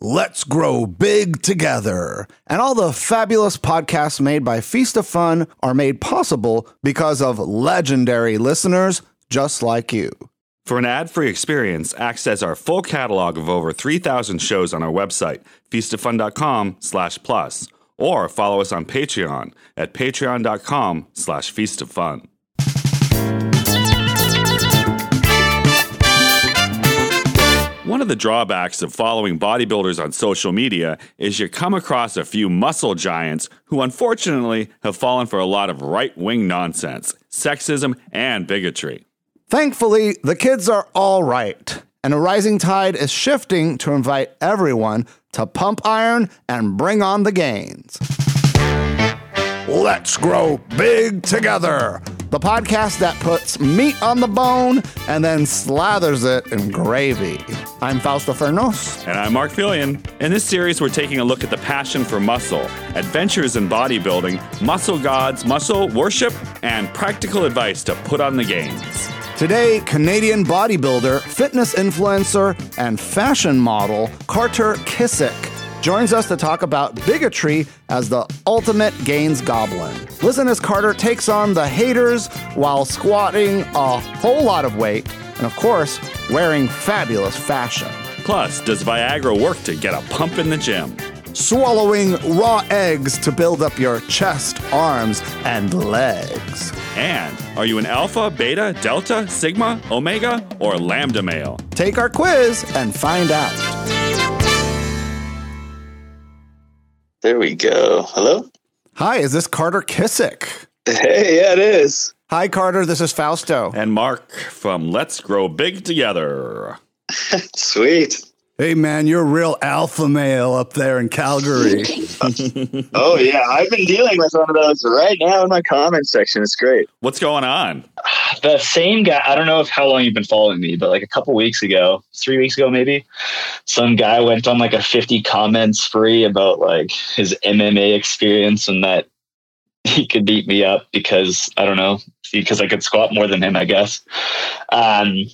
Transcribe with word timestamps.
Let's 0.00 0.44
Grow 0.44 0.86
Big 0.86 1.42
Together. 1.42 2.28
And 2.46 2.60
all 2.60 2.74
the 2.74 2.92
fabulous 2.92 3.56
podcasts 3.56 4.20
made 4.20 4.44
by 4.44 4.60
Feast 4.60 4.96
of 4.96 5.06
Fun 5.06 5.48
are 5.60 5.74
made 5.74 6.00
possible 6.00 6.68
because 6.82 7.20
of 7.20 7.38
legendary 7.38 8.38
listeners 8.38 9.02
just 9.28 9.62
like 9.62 9.92
you. 9.92 10.10
For 10.64 10.78
an 10.78 10.84
ad-free 10.84 11.28
experience, 11.28 11.94
access 11.98 12.42
our 12.42 12.54
full 12.54 12.82
catalog 12.82 13.38
of 13.38 13.48
over 13.48 13.72
3,000 13.72 14.38
shows 14.40 14.72
on 14.72 14.82
our 14.82 14.92
website, 14.92 15.42
feastoffun.com 15.70 16.76
slash 16.78 17.18
plus, 17.22 17.68
or 17.96 18.28
follow 18.28 18.60
us 18.60 18.70
on 18.70 18.84
Patreon 18.84 19.52
at 19.76 19.94
patreon.com 19.94 21.06
slash 21.14 21.52
feastoffun. 21.52 22.26
One 27.88 28.02
of 28.02 28.08
the 28.08 28.16
drawbacks 28.16 28.82
of 28.82 28.92
following 28.92 29.38
bodybuilders 29.38 29.98
on 29.98 30.12
social 30.12 30.52
media 30.52 30.98
is 31.16 31.40
you 31.40 31.48
come 31.48 31.72
across 31.72 32.18
a 32.18 32.24
few 32.26 32.50
muscle 32.50 32.94
giants 32.94 33.48
who 33.64 33.80
unfortunately 33.80 34.68
have 34.82 34.94
fallen 34.94 35.26
for 35.26 35.38
a 35.38 35.46
lot 35.46 35.70
of 35.70 35.80
right 35.80 36.14
wing 36.14 36.46
nonsense, 36.46 37.14
sexism, 37.30 37.98
and 38.12 38.46
bigotry. 38.46 39.06
Thankfully, 39.48 40.18
the 40.22 40.36
kids 40.36 40.68
are 40.68 40.86
all 40.94 41.22
right, 41.24 41.82
and 42.04 42.12
a 42.12 42.18
rising 42.18 42.58
tide 42.58 42.94
is 42.94 43.10
shifting 43.10 43.78
to 43.78 43.92
invite 43.92 44.32
everyone 44.38 45.06
to 45.32 45.46
pump 45.46 45.80
iron 45.82 46.28
and 46.46 46.76
bring 46.76 47.00
on 47.00 47.22
the 47.22 47.32
gains. 47.32 47.98
Let's 49.66 50.18
grow 50.18 50.60
big 50.76 51.22
together. 51.22 52.02
The 52.30 52.38
podcast 52.38 52.98
that 52.98 53.18
puts 53.20 53.58
meat 53.58 54.02
on 54.02 54.20
the 54.20 54.28
bone 54.28 54.82
and 55.08 55.24
then 55.24 55.40
slathers 55.40 56.26
it 56.26 56.52
in 56.52 56.70
gravy. 56.70 57.42
I'm 57.80 58.00
Fausto 58.00 58.34
Fernos. 58.34 59.08
And 59.08 59.18
I'm 59.18 59.32
Marc 59.32 59.50
Felion. 59.50 60.04
In 60.20 60.30
this 60.30 60.44
series, 60.44 60.78
we're 60.78 60.90
taking 60.90 61.20
a 61.20 61.24
look 61.24 61.42
at 61.42 61.48
the 61.48 61.56
passion 61.56 62.04
for 62.04 62.20
muscle, 62.20 62.60
adventures 62.94 63.56
in 63.56 63.66
bodybuilding, 63.66 64.60
muscle 64.60 64.98
gods, 64.98 65.46
muscle 65.46 65.88
worship, 65.88 66.34
and 66.62 66.92
practical 66.92 67.46
advice 67.46 67.82
to 67.84 67.94
put 68.04 68.20
on 68.20 68.36
the 68.36 68.44
gains. 68.44 69.08
Today, 69.38 69.80
Canadian 69.86 70.44
bodybuilder, 70.44 71.22
fitness 71.22 71.76
influencer, 71.76 72.54
and 72.76 73.00
fashion 73.00 73.58
model 73.58 74.10
Carter 74.26 74.74
Kissick 74.84 75.32
joins 75.80 76.12
us 76.12 76.28
to 76.28 76.36
talk 76.36 76.62
about 76.62 76.94
bigotry 77.06 77.66
as 77.88 78.08
the 78.08 78.26
ultimate 78.46 78.94
gains 79.04 79.40
goblin. 79.40 79.94
Listen 80.22 80.48
as 80.48 80.60
Carter 80.60 80.92
takes 80.92 81.28
on 81.28 81.54
the 81.54 81.66
haters 81.66 82.26
while 82.54 82.84
squatting 82.84 83.60
a 83.60 83.98
whole 83.98 84.42
lot 84.42 84.64
of 84.64 84.76
weight 84.76 85.08
and, 85.36 85.46
of 85.46 85.54
course, 85.56 86.00
wearing 86.30 86.68
fabulous 86.68 87.36
fashion. 87.36 87.88
Plus, 88.24 88.60
does 88.60 88.82
Viagra 88.82 89.40
work 89.40 89.58
to 89.62 89.74
get 89.74 89.94
a 89.94 90.06
pump 90.08 90.38
in 90.38 90.50
the 90.50 90.58
gym? 90.58 90.96
Swallowing 91.32 92.14
raw 92.36 92.66
eggs 92.70 93.16
to 93.18 93.30
build 93.30 93.62
up 93.62 93.78
your 93.78 94.00
chest, 94.02 94.60
arms, 94.72 95.22
and 95.44 95.72
legs. 95.72 96.72
And 96.96 97.36
are 97.56 97.64
you 97.64 97.78
an 97.78 97.86
alpha, 97.86 98.30
beta, 98.30 98.74
delta, 98.82 99.28
sigma, 99.28 99.80
omega, 99.90 100.44
or 100.58 100.76
lambda 100.76 101.22
male? 101.22 101.58
Take 101.70 101.96
our 101.96 102.10
quiz 102.10 102.64
and 102.74 102.92
find 102.94 103.30
out. 103.30 104.07
There 107.28 107.38
we 107.38 107.54
go. 107.56 108.06
Hello? 108.08 108.48
Hi, 108.94 109.18
is 109.18 109.32
this 109.32 109.46
Carter 109.46 109.82
Kissick? 109.82 110.66
Hey, 110.86 111.42
yeah, 111.42 111.52
it 111.52 111.58
is. 111.58 112.14
Hi, 112.30 112.48
Carter. 112.48 112.86
This 112.86 113.02
is 113.02 113.12
Fausto. 113.12 113.70
And 113.74 113.92
Mark 113.92 114.32
from 114.32 114.90
Let's 114.90 115.20
Grow 115.20 115.46
Big 115.46 115.84
Together. 115.84 116.78
Sweet. 117.54 118.24
Hey, 118.60 118.74
man, 118.74 119.06
you're 119.06 119.20
a 119.20 119.24
real 119.24 119.56
alpha 119.62 120.08
male 120.08 120.52
up 120.52 120.72
there 120.72 120.98
in 120.98 121.08
Calgary. 121.08 121.84
oh, 122.92 123.16
yeah. 123.16 123.42
I've 123.48 123.70
been 123.70 123.84
dealing 123.84 124.18
with 124.18 124.32
one 124.32 124.50
of 124.50 124.56
those 124.56 124.84
right 124.84 125.16
now 125.20 125.44
in 125.44 125.48
my 125.48 125.62
comment 125.62 126.08
section. 126.08 126.42
It's 126.42 126.56
great. 126.56 126.90
What's 126.98 127.20
going 127.20 127.44
on? 127.44 127.84
The 128.42 128.58
same 128.58 129.04
guy, 129.04 129.20
I 129.24 129.34
don't 129.34 129.46
know 129.46 129.60
if 129.60 129.68
how 129.68 129.88
long 129.88 130.04
you've 130.04 130.14
been 130.14 130.22
following 130.22 130.60
me, 130.60 130.76
but 130.76 130.90
like 130.90 131.02
a 131.02 131.08
couple 131.08 131.34
weeks 131.34 131.62
ago, 131.62 132.04
three 132.14 132.36
weeks 132.36 132.58
ago, 132.58 132.70
maybe, 132.70 133.04
some 133.64 133.96
guy 133.96 134.20
went 134.20 134.46
on 134.46 134.58
like 134.58 134.74
a 134.74 134.82
50 134.82 135.22
comments 135.22 135.80
spree 135.80 136.24
about 136.24 136.60
like 136.60 136.90
his 136.90 137.34
MMA 137.42 137.96
experience 137.96 138.68
and 138.68 138.84
that 138.84 139.08
he 139.84 140.06
could 140.06 140.26
beat 140.26 140.46
me 140.46 140.62
up 140.62 140.86
because 140.92 141.48
I 141.56 141.64
don't 141.64 141.78
know, 141.78 142.00
because 142.30 142.60
I 142.60 142.68
could 142.68 142.82
squat 142.82 143.14
more 143.14 143.26
than 143.26 143.42
him, 143.42 143.56
I 143.56 143.64
guess. 143.64 144.02
Um, 144.70 145.24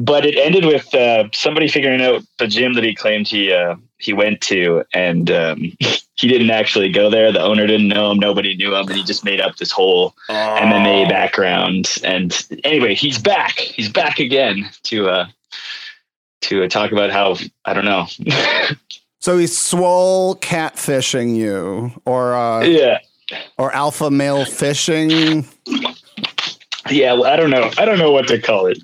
but 0.00 0.24
it 0.24 0.36
ended 0.36 0.64
with 0.64 0.92
uh, 0.94 1.28
somebody 1.32 1.68
figuring 1.68 2.00
out 2.00 2.22
the 2.38 2.46
gym 2.46 2.72
that 2.72 2.84
he 2.84 2.94
claimed 2.94 3.28
he 3.28 3.52
uh, 3.52 3.76
he 3.98 4.14
went 4.14 4.40
to, 4.40 4.82
and 4.94 5.30
um, 5.30 5.56
he 6.16 6.26
didn't 6.26 6.50
actually 6.50 6.90
go 6.90 7.10
there. 7.10 7.30
The 7.30 7.42
owner 7.42 7.66
didn't 7.66 7.88
know 7.88 8.10
him. 8.10 8.18
Nobody 8.18 8.56
knew 8.56 8.74
him, 8.74 8.88
and 8.88 8.96
he 8.96 9.04
just 9.04 9.24
made 9.24 9.40
up 9.40 9.56
this 9.56 9.70
whole 9.70 10.14
oh. 10.30 10.32
MMA 10.32 11.08
background. 11.08 11.96
And 12.02 12.34
anyway, 12.64 12.94
he's 12.94 13.18
back. 13.18 13.58
He's 13.58 13.90
back 13.90 14.18
again 14.18 14.70
to 14.84 15.08
uh, 15.10 15.26
to 16.42 16.64
uh, 16.64 16.68
talk 16.68 16.92
about 16.92 17.10
how 17.10 17.36
I 17.66 17.74
don't 17.74 17.84
know. 17.84 18.06
so 19.20 19.36
he's 19.36 19.56
swole 19.56 20.34
catfishing 20.36 21.36
you, 21.36 21.92
or 22.06 22.34
uh, 22.34 22.62
yeah, 22.62 23.00
or 23.58 23.70
alpha 23.74 24.10
male 24.10 24.46
fishing. 24.46 25.46
Yeah, 26.88 27.12
well, 27.12 27.26
I 27.26 27.36
don't 27.36 27.50
know. 27.50 27.70
I 27.76 27.84
don't 27.84 27.98
know 27.98 28.12
what 28.12 28.28
to 28.28 28.40
call 28.40 28.64
it. 28.64 28.78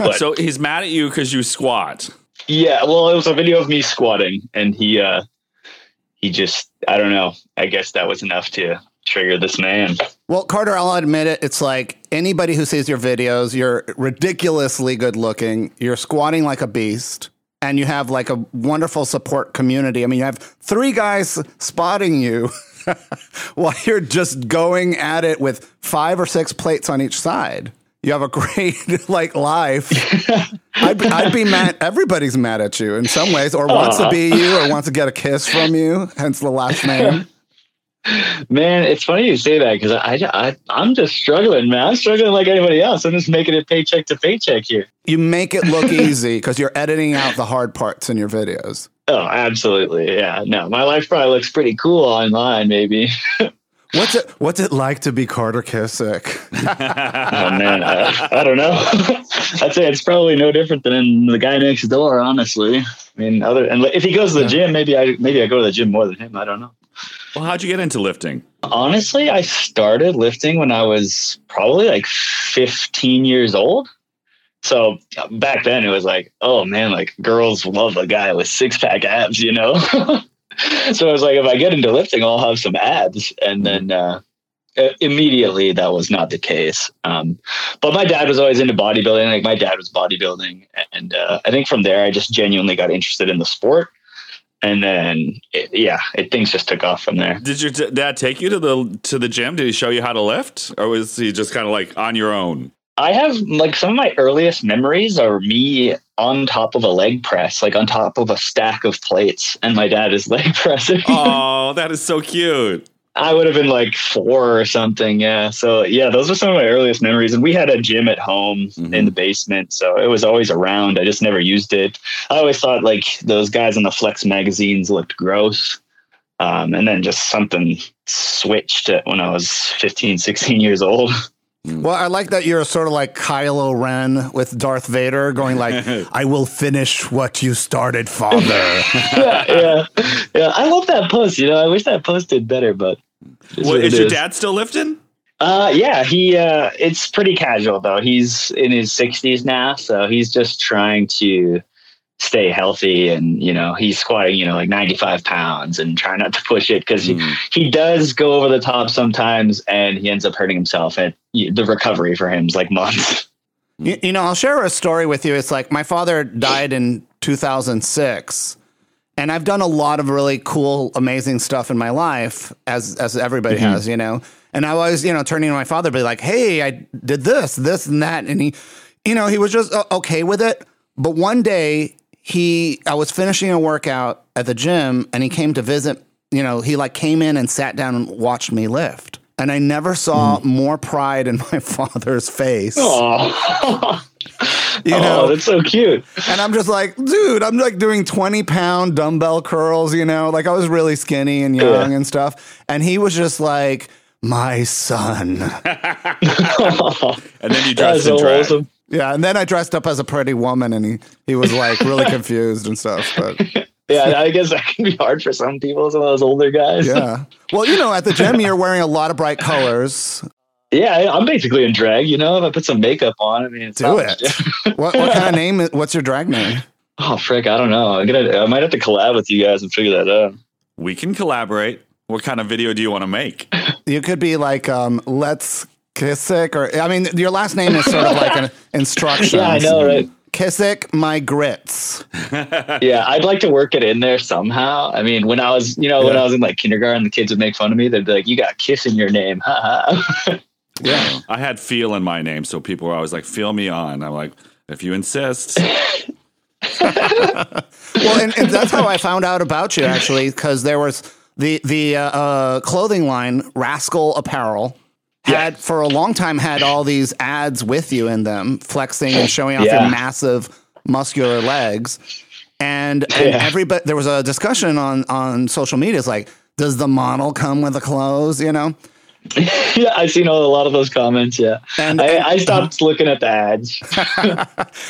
But, 0.00 0.16
so 0.16 0.34
he's 0.34 0.58
mad 0.58 0.82
at 0.82 0.88
you 0.88 1.08
because 1.08 1.32
you 1.32 1.42
squat. 1.42 2.08
Yeah, 2.48 2.82
well, 2.84 3.10
it 3.10 3.14
was 3.14 3.26
a 3.26 3.34
video 3.34 3.60
of 3.60 3.68
me 3.68 3.82
squatting, 3.82 4.48
and 4.54 4.74
he 4.74 5.00
uh 5.00 5.22
he 6.14 6.30
just 6.30 6.70
I 6.88 6.96
don't 6.96 7.12
know. 7.12 7.34
I 7.56 7.66
guess 7.66 7.92
that 7.92 8.08
was 8.08 8.22
enough 8.22 8.50
to 8.52 8.80
trigger 9.04 9.38
this 9.38 9.58
man. 9.58 9.96
Well, 10.28 10.44
Carter, 10.44 10.76
I'll 10.76 10.94
admit 10.94 11.26
it. 11.26 11.40
It's 11.42 11.60
like 11.60 11.98
anybody 12.10 12.54
who 12.54 12.64
sees 12.64 12.88
your 12.88 12.98
videos, 12.98 13.54
you're 13.54 13.84
ridiculously 13.96 14.96
good 14.96 15.16
looking. 15.16 15.72
You're 15.78 15.96
squatting 15.96 16.44
like 16.44 16.62
a 16.62 16.66
beast, 16.66 17.28
and 17.60 17.78
you 17.78 17.84
have 17.84 18.08
like 18.08 18.30
a 18.30 18.36
wonderful 18.52 19.04
support 19.04 19.52
community. 19.52 20.02
I 20.02 20.06
mean, 20.06 20.18
you 20.18 20.24
have 20.24 20.38
three 20.38 20.92
guys 20.92 21.38
spotting 21.58 22.20
you. 22.20 22.50
while 23.56 23.74
you're 23.84 24.00
just 24.00 24.48
going 24.48 24.96
at 24.96 25.22
it 25.22 25.38
with 25.38 25.66
five 25.82 26.18
or 26.18 26.24
six 26.24 26.50
plates 26.50 26.88
on 26.88 27.02
each 27.02 27.20
side 27.20 27.70
you 28.02 28.12
have 28.12 28.22
a 28.22 28.28
great 28.28 28.76
like 29.08 29.34
life. 29.34 29.90
I'd, 30.74 31.02
I'd, 31.02 31.32
be 31.32 31.44
mad. 31.44 31.76
Everybody's 31.80 32.36
mad 32.36 32.60
at 32.60 32.80
you 32.80 32.94
in 32.94 33.06
some 33.06 33.32
ways, 33.32 33.54
or 33.54 33.66
wants 33.66 33.98
to 33.98 34.08
be 34.08 34.28
you, 34.28 34.56
or 34.58 34.70
wants 34.70 34.86
to 34.86 34.92
get 34.92 35.08
a 35.08 35.12
kiss 35.12 35.46
from 35.46 35.74
you. 35.74 36.08
Hence 36.16 36.40
the 36.40 36.50
last 36.50 36.86
name. 36.86 37.26
Man, 38.48 38.84
it's 38.84 39.04
funny 39.04 39.26
you 39.26 39.36
say 39.36 39.58
that 39.58 39.74
because 39.74 39.92
I, 39.92 40.18
I 40.32 40.56
I'm 40.70 40.94
just 40.94 41.14
struggling, 41.14 41.68
man. 41.68 41.88
I'm 41.88 41.96
struggling 41.96 42.32
like 42.32 42.48
anybody 42.48 42.80
else. 42.80 43.04
I'm 43.04 43.12
just 43.12 43.28
making 43.28 43.52
it 43.52 43.68
paycheck 43.68 44.06
to 44.06 44.16
paycheck 44.16 44.64
here. 44.64 44.86
You 45.04 45.18
make 45.18 45.52
it 45.52 45.64
look 45.66 45.92
easy 45.92 46.38
because 46.38 46.58
you're 46.58 46.72
editing 46.74 47.12
out 47.12 47.36
the 47.36 47.44
hard 47.44 47.74
parts 47.74 48.08
in 48.08 48.16
your 48.16 48.30
videos. 48.30 48.88
Oh, 49.06 49.26
absolutely. 49.26 50.16
Yeah. 50.16 50.44
No, 50.46 50.70
my 50.70 50.82
life 50.82 51.10
probably 51.10 51.28
looks 51.28 51.50
pretty 51.50 51.74
cool 51.74 52.02
online, 52.04 52.68
maybe. 52.68 53.10
What's 53.94 54.14
it 54.14 54.30
What's 54.38 54.60
it 54.60 54.72
like 54.72 55.00
to 55.00 55.12
be 55.12 55.26
Carter 55.26 55.62
Kissick? 55.62 56.38
oh 56.52 57.58
man, 57.58 57.82
I, 57.82 58.28
I 58.30 58.44
don't 58.44 58.56
know. 58.56 58.70
I'd 59.62 59.72
say 59.72 59.88
it's 59.88 60.02
probably 60.02 60.36
no 60.36 60.52
different 60.52 60.84
than 60.84 61.26
the 61.26 61.38
guy 61.38 61.58
next 61.58 61.88
door. 61.88 62.20
Honestly, 62.20 62.78
I 62.78 62.84
mean, 63.16 63.42
other 63.42 63.64
and 63.64 63.84
if 63.86 64.04
he 64.04 64.12
goes 64.12 64.32
to 64.34 64.40
the 64.40 64.46
gym, 64.46 64.72
maybe 64.72 64.96
I 64.96 65.16
maybe 65.18 65.42
I 65.42 65.46
go 65.46 65.58
to 65.58 65.64
the 65.64 65.72
gym 65.72 65.90
more 65.90 66.06
than 66.06 66.16
him. 66.16 66.36
I 66.36 66.44
don't 66.44 66.60
know. 66.60 66.70
Well, 67.34 67.44
how'd 67.44 67.62
you 67.62 67.68
get 67.68 67.80
into 67.80 68.00
lifting? 68.00 68.42
Honestly, 68.62 69.30
I 69.30 69.42
started 69.42 70.16
lifting 70.16 70.58
when 70.58 70.72
I 70.72 70.82
was 70.82 71.38
probably 71.48 71.88
like 71.88 72.06
15 72.06 73.24
years 73.24 73.54
old. 73.54 73.88
So 74.62 74.98
back 75.30 75.64
then 75.64 75.84
it 75.84 75.88
was 75.88 76.04
like, 76.04 76.32
oh 76.40 76.64
man, 76.64 76.90
like 76.90 77.14
girls 77.22 77.64
love 77.64 77.96
a 77.96 78.06
guy 78.06 78.32
with 78.34 78.46
six 78.46 78.76
pack 78.78 79.04
abs, 79.04 79.40
you 79.40 79.52
know? 79.52 79.74
so 80.92 81.08
I 81.08 81.12
was 81.12 81.22
like, 81.22 81.36
if 81.36 81.46
I 81.46 81.56
get 81.56 81.72
into 81.72 81.92
lifting, 81.92 82.22
I'll 82.22 82.38
have 82.38 82.58
some 82.58 82.76
abs. 82.76 83.32
And 83.42 83.64
then 83.64 83.90
uh, 83.90 84.20
immediately 85.00 85.72
that 85.72 85.92
was 85.92 86.10
not 86.10 86.30
the 86.30 86.38
case. 86.38 86.90
Um, 87.04 87.38
but 87.80 87.94
my 87.94 88.04
dad 88.04 88.28
was 88.28 88.38
always 88.38 88.60
into 88.60 88.74
bodybuilding. 88.74 89.30
Like 89.30 89.44
my 89.44 89.54
dad 89.54 89.76
was 89.76 89.90
bodybuilding. 89.90 90.66
And 90.92 91.14
uh, 91.14 91.40
I 91.44 91.50
think 91.50 91.68
from 91.68 91.82
there, 91.82 92.04
I 92.04 92.10
just 92.10 92.32
genuinely 92.32 92.76
got 92.76 92.90
interested 92.90 93.30
in 93.30 93.38
the 93.38 93.44
sport. 93.44 93.88
And 94.62 94.82
then, 94.82 95.40
it, 95.54 95.70
yeah, 95.72 96.00
it, 96.14 96.30
things 96.30 96.52
just 96.52 96.68
took 96.68 96.84
off 96.84 97.02
from 97.02 97.16
there. 97.16 97.38
Did 97.40 97.62
your 97.62 97.70
t- 97.70 97.90
dad 97.90 98.18
take 98.18 98.42
you 98.42 98.50
to 98.50 98.58
the 98.58 98.98
to 99.04 99.18
the 99.18 99.28
gym? 99.28 99.56
Did 99.56 99.64
he 99.64 99.72
show 99.72 99.88
you 99.88 100.02
how 100.02 100.12
to 100.12 100.20
lift, 100.20 100.74
or 100.76 100.88
was 100.88 101.16
he 101.16 101.32
just 101.32 101.54
kind 101.54 101.64
of 101.64 101.72
like 101.72 101.96
on 101.96 102.14
your 102.14 102.34
own? 102.34 102.70
I 103.00 103.12
have 103.12 103.36
like 103.48 103.74
some 103.76 103.90
of 103.90 103.96
my 103.96 104.12
earliest 104.18 104.62
memories 104.62 105.18
are 105.18 105.40
me 105.40 105.94
on 106.18 106.46
top 106.46 106.74
of 106.74 106.84
a 106.84 106.88
leg 106.88 107.22
press, 107.22 107.62
like 107.62 107.74
on 107.74 107.86
top 107.86 108.18
of 108.18 108.28
a 108.28 108.36
stack 108.36 108.84
of 108.84 109.00
plates, 109.00 109.56
and 109.62 109.74
my 109.74 109.88
dad 109.88 110.12
is 110.12 110.28
leg 110.34 110.54
pressing. 110.54 111.00
oh, 111.08 111.72
that 111.72 111.90
is 111.90 112.02
so 112.02 112.20
cute. 112.20 112.86
I 113.16 113.32
would 113.34 113.46
have 113.46 113.54
been 113.56 113.68
like 113.68 113.94
four 113.96 114.60
or 114.60 114.64
something. 114.64 115.18
Yeah. 115.20 115.48
So 115.50 115.82
yeah, 115.82 116.10
those 116.10 116.30
are 116.30 116.34
some 116.34 116.50
of 116.50 116.54
my 116.56 116.66
earliest 116.66 117.02
memories. 117.02 117.32
And 117.34 117.42
we 117.42 117.52
had 117.54 117.68
a 117.70 117.80
gym 117.80 118.06
at 118.06 118.18
home 118.18 118.68
Mhm. 118.76 118.94
in 118.94 119.04
the 119.06 119.10
basement, 119.10 119.72
so 119.72 119.96
it 119.96 120.06
was 120.06 120.22
always 120.22 120.50
around. 120.50 120.98
I 120.98 121.04
just 121.04 121.22
never 121.22 121.40
used 121.40 121.72
it. 121.72 121.98
I 122.30 122.38
always 122.38 122.60
thought 122.60 122.84
like 122.84 123.18
those 123.20 123.48
guys 123.50 123.76
in 123.76 123.82
the 123.82 123.90
Flex 123.90 124.24
magazines 124.26 124.90
looked 124.90 125.16
gross. 125.16 125.80
Um, 126.38 126.72
and 126.72 126.86
then 126.88 127.02
just 127.02 127.28
something 127.30 127.78
switched 128.06 128.88
it 128.88 129.04
when 129.06 129.20
I 129.20 129.30
was 129.30 129.50
15, 129.78 130.16
16 130.18 130.60
years 130.60 130.82
old. 130.82 131.10
Well, 131.64 131.94
I 131.94 132.06
like 132.06 132.30
that 132.30 132.46
you're 132.46 132.64
sort 132.64 132.86
of 132.86 132.94
like 132.94 133.14
Kylo 133.14 133.78
Ren 133.78 134.32
with 134.32 134.56
Darth 134.56 134.86
Vader, 134.86 135.32
going 135.32 135.58
like, 135.58 135.86
"I 136.12 136.24
will 136.24 136.46
finish 136.46 137.10
what 137.12 137.42
you 137.42 137.52
started, 137.52 138.08
Father." 138.08 138.46
yeah, 138.46 139.44
yeah, 139.46 139.86
yeah. 140.34 140.52
I 140.54 140.68
love 140.68 140.86
that 140.86 141.10
post. 141.10 141.38
You 141.38 141.48
know, 141.48 141.56
I 141.56 141.66
wish 141.66 141.84
that 141.84 142.02
post 142.02 142.30
did 142.30 142.48
better, 142.48 142.72
but 142.72 142.98
it's 143.50 143.58
Well, 143.58 143.66
what 143.72 143.84
is 143.84 143.94
it 143.94 144.00
your 144.00 144.08
dad 144.08 144.32
still 144.32 144.54
lifting? 144.54 144.98
Uh, 145.38 145.70
yeah, 145.74 146.02
he. 146.02 146.34
Uh, 146.34 146.70
it's 146.78 147.06
pretty 147.06 147.36
casual 147.36 147.78
though. 147.78 148.00
He's 148.00 148.50
in 148.52 148.72
his 148.72 148.90
sixties 148.90 149.44
now, 149.44 149.74
so 149.74 150.08
he's 150.08 150.32
just 150.32 150.60
trying 150.60 151.08
to 151.18 151.60
stay 152.20 152.50
healthy, 152.50 153.08
and 153.08 153.42
you 153.42 153.52
know, 153.52 153.74
he's 153.74 153.98
squatting, 153.98 154.36
you 154.36 154.44
know, 154.44 154.54
like 154.54 154.68
ninety 154.68 154.96
five 154.96 155.24
pounds, 155.24 155.78
and 155.78 155.96
trying 155.98 156.18
not 156.18 156.32
to 156.34 156.42
push 156.44 156.70
it 156.70 156.80
because 156.80 157.08
Mm. 157.08 157.20
he, 157.52 157.64
he 157.64 157.70
does 157.70 158.12
go 158.12 158.34
over 158.34 158.48
the 158.48 158.60
top 158.60 158.90
sometimes, 158.90 159.60
and 159.60 159.98
he 159.98 160.10
ends 160.10 160.24
up 160.24 160.34
hurting 160.34 160.56
himself. 160.56 160.98
And 160.98 161.14
the 161.32 161.64
recovery 161.66 162.14
for 162.14 162.28
him 162.30 162.46
is 162.46 162.54
like 162.54 162.70
months. 162.70 163.28
you, 163.78 163.98
you 164.02 164.12
know, 164.12 164.22
I'll 164.22 164.34
share 164.34 164.62
a 164.64 164.70
story 164.70 165.06
with 165.06 165.24
you. 165.24 165.34
It's 165.34 165.50
like 165.50 165.72
my 165.72 165.82
father 165.82 166.22
died 166.24 166.72
in 166.72 167.06
2006, 167.20 168.56
and 169.16 169.32
I've 169.32 169.44
done 169.44 169.60
a 169.60 169.66
lot 169.66 170.00
of 170.00 170.08
really 170.08 170.38
cool, 170.38 170.92
amazing 170.94 171.38
stuff 171.38 171.70
in 171.70 171.78
my 171.78 171.90
life, 171.90 172.52
as 172.66 172.96
as 172.96 173.16
everybody 173.16 173.56
has, 173.58 173.86
you 173.88 173.96
know. 173.96 174.20
And 174.52 174.66
I 174.66 174.74
was, 174.74 175.04
you 175.04 175.12
know, 175.12 175.22
turning 175.22 175.48
to 175.50 175.54
my 175.54 175.64
father, 175.64 175.90
be 175.90 176.02
like, 176.02 176.20
"Hey, 176.20 176.62
I 176.62 176.86
did 177.04 177.22
this, 177.22 177.56
this, 177.56 177.86
and 177.86 178.02
that," 178.02 178.24
and 178.26 178.40
he, 178.40 178.54
you 179.04 179.14
know, 179.14 179.26
he 179.28 179.38
was 179.38 179.52
just 179.52 179.72
uh, 179.72 179.84
okay 179.92 180.22
with 180.24 180.42
it. 180.42 180.66
But 180.96 181.12
one 181.14 181.42
day, 181.42 181.96
he, 182.22 182.80
I 182.86 182.94
was 182.94 183.10
finishing 183.10 183.50
a 183.50 183.58
workout 183.58 184.24
at 184.36 184.46
the 184.46 184.54
gym, 184.54 185.08
and 185.12 185.22
he 185.22 185.28
came 185.28 185.54
to 185.54 185.62
visit. 185.62 186.02
You 186.30 186.42
know, 186.42 186.60
he 186.60 186.76
like 186.76 186.94
came 186.94 187.22
in 187.22 187.36
and 187.36 187.50
sat 187.50 187.76
down 187.76 187.94
and 187.94 188.08
watched 188.08 188.52
me 188.52 188.68
lift. 188.68 189.18
And 189.38 189.50
I 189.50 189.58
never 189.58 189.94
saw 189.94 190.38
hmm. 190.38 190.48
more 190.48 190.76
pride 190.78 191.26
in 191.26 191.38
my 191.52 191.58
father's 191.60 192.28
face. 192.28 192.76
Oh, 192.78 194.04
You 194.84 194.92
know, 194.92 195.28
that's 195.28 195.44
so 195.44 195.62
cute. 195.62 196.04
and 196.28 196.40
I'm 196.40 196.52
just 196.52 196.68
like, 196.68 196.94
dude, 196.96 197.42
I'm 197.42 197.58
like 197.58 197.78
doing 197.78 198.04
20 198.04 198.42
pound 198.44 198.96
dumbbell 198.96 199.42
curls, 199.42 199.94
you 199.94 200.04
know, 200.04 200.30
like 200.30 200.46
I 200.46 200.52
was 200.52 200.68
really 200.68 200.96
skinny 200.96 201.42
and 201.42 201.54
young 201.56 201.90
Yeah. 201.90 201.96
and 201.96 202.06
stuff. 202.06 202.62
And 202.68 202.82
he 202.82 202.96
was 202.96 203.14
just 203.14 203.40
like, 203.40 203.88
my 204.22 204.62
son. 204.64 205.38
And 207.42 207.54
then 207.54 207.68
you 207.68 207.74
dressed 207.74 208.06
in 208.06 208.16
so 208.16 208.18
drag. 208.18 208.46
wholesome. 208.46 208.68
Yeah. 208.90 209.14
And 209.14 209.22
then 209.24 209.36
I 209.36 209.44
dressed 209.44 209.74
up 209.74 209.86
as 209.86 209.98
a 209.98 210.04
pretty 210.04 210.34
woman 210.34 210.72
and 210.72 210.84
he, 210.84 210.98
he 211.26 211.34
was 211.36 211.52
like 211.52 211.80
really 211.80 212.04
confused 212.10 212.66
and 212.66 212.78
stuff. 212.78 213.10
But 213.16 213.40
Yeah, 213.88 214.20
I 214.20 214.30
guess 214.30 214.50
that 214.50 214.64
can 214.66 214.84
be 214.84 214.94
hard 214.96 215.20
for 215.20 215.32
some 215.32 215.58
people, 215.58 215.90
some 215.90 216.00
of 216.00 216.06
those 216.06 216.22
older 216.22 216.50
guys. 216.52 216.86
yeah. 216.86 217.24
Well, 217.52 217.66
you 217.66 217.76
know, 217.76 217.92
at 217.92 218.04
the 218.04 218.12
gym, 218.12 218.40
you're 218.40 218.54
wearing 218.54 218.80
a 218.80 218.86
lot 218.86 219.10
of 219.10 219.16
bright 219.16 219.38
colors. 219.38 220.24
Yeah, 220.70 220.96
I- 220.96 221.16
I'm 221.18 221.24
basically 221.26 221.64
in 221.64 221.72
drag. 221.72 222.06
You 222.08 222.16
know, 222.16 222.36
if 222.38 222.44
I 222.44 222.50
put 222.52 222.64
some 222.64 222.78
makeup 222.80 223.14
on, 223.18 223.44
I 223.44 223.48
mean, 223.48 223.62
it's 223.62 223.78
Do 223.78 223.96
not 223.96 224.22
it. 224.22 224.32
What, 224.78 224.94
what 224.96 225.12
kind 225.12 225.28
of 225.28 225.34
name? 225.34 225.68
What's 225.72 225.92
your 225.94 226.02
drag 226.04 226.28
name? 226.28 226.62
oh 227.02 227.16
frick, 227.16 227.46
I 227.48 227.56
don't 227.56 227.70
know. 227.70 227.94
I'm 227.94 228.06
gonna, 228.06 228.38
I 228.38 228.46
might 228.46 228.62
have 228.62 228.70
to 228.72 228.78
collab 228.78 229.14
with 229.16 229.28
you 229.30 229.42
guys 229.42 229.62
and 229.62 229.72
figure 229.72 229.90
that 230.04 230.08
out. 230.08 230.34
We 230.76 230.94
can 230.94 231.12
collaborate. 231.14 231.80
What 232.06 232.22
kind 232.22 232.40
of 232.40 232.46
video 232.46 232.72
do 232.74 232.82
you 232.82 232.90
want 232.90 233.02
to 233.02 233.06
make? 233.08 233.52
You 233.86 234.00
could 234.02 234.18
be 234.20 234.36
like, 234.36 234.68
um, 234.68 235.00
let's 235.06 235.66
Kissick 235.94 236.54
or, 236.54 236.74
I 236.80 236.88
mean, 236.88 237.08
your 237.16 237.30
last 237.30 237.56
name 237.56 237.74
is 237.74 237.84
sort 237.84 238.06
of 238.06 238.16
like 238.16 238.36
an 238.36 238.50
instruction. 238.74 239.40
Yeah, 239.40 239.48
I 239.48 239.58
know, 239.58 239.86
right? 239.86 240.08
Kissick 240.32 240.92
my 240.94 241.18
grits. 241.20 242.04
Yeah, 242.82 243.04
I'd 243.06 243.24
like 243.24 243.40
to 243.40 243.50
work 243.50 243.74
it 243.74 243.82
in 243.82 244.00
there 244.00 244.18
somehow. 244.18 244.92
I 244.94 245.02
mean, 245.02 245.26
when 245.26 245.40
I 245.40 245.50
was, 245.50 245.76
you 245.76 245.88
know, 245.88 246.04
when 246.04 246.16
I 246.16 246.22
was 246.22 246.32
in 246.32 246.40
like 246.40 246.56
kindergarten, 246.56 247.02
the 247.02 247.10
kids 247.10 247.30
would 247.30 247.38
make 247.38 247.56
fun 247.56 247.72
of 247.72 247.76
me. 247.76 247.88
They'd 247.88 248.06
be 248.06 248.12
like, 248.12 248.26
"You 248.26 248.36
got 248.36 248.56
kiss 248.58 248.86
in 248.86 248.94
your 248.94 249.10
name." 249.10 249.40
haha." 249.44 250.38
Yeah. 250.80 251.20
I 251.28 251.38
had 251.38 251.60
feel 251.60 251.94
in 251.94 252.02
my 252.02 252.22
name, 252.22 252.44
so 252.44 252.60
people 252.60 252.88
were 252.88 252.94
always 252.94 253.12
like, 253.12 253.24
"Feel 253.24 253.52
me 253.52 253.68
on." 253.68 254.02
I'm 254.02 254.12
like, 254.12 254.32
if 254.68 254.82
you 254.82 254.94
insist. 254.94 255.58
Well, 256.80 258.20
and, 258.20 258.38
and 258.38 258.48
that's 258.48 258.70
how 258.70 258.86
I 258.86 258.96
found 258.96 259.24
out 259.24 259.42
about 259.42 259.76
you 259.76 259.84
actually, 259.84 260.30
because 260.30 260.62
there 260.62 260.78
was 260.78 261.02
the 261.36 261.60
the 261.64 261.96
uh, 261.96 262.10
uh, 262.10 262.60
clothing 262.60 263.06
line 263.06 263.42
Raskol 263.52 264.16
Apparel 264.16 264.76
had 265.36 265.58
for 265.58 265.80
a 265.80 265.88
long 265.88 266.14
time 266.14 266.38
had 266.38 266.62
all 266.62 266.84
these 266.84 267.12
ads 267.20 267.62
with 267.64 267.92
you 267.92 268.08
in 268.08 268.22
them, 268.24 268.58
flexing 268.58 269.14
and 269.14 269.28
showing 269.30 269.56
off 269.56 269.64
Yeah. 269.66 269.82
your 269.82 269.90
massive 269.90 270.48
muscular 270.86 271.40
legs, 271.40 271.98
and 272.58 273.04
and 273.14 273.30
Yeah. 273.34 273.44
everybody 273.44 273.82
there 273.84 273.96
was 273.96 274.06
a 274.06 274.22
discussion 274.22 274.78
on 274.78 275.04
on 275.08 275.48
social 275.48 275.78
media. 275.78 275.98
It's 275.98 276.08
like, 276.08 276.28
does 276.56 276.76
the 276.76 276.88
model 276.88 277.32
come 277.32 277.60
with 277.62 277.72
the 277.74 277.80
clothes? 277.80 278.40
You 278.40 278.52
know. 278.52 278.74
yeah, 279.76 279.92
I've 279.96 280.10
seen 280.10 280.26
a 280.26 280.32
lot 280.32 280.66
of 280.66 280.72
those 280.72 280.88
comments. 280.90 281.38
Yeah, 281.38 281.58
And- 281.78 282.00
I, 282.00 282.30
I 282.30 282.36
stopped 282.38 282.80
looking 282.80 283.06
at 283.08 283.20
the 283.20 283.28
ads. 283.28 283.80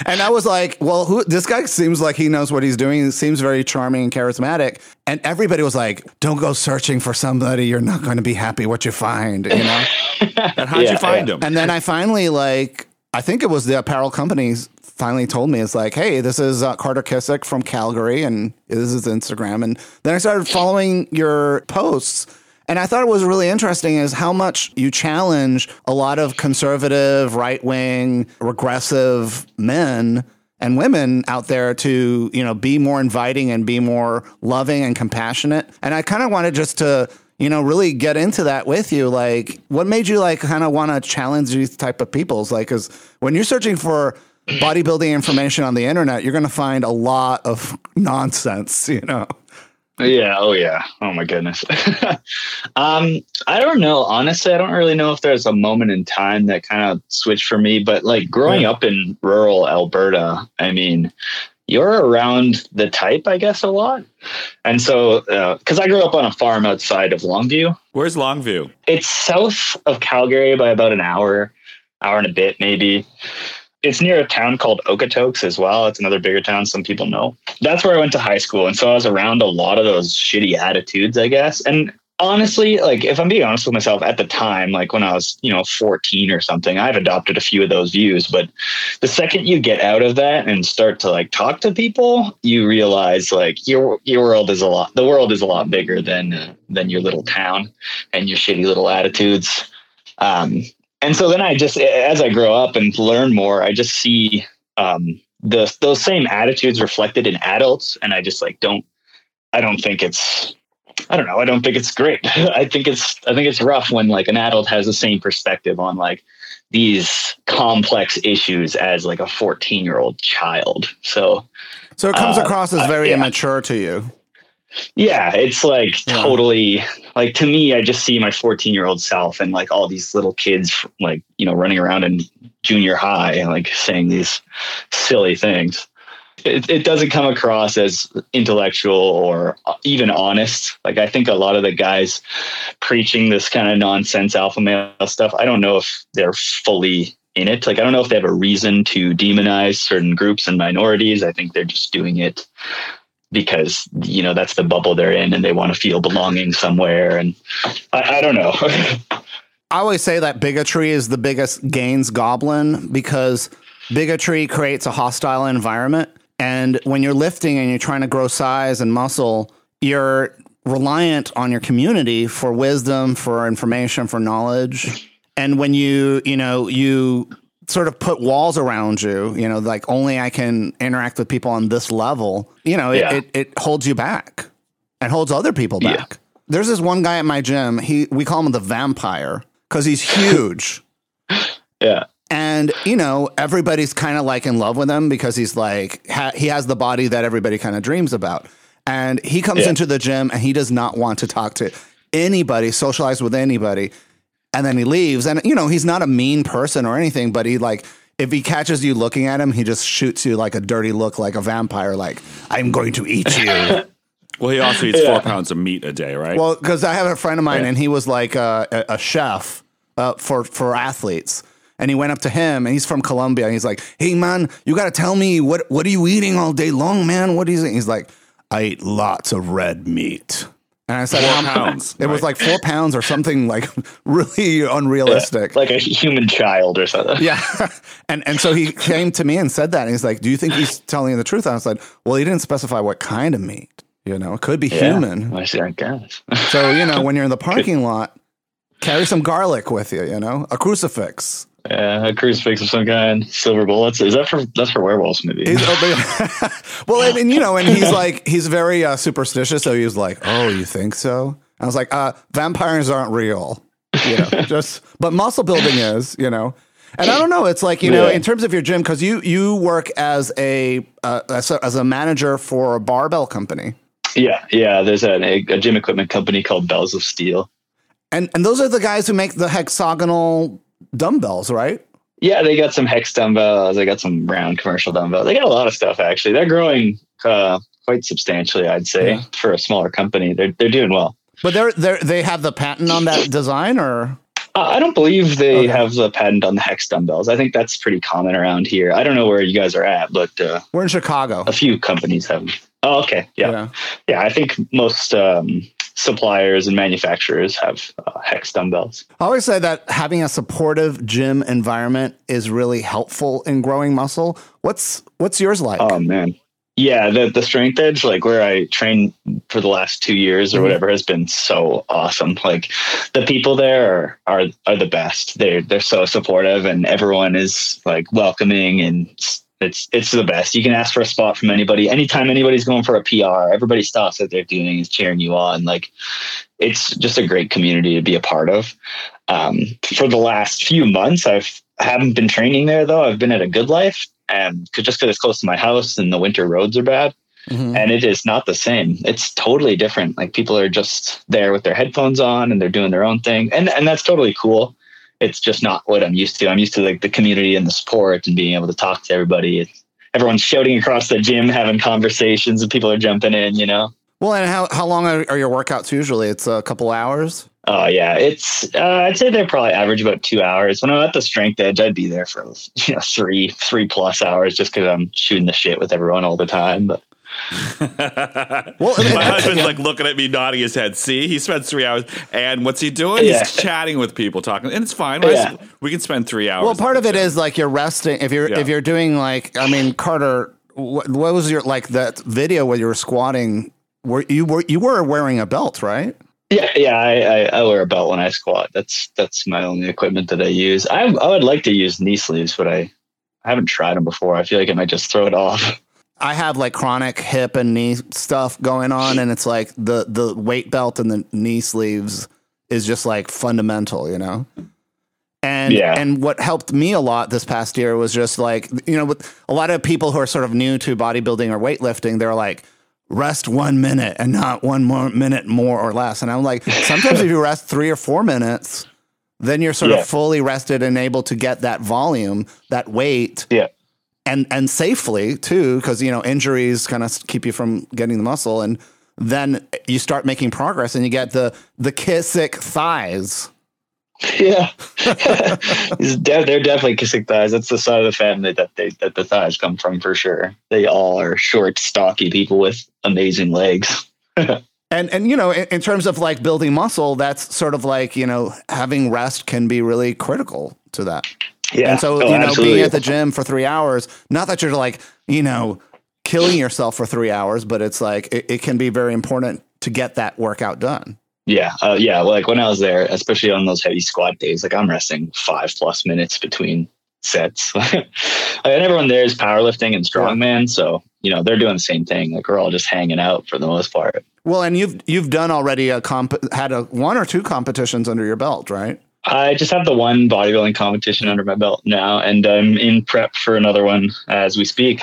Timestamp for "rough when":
113.62-114.08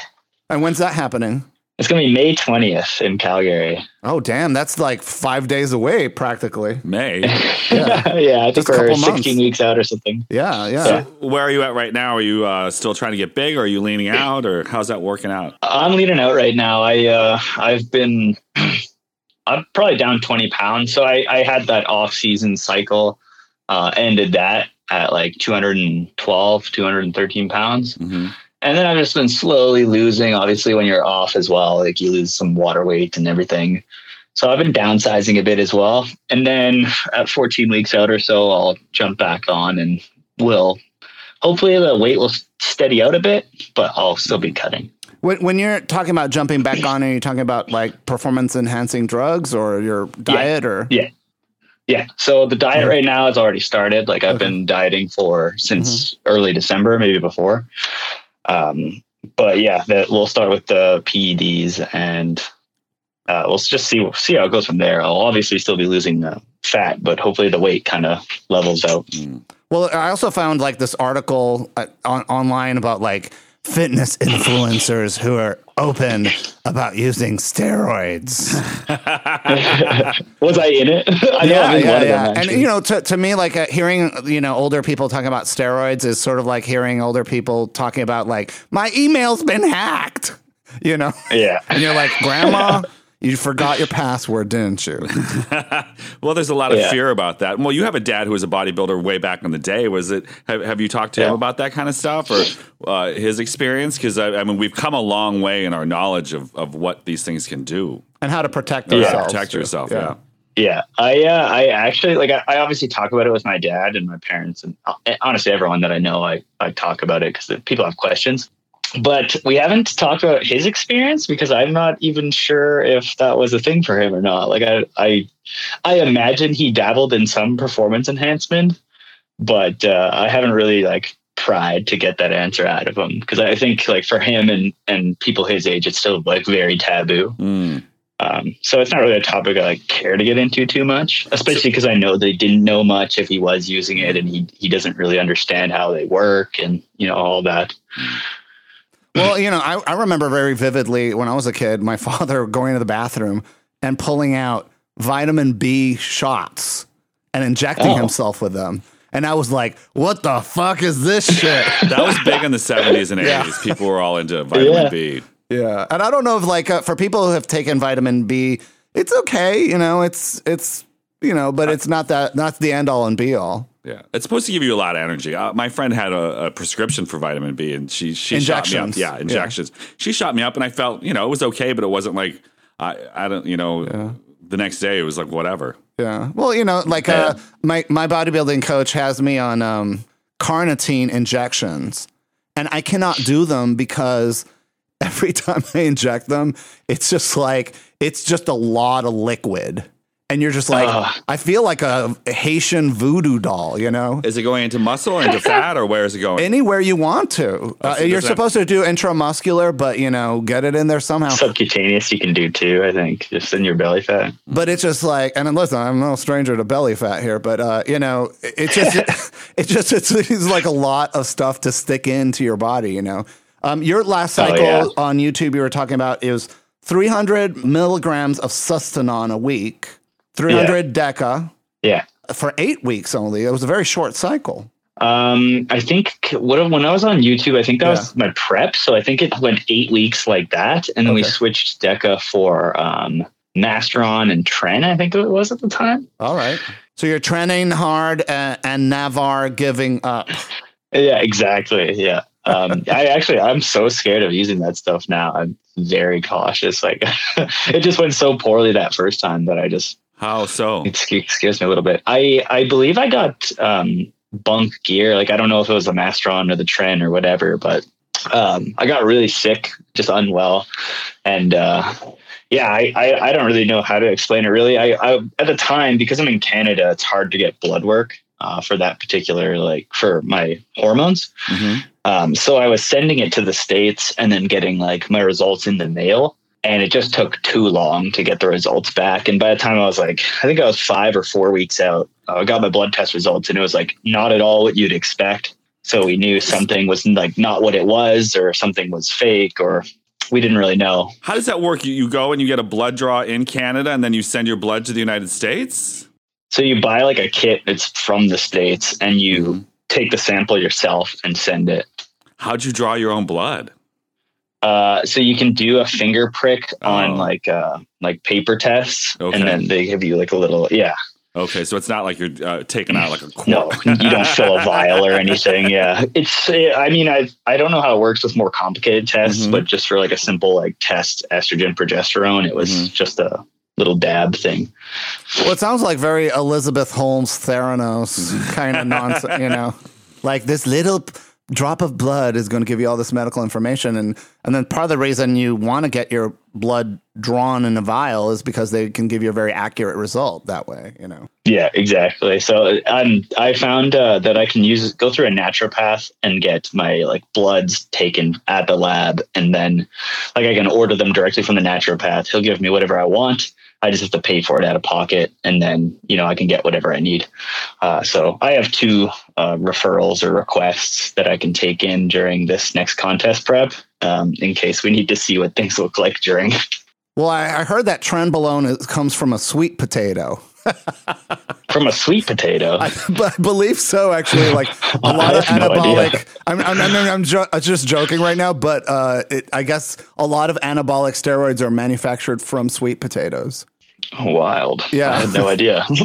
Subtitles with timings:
[0.50, 1.43] And when's that happening?
[1.77, 3.86] It's gonna be May twentieth in Calgary.
[4.01, 6.81] Oh, damn, that's like five days away, practically.
[6.83, 7.21] May.
[7.69, 9.24] Yeah, yeah, I think a we're couple months.
[9.25, 10.25] 16 weeks out or something.
[10.29, 10.86] yeah, yeah.
[10.88, 11.01] Yeah.
[11.19, 12.15] Where are you at right now?
[12.15, 14.88] Are you uh, still trying to get big, or are you leaning out, or how's
[14.88, 15.55] that working out?
[15.62, 16.81] I'm leaning out right now.
[16.81, 18.38] I uh, I've been
[19.47, 20.93] I'm probably down 20 pounds.
[20.93, 23.19] So I, I had that off season cycle,
[23.69, 27.97] uh, ended that at like 212, 213 pounds.
[27.97, 28.33] Mhm.
[28.62, 30.33] And then I've just been slowly losing.
[30.33, 33.83] Obviously, when you're off as well, like you lose some water weight and everything.
[34.33, 36.07] So I've been downsizing a bit as well.
[36.29, 40.01] And then at 14 weeks out or so, I'll jump back on and
[40.39, 40.79] will
[41.41, 44.91] hopefully the weight will steady out a bit, but I'll still be cutting.
[45.21, 49.07] When, when you're talking about jumping back on, are you talking about like performance enhancing
[49.07, 50.88] drugs or your diet or?
[50.89, 51.09] Yeah.
[51.88, 52.08] Yeah.
[52.17, 54.08] So the diet right now has already started.
[54.08, 54.46] Like I've Okay.
[54.46, 57.65] been dieting for since early December, maybe before.
[58.46, 59.01] Um,
[59.38, 62.41] but yeah, that we'll start with the PEDs and
[63.29, 65.01] uh, we'll just see see how it goes from there.
[65.01, 69.08] I'll obviously still be losing uh, fat, but hopefully the weight kind of levels out.
[69.71, 73.34] Well, I also found like this article uh, on, online about like
[73.67, 76.27] fitness influencers who are open
[76.65, 78.53] about using steroids.
[80.41, 81.08] Was I in it?
[81.39, 82.38] I know I'm in one of them.
[82.38, 85.45] And you know, to, to me, like uh, hearing you know older people talking about
[85.45, 90.36] steroids is sort of like hearing older people talking about like my email's been hacked.
[90.82, 91.62] You know, yeah.
[91.69, 92.82] and you're like, Grandma,
[93.21, 94.99] you forgot your password, didn't you?
[96.21, 96.89] Well, there's a lot of Yeah.
[96.89, 97.60] fear about that.
[97.60, 99.88] Well, you have a dad who was a bodybuilder way back in the day.
[99.88, 100.25] Was it?
[100.47, 102.43] Have, have you talked to him about that kind of stuff or
[102.88, 103.97] uh, his experience?
[103.97, 107.06] Because I, I mean, we've come a long way in our knowledge of, of what
[107.06, 108.03] these things can do.
[108.21, 108.99] And how to protect Yeah.
[109.03, 109.34] ourselves.
[109.34, 109.91] Protect yourself.
[109.91, 110.15] Yeah.
[110.56, 113.95] Yeah, I uh, I actually like I, I obviously talk about it with my dad
[113.95, 117.32] and my parents and uh, honestly everyone that I know I I talk about it
[117.36, 118.49] because people have questions.
[119.02, 123.54] But we haven't talked about his experience because I'm not even sure if that was
[123.54, 124.50] a thing for him or not.
[124.50, 125.28] Like I I
[125.84, 128.80] I imagine he dabbled in some performance enhancement,
[129.39, 133.39] but uh, I haven't really like tried to get that answer out of him because
[133.39, 137.36] I think like for him and and people his age, it's still like very taboo.
[137.38, 137.84] Mm.
[138.19, 141.28] Um, so it's not really a topic I like care to get into too much,
[141.32, 144.47] especially because I know they didn't know much if he was using it and he
[144.54, 147.76] he doesn't really understand how they work and you know all that.
[149.17, 152.45] Well, you know, I, I remember very vividly when I was a kid, my father
[152.45, 153.43] going to the bathroom
[153.82, 156.86] and pulling out vitamin B shots
[157.34, 157.95] and injecting Oh.
[157.97, 158.82] himself with them.
[159.13, 161.65] And I was like, what the fuck is this shit?
[161.89, 163.25] That was big in the 70s and 80s.
[163.25, 163.51] Yeah.
[163.63, 164.89] People were all into vitamin Yeah.
[164.89, 165.21] B.
[165.49, 165.86] yeah.
[165.89, 168.60] And I don't know if like uh, for people who have taken vitamin B,
[168.93, 170.84] it's okay, you know, it's it's
[171.21, 173.69] you know, but it's not that not the end all and be all.
[173.88, 175.34] Yeah, it's supposed to give you a lot of energy.
[175.34, 178.78] Uh, my friend had a, a prescription for vitamin B, and she she shot me
[178.78, 178.88] up.
[178.88, 178.97] Injections.
[178.97, 179.71] Yeah, injections.
[179.95, 182.15] She shot me up, and I felt you know it was okay, but it wasn't
[182.15, 182.41] like
[182.80, 184.15] I I don't you know
[184.50, 185.78] the next day it was like whatever.
[185.97, 186.32] Yeah.
[186.36, 190.06] Well, you know, like uh, my my bodybuilding coach has me on um,
[190.39, 192.08] carnitine injections,
[192.56, 194.45] and I cannot do them because
[195.02, 196.56] every time I inject them,
[196.88, 199.89] it's just like it's just a lot of liquid,
[200.29, 201.23] and you're just like, Ugh.
[201.27, 204.19] I feel like a Haitian voodoo doll, you know.
[204.25, 206.43] Is it going into muscle or into fat, or where is it going?
[206.43, 207.77] Anywhere you want to.
[207.79, 210.87] Uh, so you're does that- supposed to do intramuscular, but you know, get it in
[210.87, 211.29] there somehow.
[211.29, 212.83] Subcutaneous you can do too.
[212.83, 214.33] I think just in your belly fat.
[214.47, 217.83] But it's just like, and listen, I'm no stranger to belly fat here, but uh,
[217.87, 218.95] you know, it just,
[219.57, 222.91] it just, it's, it's like a lot of stuff to stick into your body.
[222.93, 223.25] You know,
[223.63, 224.85] um, your last Oh, cycle yeah.
[224.97, 226.49] on YouTube, you were talking about is
[226.81, 229.89] 300 milligrams of Sustanon a week,
[230.38, 232.06] 300 Deca Yeah.
[232.34, 233.43] for eight weeks only.
[233.45, 234.71] It was a very short cycle.
[235.00, 238.76] Um, I think what when I was on YouTube, I think that was my prep.
[238.76, 242.80] So I think it went eight weeks like that, and then we switched Deca for
[242.80, 243.23] um,
[243.56, 244.84] Masteron and Tren.
[244.84, 246.08] I think it was at the time.
[246.19, 246.60] All right.
[246.95, 250.30] So you're training hard uh, and Navar giving up.
[250.91, 251.93] Yeah, exactly.
[251.93, 252.21] Yeah.
[252.45, 255.32] Um, I actually, I'm so scared of using that stuff now.
[255.34, 256.82] I'm very cautious.
[256.82, 257.04] Like,
[257.67, 260.84] it just went so poorly that first time that I just How so?
[260.86, 262.01] it scares me a little bit.
[262.06, 265.15] I I believe I got um, bunk gear.
[265.15, 267.86] Like, I don't know if it was the Masteron or the Tren or whatever, but
[268.34, 270.67] um, I got really sick, just unwell,
[271.23, 271.93] and uh,
[272.49, 274.49] yeah, I, I I don't really know how to explain it.
[274.49, 277.86] Really, I, I at the time because I'm in Canada, it's hard to get blood
[277.86, 281.30] work uh, for that particular like for my hormones.
[281.47, 281.84] Mhm.
[282.06, 285.67] Um, so I was sending it to the States and then getting like my results
[285.67, 286.38] in the mail.
[286.67, 289.30] And it just took too long to get the results back.
[289.30, 291.80] And by the time I was like, I think I was five or four weeks
[291.80, 294.75] out, I got my blood test results and it was like not at all what
[294.75, 295.56] you'd expect.
[295.84, 299.86] So we knew something was like not what it was or something was fake or
[300.30, 301.12] we didn't really know.
[301.21, 301.86] How does that work?
[301.86, 304.45] You, you go and you get a blood draw in Canada and then you send
[304.45, 306.06] your blood to the United States?
[306.49, 309.60] So you buy like a kit that's from the States and you mm-hmm.
[309.88, 311.86] take the sample yourself and send it.
[312.38, 313.71] How'd you draw your own blood?
[314.63, 317.15] Uh, so you can do a finger prick on Oh.
[317.15, 319.38] like uh, like paper tests, Okay.
[319.39, 320.96] and then they give you like a little yeah.
[321.36, 324.58] Okay, so it's not like you're uh, taking out like a No, you don't fill
[324.58, 325.70] a vial or anything.
[325.70, 326.50] Yeah, it's.
[326.50, 329.52] I mean, I I don't know how it works with more complicated tests, Mhm.
[329.52, 332.93] but just for like a simple like test estrogen progesterone, it was Mhm.
[332.93, 333.43] just a
[333.78, 334.74] little dab thing.
[335.41, 339.76] Well, it sounds like very Elizabeth Holmes Theranos kind of nonsense, you know,
[340.24, 341.13] like this little p-
[341.51, 343.95] drop of blood is going to give you all this medical information.
[343.95, 347.77] And, and then part of the reason you want to get your blood drawn in
[347.77, 351.07] a vial is because they can give you a very accurate result that way, you
[351.07, 351.29] know.
[351.45, 352.39] Yeah, exactly.
[352.39, 356.73] So um, I found uh, that I can use go through a naturopath and get
[356.73, 359.88] my like bloods taken at the lab, and then
[360.36, 362.27] like I can order them directly from the naturopath.
[362.27, 363.51] He'll give me whatever I want.
[363.88, 366.36] I just have to pay for it out of pocket, and then you know I
[366.36, 367.26] can get whatever I need.
[367.82, 372.47] Uh, so I have two uh, referrals or requests that I can take in during
[372.47, 373.71] this next contest prep,
[374.02, 376.52] um, in case we need to see what things look like during.
[377.15, 380.41] Well, I, I heard that trenbolone comes from a sweet potato.
[381.69, 382.78] From a sweet potato.
[382.78, 384.52] I, I believe so, actually.
[384.52, 384.67] Like
[385.04, 386.28] a lot of have no anabolic.
[386.47, 390.26] I'm, I'm, I'm, I'm jo- just joking right now, but uh, it, I guess a
[390.26, 393.65] lot of anabolic steroids are manufactured from sweet potatoes.
[394.20, 394.84] Wild.
[394.91, 395.12] Yeah.
[395.12, 395.86] I had no idea.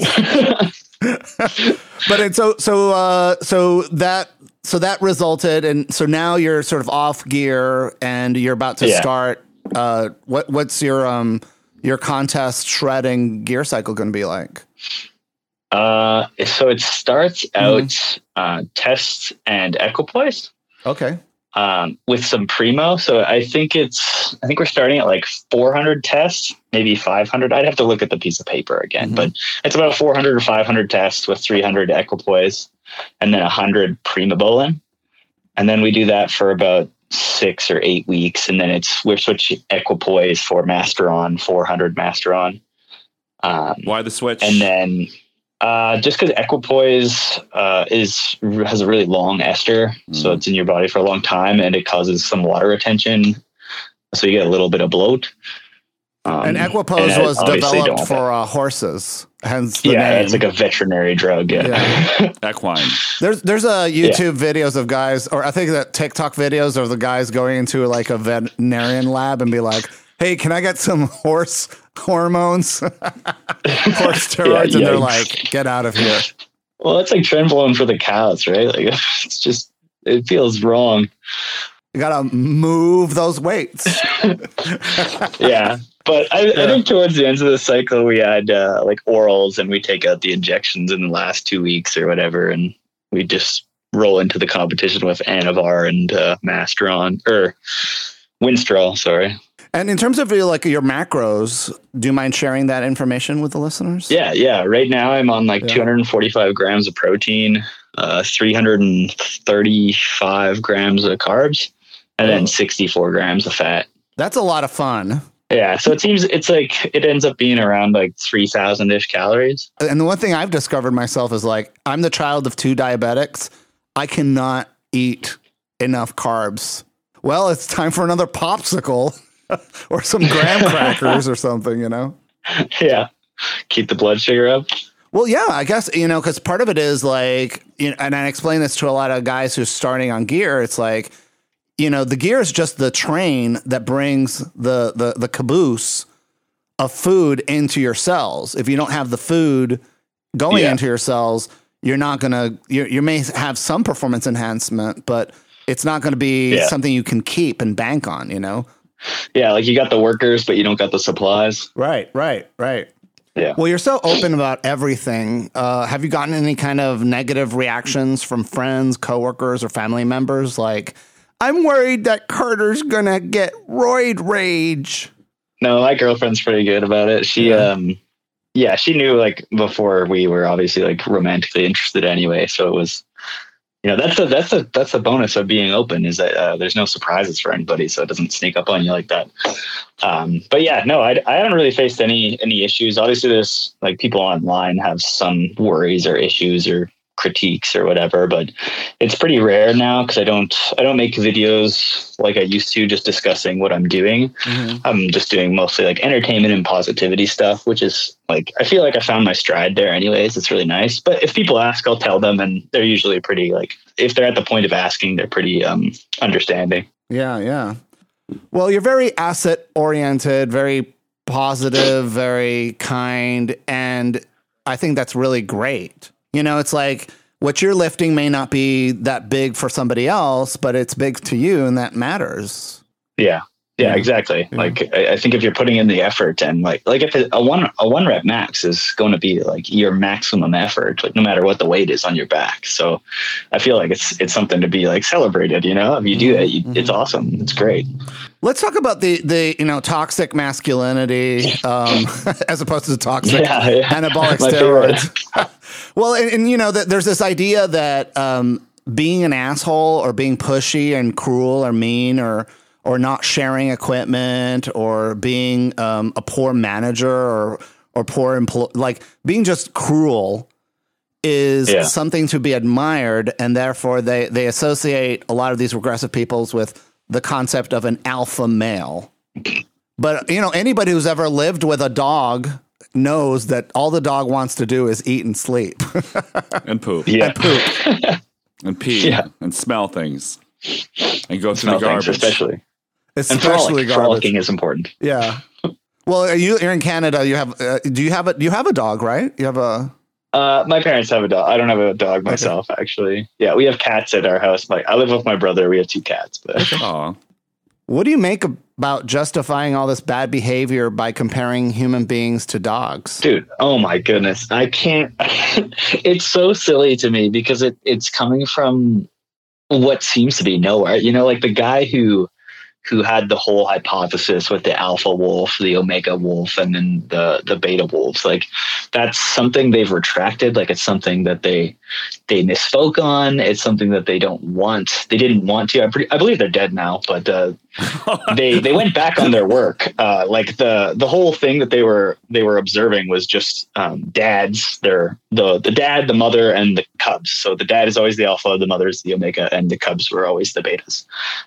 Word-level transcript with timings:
But 2.08 2.20
it's 2.20 2.36
so 2.36 2.54
so 2.58 2.90
uh, 2.90 3.36
so 3.42 3.82
that 3.92 4.30
so 4.64 4.78
that 4.78 5.00
resulted, 5.02 5.64
and 5.64 5.92
so 5.92 6.04
now 6.06 6.36
you're 6.36 6.62
sort 6.62 6.80
of 6.80 6.88
off 6.88 7.24
gear, 7.26 7.96
and 8.02 8.36
you're 8.36 8.52
about 8.54 8.76
to 8.78 8.88
Yeah. 8.88 9.00
start. 9.00 9.44
Uh, 9.74 10.10
what 10.26 10.48
what's 10.50 10.82
your 10.82 11.06
um 11.06 11.40
your 11.82 11.98
contest 11.98 12.66
shredding 12.66 13.44
gear 13.44 13.64
cycle 13.64 13.94
going 13.94 14.08
to 14.08 14.12
be 14.12 14.24
like? 14.24 14.62
Uh, 15.70 16.26
so 16.44 16.68
it 16.68 16.80
starts 16.80 17.46
out 17.54 18.20
uh, 18.36 18.62
tests 18.74 19.32
and 19.46 19.76
equipoise 19.80 20.50
Okay, 20.84 21.18
um, 21.54 21.98
with 22.06 22.24
some 22.24 22.46
primo. 22.46 22.96
So 22.96 23.22
I 23.24 23.44
think 23.44 23.76
it's 23.76 24.34
I 24.42 24.46
think 24.46 24.58
we're 24.58 24.66
starting 24.66 24.98
at 24.98 25.06
like 25.06 25.26
400 25.50 26.02
tests, 26.02 26.54
maybe 26.72 26.94
500. 26.96 27.52
I'd 27.52 27.64
have 27.64 27.76
to 27.76 27.84
look 27.84 28.02
at 28.02 28.10
the 28.10 28.18
piece 28.18 28.40
of 28.40 28.46
paper 28.46 28.78
again, 28.78 29.10
Mhm. 29.12 29.16
but 29.16 29.32
it's 29.64 29.74
about 29.74 29.94
400 29.94 30.34
or 30.36 30.40
500 30.40 30.88
tests 30.90 31.28
with 31.28 31.40
300 31.40 31.90
equipoise, 31.90 32.68
and 33.20 33.32
then 33.34 33.42
100 33.42 34.02
primobolan, 34.04 34.80
and 35.56 35.68
then 35.68 35.82
we 35.82 35.90
do 35.90 36.06
that 36.06 36.30
for 36.30 36.50
about 36.50 36.88
six 37.10 37.70
or 37.70 37.78
eight 37.82 38.06
weeks, 38.08 38.48
and 38.48 38.58
then 38.58 38.70
it's 38.70 39.04
we're 39.04 39.18
switching 39.18 39.58
equipoise 39.70 40.40
for 40.40 40.64
masteron, 40.64 41.38
400 41.38 41.94
masteron. 41.94 42.60
Um, 43.42 43.74
Why 43.84 44.00
the 44.02 44.10
switch? 44.10 44.42
and 44.42 44.60
then 44.60 45.08
uh, 45.62 45.98
just 46.00 46.18
because 46.20 46.34
equipoise 46.36 47.38
uh, 47.52 47.86
is 47.90 48.36
has 48.66 48.80
a 48.82 48.86
really 48.86 49.06
long 49.06 49.40
ester, 49.40 49.92
so 50.12 50.30
Mm. 50.30 50.36
it's 50.36 50.46
in 50.46 50.54
your 50.54 50.64
body 50.66 50.88
for 50.88 50.98
a 50.98 51.02
long 51.02 51.22
time, 51.22 51.60
and 51.60 51.74
it 51.74 51.86
causes 51.86 52.24
some 52.24 52.42
water 52.42 52.68
retention, 52.68 53.36
so 54.14 54.26
you 54.26 54.32
get 54.38 54.46
a 54.46 54.50
little 54.50 54.68
bit 54.68 54.80
of 54.82 54.90
bloat. 54.90 55.32
Um, 56.24 56.42
and 56.44 56.56
equipoise 56.56 57.12
I 57.12 57.22
was 57.22 57.36
developed 57.42 58.06
for 58.06 58.30
uh, 58.30 58.44
horses. 58.46 59.26
Hence 59.42 59.80
the 59.80 59.88
that. 59.88 59.94
yeah, 59.94 60.10
name. 60.10 60.22
it's 60.24 60.32
like 60.32 60.44
a 60.44 60.52
veterinary 60.52 61.16
drug. 61.16 61.50
Yeah, 61.50 62.32
Equine. 62.48 62.86
There's 63.20 63.42
there's 63.42 63.64
a 63.64 63.90
YouTube 63.90 64.36
videos 64.36 64.76
of 64.76 64.86
guys, 64.86 65.26
or 65.28 65.44
I 65.44 65.50
think 65.50 65.70
that 65.72 65.92
TikTok 65.94 66.36
videos 66.36 66.76
of 66.76 66.90
the 66.90 66.96
guys 66.96 67.32
going 67.32 67.56
into 67.58 67.84
like 67.88 68.10
a 68.10 68.18
veterinarian 68.18 69.06
lab 69.10 69.42
and 69.42 69.50
be 69.50 69.58
like, 69.58 69.84
"Hey, 70.18 70.36
can 70.36 70.52
I 70.52 70.60
get 70.60 70.78
some 70.78 71.02
horse 71.08 71.68
hormones, 71.98 72.80
horse 72.80 72.90
steroids?" 73.64 74.74
and 74.74 74.86
they're 74.86 74.98
like, 74.98 75.50
"Get 75.50 75.66
out 75.66 75.86
of 75.86 75.94
here." 75.96 76.20
well, 76.80 76.98
it's 76.98 77.12
like 77.12 77.22
trenbolone 77.22 77.76
for 77.76 77.84
the 77.84 77.98
cows, 77.98 78.46
right? 78.46 78.66
Like 78.66 78.94
it's 79.24 79.38
just 79.38 79.72
it 80.04 80.26
feels 80.26 80.62
wrong. 80.62 81.08
You 81.94 82.00
gotta 82.00 82.34
move 82.34 83.14
those 83.14 83.38
weights. 83.38 83.86
yeah. 85.38 85.78
But 86.04 86.32
I, 86.34 86.46
Yeah. 86.46 86.62
I 86.62 86.66
think 86.66 86.86
towards 86.86 87.14
the 87.14 87.26
end 87.26 87.40
of 87.40 87.46
the 87.50 87.58
cycle, 87.58 88.04
we 88.04 88.18
had 88.18 88.50
uh, 88.50 88.82
like 88.84 89.04
orals 89.04 89.58
and 89.58 89.70
we 89.70 89.80
take 89.80 90.06
out 90.06 90.22
the 90.22 90.32
injections 90.32 90.90
in 90.90 91.02
the 91.02 91.08
last 91.12 91.46
two 91.46 91.62
weeks 91.62 91.96
or 91.96 92.06
whatever. 92.06 92.48
And 92.50 92.74
we 93.12 93.22
just 93.24 93.64
roll 93.92 94.18
into 94.18 94.38
the 94.38 94.46
competition 94.46 95.06
with 95.06 95.18
Anavar 95.26 95.88
and 95.88 96.12
uh, 96.12 96.36
Masteron 96.44 97.20
or 97.28 97.54
Winstrol, 98.42 98.96
sorry. 98.96 99.38
And 99.74 99.88
in 99.88 99.96
terms 99.96 100.18
of 100.18 100.30
your, 100.30 100.44
like 100.44 100.66
your 100.66 100.82
macros, 100.82 101.72
do 101.98 102.08
you 102.08 102.12
mind 102.12 102.34
sharing 102.34 102.66
that 102.66 102.82
information 102.84 103.40
with 103.40 103.52
the 103.52 103.58
listeners? 103.58 104.10
Yeah. 104.10 104.32
Yeah. 104.32 104.64
Right 104.64 104.90
now 104.90 105.12
I'm 105.12 105.30
on 105.30 105.46
like 105.46 105.62
Yeah. 105.62 105.68
245 105.74 106.54
grams 106.54 106.86
of 106.86 106.94
protein, 106.94 107.64
uh, 107.96 108.22
335 108.22 110.60
grams 110.62 111.04
of 111.04 111.18
carbs, 111.18 111.70
and 112.18 112.28
Oh. 112.30 112.34
then 112.34 112.46
64 112.46 113.12
grams 113.12 113.46
of 113.46 113.54
fat. 113.54 113.86
That's 114.18 114.36
a 114.36 114.42
lot 114.42 114.62
of 114.64 114.70
fun. 114.70 115.22
Yeah. 115.50 115.78
So 115.78 115.90
it 115.90 116.02
seems 116.02 116.24
it's 116.24 116.50
like 116.50 116.84
it 116.94 117.06
ends 117.06 117.24
up 117.24 117.38
being 117.38 117.58
around 117.58 117.92
like 117.92 118.14
3,000 118.18 118.92
ish 118.92 119.06
calories. 119.08 119.70
And 119.80 119.98
the 119.98 120.04
one 120.04 120.18
thing 120.18 120.34
I've 120.34 120.50
discovered 120.50 120.92
myself 120.92 121.32
is 121.32 121.44
like 121.44 121.74
I'm 121.86 122.02
the 122.02 122.10
child 122.10 122.46
of 122.46 122.56
two 122.56 122.76
diabetics. 122.76 123.48
I 123.96 124.06
cannot 124.06 124.68
eat 124.92 125.38
enough 125.80 126.14
carbs. 126.16 126.84
Well, 127.22 127.48
it's 127.48 127.66
time 127.66 127.90
for 127.90 128.04
another 128.04 128.26
popsicle. 128.26 129.18
or 129.90 130.02
some 130.02 130.22
graham 130.22 130.60
crackers 130.70 131.28
or 131.28 131.36
something, 131.36 131.78
you 131.78 131.88
know? 131.88 132.14
yeah. 132.80 133.08
Keep 133.68 133.88
the 133.88 133.94
blood 133.94 134.20
sugar 134.20 134.48
up. 134.48 134.66
Well, 135.12 135.26
yeah, 135.26 135.44
I 135.50 135.64
guess, 135.64 135.90
you 135.94 136.08
know, 136.08 136.20
because 136.20 136.38
part 136.38 136.60
of 136.62 136.68
it 136.68 136.78
is 136.78 137.04
like, 137.04 137.64
you 137.78 137.90
know, 137.90 137.96
and 137.98 138.14
I 138.14 138.28
explain 138.28 138.60
this 138.60 138.76
to 138.76 138.88
a 138.88 138.92
lot 138.92 139.10
of 139.10 139.24
guys 139.24 139.54
who's 139.54 139.68
starting 139.68 140.10
on 140.10 140.24
gear. 140.24 140.62
It's 140.62 140.78
like, 140.78 141.10
you 141.76 141.90
know, 141.90 142.04
the 142.04 142.16
gear 142.16 142.40
is 142.40 142.50
just 142.52 142.78
the 142.78 142.90
train 142.90 143.58
that 143.66 143.84
brings 143.84 144.38
the, 144.54 144.92
the, 144.96 145.14
the 145.16 145.28
caboose 145.28 146.06
of 146.78 146.92
food 146.92 147.40
into 147.40 147.80
your 147.80 147.94
cells. 147.94 148.54
If 148.54 148.68
you 148.68 148.76
don't 148.76 148.90
have 148.92 149.10
the 149.10 149.18
food 149.18 149.80
going 150.36 150.62
Yeah. 150.62 150.70
into 150.70 150.86
your 150.86 150.98
cells, 150.98 151.48
you're 151.82 151.96
not 151.98 152.20
going 152.20 152.32
to, 152.32 152.56
you, 152.68 152.84
you 152.86 153.02
may 153.02 153.18
have 153.34 153.58
some 153.58 153.84
performance 153.84 154.26
enhancement, 154.26 155.04
but 155.04 155.32
it's 155.66 155.84
not 155.84 156.00
going 156.00 156.12
to 156.12 156.16
be 156.18 156.54
Yeah. 156.56 156.66
something 156.68 156.92
you 156.92 157.02
can 157.02 157.20
keep 157.22 157.60
and 157.60 157.76
bank 157.76 158.06
on, 158.06 158.30
you 158.30 158.40
know? 158.40 158.66
Yeah, 159.34 159.52
like 159.52 159.64
you 159.66 159.74
got 159.74 159.90
the 159.90 160.00
workers, 160.00 160.44
but 160.44 160.56
you 160.56 160.62
don't 160.64 160.78
got 160.78 160.92
the 160.92 160.98
supplies. 160.98 161.70
Right, 161.74 162.10
right, 162.14 162.48
right. 162.58 162.88
Yeah. 163.34 163.54
Well, 163.56 163.66
you're 163.66 163.78
so 163.78 163.98
open 164.04 164.34
about 164.34 164.64
everything. 164.64 165.50
Uh, 165.54 165.86
have 165.86 166.04
you 166.04 166.10
gotten 166.10 166.34
any 166.34 166.54
kind 166.54 166.80
of 166.80 167.02
negative 167.02 167.54
reactions 167.54 168.22
from 168.22 168.44
friends, 168.44 168.98
coworkers, 168.98 169.64
or 169.64 169.70
family 169.70 170.04
members? 170.04 170.58
Like, 170.58 170.94
I'm 171.40 171.64
worried 171.64 172.04
that 172.04 172.28
Carter's 172.28 172.82
gonna 172.82 173.20
get 173.20 173.54
roid 173.68 174.26
rage. 174.28 175.10
No, 175.62 175.80
my 175.80 175.94
girlfriend's 175.94 176.42
pretty 176.42 176.64
good 176.64 176.84
about 176.84 177.08
it. 177.08 177.24
She 177.24 177.50
Yeah. 177.50 177.70
um 177.70 177.96
yeah, 178.54 178.76
she 178.76 178.92
knew 178.92 179.14
like 179.14 179.46
before 179.56 180.04
we 180.04 180.26
were 180.26 180.44
obviously 180.46 180.82
like 180.82 181.06
romantically 181.06 181.64
interested 181.64 182.04
anyway, 182.04 182.46
so 182.46 182.68
it 182.68 182.74
was 182.74 183.02
you 183.82 183.90
know, 183.90 183.96
that's 183.96 184.18
a 184.18 184.26
that's 184.26 184.52
a 184.52 184.62
that's 184.72 184.94
a 184.94 185.00
bonus 185.00 185.34
of 185.34 185.48
being 185.48 185.72
open 185.72 186.06
is 186.06 186.16
that 186.16 186.34
uh, 186.34 186.56
there's 186.56 186.76
no 186.76 186.84
surprises 186.84 187.40
for 187.40 187.52
anybody, 187.52 187.88
so 187.88 188.02
it 188.02 188.08
doesn't 188.08 188.32
sneak 188.32 188.56
up 188.56 188.68
on 188.68 188.84
you 188.84 188.92
like 188.92 189.08
that. 189.08 189.28
Um, 190.02 190.40
but 190.50 190.62
yeah, 190.62 190.84
no, 190.86 191.00
I, 191.00 191.20
I 191.26 191.34
haven't 191.34 191.54
really 191.54 191.72
faced 191.72 192.00
any 192.00 192.40
any 192.40 192.62
issues. 192.62 192.96
Obviously, 192.96 193.30
there's 193.30 193.74
like 193.82 193.98
people 193.98 194.20
online 194.20 194.78
have 194.78 195.02
some 195.02 195.50
worries 195.58 196.06
or 196.06 196.14
issues 196.14 196.68
or 196.68 196.90
critiques 197.22 197.76
or 197.76 197.84
whatever, 197.84 198.26
but 198.26 198.50
it's 198.98 199.14
pretty 199.14 199.38
rare 199.38 199.72
now 199.72 200.02
because 200.02 200.18
I 200.18 200.24
don't 200.24 200.54
I 200.76 200.82
don't 200.82 200.96
make 200.96 201.14
videos 201.14 202.18
like 202.18 202.36
I 202.36 202.40
used 202.40 202.72
to, 202.72 202.86
just 202.86 203.06
discussing 203.06 203.60
what 203.60 203.72
I'm 203.72 203.88
doing. 203.88 204.34
I'm 204.84 205.10
just 205.10 205.30
doing 205.30 205.54
mostly 205.54 205.84
like 205.84 206.00
entertainment 206.00 206.52
and 206.52 206.64
positivity 206.64 207.26
stuff, 207.26 207.66
which 207.66 207.80
is 207.80 208.16
like 208.28 208.52
I 208.58 208.64
feel 208.64 208.82
like 208.82 208.96
I 208.96 209.00
found 209.00 209.24
my 209.24 209.32
stride 209.32 209.76
there 209.76 209.92
anyways. 209.92 210.36
It's 210.36 210.50
really 210.50 210.64
nice. 210.64 211.00
But 211.00 211.22
if 211.22 211.32
people 211.32 211.58
ask, 211.60 211.86
I'll 211.86 211.96
tell 211.96 212.18
them 212.20 212.40
and 212.40 212.68
they're 212.72 212.84
usually 212.84 213.20
pretty 213.20 213.52
like 213.52 213.74
if 213.96 214.14
they're 214.14 214.26
at 214.26 214.34
the 214.34 214.44
point 214.44 214.66
of 214.66 214.72
asking, 214.72 215.16
they're 215.16 215.26
pretty 215.28 215.64
um 215.64 215.92
understanding. 216.20 216.86
Yeah, 217.08 217.38
yeah. 217.38 217.74
Well, 218.50 218.70
you're 218.70 218.80
very 218.80 219.16
asset 219.16 219.68
oriented, 219.74 220.50
very 220.50 220.94
positive, 221.26 222.10
very 222.10 222.72
kind, 222.78 223.54
and 223.68 224.24
I 224.64 224.76
think 224.76 224.96
that's 224.96 225.14
really 225.14 225.42
great. 225.42 226.11
You 226.32 226.42
know, 226.42 226.58
it's 226.58 226.72
like 226.72 227.10
what 227.40 227.60
you're 227.60 227.74
lifting 227.74 228.14
may 228.14 228.28
not 228.28 228.50
be 228.50 228.92
that 228.92 229.28
big 229.28 229.56
for 229.56 229.68
somebody 229.68 230.08
else, 230.08 230.56
but 230.56 230.74
it's 230.74 230.94
big 230.94 231.20
to 231.24 231.36
you, 231.36 231.66
and 231.66 231.76
that 231.78 231.94
matters. 231.94 232.82
Yeah. 233.16 233.42
Yeah, 233.78 233.94
exactly. 233.96 234.48
Yeah. 234.52 234.58
Like 234.58 234.94
I, 234.94 235.16
think 235.16 235.34
if 235.34 235.42
you're 235.42 235.54
putting 235.54 235.76
in 235.76 235.88
the 235.88 236.02
effort 236.02 236.42
and 236.42 236.62
like 236.62 236.82
like 236.86 237.02
if 237.02 237.14
a 237.14 237.42
one 237.42 237.70
a 237.78 237.88
one 237.88 238.06
rep 238.06 238.22
max 238.22 238.64
is 238.64 238.92
going 238.96 239.12
to 239.12 239.18
be 239.18 239.42
like 239.42 239.70
your 239.70 239.92
maximum 239.92 240.54
effort, 240.54 241.02
like 241.02 241.16
no 241.16 241.22
matter 241.22 241.42
what 241.42 241.58
the 241.58 241.64
weight 241.64 241.88
is 241.88 242.04
on 242.04 242.14
your 242.14 242.26
back. 242.26 242.66
So 242.66 243.00
I 243.50 243.58
feel 243.58 243.76
like 243.76 243.90
it's 243.90 244.20
it's 244.20 244.32
something 244.32 244.60
to 244.60 244.68
be 244.68 244.86
like 244.86 245.04
celebrated. 245.04 245.64
You 245.64 245.74
know, 245.74 245.96
if 245.96 246.04
you 246.04 246.16
do 246.16 246.34
mm-hmm. 246.34 246.42
it, 246.42 246.50
you, 246.50 246.60
it's 246.74 246.90
mm-hmm. 246.90 247.00
awesome. 247.00 247.34
It's 247.40 247.54
great. 247.54 247.86
Let's 248.44 248.60
talk 248.60 248.74
about 248.74 249.00
the 249.00 249.20
the 249.22 249.54
you 249.58 249.64
know 249.64 249.78
toxic 249.80 250.34
masculinity 250.34 251.52
um, 251.64 252.06
as 252.48 252.60
opposed 252.60 252.86
to 252.86 252.96
toxic 252.96 253.40
Yeah, 253.40 253.68
yeah. 253.68 253.88
anabolic 253.88 254.38
steroids. 254.38 255.92
well, 255.94 256.14
and, 256.14 256.28
and 256.30 256.50
you 256.50 256.56
know 256.56 256.72
that 256.72 256.88
there's 256.88 257.04
this 257.04 257.20
idea 257.22 257.68
that 257.68 258.16
um, 258.16 258.66
being 258.92 259.22
an 259.22 259.32
asshole 259.32 260.00
or 260.04 260.12
being 260.12 260.36
pushy 260.36 260.98
and 260.98 261.16
cruel 261.16 261.64
or 261.64 261.72
mean 261.72 262.18
or 262.18 262.48
or 262.84 262.98
not 262.98 263.24
sharing 263.24 263.70
equipment 263.70 264.68
or 264.74 265.14
being 265.14 265.78
um, 265.78 266.12
a 266.16 266.22
poor 266.22 266.52
manager 266.52 267.08
or 267.08 267.60
or 267.94 268.02
poor 268.04 268.34
employee, 268.34 268.72
like 268.74 269.02
being 269.24 269.44
just 269.44 269.72
cruel 269.72 270.48
is 271.22 271.70
Yeah. 271.72 271.84
something 271.84 272.26
to 272.28 272.40
be 272.40 272.54
admired, 272.54 273.32
and 273.38 273.56
therefore 273.56 274.02
they 274.02 274.26
they 274.26 274.48
associate 274.48 275.24
a 275.28 275.32
lot 275.34 275.52
of 275.52 275.58
these 275.58 275.72
regressive 275.74 276.10
peoples 276.10 276.52
with 276.52 276.88
the 277.12 277.20
concept 277.20 277.72
of 277.72 277.84
an 277.84 277.98
alpha 278.04 278.48
male. 278.48 279.12
But 279.98 280.30
you 280.30 280.40
know, 280.40 280.50
anybody 280.50 280.90
who's 280.92 281.06
ever 281.06 281.28
lived 281.28 281.64
with 281.64 281.80
a 281.80 281.88
dog 281.88 282.48
knows 282.94 283.46
that 283.48 283.70
all 283.74 283.90
the 283.90 284.00
dog 284.00 284.28
wants 284.30 284.54
to 284.56 284.66
do 284.66 284.88
is 284.88 285.06
eat 285.06 285.24
and 285.24 285.36
sleep 285.36 285.76
and 286.66 286.80
poop 286.82 287.06
Yeah. 287.06 287.26
and 287.26 287.34
poop. 287.36 288.20
and 288.64 288.78
pee 288.80 289.08
Yeah. 289.08 289.26
and 289.40 289.54
smell 289.54 289.88
things 289.88 290.38
and 291.28 291.40
go 291.40 291.54
through 291.54 291.70
Smell 291.70 291.78
the 291.80 291.86
garbage. 291.86 292.08
especially. 292.08 292.52
And 292.54 292.62
Especially 293.16 293.46
frolic. 293.84 293.88
garbage. 293.88 293.94
Frolicking 293.94 294.36
is 294.36 294.48
important. 294.48 294.94
Yeah. 295.00 295.40
Well, 296.06 296.22
are 296.22 296.34
you, 296.34 296.58
you're 296.60 296.72
in 296.72 296.80
Canada. 296.80 297.24
You 297.26 297.36
have. 297.36 297.60
Uh, 297.60 297.78
do 297.80 298.02
you 298.02 298.10
have 298.10 298.26
a? 298.26 298.34
You 298.38 298.50
have 298.50 298.66
a 298.66 298.72
dog, 298.72 299.02
right? 299.02 299.32
You 299.38 299.44
have 299.46 299.56
a. 299.58 299.94
Uh, 300.32 300.64
my 300.66 300.82
parents 300.82 301.10
have 301.10 301.24
a 301.24 301.28
dog. 301.28 301.48
I 301.48 301.56
don't 301.56 301.68
have 301.68 301.78
a 301.78 301.94
dog 301.94 302.24
myself, 302.24 302.70
actually. 302.70 303.28
Yeah, 303.38 303.54
we 303.54 303.64
have 303.66 303.78
cats 303.78 304.14
at 304.14 304.24
our 304.24 304.38
house. 304.38 304.70
Like 304.70 304.86
I 304.86 304.94
live 304.94 305.10
with 305.10 305.24
my 305.24 305.36
brother. 305.36 305.68
We 305.68 305.78
have 305.78 305.88
two 305.88 306.00
cats, 306.00 306.38
but 306.38 306.72
Aw. 306.80 307.14
What 307.86 308.04
do 308.04 308.10
you 308.10 308.16
make 308.16 308.44
about 308.78 309.06
justifying 309.06 309.74
all 309.74 309.86
this 309.86 310.00
bad 310.00 310.30
behavior 310.30 310.88
by 310.88 311.12
comparing 311.12 311.70
human 311.70 312.06
beings 312.06 312.46
to 312.46 312.58
dogs? 312.58 313.20
dude, 313.20 313.46
oh 313.60 313.78
my 313.78 313.98
goodness, 313.98 314.50
I 314.50 314.68
can't. 314.68 315.12
it's 315.18 316.24
so 316.24 316.54
silly 316.54 316.96
to 316.96 317.10
me 317.10 317.28
because 317.28 317.60
it 317.60 317.76
it's 317.84 318.08
coming 318.08 318.46
from 318.46 319.08
what 319.68 320.02
seems 320.02 320.38
to 320.38 320.44
be 320.44 320.58
nowhere. 320.58 320.96
You 320.96 321.12
know, 321.12 321.26
like 321.26 321.42
the 321.42 321.52
guy 321.52 321.84
who 321.84 322.28
who 322.88 323.02
had 323.02 323.28
the 323.28 323.36
whole 323.36 323.66
hypothesis 323.66 324.50
with 324.50 324.64
the 324.64 324.78
alpha 324.78 325.14
wolf, 325.14 325.56
the 325.60 325.76
omega 325.76 326.16
wolf, 326.16 326.58
and 326.58 326.74
then 326.74 327.04
the 327.08 327.42
the 327.46 327.56
beta 327.56 327.86
wolves. 327.86 328.24
Like 328.24 328.46
that's 328.90 329.18
something 329.18 329.70
they've 329.70 329.90
retracted. 329.90 330.56
Like 330.56 330.70
it's 330.70 330.82
something 330.82 331.22
that 331.24 331.42
they 331.42 331.76
they 332.26 332.42
misspoke 332.42 333.02
on. 333.02 333.38
It's 333.38 333.62
something 333.62 333.90
that 333.90 334.06
they 334.06 334.18
don't 334.18 334.42
want. 334.42 335.06
They 335.10 335.16
didn't 335.16 335.46
want 335.46 335.70
to. 335.70 335.82
I, 335.82 335.90
I 336.10 336.18
believe 336.18 336.38
they're 336.38 336.48
dead 336.48 336.72
now, 336.72 337.00
but 337.06 337.28
uh, 337.28 337.52
they 338.36 338.58
they 338.58 338.72
went 338.72 338.94
back 338.94 339.20
on 339.20 339.30
their 339.30 339.46
work. 339.46 339.92
Uh, 339.98 340.24
like 340.28 340.56
the 340.56 340.94
the 340.96 341.08
whole 341.08 341.32
thing 341.32 341.60
that 341.60 341.70
they 341.70 341.84
were 341.84 342.18
they 342.30 342.42
were 342.42 342.58
observing 342.58 343.08
was 343.08 343.26
just 343.26 343.68
um, 343.76 344.02
dads. 344.10 344.78
They're 344.78 345.18
the 345.30 345.58
the 345.58 345.70
dad, 345.70 346.08
the 346.08 346.14
mother, 346.14 346.52
and 346.52 346.78
the 346.78 346.86
cubs. 347.02 347.30
So 347.30 347.54
the 347.54 347.64
dad 347.64 347.88
is 347.88 347.96
always 347.96 348.16
the 348.16 348.24
alpha, 348.24 348.56
the 348.58 348.66
mother 348.66 348.88
is 348.88 349.02
the 349.02 349.14
omega, 349.14 349.52
and 349.54 349.70
the 349.70 349.78
cubs 349.78 350.10
were 350.10 350.26
always 350.26 350.52
the 350.52 350.62
betas. 350.62 351.04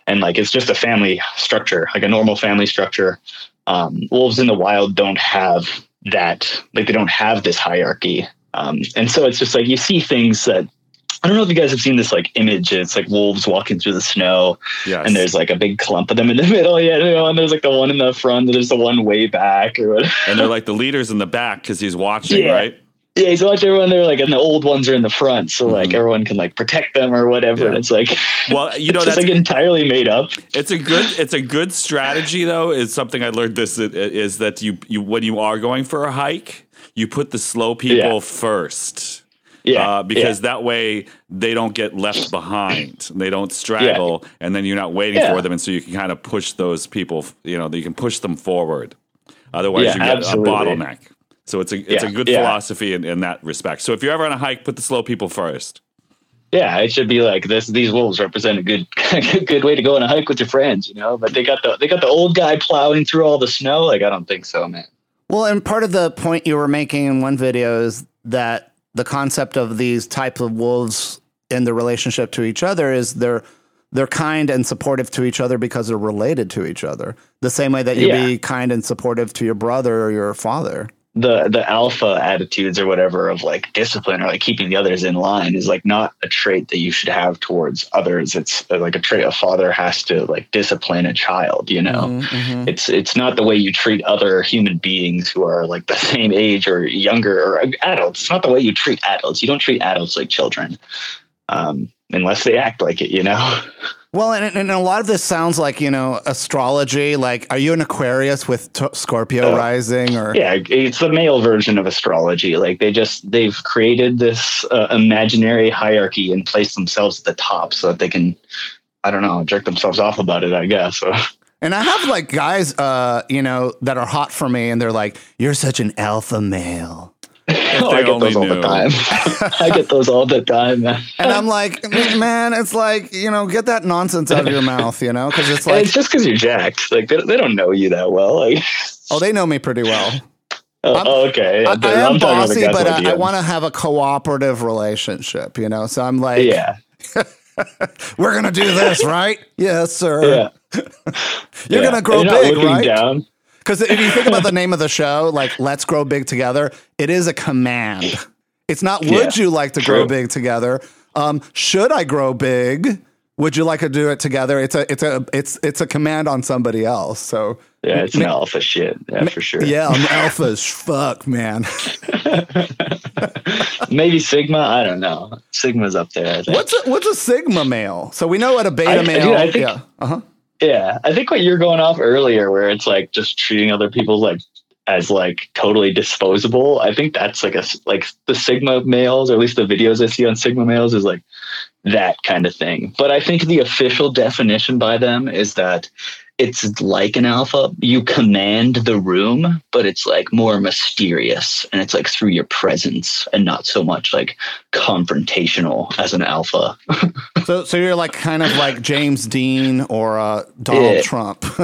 And 0.07 0.19
like 0.19 0.37
it's 0.37 0.51
just 0.51 0.69
a 0.69 0.75
family 0.75 1.21
structure, 1.35 1.87
like 1.93 2.03
a 2.03 2.07
normal 2.09 2.35
family 2.35 2.65
structure. 2.65 3.19
Um, 3.67 4.01
wolves 4.11 4.37
in 4.39 4.47
the 4.47 4.53
wild 4.53 4.95
don't 4.95 5.17
have 5.17 5.67
that. 6.11 6.61
Like 6.73 6.87
they 6.87 6.93
don't 6.93 7.09
have 7.09 7.43
this 7.43 7.57
hierarchy. 7.57 8.27
Um, 8.53 8.81
and 8.95 9.09
so 9.11 9.25
it's 9.25 9.39
just 9.39 9.55
like 9.55 9.67
you 9.67 9.77
see 9.77 9.99
things 9.99 10.45
that 10.45 10.67
I 11.23 11.27
don't 11.27 11.37
know 11.37 11.43
if 11.43 11.49
you 11.49 11.55
guys 11.55 11.71
have 11.71 11.79
seen 11.81 11.95
this 11.95 12.11
like 12.11 12.29
image. 12.35 12.71
It's 12.71 12.95
like 12.95 13.07
wolves 13.07 13.47
walking 13.47 13.79
through 13.79 13.93
the 13.93 14.01
snow, 14.01 14.59
Yes. 14.85 15.07
and 15.07 15.15
there's 15.15 15.33
like 15.33 15.49
a 15.49 15.55
big 15.55 15.79
clump 15.79 16.11
of 16.11 16.17
them 16.17 16.29
in 16.29 16.37
the 16.37 16.43
middle. 16.57 16.79
Yeah, 16.79 16.97
you 16.97 17.11
know, 17.15 17.25
and 17.25 17.37
there's 17.37 17.51
like 17.51 17.63
the 17.63 17.71
one 17.71 17.89
in 17.89 17.97
the 17.97 18.13
front, 18.13 18.45
and 18.45 18.53
there's 18.53 18.69
the 18.69 18.75
one 18.75 19.03
way 19.03 19.25
back, 19.25 19.79
or 19.79 19.89
whatever. 19.95 20.13
and 20.27 20.37
they're 20.37 20.45
like 20.47 20.65
the 20.65 20.73
leaders 20.73 21.09
in 21.09 21.17
the 21.17 21.25
back 21.25 21.63
because 21.63 21.79
he's 21.79 21.95
watching, 21.95 22.37
Yeah. 22.43 22.51
right? 22.53 22.77
Yeah, 23.17 23.29
he's 23.29 23.41
watching 23.41 23.69
everyone 23.69 23.89
there, 23.89 24.03
like, 24.05 24.19
and 24.19 24.31
the 24.33 24.37
old 24.37 24.65
ones 24.65 24.89
are 24.89 24.93
in 24.93 25.01
the 25.01 25.09
front, 25.09 25.49
so 25.49 25.67
like 25.67 25.91
Mhm. 25.91 25.93
everyone 25.95 26.25
can 26.25 26.35
like 26.35 26.55
protect 26.55 26.95
them 26.95 27.13
or 27.15 27.29
whatever. 27.29 27.71
Yeah. 27.71 27.77
It's 27.77 27.89
like, 27.89 28.09
Well, 28.51 28.77
you 28.77 28.91
know 28.93 29.05
that's 29.05 29.15
like 29.15 29.29
entirely 29.29 29.87
made 29.87 30.09
up. 30.09 30.31
it's 30.53 30.69
a 30.71 30.77
good 30.77 31.05
it's 31.17 31.33
a 31.33 31.39
good 31.41 31.71
strategy 31.71 32.43
though. 32.43 32.71
Is 32.71 32.93
something 32.93 33.23
I 33.23 33.29
learned 33.29 33.55
this 33.55 33.79
is 33.79 34.37
that 34.39 34.61
you 34.61 34.77
you 34.89 35.01
when 35.01 35.23
you 35.23 35.39
are 35.39 35.57
going 35.59 35.85
for 35.85 36.03
a 36.03 36.11
hike, 36.11 36.67
you 36.93 37.07
put 37.07 37.31
the 37.31 37.37
slow 37.37 37.73
people 37.73 37.97
Yeah. 38.15 38.19
first. 38.19 39.21
Yeah, 39.63 39.89
uh, 39.99 40.03
because 40.03 40.41
that 40.41 40.63
way 40.63 41.05
they 41.29 41.53
don't 41.55 41.73
get 41.73 41.95
left 41.97 42.29
behind. 42.31 43.09
They 43.15 43.29
don't 43.31 43.51
straggle, 43.51 44.23
and 44.41 44.53
then 44.53 44.63
you're 44.65 44.75
not 44.75 44.93
waiting 44.93 45.21
Yeah. 45.21 45.33
for 45.33 45.41
them, 45.41 45.53
and 45.53 45.59
so 45.61 45.71
you 45.71 45.81
can 45.81 45.93
kind 45.93 46.11
of 46.11 46.21
push 46.21 46.51
those 46.51 46.85
people. 46.85 47.25
You 47.45 47.57
know, 47.57 47.69
you 47.73 47.81
can 47.81 47.95
push 47.95 48.19
them 48.19 48.35
forward. 48.35 48.93
Otherwise, 49.55 49.85
Yeah, 49.85 49.93
you 49.93 49.99
get 50.01 50.17
absolutely. 50.17 50.51
a 50.51 50.53
bottleneck. 50.53 50.97
So 51.45 51.59
it's 51.59 51.71
a 51.71 51.77
it's 51.93 52.03
a 52.03 52.11
good 52.11 52.27
yeah. 52.27 52.39
philosophy 52.39 52.93
in, 52.93 53.03
in 53.03 53.19
that 53.21 53.43
respect. 53.43 53.81
So 53.81 53.93
if 53.93 54.01
you're 54.01 54.13
ever 54.13 54.25
on 54.25 54.31
a 54.31 54.37
hike, 54.37 54.63
put 54.63 54.75
the 54.75 54.81
slow 54.81 55.03
people 55.03 55.29
first. 55.29 55.81
yeah, 56.51 56.77
it 56.79 56.91
should 56.91 57.07
be 57.07 57.21
like 57.21 57.45
this. 57.47 57.67
These 57.67 57.91
wolves 57.91 58.19
represent 58.19 58.57
a 58.57 58.63
good, 58.63 58.87
good 59.45 59.63
way 59.63 59.75
to 59.75 59.81
go 59.83 59.95
on 59.95 60.03
a 60.03 60.07
hike 60.07 60.27
with 60.29 60.39
your 60.39 60.47
friends, 60.49 60.87
you 60.87 60.95
know. 60.95 61.17
But 61.17 61.33
they 61.33 61.43
got 61.43 61.61
the 61.63 61.77
they 61.77 61.87
got 61.87 62.01
the 62.01 62.07
old 62.07 62.35
guy 62.35 62.57
plowing 62.57 63.05
through 63.05 63.25
all 63.25 63.37
the 63.37 63.47
snow. 63.47 63.83
Like 63.83 64.01
I 64.01 64.09
don't 64.09 64.27
think 64.27 64.45
so, 64.45 64.67
man. 64.67 64.85
Well, 65.29 65.45
and 65.45 65.63
part 65.63 65.83
of 65.83 65.91
the 65.91 66.11
point 66.11 66.45
you 66.47 66.55
were 66.55 66.67
making 66.67 67.05
in 67.05 67.21
one 67.21 67.37
video 67.37 67.81
is 67.81 68.05
that 68.25 68.73
the 68.93 69.03
concept 69.03 69.57
of 69.57 69.77
these 69.77 70.07
types 70.07 70.39
of 70.41 70.51
wolves 70.53 71.19
in 71.51 71.63
the 71.65 71.73
relationship 71.73 72.31
to 72.31 72.43
each 72.43 72.63
other 72.63 72.91
is 72.93 73.15
they're 73.15 73.43
they're 73.91 74.07
kind 74.07 74.49
and 74.49 74.65
supportive 74.65 75.09
to 75.11 75.23
each 75.23 75.39
other 75.39 75.57
because 75.57 75.87
they're 75.87 75.97
related 75.97 76.49
to 76.51 76.65
each 76.65 76.83
other. 76.83 77.15
The 77.41 77.49
same 77.49 77.71
way 77.71 77.83
that 77.83 77.97
you'd 77.97 78.07
Yeah. 78.09 78.25
be 78.25 78.37
kind 78.37 78.71
and 78.71 78.83
supportive 78.83 79.31
to 79.33 79.45
your 79.45 79.53
brother 79.53 80.03
or 80.03 80.11
your 80.11 80.33
father. 80.33 80.89
The 81.15 81.47
the 81.47 81.67
alpha 81.69 82.19
attitudes 82.21 82.77
or 82.77 82.85
whatever 82.85 83.29
of 83.29 83.41
like 83.41 83.71
discipline 83.71 84.21
or 84.21 84.27
like 84.27 84.41
keeping 84.41 84.69
the 84.69 84.75
others 84.75 85.03
in 85.03 85.15
line 85.15 85.55
is 85.55 85.67
like 85.67 85.85
not 85.85 86.13
a 86.21 86.27
trait 86.27 86.67
that 86.67 86.79
you 86.79 86.91
should 86.91 87.07
have 87.07 87.39
towards 87.39 87.89
others. 87.93 88.35
It's 88.35 88.69
uh, 88.69 88.79
like 88.79 88.95
a 88.95 88.99
trait 88.99 89.23
a 89.23 89.31
father 89.31 89.71
has 89.71 90.03
to 90.03 90.25
like 90.25 90.51
discipline 90.51 91.05
a 91.05 91.13
child 91.13 91.69
you 91.69 91.81
know? 91.81 92.07
Mhm. 92.07 92.67
it's 92.67 92.89
it's 92.89 93.15
not 93.15 93.37
the 93.37 93.43
way 93.43 93.55
you 93.55 93.71
treat 93.71 94.03
other 94.03 94.41
human 94.41 94.77
beings 94.77 95.29
who 95.29 95.43
are 95.43 95.65
like 95.65 95.87
the 95.87 95.95
same 96.13 96.33
age 96.33 96.67
or 96.67 96.85
younger 96.85 97.41
or 97.41 97.63
adults. 97.81 98.21
It's 98.21 98.29
not 98.29 98.43
the 98.43 98.51
way 98.51 98.59
you 98.59 98.73
treat 98.73 99.01
adults. 99.07 99.41
You 99.41 99.47
don't 99.47 99.59
treat 99.59 99.81
adults 99.81 100.17
like 100.17 100.29
children 100.29 100.77
um 101.49 101.91
unless 102.11 102.43
they 102.43 102.57
act 102.57 102.81
like 102.81 103.01
it 103.01 103.11
you 103.11 103.23
know 103.23 103.61
Well, 104.15 104.31
and, 104.31 104.55
and 104.55 104.71
a 104.71 104.79
lot 104.79 105.01
of 105.01 105.07
this 105.07 105.21
sounds 105.23 105.59
like, 105.59 105.81
you 105.81 105.91
know, 105.91 106.21
astrology. 106.25 107.17
Like, 107.17 107.47
are 107.49 107.57
you 107.57 107.73
an 107.73 107.81
Aquarius 107.81 108.47
with 108.47 108.71
t- 108.71 108.87
Scorpio 108.93 109.53
Uh, 109.53 109.57
rising 109.57 110.15
or? 110.15 110.33
yeah 110.35 110.57
it's 110.69 110.99
the 110.99 111.09
male 111.09 111.41
version 111.41 111.77
of 111.77 111.85
astrology 111.85 112.55
like 112.57 112.79
they 112.79 112.91
just 112.91 113.29
they've 113.29 113.61
created 113.63 114.19
this 114.19 114.63
uh, 114.71 114.87
imaginary 114.89 115.69
hierarchy 115.69 116.31
and 116.31 116.45
placed 116.45 116.75
themselves 116.75 117.19
at 117.19 117.25
the 117.25 117.33
top 117.33 117.73
so 117.73 117.87
that 117.87 117.99
they 117.99 118.07
can 118.09 118.35
i 119.03 119.11
don't 119.11 119.21
know 119.21 119.43
jerk 119.43 119.65
themselves 119.65 119.99
off 119.99 120.17
about 120.17 120.43
it 120.43 120.53
i 120.53 120.65
guess 120.65 121.03
And 121.61 121.73
I 121.73 121.81
have 121.81 122.09
like 122.09 122.29
guys, 122.29 122.77
uh, 122.77 123.23
you 123.27 123.41
know, 123.41 123.73
that 123.81 123.97
are 123.97 124.05
hot 124.05 124.31
for 124.31 124.47
me 124.47 124.69
and 124.69 124.79
they're 124.79 124.91
like, 124.91 125.17
you're 125.39 125.55
such 125.55 125.79
an 125.79 125.93
alpha 125.97 126.39
male. 126.39 127.14
Oh, 127.47 127.91
i 127.91 128.01
get 128.03 128.19
those 128.19 128.35
all 128.35 128.43
only 128.43 128.55
the 128.55 128.61
time 128.61 128.89
i 129.59 129.69
get 129.69 129.89
those 129.89 130.09
all 130.09 130.25
the 130.25 130.41
time 130.41 130.81
man. 130.81 131.01
And 131.19 131.31
I'm 131.31 131.45
like, 131.45 131.83
man, 131.91 132.53
it's 132.53 132.73
like, 132.73 133.13
you 133.13 133.29
know, 133.29 133.45
get 133.47 133.67
that 133.67 133.83
nonsense 133.83 134.31
out 134.31 134.45
of 134.47 134.51
your 134.51 134.61
mouth, 134.63 134.99
you 135.01 135.13
know, 135.13 135.27
because 135.29 135.49
it's 135.49 135.67
And 135.67 135.75
like, 135.75 135.83
it's 135.85 135.93
just 135.93 136.09
because 136.09 136.25
you're 136.25 136.35
jacked 136.37 136.91
like 136.91 137.07
they, 137.09 137.17
they 137.17 137.37
don't 137.37 137.55
know 137.55 137.71
you 137.71 137.89
that 137.89 138.11
well 138.11 138.39
like 138.39 138.63
oh, 139.11 139.19
they 139.19 139.31
know 139.31 139.45
me 139.45 139.59
pretty 139.59 139.83
well. 139.83 140.11
oh, 140.83 140.93
I'm- 140.95 141.07
okay 141.29 141.65
I, 141.65 141.71
I 141.71 141.73
I'm 142.07 142.13
am 142.13 142.19
talking 142.19 142.37
about 142.37 142.47
the 142.49 142.55
bossy, 142.55 142.67
but 142.71 142.87
I, 142.87 143.11
I 143.11 143.13
want 143.15 143.35
to 143.35 143.41
have 143.43 143.63
a 143.63 143.71
cooperative 143.71 144.63
relationship, 144.63 145.57
you 145.59 145.69
know? 145.69 145.85
So 145.87 146.03
I'm 146.03 146.19
like, 146.19 146.43
yeah 146.43 146.77
we're 148.17 148.31
going 148.33 148.43
to 148.45 148.51
do 148.51 148.73
this, 148.73 149.03
right? 149.05 149.39
yes, 149.57 149.95
sir. 149.95 150.49
yeah 150.73 150.81
You're 151.69 151.81
Yeah. 151.81 151.81
going 151.83 151.95
to 151.95 152.01
grow 152.01 152.21
And 152.21 152.29
you're 152.47 152.55
big, 152.55 152.57
right? 152.65 152.85
down 152.85 153.25
Because 153.65 153.81
if 153.81 153.99
you 153.99 154.11
think 154.11 154.27
about 154.27 154.43
the 154.43 154.51
name 154.61 154.73
of 154.73 154.79
the 154.79 154.87
show, 154.87 155.31
like 155.33 155.57
"Let's 155.59 155.85
Grow 155.85 156.05
Big 156.05 156.27
Together," 156.27 156.71
it 156.99 157.09
is 157.09 157.25
a 157.27 157.33
command. 157.33 158.15
It's 158.67 158.83
not 158.83 159.01
"Would 159.05 159.35
Yeah, 159.37 159.43
you 159.43 159.49
like 159.49 159.71
to 159.73 159.81
grow 159.81 160.05
big 160.05 160.29
together?" 160.29 160.81
Um, 161.15 161.41
should 161.53 161.91
I 161.91 162.03
grow 162.03 162.33
big? 162.35 163.01
Would 163.37 163.57
you 163.57 163.63
like 163.65 163.79
to 163.81 163.89
do 163.89 164.09
it 164.11 164.19
together? 164.19 164.59
It's 164.59 164.75
a 164.75 164.89
it's 164.91 165.01
a 165.03 165.25
it's 165.33 165.57
it's 165.63 165.81
a 165.81 165.87
command 165.87 166.27
on 166.27 166.43
somebody 166.43 166.85
else. 166.85 167.19
So 167.19 167.57
yeah 167.83 168.03
it's 168.03 168.15
an 168.15 168.23
alpha 168.23 168.61
shit 168.61 168.97
yeah 169.11 169.25
for 169.25 169.41
sure 169.41 169.63
yeah, 169.63 169.87
I'm 169.89 170.05
alpha 170.09 170.43
as 170.43 170.65
fuck, 170.65 171.27
man. 171.27 171.65
maybe 173.91 174.17
sigma 174.19 174.57
i 174.57 174.83
don't 174.83 174.99
know 174.99 175.37
sigma's 175.51 175.95
up 175.95 176.09
there 176.13 176.39
I 176.39 176.41
think. 176.41 176.55
What's 176.55 176.73
a, 176.73 176.89
what's 176.89 177.05
a 177.05 177.13
sigma 177.15 177.63
male? 177.65 178.11
So 178.11 178.25
we 178.27 178.37
know 178.37 178.53
what 178.53 178.65
a 178.65 178.71
beta 178.71 178.99
I- 179.01 179.03
male. 179.03 179.27
do- 179.27 179.33
I 179.35 179.51
think- 179.51 179.55
yeah. 179.67 179.79
Uh 179.99 180.05
huh. 180.07 180.21
Yeah, 180.61 180.99
I 181.03 181.13
think 181.13 181.31
what 181.31 181.41
you're 181.41 181.57
going 181.57 181.79
off 181.79 181.99
earlier, 181.99 182.49
where 182.49 182.69
it's 182.69 182.87
like 182.87 183.11
just 183.11 183.37
treating 183.37 183.71
other 183.71 183.89
people 183.89 184.19
like 184.19 184.41
as 184.87 185.09
like 185.09 185.49
totally 185.53 185.91
disposable. 185.91 186.79
I 186.79 186.93
think 186.93 187.13
that's 187.13 187.43
like 187.43 187.55
a 187.55 187.63
like 187.85 188.05
the 188.27 188.35
Sigma 188.35 188.83
males, 188.85 189.29
or 189.29 189.33
at 189.33 189.39
least 189.39 189.55
the 189.55 189.65
videos 189.65 190.01
I 190.01 190.07
see 190.07 190.25
on 190.25 190.35
Sigma 190.35 190.65
males, 190.65 190.93
is 190.93 191.03
like 191.03 191.23
that 191.83 192.21
kind 192.23 192.45
of 192.45 192.55
thing. 192.55 192.93
But 192.97 193.11
I 193.11 193.19
think 193.19 193.43
the 193.43 193.59
official 193.59 194.11
definition 194.11 194.77
by 194.77 194.97
them 194.97 195.27
is 195.27 195.55
that 195.55 195.89
it's 196.37 196.81
like 196.81 197.15
an 197.15 197.25
alpha. 197.25 197.71
You 197.79 198.03
command 198.03 198.75
the 198.77 198.99
room, 198.99 199.61
but 199.71 199.85
it's 199.85 200.05
like 200.05 200.31
more 200.33 200.59
mysterious, 200.59 201.65
and 201.71 201.81
it's 201.81 201.93
like 201.93 202.07
through 202.09 202.29
your 202.29 202.43
presence, 202.45 203.27
and 203.31 203.45
not 203.45 203.65
so 203.65 203.83
much 203.83 204.13
like 204.13 204.35
confrontational 204.73 205.97
as 205.99 206.13
an 206.13 206.21
alpha. 206.21 206.77
So 207.45 207.63
so 207.63 207.77
you're 207.77 207.95
like 207.95 208.13
kind 208.13 208.43
of 208.43 208.55
like 208.57 208.81
James 208.81 209.27
Dean 209.27 209.81
or 209.81 210.19
uh, 210.19 210.43
Donald 210.61 210.95
Yeah. 210.95 211.01
Trump. 211.01 211.45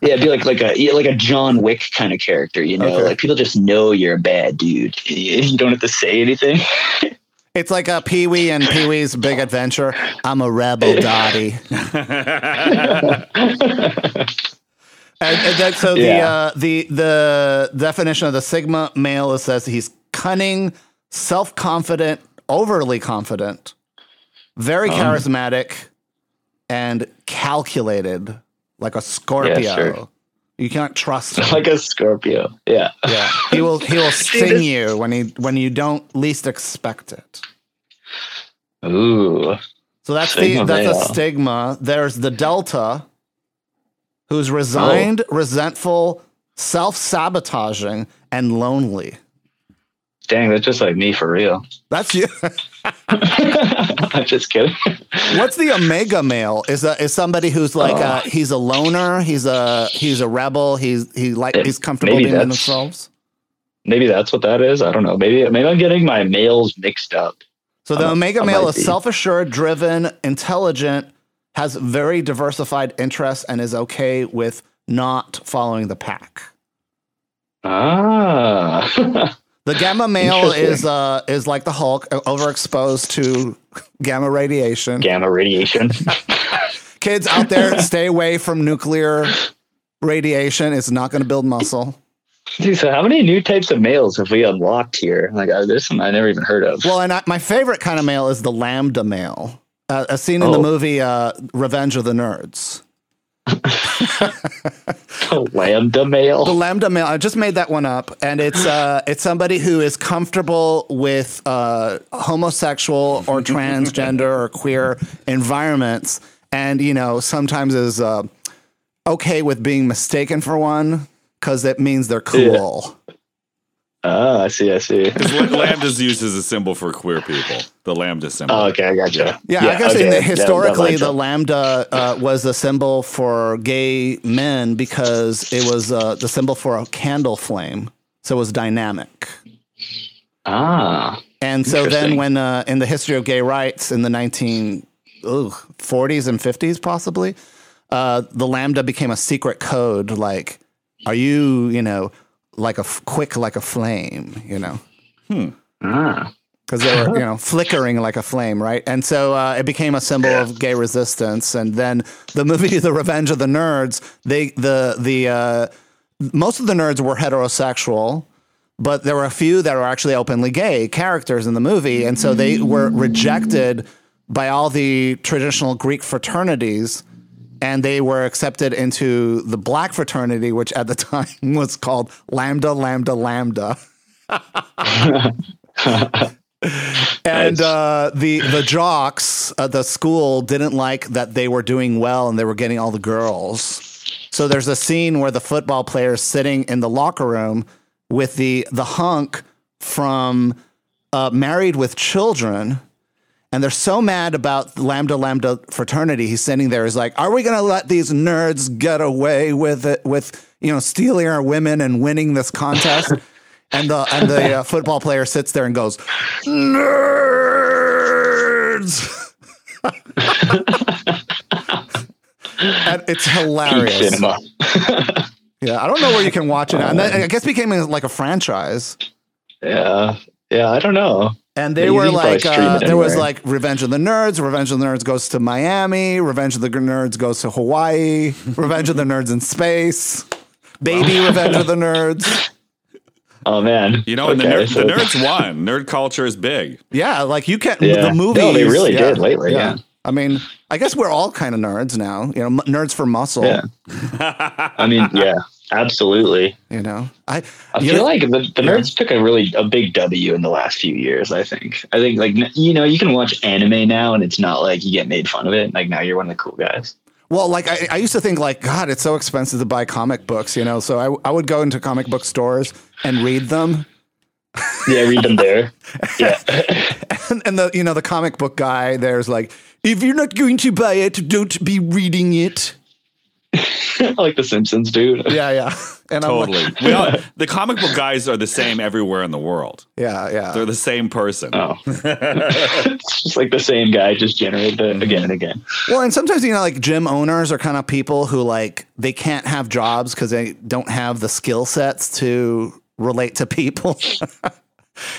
Yeah, 0.00 0.16
be 0.16 0.28
like 0.28 0.44
like 0.44 0.60
a 0.60 0.78
yeah, 0.78 0.92
like 0.92 1.06
a 1.06 1.14
John 1.14 1.62
Wick 1.62 1.84
kind 1.94 2.12
of 2.12 2.20
character, 2.20 2.62
you 2.62 2.76
know. 2.76 2.86
Okay. 2.94 3.02
Like 3.04 3.18
people 3.18 3.36
just 3.36 3.56
know 3.56 3.90
you're 3.90 4.16
a 4.16 4.18
bad 4.18 4.58
dude. 4.58 4.94
You 5.08 5.16
you 5.42 5.56
don't 5.56 5.70
have 5.70 5.80
to 5.80 5.88
say 5.88 6.20
anything. 6.20 6.58
It's 7.54 7.70
like 7.70 7.86
a 7.86 8.02
Pee 8.02 8.26
Wee 8.26 8.50
and 8.50 8.64
Pee 8.64 8.88
Wee's 8.88 9.14
Big 9.14 9.38
Adventure. 9.38 9.94
I'm 10.24 10.40
a 10.40 10.50
rebel, 10.50 10.96
Dottie. 11.00 11.54
And, 15.20 15.38
and 15.46 15.56
then, 15.58 15.72
so 15.74 15.94
the 15.94 16.00
Yeah. 16.02 16.28
uh, 16.28 16.52
the 16.56 16.86
the 16.90 17.70
definition 17.76 18.26
of 18.26 18.34
the 18.34 18.42
Sigma 18.42 18.90
male 18.96 19.32
is 19.32 19.42
says 19.42 19.64
he's 19.64 19.90
cunning, 20.12 20.72
self 21.12 21.54
confident, 21.54 22.20
overly 22.48 22.98
confident, 22.98 23.74
very 24.58 24.90
Um. 24.90 24.96
charismatic, 24.96 25.88
and 26.68 27.06
calculated, 27.26 28.36
like 28.80 28.96
a 28.96 29.00
Scorpio. 29.00 29.74
sure. 29.74 30.08
You 30.58 30.70
can't 30.70 30.94
trust 30.94 31.36
him. 31.38 31.50
like 31.52 31.66
a 31.66 31.78
Scorpio. 31.78 32.48
Yeah. 32.66 32.92
yeah, 33.08 33.28
he 33.50 33.60
will 33.60 33.78
he 33.80 33.96
will 33.96 34.10
sting 34.26 34.62
you 34.62 34.96
when 34.96 35.10
he 35.12 35.22
when 35.38 35.56
you 35.56 35.70
don't 35.70 36.14
least 36.16 36.46
expect 36.46 37.12
it. 37.12 37.40
Ooh. 38.84 39.56
So 40.04 40.12
that's 40.14 40.32
Stigma 40.32 40.60
the 40.60 40.64
that's 40.66 40.86
male. 40.86 41.00
a 41.02 41.04
stigma. 41.06 41.78
There's 41.80 42.16
the 42.16 42.30
delta, 42.30 43.06
who's 44.28 44.50
resigned, 44.50 45.22
Oh. 45.22 45.36
resentful, 45.36 46.22
self-sabotaging, 46.56 48.06
and 48.30 48.58
lonely. 48.60 49.16
Dang, 50.26 50.48
that's 50.50 50.64
just 50.64 50.80
like 50.80 50.96
me 50.96 51.12
for 51.12 51.30
real. 51.30 51.64
That's 51.90 52.14
you. 52.14 52.26
I'm 53.08 54.24
just 54.24 54.50
kidding. 54.50 54.74
What's 55.36 55.56
the 55.56 55.72
omega 55.74 56.22
male? 56.22 56.64
Is 56.68 56.82
a, 56.84 57.00
is 57.02 57.12
somebody 57.12 57.50
who's 57.50 57.76
like 57.76 57.96
uh, 57.96 58.22
Oh. 58.24 58.28
he's 58.28 58.50
a 58.50 58.56
loner, 58.56 59.20
he's 59.20 59.44
a 59.44 59.86
he's 59.86 60.20
a 60.20 60.28
rebel, 60.28 60.76
he's 60.76 61.12
he 61.14 61.34
like 61.34 61.56
he's 61.56 61.78
comfortable 61.78 62.16
being 62.16 62.32
themselves. 62.32 63.10
Maybe 63.84 64.06
that's 64.06 64.32
what 64.32 64.40
that 64.42 64.62
is. 64.62 64.80
I 64.80 64.92
don't 64.92 65.02
know. 65.02 65.16
Maybe 65.18 65.48
maybe 65.50 65.68
I'm 65.68 65.78
getting 65.78 66.04
my 66.06 66.24
males 66.24 66.74
mixed 66.78 67.12
up. 67.12 67.36
So 67.84 67.94
the 67.94 68.08
omega 68.08 68.42
male 68.44 68.66
is 68.68 68.82
self-assured, 68.82 69.50
driven, 69.50 70.10
intelligent, 70.24 71.06
has 71.54 71.76
very 71.76 72.22
diversified 72.22 72.94
interests, 72.98 73.44
and 73.44 73.60
is 73.60 73.74
okay 73.74 74.24
with 74.24 74.62
not 74.88 75.40
following 75.44 75.88
the 75.88 75.96
pack. 75.96 76.40
Ah. 77.62 79.36
The 79.66 79.74
gamma 79.74 80.08
male 80.08 80.52
is 80.56 80.84
uh 80.84 81.22
is 81.28 81.46
like 81.46 81.64
the 81.64 81.72
Hulk, 81.72 82.06
overexposed 82.10 83.08
to 83.12 83.56
gamma 84.02 84.30
radiation. 84.30 85.00
Gamma 85.00 85.30
radiation. 85.30 85.90
Kids 87.00 87.26
out 87.26 87.48
there, 87.50 87.78
stay 87.80 88.06
away 88.06 88.38
from 88.38 88.64
nuclear 88.64 89.26
radiation. 90.00 90.72
It's 90.72 90.90
not 90.90 91.10
going 91.10 91.22
to 91.22 91.28
build 91.28 91.44
muscle. 91.44 92.00
Dude, 92.58 92.76
so 92.78 92.90
how 92.90 93.02
many 93.02 93.22
new 93.22 93.42
types 93.42 93.70
of 93.70 93.80
males 93.80 94.16
have 94.18 94.30
we 94.30 94.42
unlocked 94.44 94.96
here? 94.96 95.30
Like, 95.34 95.48
uh, 95.50 95.64
there's 95.66 95.86
some 95.86 96.00
I 96.00 96.10
never 96.10 96.28
even 96.28 96.44
heard 96.44 96.62
of. 96.62 96.82
Well, 96.84 97.00
and 97.00 97.12
I, 97.12 97.22
my 97.26 97.38
favorite 97.38 97.80
kind 97.80 97.98
of 97.98 98.04
male 98.04 98.28
is 98.28 98.42
the 98.42 98.52
lambda 98.52 99.02
male, 99.04 99.60
uh, 99.90 100.04
as 100.08 100.22
seen 100.22 100.42
in 100.42 100.50
the 100.50 100.58
Oh. 100.58 100.62
movie 100.62 101.00
uh, 101.00 101.32
Revenge 101.52 101.96
of 101.96 102.04
the 102.04 102.12
Nerds. 102.12 102.82
Lambda 105.52 106.04
male. 106.04 106.44
The 106.44 106.54
lambda 106.54 106.90
male. 106.90 107.06
I 107.06 107.16
just 107.18 107.36
made 107.36 107.54
that 107.56 107.70
one 107.70 107.86
up, 107.86 108.16
and 108.22 108.40
it's 108.40 108.64
uh, 108.64 109.02
it's 109.06 109.22
somebody 109.22 109.58
who 109.58 109.80
is 109.80 109.96
comfortable 109.96 110.86
with 110.88 111.42
uh, 111.46 111.98
homosexual 112.12 113.24
or 113.26 113.40
transgender 113.42 114.44
or 114.44 114.48
queer 114.48 114.98
environments, 115.26 116.20
and 116.52 116.80
you 116.80 116.94
know 116.94 117.20
sometimes 117.20 117.74
is 117.74 118.00
uh, 118.00 118.22
okay 119.06 119.42
with 119.42 119.62
being 119.62 119.86
mistaken 119.86 120.40
for 120.40 120.56
one 120.56 121.08
because 121.40 121.64
it 121.64 121.78
means 121.78 122.08
they're 122.08 122.20
cool. 122.20 122.98
Ah, 124.06 124.42
I 124.42 124.48
see, 124.48 124.70
I 124.70 124.78
see. 124.78 125.10
Lambda's 125.10 126.00
used 126.00 126.22
as 126.22 126.34
a 126.34 126.42
symbol 126.42 126.74
for 126.74 126.92
queer 126.92 127.22
people. 127.22 127.56
The 127.84 127.94
lambda 127.96 128.30
symbol. 128.30 128.54
Oh, 128.54 128.66
okay, 128.66 128.84
I 128.84 128.96
gotcha. 128.96 129.40
Yeah, 129.48 129.66
I 129.66 129.78
guess 129.78 129.94
okay, 129.94 130.04
that- 130.04 130.10
that 130.10 130.22
historically, 130.22 130.90
lines 130.90 131.00
the 131.00 131.12
lambda 131.12 131.88
uh, 131.90 132.18
was 132.20 132.44
a 132.44 132.52
symbol 132.52 133.02
for 133.02 133.56
gay 133.58 134.18
men 134.22 134.74
because 134.74 135.50
it 135.52 135.64
was 135.72 135.90
uh, 135.90 136.16
the 136.16 136.28
symbol 136.28 136.54
for 136.54 136.76
a 136.78 136.84
candle 136.86 137.36
flame, 137.36 137.90
so 138.22 138.36
it 138.36 138.38
was 138.38 138.52
dynamic. 138.52 139.26
Ah, 140.46 141.22
And 141.40 141.66
so 141.66 141.86
then, 141.86 142.16
when 142.16 142.36
uh, 142.36 142.64
in 142.66 142.78
the 142.80 142.86
history 142.86 143.16
of 143.16 143.24
gay 143.24 143.40
rights 143.40 143.90
in 143.90 144.02
the 144.02 144.10
1940s 144.10 146.28
and 146.28 146.38
50s, 146.38 146.82
possibly, 146.82 147.34
uh, 147.90 148.22
the 148.32 148.46
lambda 148.46 148.82
became 148.82 149.10
a 149.10 149.16
secret 149.16 149.60
code. 149.60 150.10
Like, 150.10 150.58
are 151.06 151.14
you, 151.14 151.68
you 151.68 151.80
know, 151.82 152.12
like 152.56 152.78
a 152.78 152.82
f- 152.82 153.02
quick 153.04 153.36
like 153.36 153.56
a 153.56 153.60
flame, 153.60 154.42
you 154.46 154.58
know? 154.58 154.78
ah. 155.82 156.32
because 156.66 156.80
they 156.82 156.96
were, 156.96 157.18
you 157.18 157.24
know, 157.24 157.36
flickering 157.36 158.00
like 158.00 158.16
a 158.16 158.22
flame, 158.22 158.62
right? 158.62 158.82
And 158.86 159.04
so 159.04 159.34
uh, 159.34 159.54
it 159.58 159.66
became 159.66 159.94
a 159.94 160.00
symbol 160.00 160.30
of 160.30 160.58
gay 160.58 160.74
resistance. 160.74 161.54
And 161.54 161.74
then 161.74 162.02
the 162.34 162.44
movie 162.44 162.78
The 162.78 162.92
Revenge 162.92 163.30
of 163.30 163.38
the 163.38 163.46
Nerds, 163.46 164.00
they 164.24 164.50
the 164.50 164.96
the 164.98 165.28
uh, 165.28 165.66
most 166.32 166.60
of 166.60 166.66
the 166.66 166.74
nerds 166.74 167.00
were 167.00 167.16
heterosexual, 167.16 168.24
but 168.78 169.04
there 169.04 169.14
were 169.16 169.24
a 169.24 169.30
few 169.30 169.62
that 169.62 169.74
were 169.74 169.82
actually 169.82 170.14
openly 170.14 170.50
gay 170.50 170.88
characters 170.88 171.46
in 171.46 171.54
the 171.54 171.60
movie, 171.60 172.04
and 172.04 172.18
so 172.18 172.34
they 172.34 172.58
were 172.60 172.88
rejected 172.90 173.86
by 174.28 174.48
all 174.48 174.70
the 174.70 175.16
traditional 175.16 175.74
Greek 175.74 176.02
fraternities. 176.02 177.02
And 177.64 177.82
they 177.82 178.02
were 178.02 178.26
accepted 178.26 178.74
into 178.74 179.40
the 179.40 179.56
black 179.56 179.94
fraternity, 179.94 180.52
which 180.52 180.70
at 180.74 180.86
the 180.86 180.94
time 181.12 181.54
was 181.54 181.76
called 181.76 182.12
Lambda 182.30 182.74
Lambda 182.74 183.14
Lambda. 183.14 183.78
and 187.24 187.60
uh, 187.60 188.10
the 188.14 188.40
the 188.40 188.62
jocks 188.66 189.52
at 189.58 189.72
the 189.72 189.82
school 189.82 190.42
didn't 190.42 190.74
like 190.74 191.06
that 191.08 191.32
they 191.32 191.48
were 191.48 191.62
doing 191.62 191.98
well 192.00 192.28
and 192.28 192.38
they 192.38 192.44
were 192.44 192.54
getting 192.54 192.78
all 192.78 192.90
the 192.90 192.98
girls. 192.98 193.90
So 194.30 194.46
there's 194.46 194.68
a 194.68 194.76
scene 194.76 195.20
where 195.20 195.30
the 195.30 195.40
football 195.40 195.84
player's 195.84 196.20
sitting 196.20 196.64
in 196.64 196.80
the 196.80 196.88
locker 196.88 197.26
room 197.26 197.64
with 198.10 198.36
the 198.36 198.66
the 198.72 198.84
hunk 198.84 199.42
from 199.80 200.54
uh, 201.14 201.30
Married 201.32 201.76
with 201.76 201.96
Children. 201.96 202.80
And 203.54 203.62
they're 203.62 203.70
so 203.70 204.02
mad 204.02 204.34
about 204.34 204.76
Lambda 204.80 205.16
Lambda 205.16 205.60
fraternity. 205.70 206.26
He's 206.26 206.40
sitting 206.40 206.70
there. 206.70 206.82
He's 206.82 206.96
like, 206.96 207.16
"Are 207.16 207.32
we 207.32 207.44
going 207.44 207.54
to 207.54 207.62
let 207.62 207.86
these 207.86 208.10
nerds 208.10 208.76
get 208.78 209.00
away 209.00 209.52
with 209.52 209.86
it? 209.86 210.04
With 210.04 210.52
you 210.60 210.72
know, 210.72 210.80
stealing 210.80 211.28
our 211.28 211.40
women 211.40 211.80
and 211.80 212.00
winning 212.00 212.34
this 212.34 212.50
contest?" 212.50 213.12
and 213.70 213.88
the 213.88 214.08
and 214.12 214.28
the 214.28 214.54
uh, 214.54 214.64
football 214.64 215.00
player 215.00 215.24
sits 215.24 215.52
there 215.52 215.66
and 215.66 215.74
goes, 215.74 215.98
"Nerds." 216.44 216.74
and 222.58 223.04
it's 223.06 223.24
hilarious. 223.24 224.10
cinema. 224.10 224.36
Yeah, 225.60 225.82
I 225.82 225.86
don't 225.86 226.00
know 226.02 226.10
where 226.10 226.22
you 226.22 226.30
can 226.30 226.46
watch 226.48 226.74
it. 226.74 226.80
And 226.82 226.98
then, 226.98 227.22
I 227.22 227.26
guess 227.26 227.44
it 227.44 227.46
became 227.46 227.70
like 227.70 228.04
a 228.04 228.08
franchise. 228.10 228.98
Yeah. 229.62 230.16
Yeah. 230.50 230.70
I 230.70 230.78
don't 230.78 230.92
know. 230.92 231.30
And 231.56 231.76
they 231.76 231.84
Yeah, 231.84 231.90
were 231.90 232.04
you 232.06 232.10
can 232.10 232.20
probably 232.20 232.38
like, 232.38 232.46
uh, 232.58 232.78
it 232.82 232.86
there 232.86 232.96
was 232.96 233.14
like 233.16 233.40
Revenge 233.44 233.82
of 233.84 233.90
the 233.90 233.96
Nerds. 233.96 234.40
Revenge 234.44 234.72
of 234.72 234.80
the 234.80 234.86
Nerds 234.86 235.04
goes 235.04 235.28
to 235.30 235.38
Miami. 235.40 236.20
Revenge 236.20 236.56
of 236.56 236.62
the 236.62 236.68
Nerds 236.68 237.16
goes 237.16 237.40
to 237.42 237.50
Hawaii. 237.50 238.32
Revenge 238.56 238.88
of 238.88 238.96
the 238.96 239.04
Nerds 239.04 239.32
in 239.32 239.40
space. 239.40 240.24
Baby 240.82 241.20
Revenge 241.24 241.56
of 241.56 241.66
the 241.66 241.76
Nerds. 241.76 242.50
Oh 243.46 243.60
man. 243.60 244.02
You 244.06 244.16
know, 244.16 244.30
and 244.30 244.40
the, 244.40 244.46
Okay, 244.46 244.54
ner- 244.60 244.66
so- 244.66 244.80
the 244.80 244.86
nerds 244.94 245.22
won. 245.22 245.66
Nerd 245.66 245.86
culture 245.86 246.24
is 246.24 246.34
big. 246.34 246.80
Yeah, 246.90 247.20
like 247.20 247.46
you 247.46 247.58
can't. 247.58 247.78
Yeah. 247.82 248.00
The 248.08 248.14
movies. 248.14 248.42
No, 248.42 248.54
they 248.54 248.64
really 248.64 248.94
yeah, 248.94 249.00
did 249.10 249.18
lately, 249.18 249.52
yeah. 249.52 249.76
I 250.02 250.12
mean, 250.12 250.40
I 250.70 250.78
guess 250.78 250.96
we're 250.96 251.10
all 251.10 251.30
kind 251.30 251.54
of 251.54 251.60
nerds 251.60 251.98
now. 251.98 252.32
You 252.34 252.40
know, 252.40 252.46
m- 252.46 252.60
nerds 252.60 252.94
for 252.94 253.04
muscle. 253.04 253.44
Yeah. 253.44 253.60
I 254.78 254.86
mean, 254.88 255.10
yeah, 255.12 255.34
absolutely. 255.80 256.56
You 256.70 256.82
know, 256.82 257.08
I. 257.28 257.42
I 257.74 257.80
feel 257.80 257.96
know- 257.96 258.04
like 258.04 258.22
the, 258.22 258.50
the 258.54 258.62
nerds 258.62 258.94
took 258.96 259.10
a 259.10 259.22
really 259.22 259.52
a 259.56 259.64
big 259.64 259.92
W 259.94 260.34
in 260.34 260.42
the 260.42 260.48
last 260.50 260.78
few 260.78 260.94
years. 260.94 261.32
I 261.32 261.42
think. 261.42 261.84
I 261.92 261.98
think 261.98 262.18
like 262.18 262.34
you 262.56 262.72
know 262.72 262.84
you 262.84 262.98
can 262.98 263.12
watch 263.12 263.42
anime 263.44 263.88
now 263.88 264.14
and 264.14 264.22
it's 264.22 264.38
not 264.38 264.62
like 264.62 264.84
you 264.84 264.92
get 264.92 265.08
made 265.08 265.28
fun 265.28 265.46
of 265.46 265.54
it. 265.54 265.74
Like 265.74 265.88
now 265.88 266.00
you're 266.00 266.16
one 266.16 266.30
of 266.30 266.36
the 266.36 266.42
cool 266.42 266.56
guys. 266.56 266.96
Well, 267.30 267.48
like 267.48 267.66
I, 267.68 267.88
I 267.90 267.96
used 267.96 268.12
to 268.12 268.20
think, 268.20 268.38
like 268.38 268.60
God, 268.60 268.90
it's 268.90 269.02
so 269.02 269.14
expensive 269.16 269.58
to 269.58 269.64
buy 269.66 269.84
comic 269.84 270.26
books. 270.26 270.56
You 270.56 270.64
know, 270.64 270.80
so 270.80 270.98
I, 270.98 271.28
I 271.28 271.32
would 271.32 271.46
go 271.46 271.62
into 271.62 271.80
comic 271.80 272.06
book 272.06 272.24
stores 272.24 272.72
and 273.02 273.18
read 273.18 273.44
them. 273.44 273.86
Yeah, 274.86 275.02
read 275.08 275.22
them 275.22 275.36
there. 275.36 275.72
Yeah, 276.18 276.38
and, 277.30 277.42
and 277.44 277.58
the 277.58 277.70
you 277.74 277.82
know 277.82 277.94
the 277.94 278.02
comic 278.02 278.38
book 278.38 278.56
guy 278.56 278.96
there's 278.96 279.28
like 279.28 279.52
if 279.82 280.02
you're 280.02 280.14
not 280.14 280.34
going 280.34 280.56
to 280.58 280.70
buy 280.70 280.94
it 280.94 281.28
don't 281.28 281.62
be 281.64 281.78
reading 281.80 282.32
it 282.34 282.74
like 284.18 284.36
the 284.36 284.44
Simpsons, 284.44 284.90
dude. 284.90 285.30
yeah 285.30 285.50
yeah 285.50 285.76
and 286.10 286.24
i'm 286.24 286.30
Totally. 286.30 286.64
like 286.64 286.82
all, 286.82 287.20
the 287.36 287.46
comic 287.46 287.78
book 287.78 287.94
guys 287.96 288.28
are 288.28 288.36
the 288.36 288.46
same 288.46 288.80
everywhere 288.80 289.22
in 289.22 289.30
the 289.30 289.38
world. 289.38 289.86
yeah 289.96 290.30
yeah 290.30 290.52
They're 290.52 290.66
the 290.66 290.74
same 290.74 291.08
person. 291.08 291.50
Oh, 291.54 291.76
it's 291.86 293.22
just 293.22 293.36
like 293.36 293.50
the 293.50 293.60
same 293.60 293.90
guy, 293.90 294.14
just 294.14 294.36
generated 294.36 294.80
it 294.80 295.02
again 295.02 295.22
and 295.22 295.32
again. 295.32 295.64
well 295.88 296.00
and 296.02 296.12
sometimes 296.12 296.44
you 296.44 296.52
know 296.52 296.60
like 296.60 296.80
gym 296.80 297.06
owners 297.06 297.50
are 297.52 297.58
kind 297.58 297.76
of 297.76 297.86
people 297.86 298.26
who 298.26 298.42
like 298.42 298.86
they 298.98 299.12
can't 299.12 299.46
have 299.46 299.68
jobs 299.68 300.14
because 300.14 300.30
they 300.30 300.52
don't 300.66 300.88
have 300.90 301.20
the 301.20 301.28
skill 301.28 301.64
sets 301.64 302.18
to 302.18 302.72
relate 302.98 303.34
to 303.36 303.46
people 303.46 303.98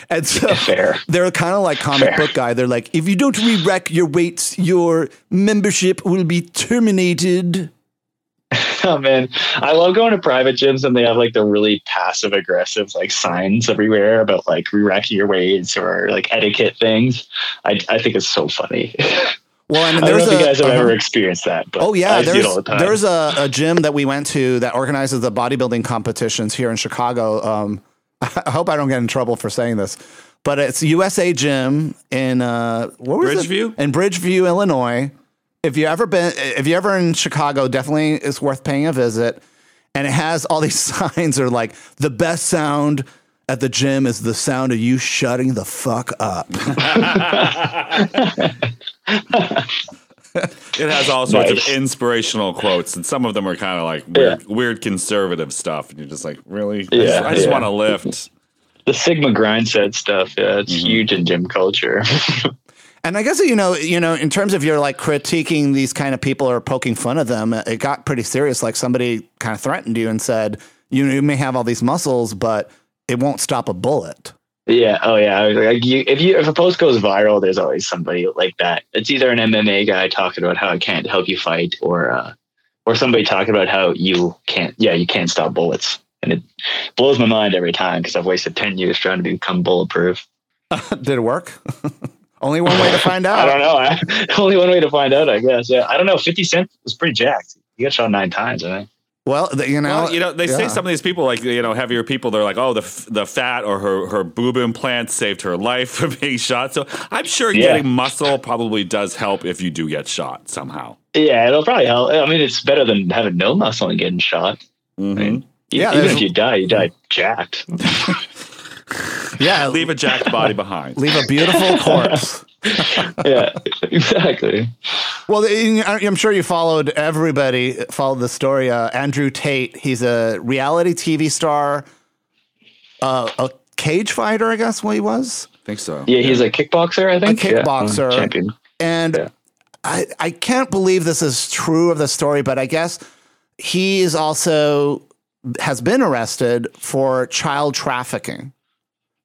and 0.10 0.26
so 0.26 0.56
Fair. 0.56 0.96
they're 1.10 1.30
kind 1.32 1.54
of 1.54 1.62
like 1.62 1.80
comic 1.80 2.08
Fair. 2.10 2.18
book 2.18 2.34
guy 2.34 2.54
they're 2.54 2.68
like 2.68 2.94
if 2.96 3.10
you 3.10 3.16
don't 3.18 3.38
re-rack 3.40 3.92
your 3.92 4.06
weights 4.06 4.58
your 4.58 5.10
membership 5.30 6.06
will 6.06 6.24
be 6.24 6.42
terminated 6.42 7.70
Oh 8.84 9.00
man, 9.00 9.30
I 9.56 9.72
love 9.72 9.96
going 9.96 10.12
to 10.12 10.20
private 10.20 10.58
gyms 10.58 10.84
and 10.84 10.96
they 10.96 11.02
have 11.02 11.18
like 11.18 11.34
the 11.34 11.44
really 11.44 11.82
passive 11.88 12.34
aggressive 12.34 12.94
like 12.94 13.10
signs 13.10 13.68
everywhere 13.68 14.22
about 14.22 14.46
like 14.48 14.72
re-racking 14.72 15.18
your 15.18 15.26
weights 15.26 15.76
or 15.76 16.08
like 16.12 16.32
etiquette 16.32 16.78
things. 16.78 17.28
I 17.64 17.80
I 17.90 17.98
think 17.98 18.16
it's 18.16 18.28
so 18.28 18.48
funny. 18.48 18.94
well 19.70 19.84
and 19.86 19.98
I 19.98 20.02
don't 20.02 20.10
there's 20.10 20.28
know 20.28 20.34
if 20.34 20.40
you 20.40 20.46
guys 20.46 20.58
have 20.60 20.68
uh-huh. 20.68 20.80
ever 20.82 20.92
experienced 20.92 21.46
that, 21.46 21.72
but 21.72 21.82
Oh 21.82 21.96
yeah, 21.96 22.18
I 22.18 22.20
see 22.20 22.26
there's 22.32 22.46
it 22.46 22.46
all 22.46 22.56
the 22.58 22.62
time. 22.62 22.78
there's 22.78 23.04
a, 23.04 23.34
a 23.38 23.50
gym 23.50 23.78
that 23.78 23.96
we 23.96 24.06
went 24.06 24.28
to 24.28 24.60
that 24.60 24.76
organizes 24.76 25.22
the 25.22 25.32
bodybuilding 25.32 25.84
competitions 25.84 26.54
here 26.54 26.70
in 26.70 26.76
Chicago. 26.76 27.44
Um, 27.44 27.82
I 28.22 28.52
hope 28.52 28.70
I 28.70 28.76
don't 28.76 28.90
get 28.90 29.00
in 29.00 29.08
trouble 29.08 29.36
for 29.36 29.50
saying 29.50 29.78
this, 29.78 29.98
but 30.44 30.60
it's 30.60 30.84
USA 30.84 31.34
Gym 31.34 31.96
in 32.12 32.42
uh, 32.42 32.90
what 32.98 33.18
was 33.18 33.32
it? 33.32 33.50
Bridgeview? 33.50 33.80
in 33.80 33.92
Bridgeview, 33.92 34.46
Illinois. 34.46 35.12
If 35.66 35.78
you 35.78 35.88
ever 35.88 36.06
been, 36.06 36.32
if 36.36 36.68
you 36.68 36.76
ever 36.76 36.96
in 36.98 37.14
Chicago, 37.14 37.68
definitely 37.68 38.14
it's 38.14 38.42
worth 38.42 38.64
paying 38.64 38.86
a 38.88 38.94
visit. 38.94 39.42
And 39.96 40.06
it 40.06 40.12
has 40.14 40.46
all 40.46 40.62
these 40.68 40.80
signs 40.80 41.36
that 41.38 41.44
are 41.44 41.50
like 41.50 41.74
the 41.98 42.10
best 42.10 42.46
sound 42.48 43.04
at 43.48 43.60
the 43.60 43.70
gym 43.70 44.06
is 44.08 44.22
the 44.22 44.34
sound 44.34 44.72
of 44.72 44.80
you 44.80 44.98
shutting 44.98 45.54
the 45.54 45.66
fuck 45.66 46.12
up. 46.20 46.48
It 50.78 50.90
has 50.90 51.10
all 51.10 51.26
sorts 51.26 51.50
Nice. 51.50 51.70
of 51.70 51.74
inspirational 51.74 52.54
quotes, 52.54 52.94
and 52.98 53.06
some 53.06 53.26
of 53.26 53.34
them 53.34 53.48
are 53.48 53.56
kind 53.56 53.80
of 53.80 53.86
like 53.86 54.04
weird, 54.06 54.46
weird 54.48 54.82
conservative 54.82 55.54
stuff. 55.54 55.90
And 55.92 55.98
you're 56.00 56.10
just 56.10 56.26
like, 56.26 56.38
really? 56.46 56.80
I 56.80 56.82
just, 56.82 56.94
Yeah, 56.94 57.22
I 57.26 57.34
just 57.36 57.50
want 57.50 57.64
to 57.64 57.70
lift. 57.70 58.30
the 58.86 58.94
Sigma 58.94 59.32
grind 59.32 59.70
set 59.70 59.96
stuff. 59.96 60.34
Yeah, 60.38 60.60
it's 60.60 60.74
Mm-hmm. 60.74 60.86
huge 60.88 61.12
in 61.14 61.26
gym 61.26 61.46
culture. 61.48 62.04
And 63.06 63.20
I 63.20 63.22
guess 63.22 63.40
you 63.40 63.56
know, 63.56 63.76
you 63.76 64.00
know, 64.00 64.16
in 64.16 64.32
terms 64.32 64.56
of 64.56 64.64
your 64.64 64.80
like 64.80 64.98
critiquing 64.98 65.76
these 65.76 65.94
kind 65.94 66.16
of 66.16 66.22
people 66.22 66.50
or 66.50 66.60
poking 66.60 66.96
fun 66.96 67.20
of 67.20 67.28
them, 67.28 67.54
it 67.54 67.80
got 67.80 68.04
pretty 68.04 68.24
serious. 68.24 68.64
Like 68.64 68.76
somebody 68.76 69.30
kind 69.40 69.54
of 69.54 69.62
threatened 69.62 69.96
you 69.96 70.10
and 70.10 70.20
said, 70.20 70.60
"You, 70.90 71.06
know, 71.06 71.14
you 71.14 71.22
may 71.22 71.36
have 71.36 71.56
all 71.56 71.64
these 71.64 71.84
muscles, 71.84 72.34
but 72.34 72.72
it 73.08 73.20
won't 73.20 73.40
stop 73.40 73.70
a 73.70 73.76
bullet." 73.76 74.34
Yeah. 74.66 74.98
Oh, 75.04 75.18
yeah. 75.18 75.40
Like 75.42 75.86
you, 75.86 76.04
if 76.08 76.20
you 76.20 76.36
if 76.40 76.48
a 76.48 76.54
post 76.54 76.80
goes 76.80 77.00
viral, 77.00 77.40
there's 77.40 77.60
always 77.60 77.86
somebody 77.86 78.28
like 78.36 78.58
that. 78.58 78.86
It's 78.94 79.12
either 79.12 79.30
an 79.30 79.38
MMA 79.38 79.86
guy 79.86 80.10
talking 80.10 80.44
about 80.44 80.58
how 80.58 80.70
I 80.70 80.80
can't 80.80 81.06
help 81.06 81.28
you 81.28 81.38
fight, 81.38 81.76
or 81.84 82.10
uh, 82.10 82.34
or 82.88 82.96
somebody 82.96 83.24
talking 83.24 83.54
about 83.54 83.68
how 83.68 83.92
you 83.92 84.36
can't. 84.48 84.74
Yeah, 84.80 84.94
you 84.94 85.06
can't 85.06 85.30
stop 85.30 85.54
bullets, 85.54 86.00
and 86.24 86.34
it 86.34 86.42
blows 86.96 87.20
my 87.20 87.28
mind 87.28 87.54
every 87.54 87.72
time 87.72 88.02
because 88.02 88.16
I've 88.16 88.26
wasted 88.26 88.56
ten 88.56 88.80
years 88.80 88.98
trying 88.98 89.20
to 89.20 89.24
become 89.24 89.62
bulletproof. 89.62 90.28
Did 90.90 91.10
it 91.10 91.20
work? 91.20 91.54
Only 92.46 92.62
one 92.62 92.80
way 92.80 92.92
to 92.92 92.98
find 93.00 93.26
out. 93.26 93.40
I 93.50 93.52
don't 93.52 93.60
know. 93.60 93.78
I, 93.78 94.28
only 94.42 94.56
one 94.58 94.70
way 94.70 94.80
to 94.80 94.90
find 94.90 95.14
out, 95.14 95.28
I 95.30 95.40
guess. 95.40 95.70
Yeah. 95.70 95.86
I 95.88 95.98
don't 95.98 96.06
know. 96.06 96.18
Fifty 96.18 96.44
Cent 96.44 96.70
was 96.84 96.94
pretty 96.94 97.14
jacked. 97.14 97.58
He 97.78 97.84
got 97.84 97.94
shot 97.94 98.12
nine 98.12 98.30
times. 98.30 98.64
I 98.64 98.78
think. 98.80 98.90
Well, 99.28 99.48
th- 99.48 99.68
you 99.68 99.82
know, 99.82 99.90
Well, 100.04 100.14
you 100.14 100.20
know, 100.20 100.32
they 100.34 100.46
say 100.46 100.68
some 100.68 100.86
of 100.86 100.90
these 100.90 101.02
people, 101.02 101.26
like 101.26 101.42
you 101.44 101.60
know, 101.64 101.74
heavier 101.74 102.04
people, 102.04 102.30
they're 102.30 102.44
like, 102.44 102.58
oh, 102.58 102.74
the 102.74 102.82
f- 102.82 103.08
the 103.10 103.26
fat 103.26 103.64
or 103.64 103.80
her 103.80 104.06
her 104.08 104.24
boob 104.24 104.56
implant 104.56 105.10
saved 105.10 105.42
her 105.42 105.58
life 105.58 105.90
from 105.98 106.16
being 106.22 106.38
shot. 106.38 106.76
So 106.76 106.86
I'm 107.10 107.26
sure 107.26 107.52
Yeah. 107.52 107.70
getting 107.70 107.88
muscle 107.90 108.38
probably 108.38 108.84
does 108.84 109.16
help 109.16 109.44
if 109.44 109.62
you 109.62 109.72
do 109.72 109.90
get 109.90 110.08
shot 110.08 110.48
somehow. 110.48 110.98
Yeah, 111.16 111.48
it'll 111.48 111.64
probably 111.64 111.88
help. 111.88 112.12
I 112.12 112.28
mean, 112.28 112.40
it's 112.40 112.62
better 112.62 112.86
than 112.86 113.10
having 113.10 113.36
no 113.38 113.56
muscle 113.56 113.90
and 113.90 113.98
getting 113.98 114.20
shot. 114.20 114.64
Mhm. 115.00 115.12
I 115.12 115.14
mean, 115.16 115.46
Yeah, 115.72 115.94
even 115.98 116.12
if 116.12 116.22
you 116.22 116.30
die, 116.30 116.56
you 116.58 116.68
die 116.68 116.92
jacked. 117.10 117.66
Yeah, 119.40 119.68
Leave 119.74 119.90
a 119.90 119.96
jacked 119.96 120.32
body 120.32 120.54
behind. 120.54 120.98
leave 120.98 121.16
a 121.16 121.26
beautiful 121.28 121.78
corpse. 121.80 122.44
yeah, 123.26 123.52
exactly. 123.84 124.68
Well, 125.28 125.46
I'm 125.88 126.16
sure 126.16 126.32
you 126.32 126.42
followed 126.44 126.90
everybody 126.90 127.74
followed 127.92 128.20
the 128.20 128.30
story. 128.30 128.70
Uh, 128.72 128.90
Andrew 128.90 129.30
Tate, 129.30 129.78
he's 129.78 130.02
a 130.02 130.40
reality 130.40 130.94
TV 130.94 131.30
star, 131.32 131.86
uh, 133.02 133.30
a 133.38 133.50
cage 133.76 134.12
fighter, 134.14 134.50
I 134.50 134.56
guess 134.56 134.82
what 134.84 134.96
he 134.96 135.00
was. 135.00 135.48
I 135.54 135.58
think 135.66 135.80
so. 135.80 136.04
Yeah, 136.08 136.22
he's 136.22 136.42
a 136.42 136.50
kickboxer, 136.50 137.10
I 137.10 137.20
think. 137.20 137.44
Yeah, 137.44 137.62
kickboxer. 137.64 138.12
champion. 138.12 138.50
And 138.80 139.16
Yeah. 139.16 139.30
I, 139.84 140.08
I 140.20 140.32
can't 140.32 140.72
believe 140.72 141.04
this 141.04 141.22
is 141.22 141.52
true 141.52 141.92
of 141.92 142.00
the 142.00 142.08
story, 142.08 142.42
but 142.42 142.58
I 142.58 142.66
guess 142.66 142.98
he 143.60 144.02
is 144.02 144.16
also 144.16 145.04
has 145.60 145.80
been 145.82 146.02
arrested 146.02 146.68
for 146.76 147.28
child 147.28 147.76
trafficking. 147.76 148.52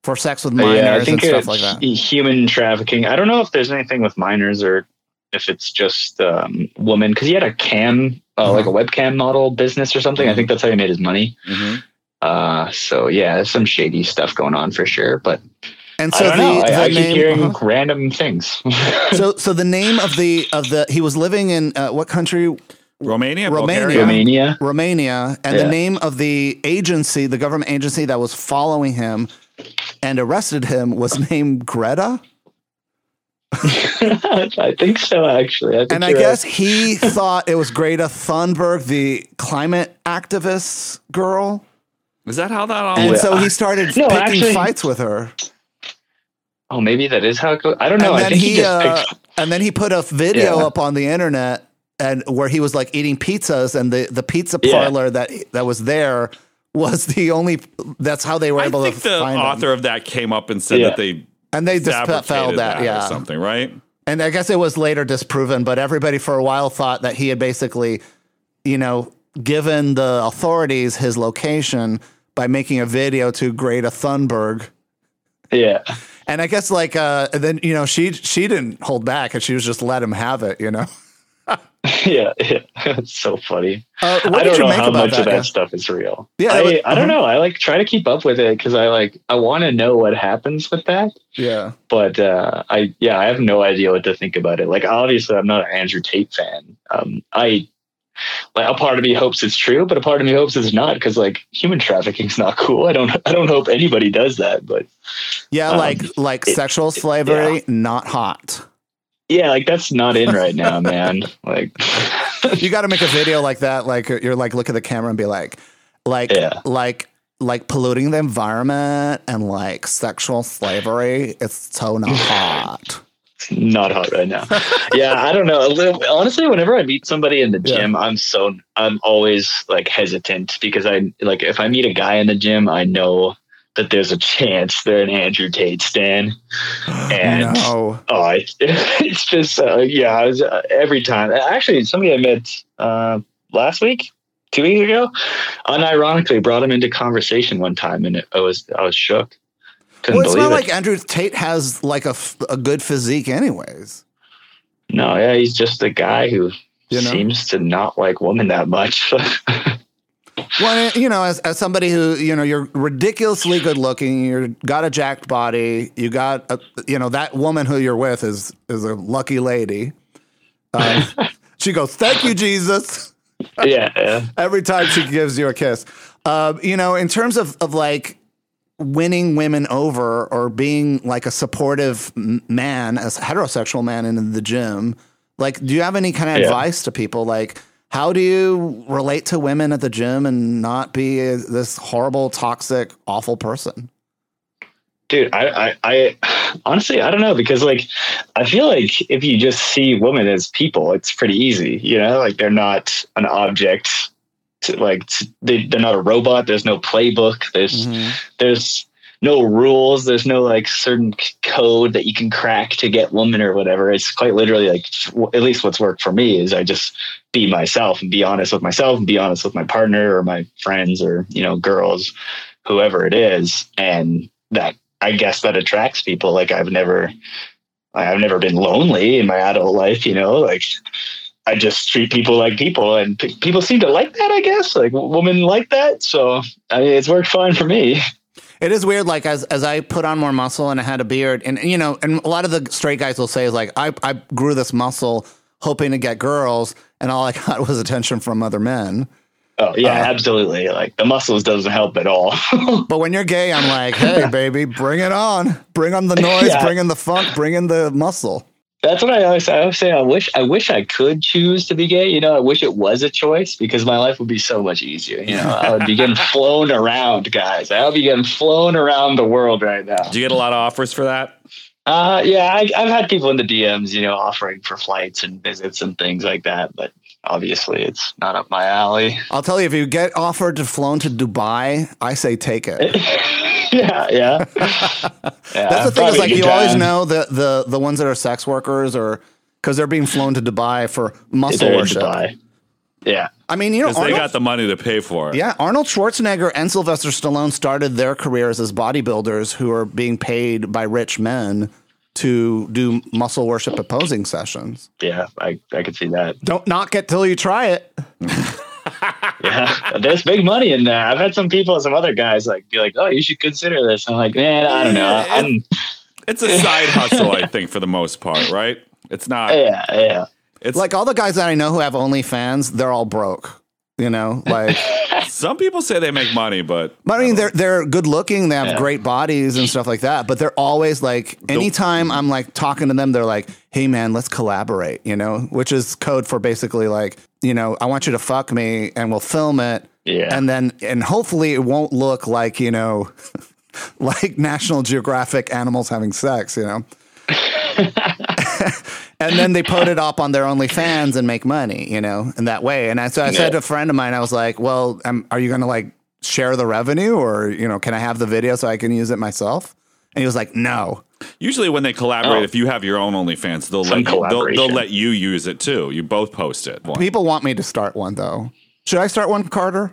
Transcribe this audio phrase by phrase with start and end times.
[0.03, 1.83] For sex with minors yeah, I and think stuff it's like that.
[1.83, 3.05] human trafficking.
[3.07, 4.87] I don't know if there's anything with minors or
[5.33, 9.51] if it's just um, women because he had a cam, uh, like a webcam model
[9.51, 10.29] business or something.
[10.29, 11.37] I think that's how he made his money.
[12.23, 15.19] Uh, so yeah, there's some shady stuff going on for sure.
[15.19, 15.41] But
[15.99, 16.61] And I so don't the, know.
[16.63, 17.67] the I, I keep name, hearing uh-huh.
[17.67, 18.63] random things.
[19.13, 22.57] so so the name of the of the he was living in uh, what country?
[23.03, 23.81] Romania, Romania.
[23.81, 24.01] Bulgaria.
[24.01, 24.59] Romania.
[24.61, 29.27] Romania, and the name of the agency, the government agency that was following him
[30.03, 32.21] and arrested him was named Greta.
[33.53, 35.75] I think so, actually.
[35.77, 36.53] I think And I guess right.
[36.53, 41.65] he thought it was Greta Thunberg, the climate activist girl.
[42.27, 43.21] Is that how that all And went?
[43.21, 45.33] so he started No, picking actually- fights with her.
[46.73, 47.77] Oh, maybe that is how it goes.
[47.81, 48.15] I don't know.
[48.15, 49.15] and I then think he, he, just uh, picked.
[49.39, 50.67] and then he put a video Yeah.
[50.67, 51.67] up on the internet
[51.99, 54.73] and where he was like eating pizzas and the, the pizza Yeah.
[54.85, 56.31] parlor that that was there
[56.75, 57.61] was the only
[57.99, 59.45] that's how they were I able think to the find him.
[59.47, 60.89] author of that came up and said Yeah.
[60.89, 63.05] that they And they just fabricated that, that, yeah.
[63.05, 63.75] or something, right?
[64.07, 67.29] And I guess it was later disproven, but everybody for a while thought that he
[67.29, 68.03] had basically,
[68.65, 69.13] you know,
[69.43, 72.01] given the authorities his location
[72.35, 74.69] by making a video to Greta Thunberg.
[75.53, 75.83] Yeah.
[76.27, 79.55] And I guess like uh then you know she she didn't hold back and she
[79.55, 80.87] was just let him have it, you know.
[82.07, 82.33] yeah.
[82.39, 82.61] Yeah.
[82.99, 83.87] It's so funny.
[84.03, 85.21] Uh, I don't know how much that?
[85.21, 85.43] of that yeah?
[85.43, 86.31] stuff is real.
[86.39, 87.21] Yeah, I, was- I don't uh-huh.
[87.21, 87.25] know.
[87.25, 89.97] I like try to keep up with it because I like I want to know
[89.97, 91.13] what happens with that.
[91.37, 91.73] Yeah.
[91.89, 94.69] But uh, I yeah, I have no idea what to think about it.
[94.69, 96.77] Like obviously, I'm not an Andrew Tate fan.
[96.91, 97.69] Um, I
[98.55, 100.73] like a part of me hopes it's true, but a part of me hopes it's
[100.73, 102.87] not because like human trafficking's not cool.
[102.87, 104.67] I don't I don't hope anybody does that.
[104.67, 104.87] But
[105.51, 108.67] Yeah, Um, like like it- sexual slavery, not hot.
[109.31, 111.23] Yeah, like that's not in right now, man.
[111.45, 111.73] Like
[112.59, 113.87] You got to make a video like that.
[113.87, 115.57] Like you're like look at the camera and be like,
[116.05, 116.61] like Yeah.
[116.65, 117.09] like
[117.41, 121.37] like polluting the environment and like sexual slavery.
[121.41, 123.01] It's so not hot.
[123.51, 124.45] not hot right now.
[124.93, 125.67] yeah, I don't know.
[125.69, 127.77] Little, honestly, whenever I meet somebody in the Yeah.
[127.79, 132.17] gym, I'm so I'm always like hesitant because I like if I meet a guy
[132.17, 133.37] in the gym, I know
[133.77, 136.33] that there's a chance they're an Andrew Tate stan.
[137.13, 137.99] And no.
[138.09, 141.33] oh, it, it's just uh, yeah, was, uh, every time.
[141.33, 143.21] Actually, somebody I met uh,
[143.53, 144.11] last week.
[144.53, 145.09] Two weeks ago,
[145.69, 149.37] unironically brought him into conversation one time, and it, I was I was shook.
[150.03, 150.55] Couldn't Well, it's not it.
[150.55, 152.15] like Andrew Tate has like a,
[152.49, 154.05] a good physique, anyways.
[154.93, 156.51] No, yeah, he's just a guy who
[156.89, 157.11] You know?
[157.11, 159.13] seems to not like women that much.
[160.61, 164.85] Well, you know, as, as somebody who, you know, you're ridiculously good looking, you got
[164.85, 168.85] a jacked body, you got, a, you know, that woman who you're with is is
[168.85, 169.93] a lucky lady.
[170.75, 171.03] Um,
[171.59, 173.15] she goes, "Thank you, Jesus,"
[173.65, 174.27] yeah, yeah.
[174.37, 175.85] every time she gives you a kiss.
[176.25, 178.19] Um, you know, in terms of of like
[178.79, 184.41] winning women over or being like a supportive man, as a heterosexual man in the
[184.43, 184.97] gym,
[185.39, 186.45] like, do you have any kind of Yeah.
[186.47, 187.25] advice to people?
[187.25, 187.61] Like,
[187.91, 192.31] how do you relate to women at the gym and not be a, this horrible,
[192.31, 193.89] toxic, awful person?
[195.09, 196.17] Dude, I, I, I
[196.65, 197.83] honestly, I don't know because like,
[198.37, 201.79] I feel like if you just see women as people, it's pretty easy.
[201.83, 203.89] You know, like they're not an object.
[204.63, 206.47] To, like to, they, they're not a robot.
[206.47, 207.51] There's no playbook.
[207.53, 208.11] There's mm-hmm.
[208.39, 208.87] there's
[209.23, 210.05] no rules.
[210.05, 211.13] There's no like certain
[211.43, 213.93] code that you can crack to get women or whatever.
[213.93, 214.87] It's quite literally like
[215.35, 216.97] at least what's worked for me is I just
[217.33, 220.47] be myself and be honest with myself and be honest with my partner or my
[220.61, 222.13] friends or you know girls,
[222.67, 226.33] whoever it is, and that I guess that attracts people.
[226.33, 227.13] Like I've never,
[227.93, 230.07] I've never been lonely in my adult life.
[230.07, 230.63] You know, like.
[231.47, 234.31] I just treat people like people, and p- people seem to like that.
[234.31, 236.03] I guess, like women like that.
[236.03, 238.01] So, I mean, it's worked fine for me.
[238.61, 241.05] It is weird, like as as I put on more muscle and I had a
[241.05, 243.73] beard, and you know, and a lot of the straight guys will say is like
[243.77, 245.27] I I grew this muscle
[245.63, 249.09] hoping to get girls, and all I got was attention from other men.
[249.59, 250.69] Oh yeah, Uh, absolutely.
[250.69, 252.35] Like the muscles doesn't help at all.
[252.89, 256.49] But when you're gay, I'm like, hey, baby, bring it on, bring on the noise,
[256.49, 256.65] Yeah.
[256.65, 258.47] bring in the funk, bring in the muscle.
[258.83, 259.59] That's what I always say.
[259.59, 262.09] I always say I wish I wish I could choose to be gay.
[262.09, 264.83] You know, I wish it was a choice because my life would be so much
[264.83, 265.23] easier.
[265.23, 267.71] You know, I would be getting flown around, guys.
[267.71, 270.09] I would be getting flown around the world right now.
[270.11, 271.41] Do you get a lot of offers for that?
[271.85, 275.43] Uh, yeah, I, I've had people in the DMs, you know, offering for flights and
[275.43, 276.93] visits and things like that, but
[277.25, 279.19] obviously it's not up my alley.
[279.31, 282.97] I'll tell you, if you get offered to flown to Dubai, I say take it.
[283.73, 284.45] yeah, yeah.
[284.55, 288.47] That's the thing is like you always know the the the ones that are sex
[288.47, 289.21] workers or
[289.61, 292.03] because they're being flown to Dubai for muscle They're in worship.
[292.03, 292.39] Dubai.
[293.05, 293.29] Yeah.
[293.49, 295.35] I mean, you know, because they got the money to pay for it.
[295.35, 300.71] yeah, Arnold Schwarzenegger and Sylvester Stallone started their careers as bodybuilders who are being paid
[300.71, 301.71] by rich men
[302.17, 304.91] to do muscle worship opposing sessions.
[305.01, 306.41] Yeah, I, I could see that.
[306.41, 307.93] Don't knock it till you try it.
[309.43, 311.13] Yeah, there's big money in that.
[311.13, 314.07] I've had some people, some other guys, like be like, "Oh, you should consider this."
[314.09, 315.25] I'm like, man, I don't know.
[315.29, 315.65] I'm,
[316.29, 318.79] It's a side hustle, I think, for the most part, right?
[319.11, 319.55] It's not.
[319.55, 320.25] yeah, yeah.
[320.61, 323.60] It's Like all the guys that I know who have OnlyFans, they're all broke.
[324.01, 324.77] You know, like
[325.29, 328.49] some people say they make money, but But I mean, they're they're good looking.
[328.49, 328.79] They have Yeah.
[328.79, 330.27] great bodies and stuff like that.
[330.27, 334.29] But they're always like, anytime I'm like talking to them, they're like, "Hey, man, let's
[334.29, 338.19] collaborate." You know, which is code for basically like, you know, I want you to
[338.19, 340.35] fuck me, and we'll film it, Yeah.
[340.35, 343.11] and then and hopefully it won't look like you know,
[343.99, 346.57] like National Geographic animals having sex.
[346.57, 346.85] You know.
[349.21, 352.47] and then they put it up on their OnlyFans and make money, you know, in
[352.47, 352.91] that way.
[352.91, 355.27] And I, so I said to a friend of mine, I was like, "Well, um,
[355.31, 355.93] are you going to like
[356.23, 359.11] share the revenue, or you know, can I have the video so I can use
[359.11, 359.77] it myself?"
[360.15, 361.05] And he was like, "No."
[361.39, 362.43] usually when they collaborate, Oh.
[362.43, 365.47] if you have your own OnlyFans, they'll Some let you, they'll, they'll let you use
[365.47, 365.91] it too.
[365.91, 366.81] You both post it.
[366.99, 368.51] People want me to start one though.
[368.87, 369.93] Should I start one, Carter?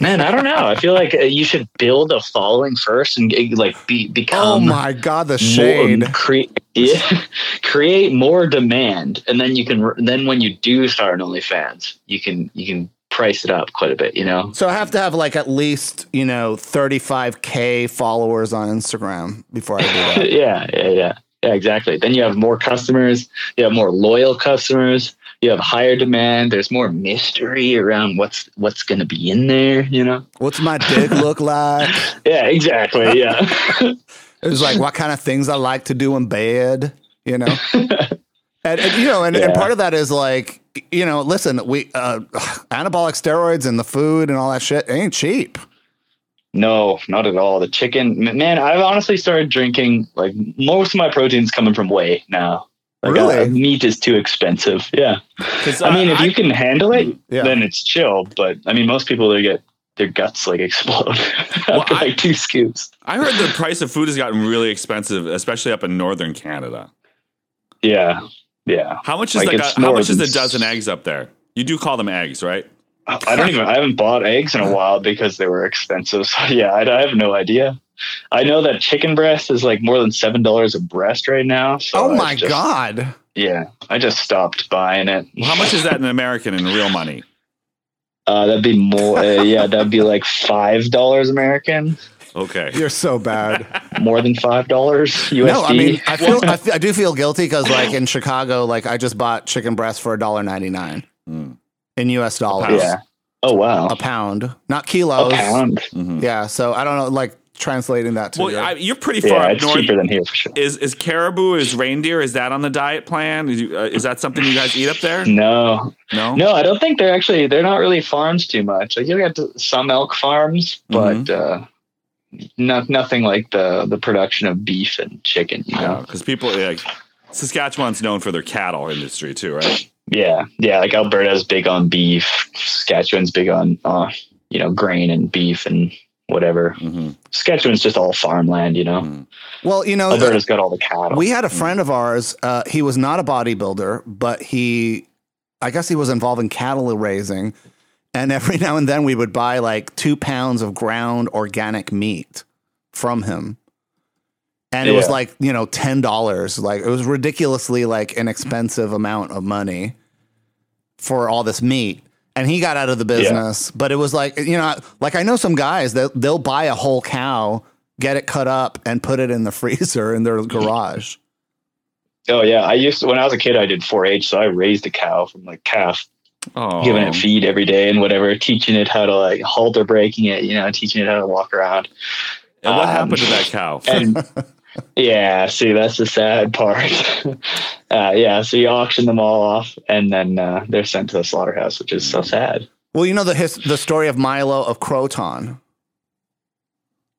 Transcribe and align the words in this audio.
Man, 0.00 0.20
I 0.20 0.30
don't 0.30 0.44
know. 0.44 0.66
I 0.66 0.74
feel 0.74 0.94
like 0.94 1.14
uh, 1.14 1.18
you 1.18 1.44
should 1.44 1.68
build 1.78 2.12
a 2.12 2.20
following 2.20 2.76
first 2.76 3.18
and 3.18 3.32
uh, 3.34 3.38
like 3.52 3.86
be 3.86 4.08
become. 4.08 4.46
Oh 4.46 4.60
my 4.60 4.92
god, 4.92 5.28
the 5.28 5.98
more- 6.00 6.10
create 6.12 6.58
yeah, 6.74 7.24
create 7.62 8.12
more 8.12 8.46
demand, 8.46 9.22
and 9.26 9.40
then 9.40 9.56
you 9.56 9.64
can. 9.64 9.92
Then 10.04 10.26
when 10.26 10.40
you 10.40 10.54
do 10.56 10.88
start 10.88 11.20
an 11.20 11.26
OnlyFans, 11.26 11.98
you 12.06 12.20
can 12.20 12.50
you 12.54 12.66
can 12.66 12.90
price 13.10 13.44
it 13.44 13.50
up 13.50 13.72
quite 13.72 13.90
a 13.90 13.96
bit. 13.96 14.16
You 14.16 14.24
know. 14.24 14.52
So 14.52 14.68
I 14.68 14.72
have 14.72 14.90
to 14.92 14.98
have 14.98 15.14
like 15.14 15.36
at 15.36 15.48
least 15.48 16.06
you 16.12 16.24
know 16.24 16.56
35k 16.56 17.90
followers 17.90 18.52
on 18.52 18.68
Instagram 18.68 19.44
before 19.52 19.80
I 19.80 19.82
do 19.82 19.88
that. 19.88 20.16
yeah, 20.32 20.66
yeah, 20.72 20.88
yeah, 20.88 21.18
yeah. 21.42 21.52
Exactly. 21.54 21.96
Then 21.96 22.14
you 22.14 22.22
have 22.22 22.36
more 22.36 22.58
customers. 22.58 23.28
You 23.56 23.64
have 23.64 23.72
more 23.72 23.92
loyal 23.92 24.34
customers. 24.34 25.14
You 25.40 25.50
have 25.50 25.60
higher 25.60 25.94
demand. 25.94 26.50
There's 26.50 26.70
more 26.70 26.90
mystery 26.90 27.76
around 27.76 28.16
what's 28.16 28.48
what's 28.56 28.82
going 28.82 28.98
to 28.98 29.06
be 29.06 29.30
in 29.30 29.46
there. 29.46 29.82
You 29.82 30.04
know. 30.04 30.26
What's 30.38 30.60
my 30.60 30.78
dick 30.78 31.10
look 31.10 31.40
like? 31.40 31.88
Yeah. 32.26 32.46
Exactly. 32.46 33.18
Yeah. 33.18 33.48
It 34.42 34.48
was 34.50 34.62
like 34.62 34.78
what 34.78 34.94
kind 34.94 35.12
of 35.12 35.20
things 35.20 35.48
I 35.48 35.56
like 35.56 35.86
to 35.86 35.94
do 35.94 36.16
in 36.16 36.28
bed, 36.28 36.92
you 37.24 37.38
know. 37.38 37.56
and, 37.72 38.80
and, 38.80 38.96
you 38.96 39.06
know, 39.06 39.24
and, 39.24 39.34
and 39.34 39.52
part 39.52 39.72
of 39.72 39.78
that 39.78 39.94
is 39.94 40.12
like, 40.12 40.60
you 40.92 41.04
know, 41.04 41.22
listen, 41.22 41.60
we 41.66 41.90
uh, 41.94 42.20
anabolic 42.70 43.20
steroids 43.20 43.66
and 43.66 43.80
the 43.80 43.84
food 43.84 44.30
and 44.30 44.38
all 44.38 44.52
that 44.52 44.62
shit 44.62 44.88
ain't 44.88 45.12
cheap. 45.12 45.58
No, 46.54 47.00
not 47.08 47.26
at 47.26 47.36
all. 47.36 47.58
The 47.58 47.68
chicken, 47.68 48.18
man. 48.18 48.58
I've 48.58 48.80
honestly 48.80 49.16
started 49.16 49.50
drinking 49.50 50.06
like 50.14 50.34
most 50.56 50.94
of 50.94 50.98
my 50.98 51.10
proteins 51.10 51.50
coming 51.50 51.74
from 51.74 51.88
whey 51.88 52.22
now. 52.28 52.67
Like, 53.02 53.12
Really? 53.14 53.38
uh, 53.38 53.46
meat 53.46 53.84
is 53.84 53.98
too 53.98 54.16
expensive. 54.16 54.88
Yeah. 54.92 55.20
'Cause, 55.62 55.82
I 55.82 55.94
mean, 55.94 56.08
if 56.08 56.20
you 56.20 56.32
can 56.34 56.50
handle 56.50 56.92
it, 56.92 57.16
Yeah. 57.30 57.42
then 57.44 57.62
it's 57.62 57.82
chill. 57.82 58.26
But 58.36 58.56
I 58.66 58.72
mean, 58.72 58.86
most 58.86 59.06
people 59.06 59.28
they 59.28 59.40
get 59.42 59.62
their 59.96 60.08
guts 60.08 60.46
like 60.48 60.60
explode 60.60 61.06
Well, 61.68 61.82
after 61.82 61.94
I- 61.94 62.00
like 62.06 62.16
two 62.16 62.34
scoops. 62.34 62.90
I 63.04 63.16
heard 63.16 63.34
the 63.34 63.52
price 63.54 63.80
of 63.82 63.90
food 63.92 64.08
has 64.08 64.16
gotten 64.16 64.44
really 64.46 64.70
expensive, 64.70 65.26
especially 65.26 65.70
up 65.72 65.84
in 65.84 65.96
northern 65.96 66.34
Canada. 66.34 66.90
Yeah, 67.82 68.20
yeah. 68.66 68.98
How 69.04 69.16
much 69.16 69.34
is 69.34 69.44
Like, 69.44 69.58
like, 69.58 69.76
a, 69.76 69.80
how 69.80 69.92
much 69.92 70.10
is 70.10 70.20
a 70.20 70.32
dozen 70.32 70.62
eggs 70.64 70.88
up 70.88 71.04
there? 71.04 71.28
You 71.54 71.62
do 71.64 71.78
call 71.78 71.96
them 71.96 72.08
eggs, 72.08 72.42
right? 72.42 72.66
I 73.06 73.18
I 73.26 73.36
don't 73.36 73.48
even. 73.48 73.60
I 73.64 73.74
haven't 73.74 73.94
bought 73.96 74.26
eggs 74.26 74.54
in 74.54 74.60
a 74.60 74.70
while 74.74 75.00
because 75.00 75.36
they 75.36 75.46
were 75.46 75.64
expensive. 75.64 76.26
So 76.26 76.44
yeah, 76.52 76.72
I, 76.72 76.98
I 76.98 77.00
have 77.06 77.14
no 77.16 77.32
idea. 77.34 77.80
I 78.32 78.44
know 78.44 78.62
that 78.62 78.80
chicken 78.80 79.14
breast 79.14 79.50
is 79.50 79.64
like 79.64 79.82
more 79.82 79.98
than 79.98 80.12
seven 80.12 80.42
dollars 80.42 80.74
a 80.74 80.80
breast 80.80 81.28
right 81.28 81.46
now. 81.46 81.78
So 81.78 81.98
oh 82.10 82.14
my 82.16 82.34
just- 82.34 82.48
god. 82.50 83.14
Yeah, 83.34 83.66
I 83.88 83.98
just 83.98 84.18
stopped 84.18 84.68
buying 84.68 85.06
it. 85.08 85.24
Well, 85.36 85.48
how 85.48 85.54
much 85.54 85.72
is 85.72 85.84
that 85.84 85.94
in 85.96 86.04
American 86.04 86.54
in 86.54 86.64
real 86.64 86.88
money? 86.90 87.22
Uh, 88.26 88.46
that'd 88.46 88.64
be 88.64 88.76
more. 88.78 89.18
Uh, 89.18 89.42
yeah, 89.42 89.66
that'd 89.66 89.90
be 89.90 90.02
like 90.02 90.24
five 90.24 90.90
dollars 90.90 91.30
American. 91.30 91.96
Okay. 92.36 92.70
You're 92.74 92.90
so 92.90 93.18
bad. 93.18 93.66
More 94.00 94.20
than 94.22 94.34
five 94.34 94.68
dollars 94.68 95.12
USD. 95.30 95.46
no, 95.46 95.64
I 95.64 95.72
mean, 95.72 96.00
I 96.06 96.16
feel 96.16 96.40
I, 96.44 96.56
fe- 96.58 96.72
I 96.72 96.78
do 96.78 96.92
feel 96.92 97.14
guilty 97.14 97.44
because 97.46 97.68
like 97.70 97.94
in 97.94 98.06
Chicago, 98.06 98.64
like 98.66 98.86
I 98.86 98.96
just 98.96 99.16
bought 99.16 99.46
chicken 99.46 99.74
breast 99.76 100.00
for 100.02 100.14
a 100.14 100.18
$1.99 100.18 101.04
Mm. 101.28 101.56
in 101.96 102.10
US 102.10 102.38
dollars. 102.38 102.82
yeah. 102.82 102.96
Oh 103.42 103.52
wow, 103.54 103.86
A 103.86 103.96
pound, 103.96 104.50
not 104.68 104.86
kilos. 104.86 105.32
a 105.32 105.36
kilos. 105.36 105.50
pound. 105.52 105.78
Mhm. 105.94 106.22
Yeah, 106.22 106.46
so 106.48 106.72
I 106.74 106.82
don't 106.84 106.96
know, 106.96 107.08
like 107.08 107.36
translating 107.58 108.14
that 108.14 108.32
to 108.34 108.40
Well, 108.42 108.50
you. 108.50 108.56
I, 108.58 108.72
you're 108.72 108.96
pretty 108.96 109.20
far 109.20 109.30
Yeah, 109.38 109.44
up 109.46 109.50
it's 109.52 109.62
north. 109.64 109.80
cheaper 109.80 109.96
than 109.96 110.08
here 110.08 110.24
for 110.24 110.34
sure. 110.34 110.52
Is 110.56 110.76
is 110.78 110.94
caribou 110.94 111.54
is 111.54 111.74
reindeer? 111.74 112.20
Is 112.20 112.32
that 112.34 112.52
on 112.52 112.62
the 112.62 112.70
diet 112.70 113.04
plan? 113.06 113.48
Is, 113.48 113.60
you, 113.60 113.78
uh, 113.78 113.84
is 113.84 114.02
that 114.04 114.20
something 114.20 114.44
you 114.44 114.54
guys 114.54 114.76
eat 114.76 114.88
up 114.88 114.98
there? 114.98 115.24
No, 115.26 115.94
No. 116.12 116.34
no, 116.36 116.52
I 116.52 116.62
don't 116.62 116.78
think 116.78 116.98
they're 116.98 117.12
actually. 117.14 117.46
They're 117.46 117.62
not 117.62 117.76
really 117.78 118.00
farms 118.00 118.46
too 118.46 118.62
much. 118.62 118.96
Like 118.96 119.06
you 119.06 119.18
got 119.18 119.36
some 119.60 119.90
elk 119.90 120.14
farms, 120.14 120.80
but 120.88 121.16
Mm-hmm. 121.24 121.62
uh, 121.62 121.66
not 122.58 122.88
nothing 122.90 123.22
like 123.22 123.50
the 123.50 123.86
the 123.86 123.98
production 123.98 124.46
of 124.46 124.64
beef 124.64 124.98
and 124.98 125.22
chicken. 125.24 125.64
You 125.66 125.76
know. 125.80 126.00
Because 126.02 126.22
people 126.22 126.50
like 126.56 126.80
Saskatchewan's 127.32 128.02
known 128.02 128.20
for 128.20 128.30
their 128.32 128.42
cattle 128.42 128.88
industry 128.88 129.34
too, 129.34 129.54
right? 129.54 129.90
Yeah, 130.10 130.44
yeah. 130.58 130.78
Like 130.78 130.94
Alberta's 130.94 131.44
big 131.44 131.66
on 131.66 131.88
beef. 131.88 132.26
Saskatchewan's 132.54 133.30
big 133.30 133.48
on 133.48 133.78
uh, 133.84 134.10
you 134.50 134.58
know 134.58 134.70
grain 134.70 135.10
and 135.10 135.30
beef 135.32 135.64
and 135.66 135.90
whatever. 136.28 136.74
hmm 136.78 137.10
Saskatchewan's 137.30 137.82
just 137.82 137.96
all 137.96 138.12
farmland. 138.12 138.76
You 138.76 138.84
know. 138.84 139.26
well, 139.64 139.86
you 139.86 139.96
know, 139.96 140.12
Alberta's 140.12 140.44
got 140.44 140.58
all 140.58 140.70
the 140.70 140.78
cattle. 140.78 141.16
We 141.16 141.28
had 141.28 141.44
a 141.44 141.48
friend 141.48 141.80
of 141.80 141.90
ours. 141.90 142.36
Uh, 142.42 142.62
he 142.66 142.82
was 142.82 142.96
not 142.96 143.18
a 143.18 143.24
bodybuilder, 143.24 144.02
but 144.06 144.40
he, 144.40 145.08
I 145.60 145.70
guess 145.70 145.88
he 145.88 145.96
was 145.96 146.08
involved 146.08 146.40
in 146.40 146.48
cattle 146.48 146.96
raising. 146.96 147.54
And 148.14 148.32
every 148.32 148.56
now 148.58 148.76
and 148.76 148.88
then 148.88 149.04
we 149.04 149.14
would 149.14 149.32
buy 149.32 149.58
like 149.58 149.94
two 149.96 150.16
pounds 150.16 150.62
of 150.62 150.74
ground 150.74 151.28
organic 151.30 151.92
meat 151.92 152.44
from 152.92 153.22
him. 153.22 153.56
And 154.70 154.86
it 154.88 154.92
was 154.92 155.08
like, 155.08 155.34
you 155.38 155.52
know, 155.52 155.66
$10. 155.66 156.62
Like 156.62 156.82
it 156.82 156.88
was 156.88 157.04
ridiculously 157.04 157.86
like 157.86 158.18
an 158.18 158.28
expensive 158.28 158.92
amount 158.92 159.32
of 159.32 159.42
money 159.42 159.96
for 160.98 161.28
all 161.28 161.42
this 161.42 161.62
meat. 161.62 162.02
And 162.36 162.48
he 162.48 162.60
got 162.60 162.76
out 162.76 162.88
of 162.88 162.98
the 162.98 163.04
business, 163.04 163.70
but 163.72 163.90
it 163.90 163.96
was 163.96 164.14
like, 164.14 164.38
you 164.38 164.56
know, 164.56 164.76
like 165.00 165.16
I 165.16 165.24
know 165.24 165.36
some 165.36 165.56
guys 165.56 165.94
that 165.94 166.12
they'll 166.14 166.38
buy 166.38 166.64
a 166.64 166.74
whole 166.74 167.02
cow, 167.02 167.64
get 167.98 168.16
it 168.16 168.26
cut 168.26 168.46
up 168.46 168.78
and 168.86 169.02
put 169.02 169.18
it 169.18 169.30
in 169.30 169.44
the 169.44 169.52
freezer 169.52 170.14
in 170.14 170.22
their 170.22 170.42
garage. 170.44 171.16
Oh 172.28 172.42
yeah, 172.42 172.62
I 172.62 172.74
used 172.74 173.00
to, 173.00 173.06
when 173.06 173.18
I 173.18 173.24
was 173.24 173.32
a 173.32 173.38
kid. 173.38 173.56
I 173.56 173.66
did 173.66 173.80
4-H, 173.80 174.28
so 174.28 174.38
I 174.38 174.44
raised 174.44 174.86
a 174.86 174.90
cow 174.90 175.26
from 175.26 175.44
like 175.44 175.64
calf, 175.64 176.06
Oh, 176.54 176.84
giving 176.84 177.02
it 177.02 177.14
feed 177.14 177.44
every 177.44 177.64
day 177.64 177.88
and 177.88 178.00
whatever, 178.00 178.36
teaching 178.36 178.74
it 178.76 178.88
how 178.88 179.06
to 179.06 179.16
like 179.16 179.42
halter 179.42 179.84
breaking 179.84 180.26
it, 180.26 180.44
you 180.44 180.54
know, 180.54 180.70
teaching 180.70 181.02
it 181.02 181.08
how 181.08 181.20
to 181.20 181.26
walk 181.26 181.52
around. 181.52 181.88
and 182.62 182.76
what 182.76 182.88
um, 182.88 182.94
happened 182.94 183.18
to 183.18 183.26
that 183.26 183.46
cow? 183.46 183.80
And 183.88 184.16
yeah, 184.96 185.46
see, 185.46 185.72
that's 185.72 185.96
the 185.96 186.06
sad 186.06 186.52
part. 186.52 186.92
uh, 187.90 188.12
yeah, 188.14 188.42
so 188.42 188.56
you 188.56 188.68
auction 188.68 189.06
them 189.06 189.18
all 189.18 189.42
off, 189.42 189.76
and 189.88 190.12
then 190.12 190.38
uh, 190.38 190.64
they're 190.68 190.84
sent 190.84 191.10
to 191.10 191.16
the 191.18 191.24
slaughterhouse, 191.24 191.78
which 191.78 191.92
is 191.92 192.08
so 192.08 192.22
sad. 192.22 192.68
Well, 192.94 193.06
you 193.06 193.14
know 193.14 193.24
the 193.24 193.34
his, 193.34 193.56
the 193.56 193.76
story 193.76 194.08
of 194.08 194.16
Milo 194.18 194.64
of 194.64 194.80
Croton. 194.80 195.60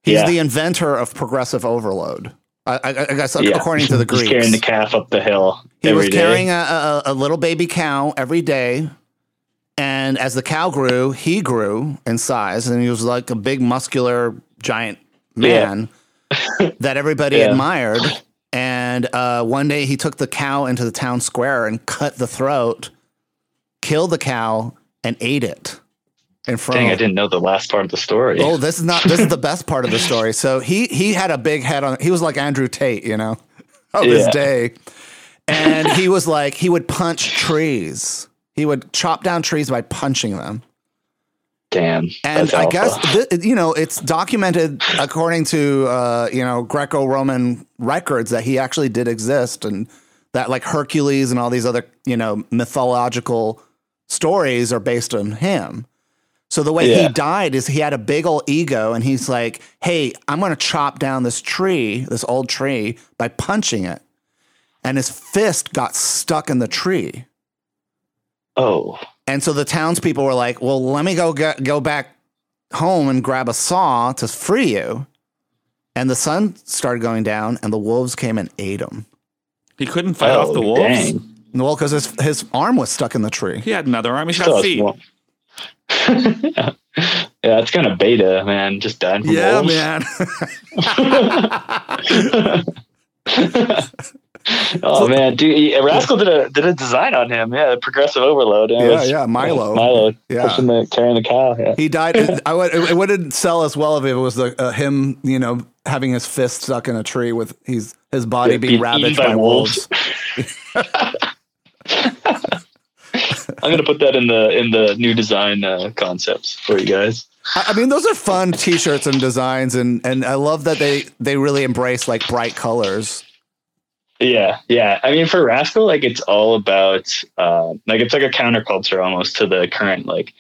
He's 0.04 0.16
Yeah. 0.16 0.28
the 0.28 0.40
inventor 0.40 0.96
of 0.96 1.14
progressive 1.14 1.66
overload. 1.66 2.32
I, 2.66 2.80
I, 2.84 2.90
I 2.90 3.14
guess 3.16 3.36
Yeah. 3.40 3.58
according 3.58 3.88
to 3.88 3.98
the 3.98 4.06
Greeks, 4.06 4.28
carrying 4.30 4.52
the 4.52 4.60
calf 4.60 4.94
up 4.94 5.10
the 5.10 5.22
hill. 5.22 5.62
he 5.82 5.92
was 5.94 6.10
carrying 6.10 6.50
a, 6.50 6.54
a, 6.54 7.02
a 7.08 7.14
little 7.14 7.38
baby 7.38 7.68
cow 7.68 8.14
every 8.16 8.42
day, 8.42 8.90
and 9.78 10.18
as 10.18 10.34
the 10.36 10.44
cow 10.44 10.70
grew, 10.70 11.12
he 11.12 11.42
grew 11.42 11.98
in 12.06 12.18
size, 12.18 12.68
and 12.68 12.82
he 12.82 12.90
was 12.90 13.04
like 13.04 13.30
a 13.30 13.36
big, 13.36 13.62
muscular, 13.62 14.36
giant 14.62 14.98
man 15.36 15.90
that 16.80 16.98
everybody 16.98 17.38
Yeah. 17.38 17.52
admired. 17.52 18.02
And 18.52 19.08
uh, 19.14 19.44
one 19.44 19.68
day, 19.68 19.86
he 19.86 19.96
took 19.96 20.18
the 20.18 20.28
cow 20.28 20.66
into 20.66 20.84
the 20.84 20.92
town 20.92 21.22
square 21.22 21.68
and 21.68 21.86
cut 21.86 22.18
the 22.18 22.26
throat, 22.28 22.90
killed 23.82 24.10
the 24.10 24.18
cow, 24.18 24.74
and 25.04 25.16
ate 25.22 25.44
it 25.44 25.80
in 26.48 26.58
front. 26.58 26.80
Dang, 26.80 26.90
I 26.90 26.96
didn't 26.96 27.14
know 27.14 27.28
the 27.28 27.40
last 27.40 27.70
part 27.70 27.86
of 27.86 27.92
the 27.92 27.98
story. 27.98 28.40
Oh, 28.42 28.58
this 28.58 28.80
is 28.80 28.84
not. 28.84 29.04
This 29.04 29.20
is 29.20 29.28
the 29.28 29.38
best 29.50 29.68
part 29.68 29.86
of 29.86 29.92
the 29.92 30.00
story. 30.00 30.34
So 30.34 30.60
he 30.60 30.88
he 30.88 31.14
had 31.14 31.30
a 31.30 31.38
big 31.38 31.62
head 31.62 31.84
on. 31.84 31.98
He 32.02 32.10
was 32.10 32.24
like 32.24 32.38
Andrew 32.38 32.68
Tate, 32.68 33.04
you 33.04 33.18
know, 33.18 33.38
of 33.94 34.06
his 34.06 34.26
day, 34.30 34.74
and 35.48 35.88
he 35.92 36.08
was 36.10 36.28
like 36.28 36.56
he 36.56 36.70
would 36.70 36.88
punch 36.88 37.30
trees. 37.38 38.28
He 38.56 38.66
would 38.66 38.92
chop 38.94 39.24
down 39.24 39.44
trees 39.44 39.70
by 39.70 39.82
punching 39.82 40.36
them. 40.36 40.64
Damn. 41.72 42.10
And 42.24 42.52
I 42.54 42.66
guess 42.68 42.98
th- 43.14 43.46
you 43.46 43.54
know 43.54 43.74
it's 43.74 44.02
documented 44.02 44.82
according 44.98 45.46
to 45.46 45.86
uh, 45.88 46.30
you 46.34 46.44
know 46.44 46.64
Greco-Roman 46.64 47.66
records 47.78 48.32
that 48.32 48.44
he 48.44 48.58
actually 48.58 48.90
did 48.90 49.08
exist, 49.08 49.66
and 49.66 49.88
that 50.34 50.50
like 50.50 50.64
Hercules 50.64 51.30
and 51.30 51.40
all 51.40 51.52
these 51.52 51.68
other 51.68 51.86
you 52.06 52.18
know 52.18 52.44
mythological 52.50 53.62
stories 54.08 54.74
are 54.74 54.80
based 54.80 55.14
on 55.14 55.34
him. 55.34 55.86
So 56.50 56.64
the 56.64 56.74
way 56.74 57.04
he 57.04 57.08
died 57.10 57.54
is 57.54 57.68
he 57.68 57.80
had 57.80 57.94
a 57.94 58.00
big 58.00 58.26
old 58.26 58.42
ego, 58.48 58.94
and 58.94 59.04
he's 59.04 59.30
like, 59.30 59.62
"Hey, 59.84 60.14
I'm 60.28 60.40
going 60.40 60.50
to 60.50 60.56
chop 60.56 60.98
down 60.98 61.22
this 61.22 61.40
tree, 61.40 62.00
this 62.10 62.26
old 62.28 62.50
tree, 62.50 62.98
by 63.20 63.28
punching 63.28 63.86
it," 63.86 64.02
and 64.84 64.98
his 64.98 65.12
fist 65.12 65.72
got 65.74 65.96
stuck 65.96 66.50
in 66.50 66.58
the 66.58 66.68
tree. 66.68 67.26
Oh, 68.58 69.00
And 69.30 69.44
so 69.44 69.54
the 69.54 69.64
townspeople 69.64 70.24
were 70.24 70.34
like, 70.34 70.60
"Well, 70.60 70.84
let 70.84 71.06
me 71.06 71.14
go 71.14 71.34
get, 71.34 71.64
go 71.64 71.80
back 71.80 72.16
home 72.74 73.10
and 73.10 73.24
grab 73.24 73.48
a 73.48 73.54
saw 73.54 74.12
to 74.14 74.28
free 74.28 74.74
you." 74.74 75.06
And 75.96 76.10
the 76.10 76.16
sun 76.16 76.56
started 76.66 77.02
going 77.02 77.22
down, 77.22 77.60
and 77.62 77.72
the 77.72 77.78
wolves 77.78 78.16
came 78.16 78.40
and 78.40 78.50
ate 78.58 78.82
him. 78.82 79.06
He 79.78 79.86
couldn't 79.86 80.16
fight 80.16 80.32
oh 80.32 80.42
off 80.42 80.54
the 80.54 80.62
wolves. 80.62 81.12
Dang. 81.12 81.36
Well, 81.54 81.76
because 81.76 81.92
his 81.92 82.20
his 82.20 82.44
arm 82.56 82.76
was 82.76 82.90
stuck 82.90 83.14
in 83.14 83.22
the 83.22 83.30
tree. 83.30 83.60
He 83.60 83.70
had 83.70 83.86
another 83.86 84.16
arm. 84.16 84.30
He's 84.30 84.38
Still 84.38 84.54
got 84.54 84.60
a 84.60 84.64
feet. 84.64 84.84
yeah, 87.44 87.60
it's 87.60 87.70
kind 87.70 87.86
of 87.86 88.00
beta, 88.00 88.44
man. 88.46 88.80
Just 88.80 89.00
dying 89.00 89.24
from 89.24 89.36
wolves. 89.36 89.72
Yeah, 89.72 90.04
man. 90.76 92.66
Oh 94.84 95.08
man, 95.08 95.36
dude, 95.36 95.74
Raskol 95.84 96.18
did 96.20 96.28
a 96.28 96.50
did 96.50 96.66
a 96.66 96.74
design 96.74 97.14
on 97.14 97.30
him. 97.30 97.54
Yeah, 97.54 97.76
progressive 97.82 98.24
overload. 98.24 98.72
Yeah, 98.72 98.88
was- 98.88 99.10
yeah, 99.10 99.26
Milo. 99.26 99.76
Milo, 99.82 100.14
Yeah. 100.30 100.48
pushing 100.48 100.68
the 100.68 100.88
carrying 100.92 101.16
the 101.16 101.24
cow. 101.24 101.56
Yeah. 101.58 101.76
he 101.78 101.90
died. 101.90 102.18
I 102.46 102.54
would. 102.54 102.74
It 102.74 102.96
wouldn't 102.96 103.34
sell 103.34 103.64
as 103.64 103.76
well 103.78 103.98
if 103.98 104.06
it 104.06 104.14
was 104.16 104.36
the, 104.36 104.60
uh, 104.62 104.72
him, 104.72 105.20
you 105.24 105.40
know, 105.40 105.60
having 105.86 106.12
his 106.14 106.26
fist 106.26 106.64
stuck 106.64 106.88
in 106.88 106.96
a 106.96 107.04
tree 107.04 107.32
with 107.32 107.58
he's 107.66 107.96
his 108.12 108.26
body 108.26 108.58
being 108.58 108.72
Being 108.74 108.82
ravaged 108.82 109.18
by, 109.18 109.28
by 109.28 109.36
wolves. 109.36 109.88
I'm 113.62 113.72
gonna 113.72 113.84
put 113.84 114.00
that 114.00 114.16
in 114.16 114.28
the 114.28 114.50
in 114.58 114.72
the 114.72 114.96
new 114.96 115.14
design 115.14 115.64
uh, 115.64 115.92
concepts 115.96 116.58
for 116.60 116.78
you 116.78 116.86
guys. 116.86 117.26
I 117.56 117.66
I 117.70 117.74
mean, 117.74 117.90
those 117.90 118.06
are 118.06 118.16
fun 118.16 118.52
T-shirts 118.52 119.08
and 119.08 119.20
designs, 119.20 119.76
and 119.76 120.06
and 120.06 120.24
I 120.24 120.36
love 120.36 120.64
that 120.66 120.78
they 120.80 121.06
they 121.20 121.36
really 121.38 121.64
embrace 121.64 122.08
like 122.08 122.28
bright 122.28 122.56
colors. 122.56 123.24
Yeah, 124.20 124.60
yeah. 124.68 125.00
I 125.02 125.12
mean, 125.12 125.28
for 125.28 125.46
Raskol, 125.46 125.86
like 125.86 126.04
it's 126.04 126.22
all 126.22 126.56
about 126.56 127.24
uh, 127.38 127.74
like 127.88 128.02
it's 128.02 128.14
like 128.14 128.24
a 128.24 128.30
counterculture 128.30 129.04
almost 129.04 129.38
to 129.38 129.48
the 129.48 129.68
current 129.72 130.06
like 130.06 130.34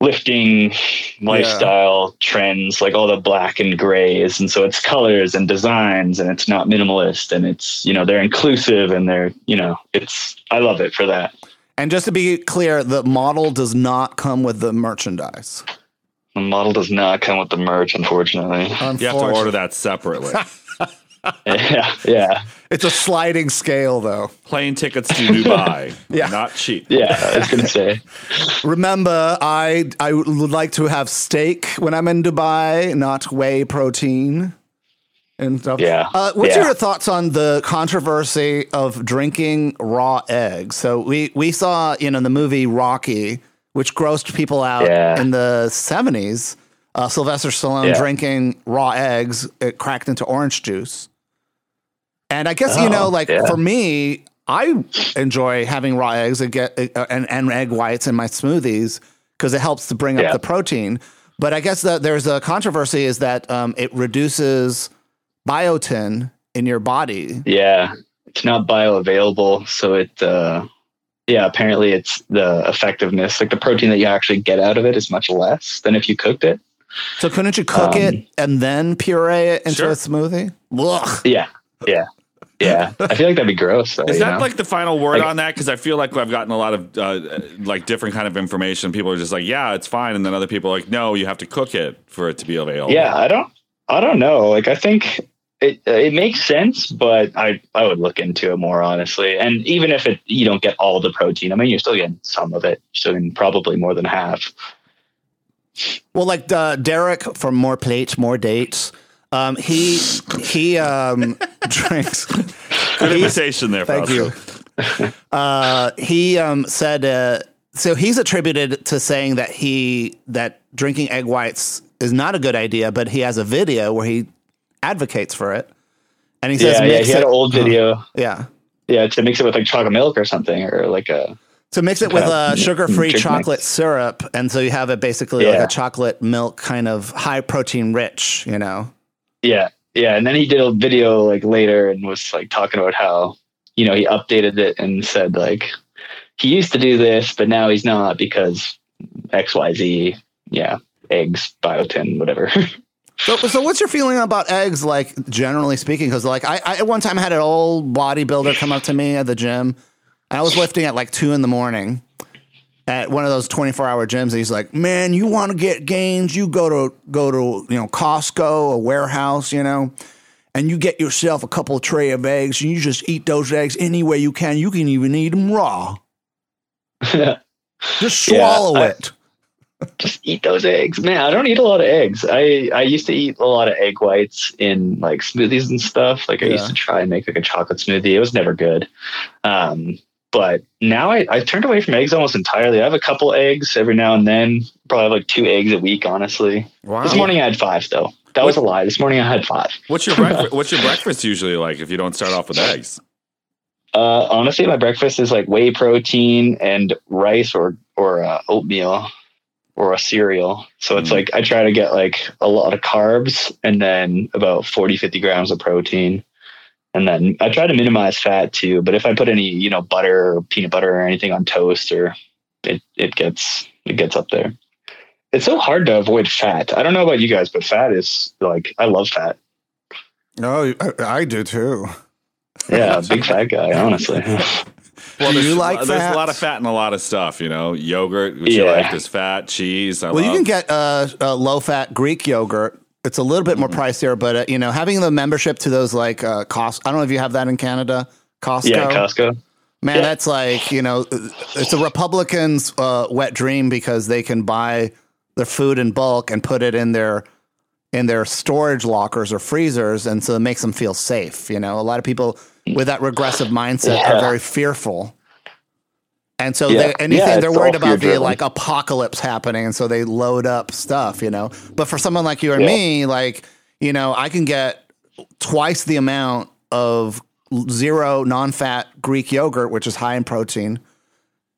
lifting 0.00 0.72
lifestyle 1.20 2.16
trends, 2.20 2.80
like 2.80 2.94
all 2.94 3.06
the 3.06 3.18
black 3.18 3.60
and 3.60 3.78
grays, 3.78 4.40
and 4.40 4.50
so 4.50 4.64
it's 4.64 4.80
colors 4.80 5.34
and 5.34 5.46
designs, 5.46 6.18
and 6.18 6.30
it's 6.30 6.48
not 6.48 6.68
minimalist, 6.68 7.32
and 7.32 7.44
it's 7.46 7.84
you 7.84 7.92
know 7.92 8.06
they're 8.06 8.22
inclusive, 8.22 8.90
and 8.90 9.08
they're 9.08 9.30
you 9.46 9.56
know 9.56 9.76
it's 9.92 10.36
I 10.50 10.60
love 10.60 10.80
it 10.80 10.94
for 10.94 11.04
that. 11.06 11.34
And 11.78 11.90
just 11.90 12.06
to 12.06 12.12
be 12.12 12.38
clear, 12.38 12.82
the 12.82 13.02
model 13.02 13.50
does 13.50 13.74
not 13.74 14.16
come 14.16 14.42
with 14.42 14.60
the 14.60 14.72
merchandise. 14.72 15.62
The 16.34 16.40
model 16.40 16.72
does 16.72 16.90
not 16.90 17.20
come 17.20 17.38
with 17.38 17.50
the 17.50 17.58
merch, 17.58 17.94
unfortunately. 17.94 18.68
You 18.68 18.74
have 18.74 18.98
to 18.98 19.34
order 19.34 19.50
that 19.50 19.74
separately. 19.74 20.32
yeah, 21.46 21.94
yeah, 22.04 22.42
It's 22.70 22.84
a 22.84 22.90
sliding 22.90 23.50
scale, 23.50 24.00
though. 24.00 24.30
Plane 24.44 24.74
tickets 24.74 25.08
to 25.08 25.14
Dubai. 25.14 25.94
Yeah. 26.08 26.28
Not 26.28 26.54
cheap. 26.54 26.86
yeah. 26.88 27.16
I 27.34 27.38
was 27.38 27.48
gonna 27.48 27.68
say. 27.68 28.00
Remember, 28.64 29.36
I 29.40 29.90
I 30.00 30.12
would 30.12 30.50
like 30.50 30.72
to 30.72 30.84
have 30.86 31.08
steak 31.08 31.66
when 31.78 31.94
I'm 31.94 32.08
in 32.08 32.22
Dubai, 32.22 32.94
not 32.94 33.30
whey 33.32 33.64
protein 33.64 34.54
and 35.38 35.60
stuff. 35.60 35.80
Yeah. 35.80 36.08
Uh, 36.14 36.32
what's 36.34 36.56
Yeah. 36.56 36.64
your 36.64 36.74
thoughts 36.74 37.08
on 37.08 37.30
the 37.30 37.60
controversy 37.64 38.66
of 38.72 39.04
drinking 39.04 39.76
raw 39.80 40.22
eggs? 40.28 40.76
So 40.76 41.00
we 41.00 41.30
we 41.34 41.52
saw 41.52 41.96
you 42.00 42.10
know 42.10 42.20
the 42.20 42.30
movie 42.30 42.66
Rocky, 42.66 43.40
which 43.74 43.94
grossed 43.94 44.34
people 44.34 44.62
out 44.62 44.86
Yeah. 44.86 45.20
in 45.20 45.30
the 45.30 45.68
'70s. 45.70 46.56
Uh, 46.94 47.08
Sylvester 47.08 47.50
Stallone 47.50 47.88
Yeah. 47.88 47.98
drinking 47.98 48.56
raw 48.64 48.90
eggs, 48.92 49.46
it 49.60 49.76
cracked 49.76 50.08
into 50.08 50.24
orange 50.24 50.62
juice. 50.62 51.10
And 52.30 52.48
I 52.48 52.54
guess 52.54 52.76
you 52.76 52.86
Oh, 52.86 52.88
know, 52.88 53.08
like 53.08 53.28
yeah. 53.28 53.46
for 53.46 53.56
me, 53.56 54.24
I 54.48 54.84
enjoy 55.16 55.64
having 55.66 55.96
raw 55.96 56.10
eggs 56.12 56.40
and 56.40 56.50
get 56.52 56.78
uh, 56.96 57.06
and, 57.08 57.30
and 57.30 57.50
egg 57.52 57.70
whites 57.70 58.06
in 58.06 58.14
my 58.14 58.26
smoothies 58.26 59.00
because 59.36 59.54
it 59.54 59.60
helps 59.60 59.86
to 59.88 59.94
bring 59.94 60.18
up 60.18 60.32
the 60.32 60.38
protein. 60.38 60.98
But 61.38 61.52
I 61.52 61.60
guess 61.60 61.82
that 61.82 62.02
there's 62.02 62.26
a 62.26 62.40
controversy 62.40 63.04
is 63.04 63.18
that 63.18 63.48
um, 63.50 63.74
it 63.76 63.92
reduces 63.94 64.88
biotin 65.48 66.30
in 66.54 66.66
your 66.66 66.78
body. 66.80 67.42
Yeah, 67.44 67.92
it's 68.26 68.44
not 68.44 68.66
bioavailable, 68.66 69.68
so 69.68 69.94
it. 69.94 70.22
Uh, 70.22 70.66
yeah, 71.26 71.44
apparently 71.44 71.90
it's 71.90 72.22
the 72.30 72.62
effectiveness, 72.68 73.40
like 73.40 73.50
the 73.50 73.56
protein 73.56 73.90
that 73.90 73.98
you 73.98 74.06
actually 74.06 74.40
get 74.40 74.60
out 74.60 74.78
of 74.78 74.86
it, 74.86 74.96
is 74.96 75.10
much 75.10 75.28
less 75.28 75.80
than 75.80 75.96
if 75.96 76.08
you 76.08 76.16
cooked 76.16 76.44
it. 76.44 76.60
So 77.18 77.28
couldn't 77.28 77.58
you 77.58 77.64
cook 77.64 77.96
Um, 77.96 78.00
it 78.00 78.28
and 78.38 78.60
then 78.60 78.94
puree 78.94 79.48
it 79.48 79.62
into 79.62 79.76
Sure. 79.78 79.90
a 79.90 79.94
smoothie? 79.94 80.52
Ugh. 80.78 81.20
Yeah, 81.26 81.48
yeah, 81.86 82.06
yeah. 82.60 82.92
I 83.00 83.14
feel 83.14 83.26
like 83.26 83.36
that'd 83.36 83.46
be 83.46 83.54
gross. 83.54 83.96
Though, 83.96 84.04
Is 84.04 84.18
that 84.18 84.34
know? 84.34 84.38
like 84.40 84.56
the 84.56 84.64
final 84.64 84.98
word 84.98 85.18
Like- 85.18 85.28
on 85.28 85.36
that? 85.36 85.54
Because 85.54 85.68
I 85.68 85.76
feel 85.76 85.96
like 85.96 86.16
I've 86.16 86.30
gotten 86.30 86.52
a 86.52 86.56
lot 86.58 86.74
of 86.74 86.96
uh, 86.98 87.40
like 87.58 87.86
different 87.86 88.14
kind 88.14 88.26
of 88.26 88.36
information. 88.36 88.92
People 88.92 89.10
are 89.12 89.16
just 89.16 89.32
like, 89.32 89.44
"Yeah, 89.44 89.74
it's 89.74 89.86
fine," 89.86 90.14
and 90.14 90.24
then 90.24 90.32
other 90.34 90.46
people 90.46 90.70
are 90.72 90.78
like, 90.78 90.88
"No, 90.88 91.14
you 91.14 91.26
have 91.26 91.38
to 91.38 91.46
cook 91.46 91.74
it 91.74 91.98
for 92.06 92.28
it 92.28 92.38
to 92.38 92.46
be 92.46 92.56
available." 92.56 92.92
Yeah, 92.92 93.14
I 93.16 93.28
don't. 93.28 93.52
I 93.88 94.00
don't 94.00 94.18
know. 94.18 94.48
Like, 94.48 94.68
I 94.68 94.74
think 94.74 95.20
it 95.60 95.80
it 95.86 96.12
makes 96.12 96.44
sense, 96.44 96.86
but 96.86 97.36
I 97.36 97.60
I 97.74 97.86
would 97.86 97.98
look 97.98 98.18
into 98.18 98.52
it 98.52 98.56
more 98.56 98.82
honestly. 98.82 99.38
And 99.38 99.64
even 99.66 99.90
if 99.90 100.06
it 100.06 100.20
you 100.26 100.44
don't 100.44 100.60
get 100.62 100.74
all 100.78 101.00
the 101.00 101.12
protein, 101.12 101.52
I 101.52 101.56
mean, 101.56 101.68
you're 101.68 101.78
still 101.78 101.94
getting 101.94 102.18
some 102.22 102.52
of 102.52 102.64
it. 102.64 102.80
You're 102.92 102.98
still 102.98 103.12
getting 103.12 103.32
probably 103.34 103.76
more 103.76 103.94
than 103.94 104.04
half. 104.04 104.52
Well, 106.14 106.24
like 106.26 106.50
uh, 106.50 106.76
Derek 106.76 107.36
from 107.36 107.54
More 107.54 107.76
Plates, 107.76 108.16
More 108.16 108.38
Dates. 108.38 108.92
Um, 109.32 109.56
he 109.56 109.98
he 110.42 110.78
um, 110.78 111.36
drinks. 111.68 112.24
good 112.26 113.10
he- 113.12 113.14
invitation 113.22 113.70
there. 113.70 113.84
Thank 113.84 114.08
Fausto. 114.08 114.32
you. 115.04 115.12
Uh, 115.32 115.90
he 115.98 116.38
um, 116.38 116.64
said 116.66 117.04
uh, 117.04 117.40
so. 117.72 117.94
He's 117.94 118.18
attributed 118.18 118.84
to 118.86 119.00
saying 119.00 119.36
that 119.36 119.50
he 119.50 120.18
that 120.28 120.60
drinking 120.74 121.10
egg 121.10 121.24
whites 121.24 121.82
is 122.00 122.12
not 122.12 122.34
a 122.34 122.38
good 122.38 122.54
idea, 122.54 122.92
but 122.92 123.08
he 123.08 123.20
has 123.20 123.38
a 123.38 123.44
video 123.44 123.92
where 123.92 124.06
he 124.06 124.26
advocates 124.82 125.34
for 125.34 125.54
it, 125.54 125.68
and 126.42 126.52
he 126.52 126.58
says 126.58 126.78
Yeah, 126.80 126.86
yeah. 126.86 127.02
He 127.02 127.10
had 127.10 127.22
it, 127.22 127.26
an 127.26 127.32
old 127.32 127.52
video. 127.54 128.04
yeah. 128.14 128.46
Yeah, 128.88 129.08
to 129.08 129.22
mix 129.22 129.40
it 129.40 129.44
with 129.44 129.56
like 129.56 129.64
chocolate 129.66 129.92
milk 129.92 130.16
or 130.16 130.24
something, 130.24 130.62
or 130.62 130.86
like 130.86 131.08
a 131.08 131.36
To 131.72 131.82
mix 131.82 132.02
it 132.02 132.12
with 132.12 132.22
kind 132.22 132.32
uh, 132.32 132.54
sugar-free 132.56 133.14
chocolate 133.14 133.58
mix. 133.58 133.66
syrup, 133.66 134.22
and 134.32 134.52
so 134.52 134.60
you 134.60 134.70
have 134.70 134.90
it 134.90 135.00
basically 135.00 135.44
like 135.46 135.58
a 135.58 135.66
chocolate 135.66 136.22
milk 136.22 136.56
kind 136.56 136.86
of 136.86 137.10
high 137.10 137.40
protein 137.40 137.92
rich, 137.94 138.44
you 138.46 138.58
know. 138.58 138.92
Yeah, 139.46 139.68
yeah. 139.94 140.16
And 140.16 140.26
then 140.26 140.34
he 140.34 140.46
did 140.46 140.60
a 140.60 140.72
video 140.72 141.22
like 141.24 141.44
later 141.44 141.88
and 141.88 142.04
was 142.04 142.32
like 142.32 142.50
talking 142.50 142.80
about 142.80 142.94
how, 142.94 143.36
you 143.76 143.86
know, 143.86 143.94
he 143.94 144.06
updated 144.06 144.58
it 144.58 144.78
and 144.78 145.04
said 145.04 145.36
like 145.36 145.64
he 146.36 146.54
used 146.54 146.72
to 146.72 146.78
do 146.78 146.98
this, 146.98 147.32
but 147.32 147.48
now 147.48 147.68
he's 147.68 147.84
not 147.84 148.18
because 148.18 148.78
XYZ. 149.28 150.20
Yeah, 150.50 150.78
eggs, 151.10 151.54
biotin, 151.62 152.18
whatever. 152.18 152.50
So, 153.18 153.34
so 153.38 153.62
what's 153.62 153.80
your 153.80 153.88
feeling 153.88 154.18
about 154.18 154.50
eggs, 154.50 154.84
like 154.84 155.30
generally 155.30 155.78
speaking? 155.78 156.08
Because 156.08 156.26
like 156.26 156.44
I, 156.44 156.60
I 156.62 156.76
at 156.76 156.86
one 156.86 157.00
time 157.00 157.16
had 157.16 157.32
an 157.32 157.40
old 157.40 157.94
bodybuilder 157.94 158.58
come 158.58 158.72
up 158.72 158.82
to 158.84 158.92
me 158.92 159.16
at 159.16 159.24
the 159.24 159.34
gym, 159.34 159.74
and 160.30 160.38
I 160.38 160.42
was 160.42 160.54
lifting 160.54 160.84
at 160.84 160.94
like 160.94 161.10
two 161.10 161.32
in 161.32 161.40
the 161.40 161.48
morning 161.48 162.02
at 162.86 163.10
one 163.10 163.24
of 163.24 163.30
those 163.30 163.48
twenty 163.48 163.72
four 163.72 163.86
hour 163.88 164.06
gyms. 164.06 164.30
And 164.30 164.34
he's 164.34 164.50
like, 164.50 164.72
"Man, 164.74 165.12
you 165.14 165.26
want 165.26 165.52
to 165.52 165.58
get 165.58 165.86
gains? 165.86 166.34
You 166.36 166.48
go 166.48 166.68
to 166.68 166.94
go 167.10 167.30
to 167.30 167.66
you 167.72 167.78
know 167.78 167.86
Costco, 167.88 168.74
a 168.74 168.78
warehouse, 168.78 169.52
you 169.52 169.62
know." 169.62 169.92
And 170.54 170.70
you 170.70 170.78
get 170.78 170.98
yourself 170.98 171.42
a 171.42 171.48
couple 171.48 171.78
tray 171.80 172.10
of 172.12 172.24
eggs, 172.24 172.62
and 172.62 172.70
you 172.70 172.80
just 172.80 173.06
eat 173.08 173.26
those 173.26 173.52
eggs 173.52 173.76
any 173.78 174.02
way 174.02 174.16
you 174.16 174.32
can. 174.32 174.56
You 174.56 174.70
can 174.70 174.88
even 174.88 175.14
eat 175.14 175.28
them 175.30 175.52
raw. 175.52 175.96
Just 177.02 178.26
Yeah, 178.28 178.38
swallow 178.38 178.80
I- 178.80 178.86
it. 178.88 179.12
Just 179.98 180.20
eat 180.22 180.42
those 180.42 180.64
eggs, 180.64 180.98
man. 180.98 181.18
I 181.18 181.30
don't 181.30 181.46
eat 181.46 181.58
a 181.58 181.62
lot 181.62 181.82
of 181.82 181.86
eggs. 181.86 182.24
I 182.24 182.70
I 182.74 182.80
used 182.80 183.04
to 183.08 183.12
eat 183.12 183.36
a 183.38 183.44
lot 183.44 183.68
of 183.68 183.74
egg 183.74 184.00
whites 184.00 184.54
in 184.58 184.98
like 185.00 185.20
smoothies 185.20 185.68
and 185.68 185.78
stuff. 185.78 186.26
Like 186.30 186.42
I 186.42 186.46
Yeah. 186.46 186.52
used 186.52 186.68
to 186.68 186.72
try 186.72 187.02
and 187.02 187.10
make 187.10 187.28
like 187.28 187.36
a 187.36 187.42
chocolate 187.42 187.78
smoothie. 187.78 188.12
It 188.14 188.20
was 188.20 188.32
never 188.32 188.54
good. 188.54 188.88
Um, 189.44 189.98
but 190.36 190.60
now 190.82 191.10
I, 191.10 191.26
I 191.30 191.40
turned 191.40 191.64
away 191.64 191.80
from 191.80 191.94
eggs 191.94 192.12
almost 192.12 192.34
entirely. 192.34 192.78
I 192.80 192.84
have 192.84 192.92
a 192.92 193.00
couple 193.00 193.32
eggs 193.32 193.74
every 193.74 193.94
now 193.94 194.12
and 194.14 194.26
then. 194.28 194.60
Probably 194.86 195.04
have 195.04 195.12
like 195.12 195.26
two 195.28 195.46
eggs 195.46 195.72
a 195.72 195.78
week, 195.78 196.04
honestly. 196.04 196.66
Wow. 196.84 197.02
This 197.04 197.14
morning 197.16 197.40
I 197.40 197.44
had 197.44 197.56
five 197.56 197.88
though. 197.88 198.10
That 198.34 198.44
was 198.44 198.56
a 198.56 198.60
lie. 198.60 198.84
This 198.84 199.00
morning 199.00 199.18
I 199.18 199.26
had 199.26 199.46
five. 199.46 199.70
What's 199.88 200.06
your 200.06 200.14
breakfast? 200.14 200.52
What's 200.52 200.70
your 200.70 200.82
breakfast 200.82 201.24
usually 201.24 201.56
like 201.56 201.78
if 201.80 201.90
you 201.90 201.96
don't 201.96 202.14
start 202.14 202.32
off 202.32 202.48
with 202.48 202.58
eggs? 202.58 203.00
Uh, 203.94 204.26
honestly, 204.26 204.66
my 204.66 204.76
breakfast 204.76 205.18
is 205.18 205.32
like 205.32 205.46
whey 205.46 205.70
protein 205.70 206.58
and 206.60 206.94
rice 207.08 207.54
or 207.54 207.78
or 207.96 208.22
uh, 208.22 208.42
oatmeal 208.50 209.06
or 209.74 209.94
a 209.94 209.98
cereal. 209.98 210.66
So 210.78 210.98
it's 210.98 211.08
Mm. 211.08 211.12
like 211.12 211.30
I 211.32 211.40
try 211.40 211.62
to 211.62 211.72
get 211.72 211.94
like 211.94 212.28
a 212.42 212.48
lot 212.48 212.74
of 212.74 212.80
carbs 212.82 213.56
and 213.62 213.80
then 213.80 214.28
about 214.34 214.66
40, 214.66 214.98
50 214.98 215.18
grams 215.20 215.50
of 215.50 215.58
protein. 215.58 216.22
And 216.96 217.06
then 217.06 217.36
I 217.40 217.50
try 217.50 217.66
to 217.66 217.74
minimize 217.74 218.18
fat 218.18 218.54
too. 218.54 218.80
But 218.80 218.94
if 218.94 219.04
I 219.04 219.14
put 219.14 219.28
any, 219.28 219.42
you 219.48 219.68
know, 219.68 219.82
butter 219.82 220.36
or 220.36 220.42
peanut 220.42 220.70
butter 220.70 220.94
or 220.94 221.02
anything 221.02 221.30
on 221.30 221.44
toast 221.44 221.92
or 221.92 222.14
it, 222.64 222.82
it 222.96 223.14
gets 223.14 223.68
it 223.84 223.96
gets 223.96 224.16
up 224.16 224.30
there. 224.30 224.54
It's 225.32 225.44
so 225.44 225.58
hard 225.58 225.84
to 225.86 225.98
avoid 225.98 226.26
fat. 226.26 226.76
I 226.76 226.82
don't 226.82 226.94
know 226.94 227.02
about 227.02 227.20
you 227.20 227.28
guys, 227.28 227.50
but 227.50 227.64
fat 227.64 227.92
is 227.92 228.32
like 228.40 228.74
I 228.78 228.86
love 228.86 229.08
fat. 229.08 229.36
No, 230.38 230.72
I, 230.80 230.92
I 230.98 231.24
do 231.26 231.44
too. 231.44 231.86
Yeah, 232.70 233.00
big 233.08 233.24
fat 233.24 233.44
guy, 233.44 233.72
honestly. 233.72 234.22
Well, 235.20 235.30
Do 235.30 235.34
there's, 235.34 235.46
you 235.46 235.54
like 235.54 235.82
there's 235.86 236.02
a 236.02 236.14
lot 236.14 236.28
of 236.28 236.36
fat 236.36 236.60
in 236.60 236.66
a 236.66 236.72
lot 236.72 236.92
of 236.92 237.00
stuff, 237.00 237.40
you 237.40 237.48
know, 237.48 237.72
yogurt, 237.72 238.38
which 238.40 238.52
you 238.52 238.64
Yeah. 238.64 238.72
like, 238.72 238.90
there's 238.90 239.06
fat, 239.06 239.48
cheese. 239.48 240.02
I 240.02 240.10
Well, 240.10 240.24
you 240.24 240.32
can 240.32 240.42
get 240.42 240.70
uh, 240.70 241.08
uh, 241.20 241.34
low 241.34 241.60
fat 241.60 241.94
Greek 241.94 242.26
yogurt. 242.26 242.78
It's 243.06 243.18
a 243.18 243.22
little 243.22 243.44
bit 243.44 243.56
more 243.58 243.68
pricier, 243.68 244.18
but 244.18 244.36
uh, 244.36 244.44
you 244.48 244.58
know, 244.58 244.70
having 244.70 245.00
the 245.00 245.10
membership 245.10 245.58
to 245.60 245.70
those 245.70 245.94
like 245.94 246.22
uh, 246.24 246.44
cost. 246.44 246.82
I 246.84 246.90
don't 246.90 246.98
know 247.00 247.04
if 247.04 247.10
you 247.10 247.18
have 247.18 247.32
that 247.32 247.48
in 247.48 247.56
Canada. 247.56 248.08
Costco. 248.42 248.68
Yeah, 248.70 248.90
Costco. 248.90 249.36
Man, 249.82 249.96
Yeah. 249.96 250.02
that's 250.02 250.26
like 250.26 250.70
you 250.72 250.82
know, 250.82 251.06
it's 251.10 251.72
a 251.72 251.78
Republican's 251.82 252.72
uh, 252.78 253.06
wet 253.10 253.32
dream 253.34 253.68
because 253.68 254.06
they 254.08 254.22
can 254.22 254.42
buy 254.42 254.92
their 255.36 255.46
food 255.46 255.78
in 255.78 255.92
bulk 255.92 256.30
and 256.30 256.42
put 256.42 256.62
it 256.62 256.74
in 256.74 256.92
their 256.92 257.24
in 257.92 258.06
their 258.06 258.24
storage 258.24 258.84
lockers 258.84 259.32
or 259.32 259.38
freezers, 259.38 260.06
and 260.06 260.22
so 260.22 260.34
it 260.34 260.40
makes 260.40 260.60
them 260.60 260.72
feel 260.72 260.92
safe. 260.92 261.48
You 261.48 261.60
know, 261.60 261.78
a 261.78 261.82
lot 261.82 261.98
of 261.98 262.04
people 262.04 262.38
with 262.74 262.88
that 262.88 263.00
regressive 263.00 263.48
mindset 263.48 264.02
are 264.04 264.20
very 264.20 264.38
fearful. 264.38 265.15
And 266.38 266.54
so 266.54 266.68
Yeah. 266.68 266.78
they, 266.88 266.94
anything 267.00 267.28
Yeah, 267.28 267.40
they're 267.40 267.52
worried 267.52 267.74
about 267.74 268.00
the 268.00 268.18
like 268.18 268.42
apocalypse 268.42 269.20
happening, 269.20 269.64
and 269.64 269.74
so 269.74 269.88
they 269.88 270.04
load 270.04 270.46
up 270.46 270.70
stuff, 270.70 271.22
you 271.22 271.30
know. 271.30 271.50
But 271.74 271.88
for 271.88 271.98
someone 271.98 272.24
like 272.24 272.42
you 272.42 272.52
and 272.52 272.62
Yeah. 272.62 272.68
me, 272.68 273.06
like 273.06 273.42
you 273.80 273.92
know, 273.92 274.14
I 274.16 274.28
can 274.28 274.44
get 274.44 274.90
twice 275.38 275.84
the 275.84 275.96
amount 275.96 276.48
of 276.72 277.22
zero 277.70 278.24
non-fat 278.24 278.86
Greek 279.00 279.30
yogurt, 279.32 279.70
which 279.70 279.86
is 279.86 279.96
high 279.96 280.14
in 280.16 280.24
protein, 280.24 280.78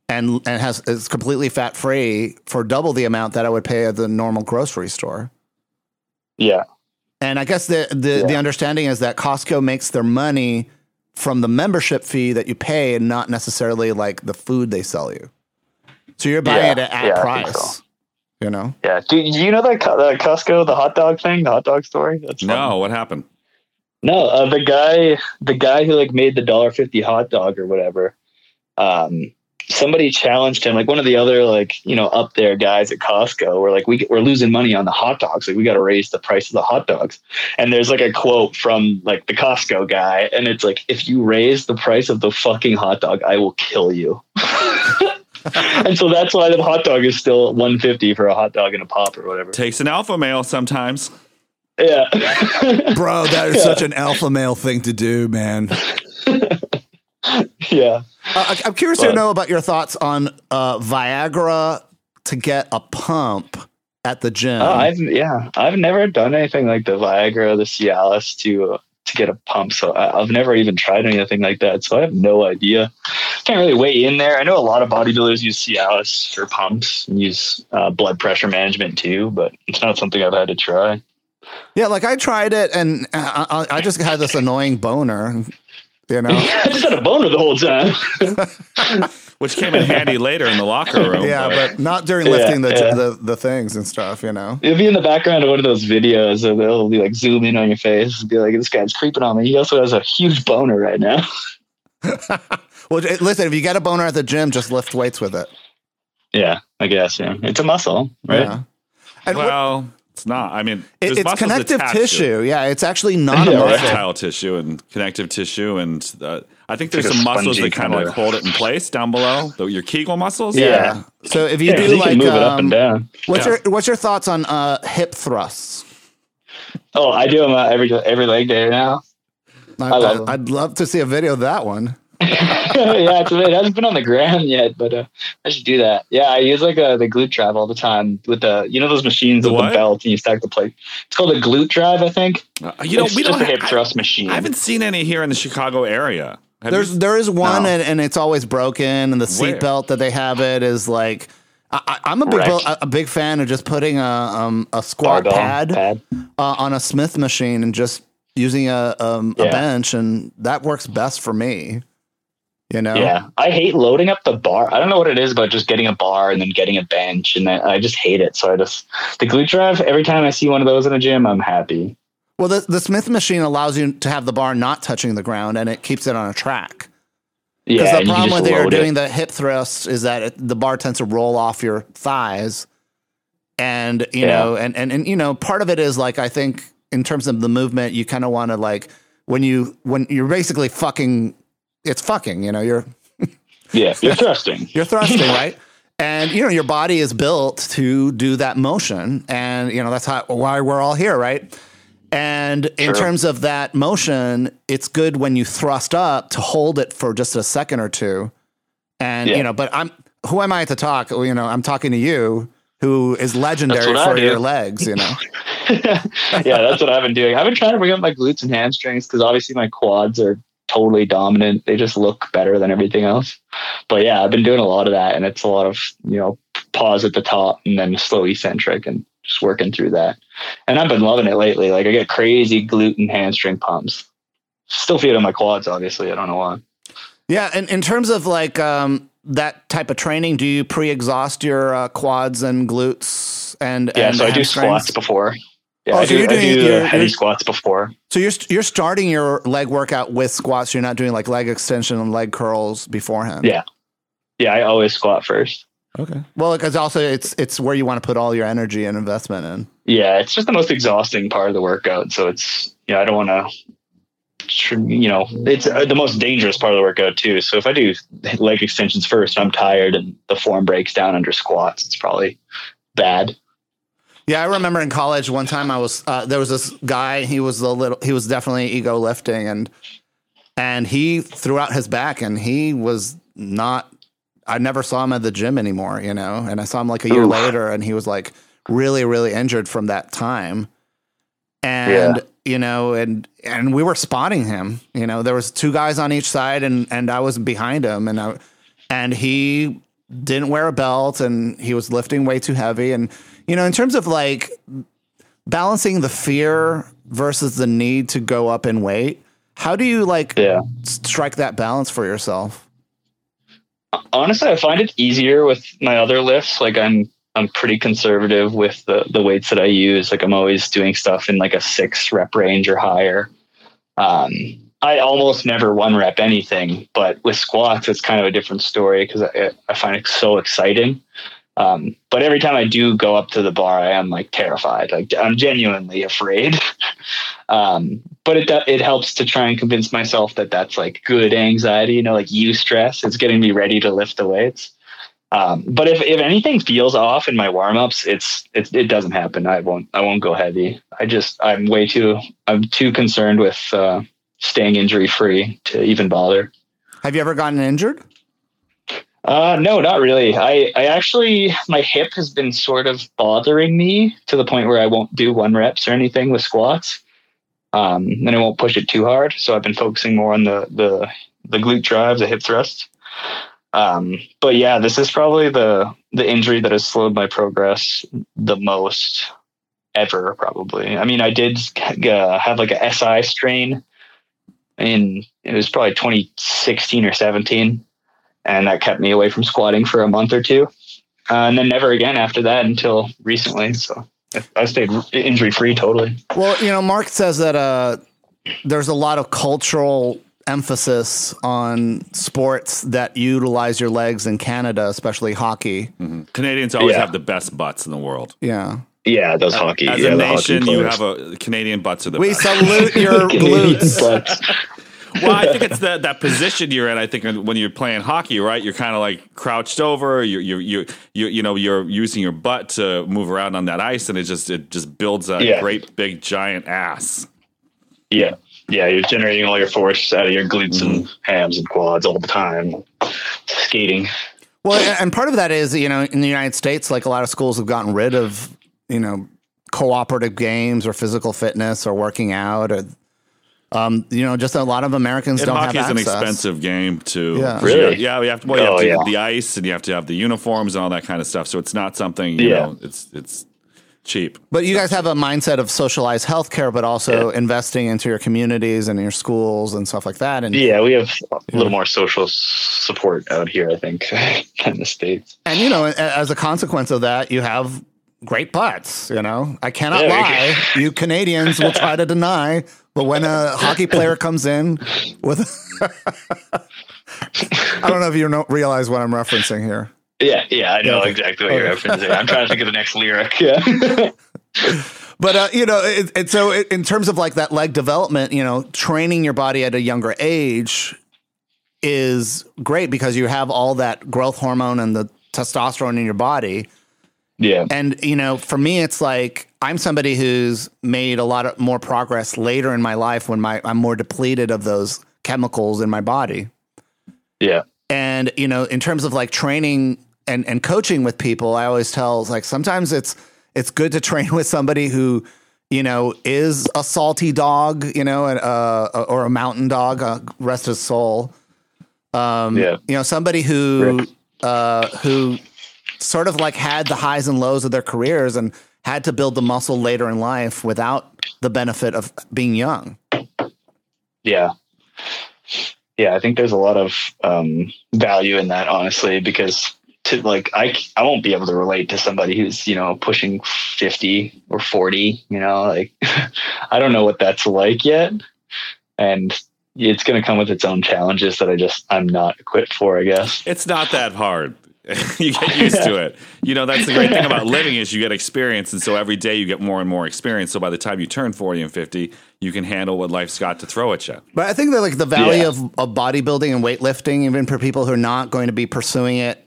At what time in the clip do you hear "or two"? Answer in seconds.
207.80-208.30, 390.32-390.64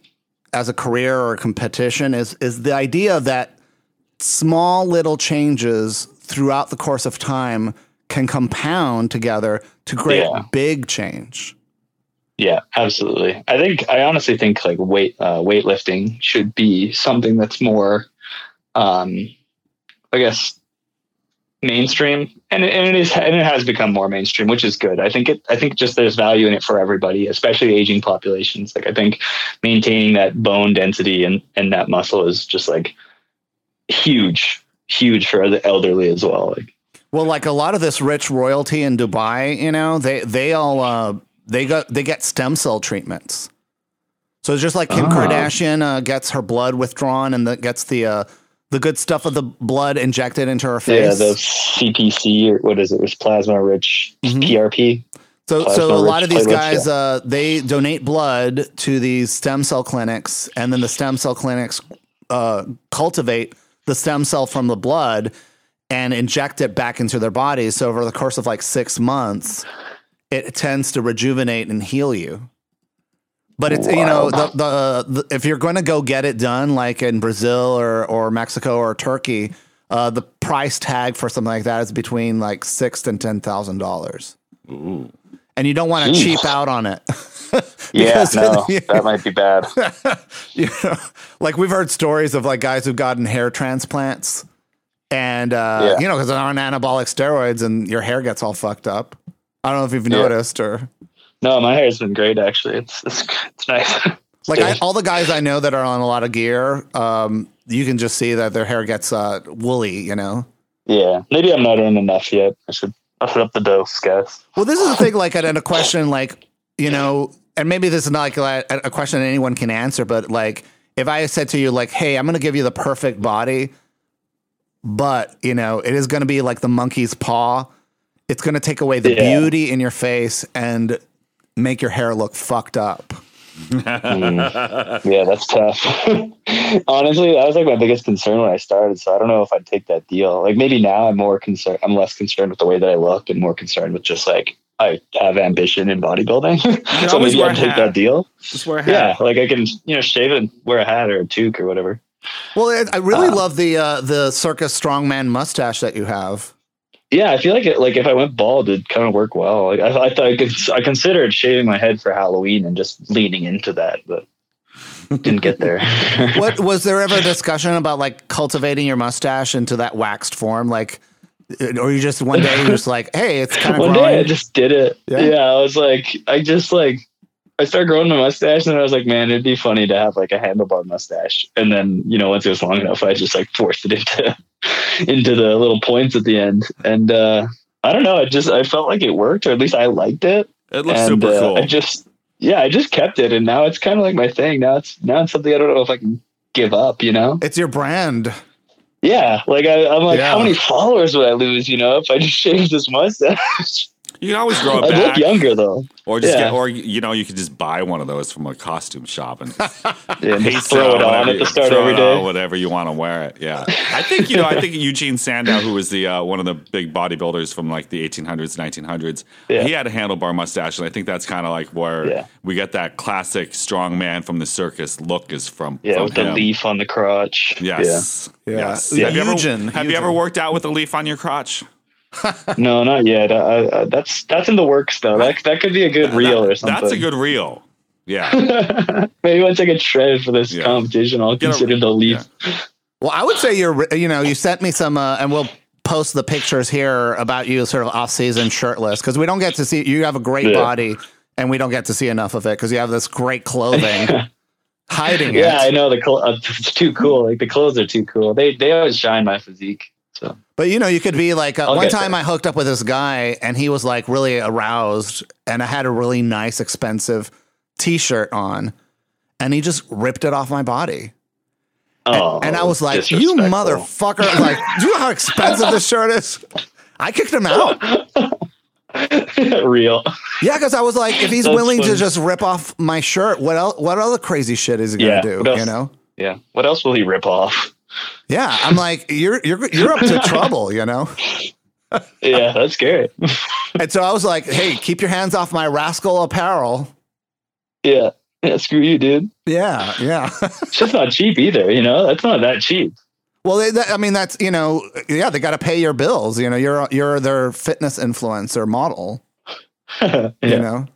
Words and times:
as 0.54 0.70
a 0.70 0.74
career 0.74 1.20
or 1.20 1.34
a 1.34 1.38
competition, 1.38 2.14
is 2.14 2.36
is 2.36 2.62
the 2.64 2.74
idea 2.74 3.20
that 3.22 3.58
small 4.20 4.86
little 4.86 5.18
changes 5.18 6.06
throughout 6.20 6.70
the 6.70 6.78
course 6.78 7.06
of 7.06 7.18
time 7.18 7.74
can 8.10 8.28
compound 8.28 9.10
together 9.10 9.64
to 9.86 9.96
create 9.96 10.28
Yeah. 10.32 10.44
big 10.52 10.88
change. 10.88 11.56
Yeah, 12.42 12.62
absolutely. 12.76 13.44
I 13.48 13.60
think 13.60 13.88
I 13.88 14.02
honestly 14.02 14.36
think 14.36 14.66
like 14.66 14.80
weight 14.80 15.16
uh, 15.20 15.42
weightlifting 15.42 16.18
should 16.24 16.56
be 16.56 16.92
something 16.92 17.38
that's 17.38 17.62
more, 17.62 18.08
um, 18.74 19.30
I 20.12 20.18
guess, 20.18 20.60
mainstream, 21.62 22.32
and 22.50 22.64
and 22.64 22.88
it 22.88 22.96
is 22.96 23.12
and 23.12 23.36
it 23.36 23.46
has 23.46 23.64
become 23.64 23.94
more 23.94 24.10
mainstream, 24.10 24.48
which 24.48 24.64
is 24.64 24.76
good. 24.76 25.00
I 25.00 25.08
think 25.08 25.30
it. 25.30 25.46
I 25.52 25.56
think 25.56 25.76
just 25.76 25.96
there's 25.96 26.16
value 26.16 26.48
in 26.48 26.54
it 26.54 26.64
for 26.64 26.80
everybody, 26.80 27.28
especially 27.28 27.76
aging 27.76 28.02
populations. 28.02 28.76
Like 28.76 28.88
I 28.88 28.92
think 28.92 29.22
maintaining 29.62 30.14
that 30.14 30.42
bone 30.42 30.74
density 30.74 31.24
and 31.24 31.44
and 31.56 31.72
that 31.74 31.89
muscle 31.89 32.28
is 32.28 32.48
just 32.48 32.68
like 32.68 32.96
huge, 33.88 34.66
huge 34.88 35.28
for 35.28 35.48
the 35.48 35.64
elderly 35.64 36.10
as 36.10 36.26
well. 36.26 36.56
Like 36.58 36.74
Well, 37.12 37.26
like 37.26 37.46
a 37.46 37.52
lot 37.52 37.76
of 37.76 37.82
this 37.82 38.02
rich 38.02 38.32
royalty 38.32 38.82
in 38.82 38.98
Dubai, 38.98 39.62
you 39.62 39.72
know, 39.72 40.00
they 40.00 40.22
they 40.22 40.54
all 40.54 40.80
uh, 40.80 41.14
they 41.48 41.66
got 41.66 41.88
they 41.94 42.04
get 42.04 42.24
stem 42.24 42.56
cell 42.56 42.80
treatments. 42.80 43.50
So 44.44 44.54
it's 44.54 44.62
just 44.62 44.76
like 44.76 44.89
Kim 44.89 45.06
Ah. 45.06 45.10
Kardashian 45.28 45.82
uh, 45.82 46.00
gets 46.00 46.32
her 46.32 46.42
blood 46.42 46.76
withdrawn 46.76 47.34
and 47.34 47.48
that 47.48 47.62
gets 47.62 47.84
the 47.86 48.06
uh, 48.06 48.24
the 48.72 48.80
good 48.80 48.98
stuff 48.98 49.26
of 49.26 49.34
the 49.34 49.44
blood 49.44 49.98
injected 49.98 50.48
into 50.48 50.66
her 50.68 50.80
face. 50.80 51.20
yeah, 51.20 51.28
the 51.28 51.34
CPC 51.36 52.50
or 52.52 52.58
what 52.60 52.80
is 52.80 52.92
it? 52.92 52.96
It 52.96 53.02
was 53.02 53.16
plasma 53.16 53.62
rich 53.62 54.16
Mhm. 54.24 54.42
PRP. 54.44 55.04
so 55.48 55.64
plasma 55.64 55.76
so 55.76 55.94
a 55.94 55.98
lot 55.98 56.24
of 56.24 56.30
rich 56.30 56.38
these 56.39 56.48
platelets, 56.48 56.52
guys 56.52 56.88
uh, 56.88 57.20
they 57.26 57.62
donate 57.62 58.06
blood 58.06 58.66
to 58.78 59.00
these 59.00 59.32
stem 59.32 59.64
cell 59.64 59.84
clinics, 59.84 60.50
and 60.56 60.72
then 60.72 60.82
the 60.82 60.88
stem 60.88 61.18
cell 61.18 61.36
clinics 61.36 61.82
uh, 62.30 62.64
cultivate 62.92 63.54
the 63.88 63.96
stem 63.96 64.24
cell 64.24 64.46
from 64.48 64.68
the 64.68 64.78
blood 64.78 65.32
and 65.89 66.14
inject 66.14 66.62
it 66.62 66.74
back 66.74 67.00
into 67.02 67.20
their 67.20 67.32
bodies. 67.32 67.76
So 67.76 67.89
over 67.89 68.06
the 68.06 68.12
course 68.14 68.38
of 68.38 68.46
like 68.46 68.62
six 68.62 68.98
months, 69.00 69.66
it 70.32 70.56
tends 70.56 70.92
to 70.94 71.02
rejuvenate 71.02 71.68
and 71.68 71.84
heal 71.84 72.16
you. 72.16 72.50
But 73.60 73.74
it's 73.74 73.86
you 73.86 74.06
know 74.06 74.32
the, 74.32 74.48
the 74.56 75.06
the 75.22 75.36
if 75.36 75.46
you're 75.46 75.58
going 75.60 75.76
to 75.76 75.84
go 75.84 76.02
get 76.02 76.26
it 76.26 76.38
done 76.40 76.74
like 76.74 77.04
in 77.04 77.20
Brazil 77.20 77.78
or 77.80 78.06
or 78.10 78.32
Mexico 78.32 78.78
or 78.78 78.96
Turkey, 78.96 79.54
uh, 79.92 80.10
the 80.10 80.24
price 80.24 80.80
tag 80.80 81.16
for 81.16 81.30
something 81.30 81.50
like 81.52 81.66
that 81.66 81.82
is 81.82 81.92
between 81.92 82.40
like 82.40 82.66
six 82.66 83.06
and 83.06 83.22
ten 83.22 83.40
thousand 83.40 83.78
dollars, 83.78 84.36
and 84.68 85.12
you 85.68 85.76
don't 85.76 85.90
want 85.90 86.08
to 86.16 86.20
cheap 86.20 86.44
out 86.46 86.68
on 86.70 86.86
it. 86.88 87.02
Yeah, 87.94 88.24
no, 88.34 88.66
that 88.88 89.02
might 89.04 89.22
be 89.22 89.30
bad. 89.32 89.68
you 90.54 90.70
know, 90.82 90.96
like 91.42 91.58
we've 91.58 91.70
heard 91.70 91.92
stories 91.92 92.34
of 92.34 92.46
like 92.46 92.62
guys 92.62 92.86
who've 92.86 92.96
gotten 92.96 93.26
hair 93.26 93.50
transplants, 93.52 94.46
and 95.12 95.52
uh, 95.52 95.82
Yeah. 95.84 96.00
you 96.00 96.08
know 96.08 96.16
because 96.16 96.30
they're 96.30 96.38
on 96.38 96.56
anabolic 96.56 97.14
steroids 97.14 97.62
and 97.62 97.90
your 97.90 98.00
hair 98.00 98.22
gets 98.22 98.42
all 98.42 98.54
fucked 98.54 98.88
up. 98.88 99.18
I 99.64 99.72
don't 99.72 99.80
know 99.80 99.86
if 99.86 99.93
you've 99.93 100.07
Yeah. 100.07 100.18
noticed 100.18 100.59
or. 100.59 100.89
No, 101.41 101.59
my 101.59 101.74
hair's 101.74 101.99
been 101.99 102.14
great 102.14 102.38
actually. 102.38 102.78
It's 102.78 103.03
it's, 103.05 103.24
it's 103.47 103.68
nice. 103.68 104.07
Like 104.47 104.59
I, 104.59 104.76
all 104.82 104.91
the 104.93 105.03
guys 105.03 105.30
I 105.30 105.39
know 105.39 105.59
that 105.59 105.76
are 105.76 105.86
on 105.86 106.01
a 106.01 106.07
lot 106.07 106.24
of 106.24 106.32
gear, 106.32 106.84
um, 106.95 107.47
you 107.68 107.86
can 107.86 107.99
just 107.99 108.18
see 108.18 108.34
that 108.34 108.53
their 108.53 108.66
hair 108.66 108.86
gets 108.86 109.14
uh, 109.14 109.39
woolly. 109.45 109.99
You 109.99 110.16
know. 110.16 110.47
yeah, 110.88 111.22
maybe 111.30 111.53
I'm 111.53 111.62
not 111.62 111.78
in 111.78 111.95
enough 111.95 112.34
yet. 112.34 112.55
I 112.68 112.72
should 112.72 112.91
I 113.22 113.28
should 113.32 113.43
up 113.43 113.51
the 113.51 113.59
dose, 113.59 113.99
guys. 113.99 114.43
Well, 114.57 114.66
this 114.66 114.80
is 114.80 114.89
the 114.89 114.95
thing. 114.95 115.14
Like, 115.14 115.36
and 115.36 115.59
a 115.59 115.62
question, 115.62 116.09
like 116.09 116.47
you 116.80 116.89
know, 116.89 117.36
and 117.55 117.70
maybe 117.70 117.88
this 117.89 118.05
is 118.05 118.12
not 118.12 118.36
like 118.36 118.38
a, 118.72 118.82
a 118.84 118.89
question 118.89 119.20
that 119.20 119.28
anyone 119.28 119.53
can 119.53 119.70
answer, 119.70 120.05
but 120.05 120.32
like 120.32 120.64
if 120.97 121.07
I 121.07 121.28
said 121.28 121.49
to 121.49 121.59
you, 121.59 121.70
like, 121.70 121.91
"Hey, 121.91 122.18
I'm 122.18 122.26
going 122.26 122.34
to 122.34 122.41
give 122.41 122.55
you 122.55 122.64
the 122.64 122.72
perfect 122.72 123.22
body," 123.22 123.70
but 124.84 125.36
you 125.43 125.53
know, 125.53 125.80
it 125.82 125.93
is 125.93 126.07
going 126.07 126.22
to 126.22 126.28
be 126.28 126.41
like 126.41 126.62
the 126.62 126.70
monkey's 126.70 127.14
paw. 127.14 127.68
It's 128.32 128.42
going 128.42 128.54
to 128.54 128.62
take 128.62 128.80
away 128.80 129.00
the 129.00 129.14
Yeah. 129.14 129.40
beauty 129.40 129.72
in 129.72 129.82
your 129.82 129.92
face 129.92 130.46
and 130.56 130.98
make 131.58 131.82
your 131.82 131.92
hair 131.92 132.16
look 132.16 132.34
fucked 132.34 132.78
up. 132.78 133.14
Yeah, 133.70 135.26
that's 135.28 135.46
tough. 135.48 135.80
Honestly, 136.88 137.34
that 137.34 137.46
was 137.46 137.56
like 137.56 137.66
my 137.66 137.76
biggest 137.76 138.06
concern 138.06 138.40
when 138.40 138.50
I 138.50 138.56
started. 138.56 139.00
So 139.00 139.14
I 139.14 139.20
don't 139.20 139.28
know 139.28 139.42
if 139.42 139.52
I'd 139.52 139.66
take 139.66 139.88
that 139.88 140.08
deal. 140.08 140.42
Like 140.42 140.56
maybe 140.56 140.82
now 140.82 141.10
I'm 141.10 141.18
more 141.18 141.40
concerned. 141.40 141.80
I'm 141.84 141.94
less 141.94 142.16
concerned 142.16 142.52
with 142.52 142.60
the 142.60 142.66
way 142.66 142.80
that 142.80 142.90
I 142.90 142.96
look 142.96 143.30
and 143.30 143.40
more 143.42 143.54
concerned 143.54 143.94
with 143.94 144.04
just 144.04 144.26
like 144.28 144.56
I 144.80 145.02
have 145.20 145.38
ambition 145.38 145.90
in 145.90 146.00
bodybuilding. 146.00 146.62
so 147.10 147.18
always 147.18 147.34
maybe 147.34 147.42
wear 147.42 147.52
I'd 147.52 147.58
take 147.58 147.76
that 147.76 147.94
deal. 147.94 148.28
Just 148.42 148.66
wear 148.66 148.78
a 148.78 148.84
hat. 148.84 148.92
Yeah, 149.20 149.24
like 149.26 149.38
I 149.38 149.46
can 149.48 149.66
you 149.86 149.96
know 149.96 150.02
shave 150.02 150.32
and 150.32 150.50
wear 150.64 150.78
a 150.80 150.86
hat 150.86 151.10
or 151.10 151.20
a 151.20 151.26
toque 151.26 151.60
or 151.60 151.66
whatever. 151.66 152.00
Well, 152.56 152.86
I 152.94 152.98
really 152.98 153.28
Uh, 153.28 153.36
love 153.36 153.58
the 153.58 153.76
uh, 153.78 154.00
the 154.02 154.32
circus 154.32 154.80
strongman 154.80 155.28
mustache 155.28 155.82
that 155.82 155.98
you 155.98 156.06
have. 156.06 156.54
Yeah, 157.12 157.32
I 157.32 157.38
feel 157.38 157.53
like 157.53 157.66
it. 157.66 157.80
Like 157.80 157.97
if 157.97 158.07
I 158.07 158.14
went 158.14 158.38
bald, 158.38 158.70
it'd 158.70 158.88
kind 158.88 159.05
of 159.05 159.14
work 159.14 159.36
well. 159.36 159.68
Like 159.68 159.82
I, 159.82 160.05
I 160.05 160.09
thought 160.14 160.26
I 160.26 160.38
could. 160.38 160.53
I 160.72 160.82
considered 160.82 161.34
shaving 161.34 161.66
my 161.66 161.78
head 161.78 162.01
for 162.01 162.14
Halloween 162.14 162.66
and 162.66 162.78
just 162.78 163.09
leaning 163.09 163.43
into 163.43 163.74
that, 163.74 163.99
but 164.07 164.26
didn't 165.09 165.41
get 165.41 165.59
there. 165.59 165.80
what 166.38 166.59
was 166.59 166.84
there 166.84 167.01
ever 167.01 167.16
a 167.16 167.22
discussion 167.22 167.74
about 167.74 167.99
like 167.99 168.28
cultivating 168.30 168.88
your 168.88 168.95
mustache 168.95 169.55
into 169.55 169.76
that 169.78 169.95
waxed 169.95 170.36
form 170.36 170.70
like 170.70 171.01
or 171.78 171.91
you 171.91 171.99
just 171.99 172.22
one 172.22 172.41
day 172.41 172.55
you're 172.57 172.68
just 172.68 172.88
like 172.88 173.14
hey 173.14 173.41
it's 173.41 173.57
kind 173.57 173.76
of 173.76 173.82
One 173.82 173.93
day 173.93 174.20
I 174.20 174.24
just 174.24 174.53
did 174.53 174.72
it. 174.72 174.97
Yeah. 175.07 175.20
Yeah. 175.20 175.51
I 175.51 175.62
was 175.62 175.76
like, 175.76 176.15
I 176.27 176.41
just 176.41 176.72
like, 176.72 176.99
I 177.62 177.66
started 177.66 177.88
growing 177.88 178.10
my 178.10 178.18
mustache, 178.18 178.66
and 178.66 178.78
I 178.78 178.82
was 178.82 178.92
like, 178.92 179.06
man, 179.06 179.30
it'd 179.30 179.44
be 179.44 179.56
funny 179.56 179.86
to 179.86 179.96
have 179.96 180.18
like 180.18 180.32
a 180.32 180.40
handlebar 180.40 180.84
mustache. 180.86 181.46
And 181.56 181.72
then 181.72 182.04
you 182.08 182.18
know, 182.18 182.30
once 182.30 182.46
it 182.46 182.50
was 182.50 182.64
long 182.64 182.82
enough, 182.82 183.04
I 183.04 183.14
just 183.14 183.36
like 183.36 183.50
forced 183.52 183.86
it 183.86 183.94
into 183.94 184.36
into 185.12 185.36
the 185.36 185.56
little 185.56 185.80
points 185.80 186.16
at 186.16 186.24
the 186.24 186.40
end. 186.40 186.68
And 186.84 187.12
uh 187.12 187.48
I 187.84 187.94
don't 187.94 188.04
know, 188.04 188.18
I 188.18 188.26
just 188.26 188.50
I 188.50 188.64
felt 188.64 188.88
like 188.88 189.02
it 189.04 189.12
worked, 189.12 189.46
or 189.46 189.52
at 189.52 189.60
least 189.60 189.76
I 189.76 189.86
liked 189.86 190.24
it. 190.24 190.50
It 190.72 190.86
looks 190.86 191.00
and, 191.00 191.08
super 191.08 191.28
uh, 191.28 191.40
cool. 191.40 191.58
I 191.58 191.66
just 191.66 192.08
yeah, 192.40 192.60
I 192.60 192.70
just 192.70 192.92
kept 192.92 193.20
it, 193.20 193.32
and 193.32 193.46
now 193.46 193.66
it's 193.66 193.78
kind 193.78 194.00
of 194.00 194.04
like 194.04 194.16
my 194.16 194.28
thing. 194.28 194.62
Now 194.62 194.78
it's 194.78 195.02
now 195.04 195.22
it's 195.22 195.32
something 195.32 195.54
I 195.54 195.58
don't 195.60 195.74
know 195.74 195.82
if 195.82 195.90
I 195.92 195.98
can 195.98 196.20
give 196.54 196.74
up. 196.74 197.04
You 197.04 197.12
know? 197.12 197.38
it's 197.44 197.58
your 197.58 197.68
brand 197.68 198.34
Yeah, 199.04 199.42
like 199.48 199.66
I, 199.66 199.88
I'm 199.88 200.04
like, 200.04 200.18
Yeah. 200.20 200.32
how 200.32 200.40
many 200.40 200.56
followers 200.56 201.16
would 201.16 201.28
I 201.28 201.34
lose? 201.34 201.70
You 201.70 201.78
know, 201.78 201.98
if 201.98 202.10
I 202.10 202.18
just 202.18 202.34
shaved 202.46 202.72
this 202.72 202.90
mustache, 202.90 203.88
you 204.22 204.27
can 204.30 204.35
always 204.38 204.60
grow 204.61 204.77
it 204.80 204.85
I'd 204.93 204.98
look 205.07 205.18
younger 205.18 205.56
though. 205.56 205.84
Or 206.06 206.19
just 206.19 206.34
Yeah. 206.38 206.45
get, 206.45 206.53
or 206.53 206.69
you 206.69 207.02
know, 207.02 207.11
you 207.11 207.26
could 207.26 207.35
just 207.35 207.57
buy 207.57 207.84
one 207.84 208.02
of 208.02 208.07
those 208.07 208.31
from 208.31 208.48
a 208.48 208.56
costume 208.56 209.06
shop 209.06 209.41
and 209.41 209.53
Yeah, 210.22 210.35
and 210.35 210.43
paste 210.43 210.69
throw 210.69 210.95
it 210.95 211.02
on 211.02 211.30
at 211.30 211.39
the 211.39 211.45
start 211.45 211.69
throw 211.69 211.81
every 211.88 211.93
it 211.93 211.99
on, 211.99 212.23
whatever 212.23 212.56
you 212.56 212.69
want 212.69 212.88
to 212.88 212.91
wear 212.93 213.23
it. 213.23 213.38
Yeah, 213.41 213.64
I 213.68 214.02
think 214.03 214.30
you 214.30 214.38
know. 214.38 214.45
I 214.45 214.60
think 214.61 214.76
Eugene 214.76 215.18
Sandow, 215.18 215.60
who 215.60 215.73
was 215.73 215.89
the 215.89 216.07
uh, 216.07 216.23
one 216.23 216.39
of 216.39 216.45
the 216.45 216.53
big 216.53 216.93
bodybuilders 216.93 217.53
from 217.53 217.69
like 217.69 217.89
the 217.89 218.07
1800s, 218.07 218.57
1900s, 218.57 219.23
Yeah. 219.49 219.64
he 219.64 219.72
had 219.72 219.88
a 219.88 219.89
handlebar 219.89 220.34
mustache, 220.35 220.77
and 220.77 220.85
I 220.88 220.89
think 220.91 221.06
that's 221.07 221.26
kind 221.26 221.45
of 221.45 221.52
like 221.52 221.68
where 221.69 222.07
Yeah. 222.07 222.26
we 222.43 222.56
get 222.56 222.72
that 222.73 222.98
classic 222.98 223.53
strong 223.56 223.98
man 223.98 224.22
from 224.22 224.39
the 224.39 224.45
circus 224.45 224.99
look 225.02 225.31
is 225.31 225.48
from. 225.48 225.80
Yeah, 225.84 225.95
from 225.95 226.03
with 226.06 226.14
the 226.15 226.23
leaf 226.31 226.65
on 226.65 226.77
the 226.77 226.85
crotch. 226.85 227.56
Yes. 227.61 228.30
Yeah. 228.45 228.57
Yes. 228.57 228.91
Yeah. 228.95 229.06
Have, 229.10 229.15
you 229.15 229.22
ever, 229.22 229.72
have 229.72 229.89
you 229.89 229.95
ever 229.98 230.11
worked 230.11 230.38
out 230.38 230.53
with 230.53 230.65
a 230.65 230.69
leaf 230.69 230.93
on 230.93 231.06
your 231.06 231.18
crotch? 231.18 231.64
Yeah. 232.24 232.34
No, 232.58 232.84
not 232.84 233.06
yet. 233.06 233.32
Uh, 233.32 233.36
uh, 233.36 233.86
that's 233.86 234.24
that's 234.26 234.50
in 234.50 234.56
the 234.58 234.64
works 234.66 235.00
though. 235.00 235.18
That 235.18 235.42
that 235.44 235.62
could 235.62 235.74
be 235.74 235.84
a 235.84 235.90
good 235.90 236.14
reel 236.14 236.44
or 236.44 236.56
something. 236.56 236.80
That's 236.82 236.94
a 236.94 236.98
good 236.98 237.14
reel. 237.14 237.64
Yeah. 238.06 239.08
Maybe 239.24 239.42
once 239.44 239.60
I 239.60 239.66
get 239.66 239.82
shredded 239.82 240.24
for 240.24 240.32
this 240.32 240.52
Yeah. 240.52 240.64
competition, 240.66 241.22
I'll 241.22 241.36
Get 241.36 241.48
a- 241.48 241.52
consider 241.52 241.80
the 241.80 241.94
leaf. 241.94 242.20
Well, 243.00 243.12
I 243.14 243.24
would 243.24 243.38
say 243.38 243.54
you're, 243.54 243.88
you 243.96 244.08
know, 244.08 244.22
you 244.22 244.36
sent 244.36 244.62
me 244.62 244.72
some, 244.72 244.98
uh, 244.98 245.18
and 245.20 245.32
we'll 245.32 245.48
post 245.84 246.14
the 246.14 246.24
pictures 246.24 246.70
here 246.70 247.14
about 247.14 247.48
you 247.48 247.66
sort 247.66 247.84
of 247.88 247.90
off 247.96 248.10
season 248.12 248.50
shirtless 248.50 249.02
because 249.02 249.18
we 249.18 249.26
don't 249.26 249.40
get 249.40 249.56
to 249.56 249.66
see, 249.66 249.88
you 249.88 250.04
have 250.04 250.16
a 250.16 250.20
great 250.20 250.48
Yeah. 250.48 250.54
body 250.54 250.96
and 251.38 251.50
we 251.50 251.58
don't 251.58 251.70
get 251.72 251.86
to 251.86 251.94
see 251.94 252.10
enough 252.10 252.34
of 252.34 252.46
it 252.46 252.52
because 252.58 252.72
you 252.72 252.78
have 252.80 252.90
this 252.90 253.08
great 253.08 253.44
clothing 253.46 254.08
hiding 254.90 255.30
it. 255.36 255.40
Yeah, 255.40 255.60
I 255.62 255.72
know 255.72 255.90
the 255.90 256.02
cl- 256.04 256.24
uh, 256.24 256.34
it's 256.38 256.74
too 256.74 256.92
cool. 256.94 257.26
Like 257.28 257.40
the 257.40 257.48
clothes 257.48 257.78
are 257.78 257.88
too 257.88 258.06
cool. 258.06 258.34
They 258.34 258.56
they 258.56 258.72
always 258.74 258.98
shine 258.98 259.24
my 259.26 259.40
physique. 259.40 259.86
So 260.22 260.38
But 260.56 260.69
you 260.69 260.80
know, 260.80 260.88
you 260.88 260.99
could 260.99 261.18
be 261.18 261.34
like, 261.34 261.57
uh, 261.60 261.73
one 261.73 261.89
time 261.89 262.11
there. 262.11 262.22
I 262.22 262.23
hooked 262.23 262.45
up 262.48 262.56
with 262.56 262.68
this 262.68 262.84
guy 262.84 263.38
and 263.41 263.57
he 263.57 263.69
was 263.69 263.84
like 263.84 264.07
really 264.07 264.39
aroused 264.39 265.23
and 265.48 265.61
I 265.61 265.65
had 265.65 265.85
a 265.85 265.89
really 265.89 266.22
nice, 266.22 266.60
expensive 266.60 267.31
t 267.77 267.98
shirt 267.98 268.31
on 268.31 268.72
and 269.39 269.53
he 269.53 269.61
just 269.61 269.84
ripped 269.89 270.23
it 270.23 270.34
off 270.34 270.49
my 270.49 270.61
body. 270.61 271.14
oh, 272.06 272.39
and 272.41 272.56
I 272.56 272.64
was 272.64 272.81
like, 272.81 273.10
"You 273.11 273.35
motherfucker!" 273.35 274.39
Like, 274.39 274.57
do 274.80 274.85
you 274.85 274.93
know 274.93 274.99
how 274.99 275.10
expensive 275.10 275.72
this 275.72 275.88
shirt 275.88 276.11
is? 276.11 276.43
I 276.99 277.11
kicked 277.11 277.34
him 277.34 277.48
out. 277.48 277.81
Real. 279.65 280.03
Yeah, 280.41 280.57
because 280.57 280.73
I 280.73 280.81
was 280.81 280.95
like, 280.95 281.22
if 281.23 281.31
he's 281.31 281.45
That's 281.45 281.56
willing 281.56 281.81
to 281.81 281.95
just 281.95 282.18
rip 282.18 282.43
off 282.43 282.77
my 282.77 282.99
shirt, 282.99 283.39
what 283.39 283.56
else? 283.56 283.80
What 283.80 283.98
other 283.98 284.18
crazy 284.18 284.56
shit 284.56 284.80
is 284.80 284.93
he 284.93 284.99
gonna 284.99 285.22
do? 285.22 285.43
You 285.57 285.65
know? 285.65 285.91
Yeah. 286.18 286.38
What 286.52 286.65
else 286.65 286.84
will 286.85 286.93
he 286.93 287.03
rip 287.03 287.26
off? 287.26 287.73
Yeah, 288.27 288.55
I'm 288.61 288.76
like, 288.76 289.05
you're 289.11 289.41
you're 289.43 289.68
you're 289.73 289.93
up 289.93 289.99
to 290.01 290.19
trouble, 290.26 290.72
you 290.73 290.85
know. 290.85 291.09
Yeah, 292.22 292.53
that's 292.53 292.73
scary. 292.73 293.09
And 293.80 293.91
so 293.91 294.01
I 294.01 294.13
was 294.13 294.23
like, 294.23 294.45
hey, 294.45 294.76
keep 294.77 295.01
your 295.01 295.09
hands 295.09 295.35
off 295.35 295.51
my 295.51 295.68
Raskol 295.68 296.23
Apparel. 296.23 296.88
yeah. 297.84 298.11
Yeah, 298.43 298.57
screw 298.57 298.80
you, 298.80 298.97
dude. 298.97 299.30
Yeah, 299.45 299.93
yeah. 299.99 300.31
It's 300.41 300.72
just 300.72 300.93
not 300.93 301.11
cheap 301.11 301.38
either, 301.38 301.69
you 301.69 301.80
know? 301.84 302.07
That's 302.07 302.23
not 302.23 302.41
that 302.41 302.61
cheap. 302.63 302.95
well, 303.45 303.57
they, 303.57 303.69
that, 303.69 303.91
I 303.91 303.97
mean, 303.97 304.13
that's 304.13 304.35
you 304.39 304.49
know, 304.49 304.81
yeah, 305.07 305.30
they 305.30 305.39
got 305.39 305.51
to 305.51 305.59
pay 305.59 305.80
your 305.80 305.93
bills. 305.93 306.39
You 306.39 306.49
know, 306.49 306.55
you're 306.55 306.88
you're 306.89 307.19
their 307.19 307.51
fitness 307.51 307.99
influencer 307.99 308.68
model. 308.68 309.23
yeah. 310.01 310.31
You 310.41 310.57
know. 310.57 310.88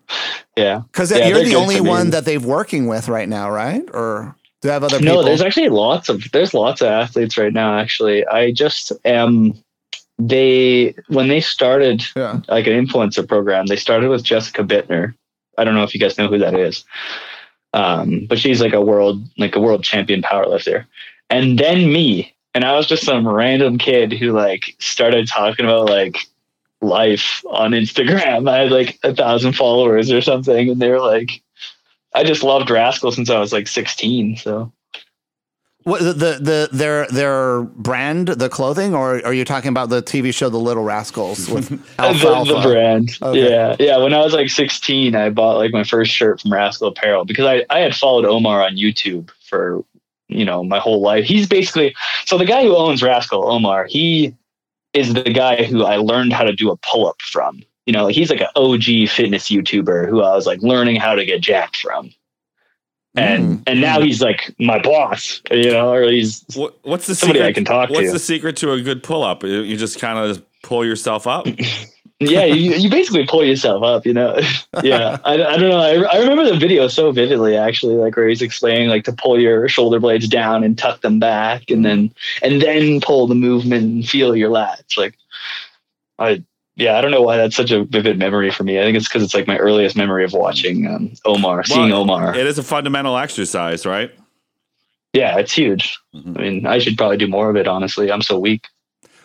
Yeah. 0.58 0.82
Because 0.92 1.12
Yeah, 1.12 1.28
you're 1.28 1.44
the 1.44 1.54
only 1.56 1.76
me. 1.76 1.88
one 1.88 2.10
that 2.12 2.26
they've 2.26 2.44
working 2.44 2.88
with 2.88 3.10
right 3.10 3.30
now, 3.30 3.52
right? 3.52 3.84
Or 3.94 4.36
do 4.66 4.70
they 4.70 4.74
have 4.74 4.84
other 4.84 4.98
people? 4.98 5.18
No, 5.18 5.24
there's 5.24 5.44
actually 5.44 5.70
lots 5.70 6.10
of 6.10 6.32
there's 6.32 6.56
lots 6.56 6.82
of 6.82 6.88
athletes 6.88 7.38
right 7.38 7.54
now. 7.54 7.78
Actually, 7.78 8.26
I 8.26 8.52
just 8.52 8.92
am. 9.06 9.54
They 10.18 10.96
when 11.08 11.28
they 11.28 11.40
started 11.40 12.04
yeah. 12.16 12.40
like 12.48 12.66
an 12.66 12.74
influencer 12.74 13.28
program, 13.28 13.68
they 13.68 13.76
started 13.76 14.10
with 14.10 14.24
Jessica 14.24 14.64
Buettner. 14.64 15.14
I 15.58 15.64
don't 15.66 15.76
know 15.76 15.84
if 15.84 15.94
you 15.94 16.00
guys 16.00 16.18
know 16.18 16.28
who 16.28 16.40
that 16.40 16.56
is, 16.56 16.84
um, 17.74 18.26
but 18.28 18.40
she's 18.40 18.60
like 18.60 18.74
a 18.74 18.82
world 18.82 19.24
like 19.38 19.56
a 19.56 19.60
world 19.60 19.84
champion 19.84 20.24
powerlifter, 20.24 20.86
and 21.30 21.60
then 21.60 21.92
me, 21.92 22.34
and 22.56 22.64
I 22.64 22.74
was 22.74 22.88
just 22.88 23.06
some 23.06 23.28
random 23.28 23.78
kid 23.78 24.14
who 24.14 24.32
like 24.32 24.76
started 24.80 25.28
talking 25.28 25.66
about 25.66 25.90
like 25.90 26.18
life 26.82 27.44
on 27.52 27.72
Instagram. 27.72 28.50
I 28.50 28.62
had 28.64 28.72
like 28.72 28.98
a 29.04 29.14
thousand 29.14 29.54
followers 29.54 30.12
or 30.12 30.22
something, 30.22 30.72
and 30.72 30.82
they 30.82 30.90
were 30.90 31.02
like. 31.02 31.42
I 32.16 32.24
just 32.24 32.44
loved 32.44 32.70
Raskol 32.70 33.14
since 33.14 33.30
I 33.30 33.40
was 33.40 33.52
like 33.52 33.68
16. 33.68 34.38
So 34.38 34.72
What 35.84 36.00
the, 36.00 36.14
the 36.14 36.40
the 36.42 36.70
their 36.72 37.08
their 37.08 37.62
brand, 37.62 38.30
the 38.30 38.50
clothing, 38.50 38.96
or 38.96 39.24
are 39.26 39.34
you 39.34 39.46
talking 39.46 39.70
about 39.70 39.90
the 39.90 40.02
TV 40.02 40.34
show 40.34 40.50
The 40.50 40.58
Little 40.58 40.84
Rascals 40.84 41.50
with 41.54 41.70
the, 41.70 42.02
Alfalfa? 42.02 42.54
the 42.54 42.62
brand. 42.62 43.18
Okay. 43.22 43.50
Yeah. 43.50 43.76
Yeah. 43.80 43.98
When 43.98 44.14
I 44.14 44.20
was 44.20 44.34
like 44.34 44.50
16, 44.50 45.16
I 45.16 45.30
bought 45.30 45.58
like 45.58 45.72
my 45.72 45.84
first 45.84 46.12
shirt 46.12 46.42
from 46.42 46.52
Raskol 46.52 46.88
Apparel 46.88 47.26
because 47.26 47.46
I, 47.46 47.66
I 47.70 47.80
had 47.80 47.94
followed 47.94 48.26
Omar 48.26 48.64
on 48.64 48.78
YouTube 48.78 49.30
for, 49.48 49.84
you 50.30 50.46
know, 50.46 50.64
my 50.64 50.80
whole 50.80 51.02
life. 51.02 51.26
He's 51.26 51.48
basically, 51.48 51.94
so 52.26 52.38
the 52.38 52.46
guy 52.46 52.64
who 52.64 52.76
owns 52.76 53.02
Raskol, 53.02 53.44
Omar, 53.46 53.86
he 53.86 54.34
is 54.94 55.14
the 55.14 55.24
guy 55.24 55.66
who 55.66 55.84
I 55.84 55.98
learned 55.98 56.32
how 56.34 56.46
to 56.46 56.54
do 56.54 56.72
a 56.72 56.78
pull 56.78 57.08
up 57.08 57.22
from. 57.22 57.62
You 57.86 57.94
know, 57.94 58.08
he's 58.08 58.30
like 58.30 58.42
an 58.42 58.48
OG 58.56 59.10
fitness 59.10 59.50
YouTuber 59.50 60.10
who 60.10 60.22
I 60.22 60.34
was 60.36 60.48
like 60.48 60.62
learning 60.62 60.96
how 60.98 61.16
to 61.16 61.26
get 61.26 61.42
jacked 61.42 61.78
from. 61.78 62.12
And 63.18 63.60
Mm. 63.60 63.64
and 63.68 63.82
now 63.82 64.02
he's 64.02 64.22
like 64.22 64.54
my 64.60 64.78
boss, 64.80 65.42
you 65.50 65.72
know, 65.72 65.94
or 65.94 66.04
he's 66.10 66.44
What, 66.54 66.78
what's 66.84 67.08
the 67.08 67.16
Somebody 67.16 67.40
secret? 67.40 67.50
I 67.50 67.54
can 67.54 67.66
talk 67.66 67.90
what's 67.90 68.00
to. 68.00 68.06
What's 68.08 68.14
the 68.14 68.20
secret 68.20 68.58
to 68.58 68.74
a 68.74 68.82
good 68.82 69.04
pull 69.04 69.24
up? 69.24 69.44
You 69.44 69.62
you 69.62 69.78
just 69.78 70.00
kind 70.00 70.20
of 70.20 70.44
pull 70.64 70.84
yourself 70.84 71.26
up. 71.26 71.48
yeah, 72.20 72.46
you, 72.46 72.74
you 72.74 72.90
basically 72.90 73.26
pull 73.26 73.44
yourself 73.46 73.84
up, 73.84 74.06
you 74.06 74.14
know. 74.14 74.38
yeah, 74.84 75.18
I, 75.24 75.34
I 75.34 75.58
don't 75.58 75.70
know. 75.70 75.80
I, 75.80 76.02
I 76.14 76.20
remember 76.20 76.44
the 76.44 76.58
video 76.58 76.88
so 76.88 77.12
vividly, 77.12 77.56
actually, 77.56 77.96
like 77.96 78.18
where 78.18 78.28
he's 78.28 78.42
explaining 78.42 78.90
like 78.90 79.04
to 79.06 79.14
pull 79.14 79.40
your 79.40 79.70
shoulder 79.70 80.00
blades 80.00 80.28
down 80.28 80.64
and 80.64 80.78
tuck 80.78 81.02
them 81.02 81.20
back, 81.20 81.70
and 81.70 81.86
then 81.86 82.14
and 82.42 82.62
then 82.62 83.00
pull 83.00 83.28
the 83.28 83.36
movement 83.36 83.84
and 83.84 84.08
feel 84.08 84.36
your 84.36 84.50
lats. 84.50 84.98
Like, 84.98 85.18
I 86.20 86.44
yeah, 86.76 86.98
I 86.98 87.02
don't 87.02 87.12
know 87.12 87.22
why 87.22 87.38
that's 87.38 87.56
such 87.56 87.72
a 87.72 87.84
vivid 87.86 88.18
memory 88.20 88.52
for 88.52 88.64
me. 88.64 88.80
I 88.80 88.84
think 88.84 88.98
it's 88.98 89.08
because 89.08 89.24
it's 89.24 89.34
like 89.34 89.48
my 89.48 89.58
earliest 89.58 89.96
memory 89.96 90.24
of 90.26 90.34
watching 90.34 90.88
um, 90.88 91.14
Omar, 91.26 91.64
seeing 91.64 91.92
Omar. 91.92 92.36
It 92.36 92.46
is 92.46 92.58
a 92.58 92.64
fundamental 92.64 93.18
exercise, 93.18 93.86
right? 93.86 94.12
yeah, 95.14 95.38
it's 95.38 95.54
huge. 95.54 95.98
Mhm. 96.14 96.38
I 96.38 96.42
mean, 96.42 96.68
I 96.68 96.80
should 96.80 96.98
probably 96.98 97.16
do 97.18 97.28
more 97.28 97.50
of 97.50 97.56
it. 97.56 97.68
Honestly, 97.68 98.12
I'm 98.12 98.22
so 98.22 98.38
weak. 98.38 98.68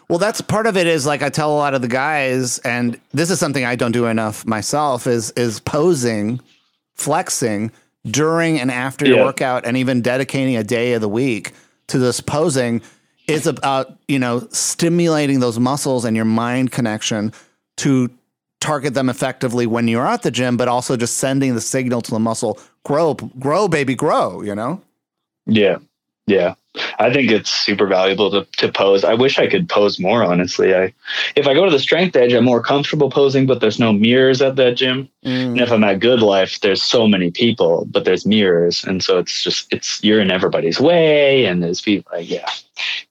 Well, 0.09 0.19
that's 0.19 0.41
part 0.41 0.67
of 0.67 0.77
it. 0.77 0.87
Is 0.87 1.05
like 1.07 1.23
I 1.23 1.29
tell 1.29 1.53
a 1.53 1.59
lot 1.59 1.75
of 1.75 1.83
the 1.83 1.89
guys, 1.89 2.59
and 2.61 3.01
this 3.13 3.31
is 3.31 3.39
something 3.41 3.65
I 3.65 3.75
don't 3.77 3.93
do 3.93 4.07
enough 4.07 4.47
myself. 4.47 5.07
Is 5.07 5.31
is 5.33 5.59
posing, 5.61 6.41
flexing 6.95 7.73
during 8.07 8.59
and 8.61 8.71
after 8.71 9.07
your 9.07 9.25
workout, 9.25 9.67
and 9.67 9.77
even 9.77 10.01
dedicating 10.01 10.57
a 10.57 10.63
day 10.65 10.93
of 10.95 11.01
the 11.01 11.09
week 11.09 11.53
to 11.89 11.99
this 11.99 12.21
posing. 12.21 12.83
Is 13.31 13.47
about 13.47 13.97
you 14.09 14.19
know 14.19 14.47
stimulating 14.51 15.41
those 15.41 15.59
muscles 15.59 16.05
and 16.05 16.17
your 16.17 16.25
mind 16.25 16.73
connection 16.73 17.33
to 17.79 18.11
target 18.61 18.95
them 18.95 19.09
effectively 19.09 19.67
when 19.67 19.89
you're 19.89 20.07
at 20.07 20.23
the 20.23 20.31
gym, 20.31 20.57
but 20.57 20.69
also 20.69 20.97
just 20.97 21.19
sending 21.19 21.55
the 21.55 21.61
signal 21.61 22.03
to 22.03 22.11
the 22.11 22.19
muscle 22.19 22.59
grow, 22.85 23.15
grow, 23.15 23.69
baby, 23.69 23.95
grow. 23.95 24.43
You 24.43 24.55
know. 24.55 24.83
Yeah. 25.47 25.79
Yeah. 26.27 26.55
I 27.01 27.13
think 27.13 27.31
it's 27.31 27.51
super 27.53 27.87
valuable 27.87 28.31
to, 28.31 28.45
to 28.59 28.71
pose. 28.71 29.03
I 29.03 29.15
wish 29.15 29.39
I 29.39 29.49
could 29.49 29.69
pose 29.69 29.99
more, 29.99 30.23
honestly. 30.23 30.75
I 30.75 30.93
if 31.35 31.49
I 31.49 31.55
go 31.55 31.65
to 31.65 31.71
the 31.71 31.81
strength 31.81 32.15
edge, 32.15 32.33
I'm 32.33 32.45
more 32.45 32.63
comfortable 32.63 33.11
posing, 33.11 33.47
but 33.47 33.61
there's 33.61 33.81
no 33.81 33.93
mirrors 33.93 34.41
at 34.41 34.57
that 34.57 34.77
gym. 34.77 35.09
Mm. 35.25 35.49
And 35.49 35.61
if 35.61 35.73
I'm 35.73 35.83
at 35.83 35.99
GoodLife, 35.99 36.61
there's 36.61 36.83
so 36.83 37.09
many 37.09 37.31
people, 37.33 37.87
but 37.91 38.05
there's 38.05 38.25
mirrors. 38.25 38.85
And 38.85 39.03
so 39.03 39.19
it's 39.19 39.43
just 39.43 39.73
it's 39.73 40.03
you're 40.05 40.21
in 40.21 40.31
everybody's 40.31 40.79
way 40.79 41.45
and 41.45 41.63
there's 41.63 41.81
people 41.81 42.11
like, 42.17 42.31
yeah. 42.31 42.49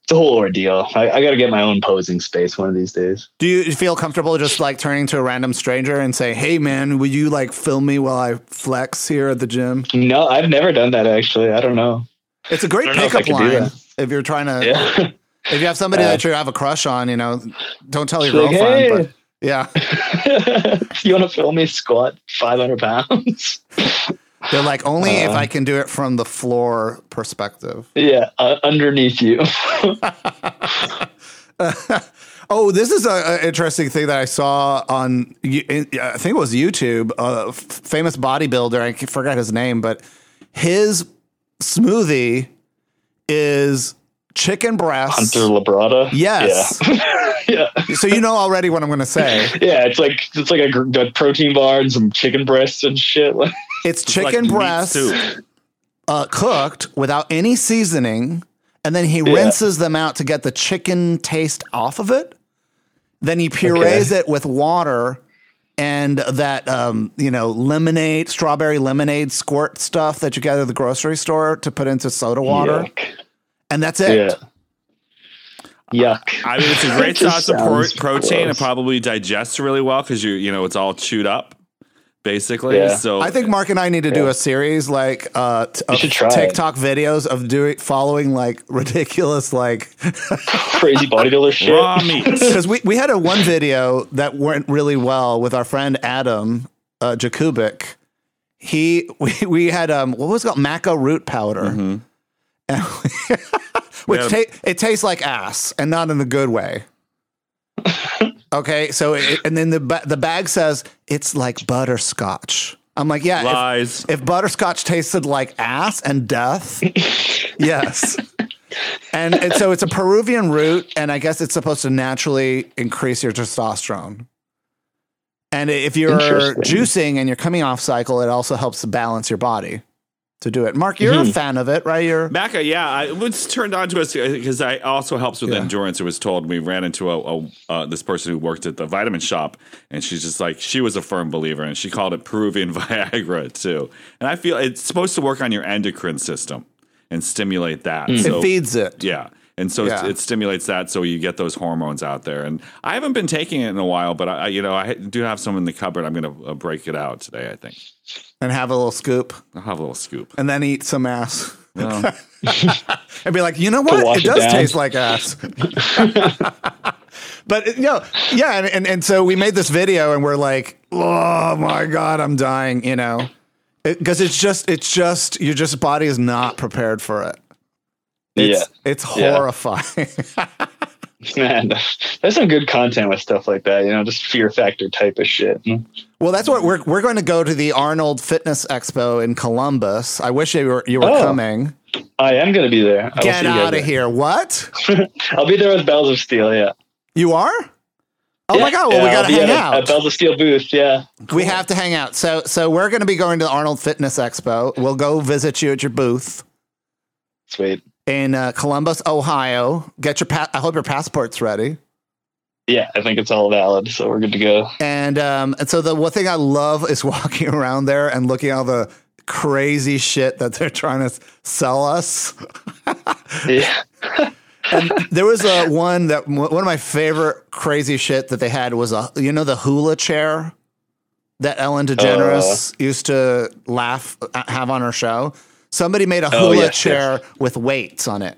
It's 0.02 0.10
a 0.10 0.14
whole 0.16 0.36
ordeal. 0.36 0.88
I, 0.96 1.10
I 1.10 1.22
gotta 1.22 1.36
get 1.36 1.50
my 1.50 1.62
own 1.62 1.80
posing 1.80 2.20
space 2.20 2.58
one 2.58 2.68
of 2.68 2.74
these 2.74 2.92
days. 2.92 3.28
Do 3.38 3.46
you 3.46 3.72
feel 3.72 3.94
comfortable 3.94 4.36
just 4.38 4.58
like 4.58 4.78
turning 4.78 5.06
to 5.08 5.18
a 5.18 5.22
random 5.22 5.52
stranger 5.52 6.00
and 6.00 6.12
say, 6.12 6.34
"Hey, 6.34 6.58
man, 6.58 6.98
will 6.98 7.06
you 7.06 7.30
like 7.30 7.52
film 7.52 7.86
me 7.86 8.00
while 8.00 8.16
I 8.16 8.34
flex 8.46 9.06
here 9.06 9.28
at 9.28 9.38
the 9.38 9.46
gym?" 9.46 9.84
No, 9.94 10.26
I've 10.26 10.48
never 10.48 10.72
done 10.72 10.90
that 10.90 11.06
actually. 11.06 11.52
I 11.52 11.60
don't 11.60 11.76
know. 11.76 12.04
It's 12.50 12.64
a 12.64 12.68
great 12.68 12.88
I 12.88 12.92
don't 12.94 13.00
know 13.00 13.06
if 13.06 13.14
I 13.16 13.22
pickup 13.22 13.40
line 13.40 13.70
if 13.98 14.10
you're 14.10 14.22
trying 14.22 14.46
to. 14.46 14.66
Yeah. 14.66 15.10
If 15.50 15.60
you 15.60 15.66
have 15.66 15.76
somebody 15.76 16.02
Uh, 16.04 16.08
that 16.08 16.22
you 16.24 16.30
have 16.32 16.48
a 16.48 16.52
crush 16.52 16.84
on, 16.86 17.08
you 17.08 17.16
know, 17.16 17.40
don't 17.88 18.08
tell 18.08 18.24
your 18.26 18.34
Like, 18.42 18.50
girlfriend. 18.56 18.82
"Hey." 18.82 18.90
But 18.90 19.10
yeah, 19.40 19.66
you 21.02 21.14
wanna 21.14 21.28
film 21.30 21.54
me 21.54 21.64
squat 21.66 22.16
five 22.28 22.58
hundred 22.58 22.78
pounds? 22.78 23.60
they're 24.52 24.62
like 24.62 24.84
only 24.86 25.10
if 25.12 25.30
Uh. 25.30 25.34
I 25.34 25.46
can 25.46 25.64
do 25.64 25.78
it 25.80 25.88
from 25.88 26.16
the 26.16 26.26
floor 26.26 27.00
perspective. 27.08 27.86
Yeah, 27.94 28.28
uh, 28.38 28.56
underneath 28.62 29.22
you. 29.22 29.40
oh, 32.50 32.70
this 32.72 32.90
is 32.90 33.06
an 33.06 33.40
interesting 33.42 33.88
thing 33.90 34.06
that 34.08 34.18
I 34.18 34.24
saw 34.24 34.84
on, 34.88 35.34
I 35.44 35.84
think 36.16 36.24
it 36.24 36.36
was 36.36 36.54
YouTube. 36.54 37.10
A 37.18 37.52
famous 37.52 38.16
bodybuilder, 38.16 38.80
I 38.80 38.92
forgot 38.92 39.36
his 39.36 39.52
name, 39.52 39.80
but 39.80 40.02
his 40.52 41.06
smoothie 41.60 42.48
is 43.28 43.94
chicken 44.34 44.76
breast. 44.76 45.18
Hunter 45.34 45.40
Labrada. 45.50 46.10
Yes. 46.12 46.80
Yeah. 46.86 47.32
yeah. 47.48 47.94
So 47.94 48.06
you 48.06 48.20
know 48.20 48.34
already 48.36 48.70
what 48.70 48.82
I'm 48.82 48.88
going 48.88 48.98
to 49.00 49.06
say. 49.06 49.48
Yeah. 49.60 49.84
It's 49.86 49.98
like 49.98 50.28
it's 50.36 50.50
like 50.50 50.60
a, 50.74 51.00
a 51.00 51.12
protein 51.12 51.54
bar 51.54 51.80
and 51.80 51.92
some 51.92 52.10
chicken 52.10 52.44
breasts 52.44 52.82
and 52.84 52.98
shit. 52.98 53.34
It's 53.82 54.02
It's 54.02 54.16
like 54.16 54.26
chicken 54.26 54.42
meat 54.48 54.52
breasts 54.52 54.98
uh, 56.06 56.26
cooked 56.30 56.88
without 56.96 57.26
any 57.30 57.56
seasoning, 57.56 58.42
and 58.84 58.94
then 58.94 59.06
he 59.06 59.18
Yeah. 59.18 59.32
rinses 59.32 59.78
them 59.78 59.96
out 59.96 60.16
to 60.16 60.24
get 60.24 60.42
the 60.42 60.50
chicken 60.50 61.16
taste 61.18 61.64
off 61.72 61.98
of 61.98 62.10
it. 62.10 62.34
Then 63.22 63.38
he 63.38 63.48
purees 63.48 64.12
it 64.12 64.28
with 64.28 64.44
water 64.44 65.18
and 65.80 66.18
that 66.18 66.68
um, 66.68 67.10
you 67.16 67.30
know 67.30 67.50
lemonade, 67.50 68.28
strawberry 68.28 68.78
lemonade 68.78 69.32
squirt 69.32 69.78
stuff 69.78 70.20
that 70.20 70.36
you 70.36 70.42
get 70.42 70.58
at 70.58 70.66
the 70.66 70.74
grocery 70.74 71.16
store 71.16 71.56
to 71.56 71.70
put 71.70 71.86
into 71.86 72.10
soda 72.10 72.42
water, 72.42 72.84
Yuck. 72.84 73.16
and 73.70 73.82
that's 73.82 73.98
it. 73.98 74.38
Yeah. 75.90 76.18
Yuck. 76.18 76.42
I 76.44 76.58
mean, 76.58 76.70
it's 76.70 76.84
a 76.84 76.96
great 76.98 77.16
source 77.16 77.48
of 77.48 77.56
pro- 77.56 77.82
sounds 77.82 77.94
protein. 77.94 78.48
It 78.48 78.58
probably 78.58 79.00
digests 79.00 79.58
really 79.58 79.80
well 79.80 80.02
because 80.02 80.22
you 80.22 80.32
you 80.32 80.52
know 80.52 80.66
it's 80.66 80.76
all 80.76 80.92
chewed 80.92 81.26
up. 81.26 81.54
Basically. 82.22 82.76
Yeah. 82.76 82.96
So 82.96 83.20
I 83.22 83.30
think 83.30 83.48
Marc 83.48 83.70
and 83.70 83.80
I 83.80 83.88
need 83.88 84.02
to 84.02 84.10
do 84.10 84.28
a 84.28 84.34
series 84.34 84.90
like 84.90 85.28
uh, 85.34 85.66
t- 85.66 85.82
of 85.88 85.98
should 85.98 86.12
it. 86.26 86.30
TikTok 86.30 86.74
videos 86.76 87.26
of 87.26 87.48
doing 87.48 87.78
following 87.78 88.32
like 88.34 88.62
ridiculous 88.68 89.54
like 89.54 89.96
Crazy 90.00 91.06
bodybuilder 91.06 91.52
shit. 91.52 91.72
raw 91.72 91.98
meat. 92.02 92.24
because 92.30 92.68
we, 92.68 92.80
we 92.84 92.96
had 92.96 93.08
a 93.08 93.16
one 93.16 93.38
video 93.38 94.04
that 94.12 94.36
went 94.36 94.68
really 94.68 94.96
well 94.96 95.40
with 95.40 95.54
our 95.54 95.64
friend 95.64 95.98
Adam 96.02 96.68
uh, 97.00 97.16
Jakubik. 97.18 97.94
He 98.58 99.08
we, 99.18 99.32
we 99.46 99.66
had 99.68 99.90
um 99.90 100.12
what 100.12 100.28
was 100.28 100.44
it 100.44 100.48
called 100.48 100.58
maca 100.58 101.00
root 101.00 101.24
powder, 101.24 101.64
and 101.64 102.02
which 104.04 104.20
Yeah. 104.20 104.28
ta- 104.28 104.52
it 104.62 104.76
tastes 104.76 105.02
like 105.02 105.22
ass 105.22 105.72
and 105.78 105.90
not 105.90 106.10
in 106.10 106.18
the 106.18 106.26
good 106.26 106.50
way. 106.50 106.84
Okay, 108.52 108.90
so 108.90 109.14
it, 109.14 109.40
and 109.44 109.56
then 109.56 109.70
the 109.70 109.78
the 110.06 110.16
bag 110.16 110.48
says 110.48 110.84
it's 111.06 111.34
like 111.34 111.66
butterscotch. 111.66 112.76
I'm 112.96 113.08
like, 113.08 113.24
yeah, 113.24 113.40
if- 113.40 113.44
Lies. 113.44 114.06
if 114.08 114.24
butterscotch 114.24 114.84
tasted 114.84 115.24
like 115.24 115.54
ass 115.58 116.00
and 116.02 116.28
death, 116.28 116.82
yes. 117.58 118.16
And, 119.12 119.34
and 119.34 119.52
so 119.54 119.72
it's 119.72 119.82
a 119.82 119.88
Peruvian 119.88 120.50
root, 120.50 120.92
and 120.96 121.10
I 121.10 121.18
guess 121.18 121.40
it's 121.40 121.54
supposed 121.54 121.82
to 121.82 121.90
naturally 121.90 122.70
increase 122.76 123.22
your 123.22 123.32
testosterone. 123.32 124.26
And 125.50 125.70
if 125.70 125.96
you're 125.96 126.54
juicing 126.56 127.16
and 127.16 127.28
you're 127.28 127.34
coming 127.36 127.64
off 127.64 127.80
cycle, 127.80 128.20
it 128.20 128.28
also 128.28 128.54
helps 128.54 128.82
to 128.82 128.86
balance 128.86 129.28
your 129.28 129.38
body 129.38 129.82
to 130.40 130.50
do 130.50 130.64
it. 130.64 130.74
Marc, 130.74 131.00
you're 131.00 131.20
a 131.20 131.24
fan 131.26 131.58
of 131.58 131.68
it, 131.68 131.84
right? 131.84 131.98
You're 132.04 132.28
Maca, 132.30 132.64
yeah, 132.64 132.88
I 132.88 133.04
it 133.08 133.16
was 133.18 133.46
turned 133.46 133.74
on 133.74 133.88
to 133.90 134.00
us 134.00 134.14
because 134.14 134.60
I 134.62 134.78
also 134.78 135.18
helps 135.18 135.42
with 135.42 135.50
Yeah. 135.52 135.58
endurance. 135.60 136.00
It 136.00 136.04
was 136.04 136.18
told 136.18 136.48
we 136.48 136.58
ran 136.58 136.82
into 136.82 137.10
a, 137.10 137.18
a 137.18 137.50
uh, 137.68 137.86
this 137.86 138.02
person 138.02 138.32
who 138.32 138.38
worked 138.38 138.64
at 138.66 138.76
the 138.78 138.86
vitamin 138.86 139.20
shop, 139.20 139.58
and 139.90 140.02
she's 140.02 140.22
just 140.22 140.40
like 140.40 140.58
she 140.60 140.80
was 140.80 140.96
a 140.96 141.02
firm 141.02 141.30
believer, 141.30 141.62
and 141.62 141.76
she 141.76 141.90
called 141.90 142.14
it 142.14 142.24
Peruvian 142.24 142.72
Viagra 142.74 143.52
too. 143.52 143.90
And 144.20 144.28
I 144.28 144.36
feel 144.36 144.56
it's 144.56 144.80
supposed 144.80 145.14
to 145.16 145.20
work 145.20 145.40
on 145.42 145.52
your 145.52 145.64
endocrine 145.64 146.18
system 146.18 146.64
and 147.10 147.22
stimulate 147.22 147.84
that. 147.84 148.08
it 148.08 148.20
So 148.22 148.40
feeds 148.40 148.74
it. 148.74 149.04
yeah. 149.04 149.28
And 149.60 149.70
so 149.70 149.84
Yeah. 149.84 150.06
it 150.06 150.18
stimulates 150.18 150.66
that, 150.66 150.90
so 150.90 151.02
you 151.02 151.18
get 151.18 151.36
those 151.36 151.54
hormones 151.54 152.02
out 152.02 152.24
there. 152.24 152.44
And 152.44 152.60
I 152.82 152.94
haven't 152.94 153.12
been 153.12 153.26
taking 153.26 153.60
it 153.60 153.68
in 153.68 153.78
a 153.78 153.84
while, 153.84 154.14
but 154.14 154.28
I, 154.28 154.44
I- 154.44 154.48
you 154.48 154.62
know, 154.62 154.74
I 154.74 154.94
do 154.94 155.22
have 155.22 155.38
some 155.38 155.56
in 155.56 155.64
the 155.64 155.72
cupboard. 155.72 156.04
I'm 156.04 156.14
going 156.14 156.34
to 156.34 156.46
uh, 156.46 156.54
break 156.54 156.88
it 156.88 156.96
out 156.96 157.20
today. 157.20 157.50
I 157.50 157.56
think 157.56 157.76
and 158.40 158.50
have 158.50 158.70
a 158.70 158.74
little 158.74 158.90
scoop, 158.90 159.32
I'll 159.54 159.62
have 159.62 159.78
a 159.78 159.82
little 159.82 159.94
scoop. 159.94 160.32
and 160.38 160.48
then 160.48 160.62
eat 160.64 160.82
some 160.82 161.06
ass. 161.06 161.56
Well, 161.76 162.12
and 163.24 163.34
be 163.34 163.42
like, 163.42 163.58
you 163.58 163.70
know 163.70 163.82
what? 163.82 164.16
It 164.16 164.24
it 164.24 164.26
does 164.26 164.40
down. 164.44 164.50
taste 164.50 164.74
like 164.74 164.94
ass. 164.96 165.34
but 167.46 167.66
you 167.76 167.82
know, 167.82 168.02
yeah, 168.32 168.58
and, 168.58 168.66
and 168.66 168.86
and 168.86 169.04
so 169.04 169.24
we 169.24 169.36
made 169.36 169.54
this 169.54 169.68
video, 169.70 170.12
and 170.14 170.22
we're 170.24 170.36
like, 170.36 170.80
oh 170.92 171.56
my 171.56 171.86
god, 171.86 172.20
I'm 172.20 172.36
dying, 172.36 172.84
you 172.84 172.96
know, 172.96 173.28
because 173.82 174.20
it's 174.20 174.38
just 174.40 174.70
it's 174.70 174.92
just 174.92 175.40
your 175.40 175.54
just 175.54 175.80
body 175.80 176.06
is 176.06 176.18
not 176.18 176.56
prepared 176.56 177.02
for 177.02 177.22
it. 177.24 177.36
It's, 178.36 178.58
Yeah. 178.84 178.90
it's 178.90 179.16
Yeah. 179.16 179.34
horrifying. 179.36 180.06
Man, 181.36 181.68
there's 182.22 182.34
some 182.34 182.48
good 182.48 182.66
content 182.66 183.10
with 183.10 183.20
stuff 183.20 183.46
like 183.46 183.64
that. 183.64 183.84
You 183.84 183.90
know, 183.90 184.02
just 184.04 184.24
fear 184.24 184.48
factor 184.48 184.88
type 184.88 185.18
of 185.18 185.26
shit. 185.26 185.60
well, 186.18 186.32
that's 186.32 186.48
what 186.48 186.62
we're 186.62 186.82
we're 186.84 187.02
going 187.02 187.16
to 187.16 187.22
go 187.22 187.44
to 187.44 187.54
the 187.54 187.72
Arnold 187.72 188.22
Fitness 188.22 188.64
Expo 188.70 189.22
in 189.22 189.34
Columbus. 189.34 190.18
I 190.22 190.30
wish 190.30 190.54
you 190.54 190.66
were 190.66 190.84
you 190.86 190.98
were 191.00 191.10
Oh. 191.10 191.22
coming. 191.22 191.74
I 192.18 192.34
am 192.36 192.52
going 192.52 192.64
to 192.64 192.70
be 192.70 192.80
there. 192.80 193.10
I 193.14 193.20
Get 193.20 193.40
see 193.40 193.46
you 193.48 193.52
guys 193.54 193.66
out 193.66 193.74
of 193.74 193.84
here! 193.84 194.08
What 194.08 194.70
I'll 195.32 195.46
be 195.46 195.58
there 195.58 195.76
with 195.76 195.84
Bells 195.84 196.08
of 196.08 196.18
Steel. 196.18 196.54
Yeah. 196.54 196.72
you 197.14 197.32
are? 197.34 197.52
Oh 198.48 198.58
my 198.58 198.70
god! 198.70 198.88
Well, 198.88 198.98
yeah, 198.98 199.04
we 199.04 199.10
got 199.10 199.26
to 199.28 199.32
hang 199.34 199.42
at, 199.42 199.50
out. 199.50 199.74
at 199.74 199.86
Bells 199.88 200.06
of 200.06 200.12
Steel 200.14 200.38
booth. 200.38 200.72
Yeah. 200.72 201.04
We 201.34 201.44
have 201.44 201.66
to 201.66 201.74
hang 201.74 201.92
out. 201.92 202.14
So 202.16 202.42
so 202.46 202.70
we're 202.70 202.88
going 202.88 203.00
to 203.00 203.06
be 203.06 203.16
going 203.16 203.40
to 203.40 203.44
the 203.44 203.50
Arnold 203.50 203.78
Fitness 203.78 204.18
Expo. 204.18 204.74
We'll 204.78 204.96
go 204.96 205.20
visit 205.20 205.60
you 205.60 205.70
at 205.72 205.82
your 205.82 205.90
booth 205.90 206.44
Sweet. 207.48 207.82
In 208.06 208.34
uh, 208.34 208.52
Columbus, 208.52 209.02
Ohio. 209.06 209.92
Get 210.00 210.20
your 210.20 210.26
pa- 210.26 210.50
I 210.52 210.58
hope 210.58 210.74
your 210.74 210.82
passport's 210.82 211.40
ready. 211.40 211.78
Yeah, 212.66 212.88
I 212.94 213.02
think 213.02 213.18
it's 213.18 213.30
all 213.30 213.50
valid, 213.50 213.88
so 213.88 214.08
we're 214.08 214.20
good 214.20 214.32
to 214.32 214.38
go. 214.38 214.68
And 214.78 215.18
um 215.18 215.56
and 215.58 215.68
so 215.68 215.80
the 215.82 215.94
one 215.94 216.12
thing 216.12 216.28
I 216.28 216.34
love 216.34 216.88
is 216.88 217.04
walking 217.14 217.48
around 217.48 217.86
there 217.86 218.08
and 218.08 218.26
looking 218.26 218.50
at 218.50 218.58
all 218.58 218.64
the 218.64 218.90
crazy 219.26 219.98
shit 219.98 220.38
that 220.38 220.54
they're 220.54 220.70
trying 220.70 221.08
to 221.08 221.20
sell 221.42 221.84
us. 221.84 222.34
Yeah. 223.48 223.82
And 224.72 224.90
there 225.10 225.24
was 225.24 225.44
a 225.44 225.68
one 225.68 226.08
that 226.08 226.26
one 226.26 226.52
of 226.52 226.64
my 226.64 226.76
favorite 226.76 227.50
crazy 227.50 227.96
shit 227.96 228.28
that 228.28 228.40
they 228.40 228.48
had 228.48 228.74
was 228.74 228.92
a 228.92 229.10
you 229.16 229.32
know 229.32 229.44
the 229.44 229.56
hula 229.56 229.96
chair 229.96 230.52
that 231.40 231.58
Ellen 231.58 231.86
DeGeneres 231.86 232.74
used 232.80 233.06
to 233.06 233.50
laugh 233.66 234.18
uh, 234.34 234.42
have 234.48 234.68
on 234.68 234.80
her 234.82 234.92
show. 234.92 235.32
Somebody 235.70 236.06
made 236.06 236.24
a 236.24 236.30
Oh, 236.32 236.50
hula 236.50 236.56
yes, 236.56 236.76
chair 236.78 237.20
with 237.38 237.56
weights 237.56 238.08
on 238.08 238.22
it. 238.22 238.36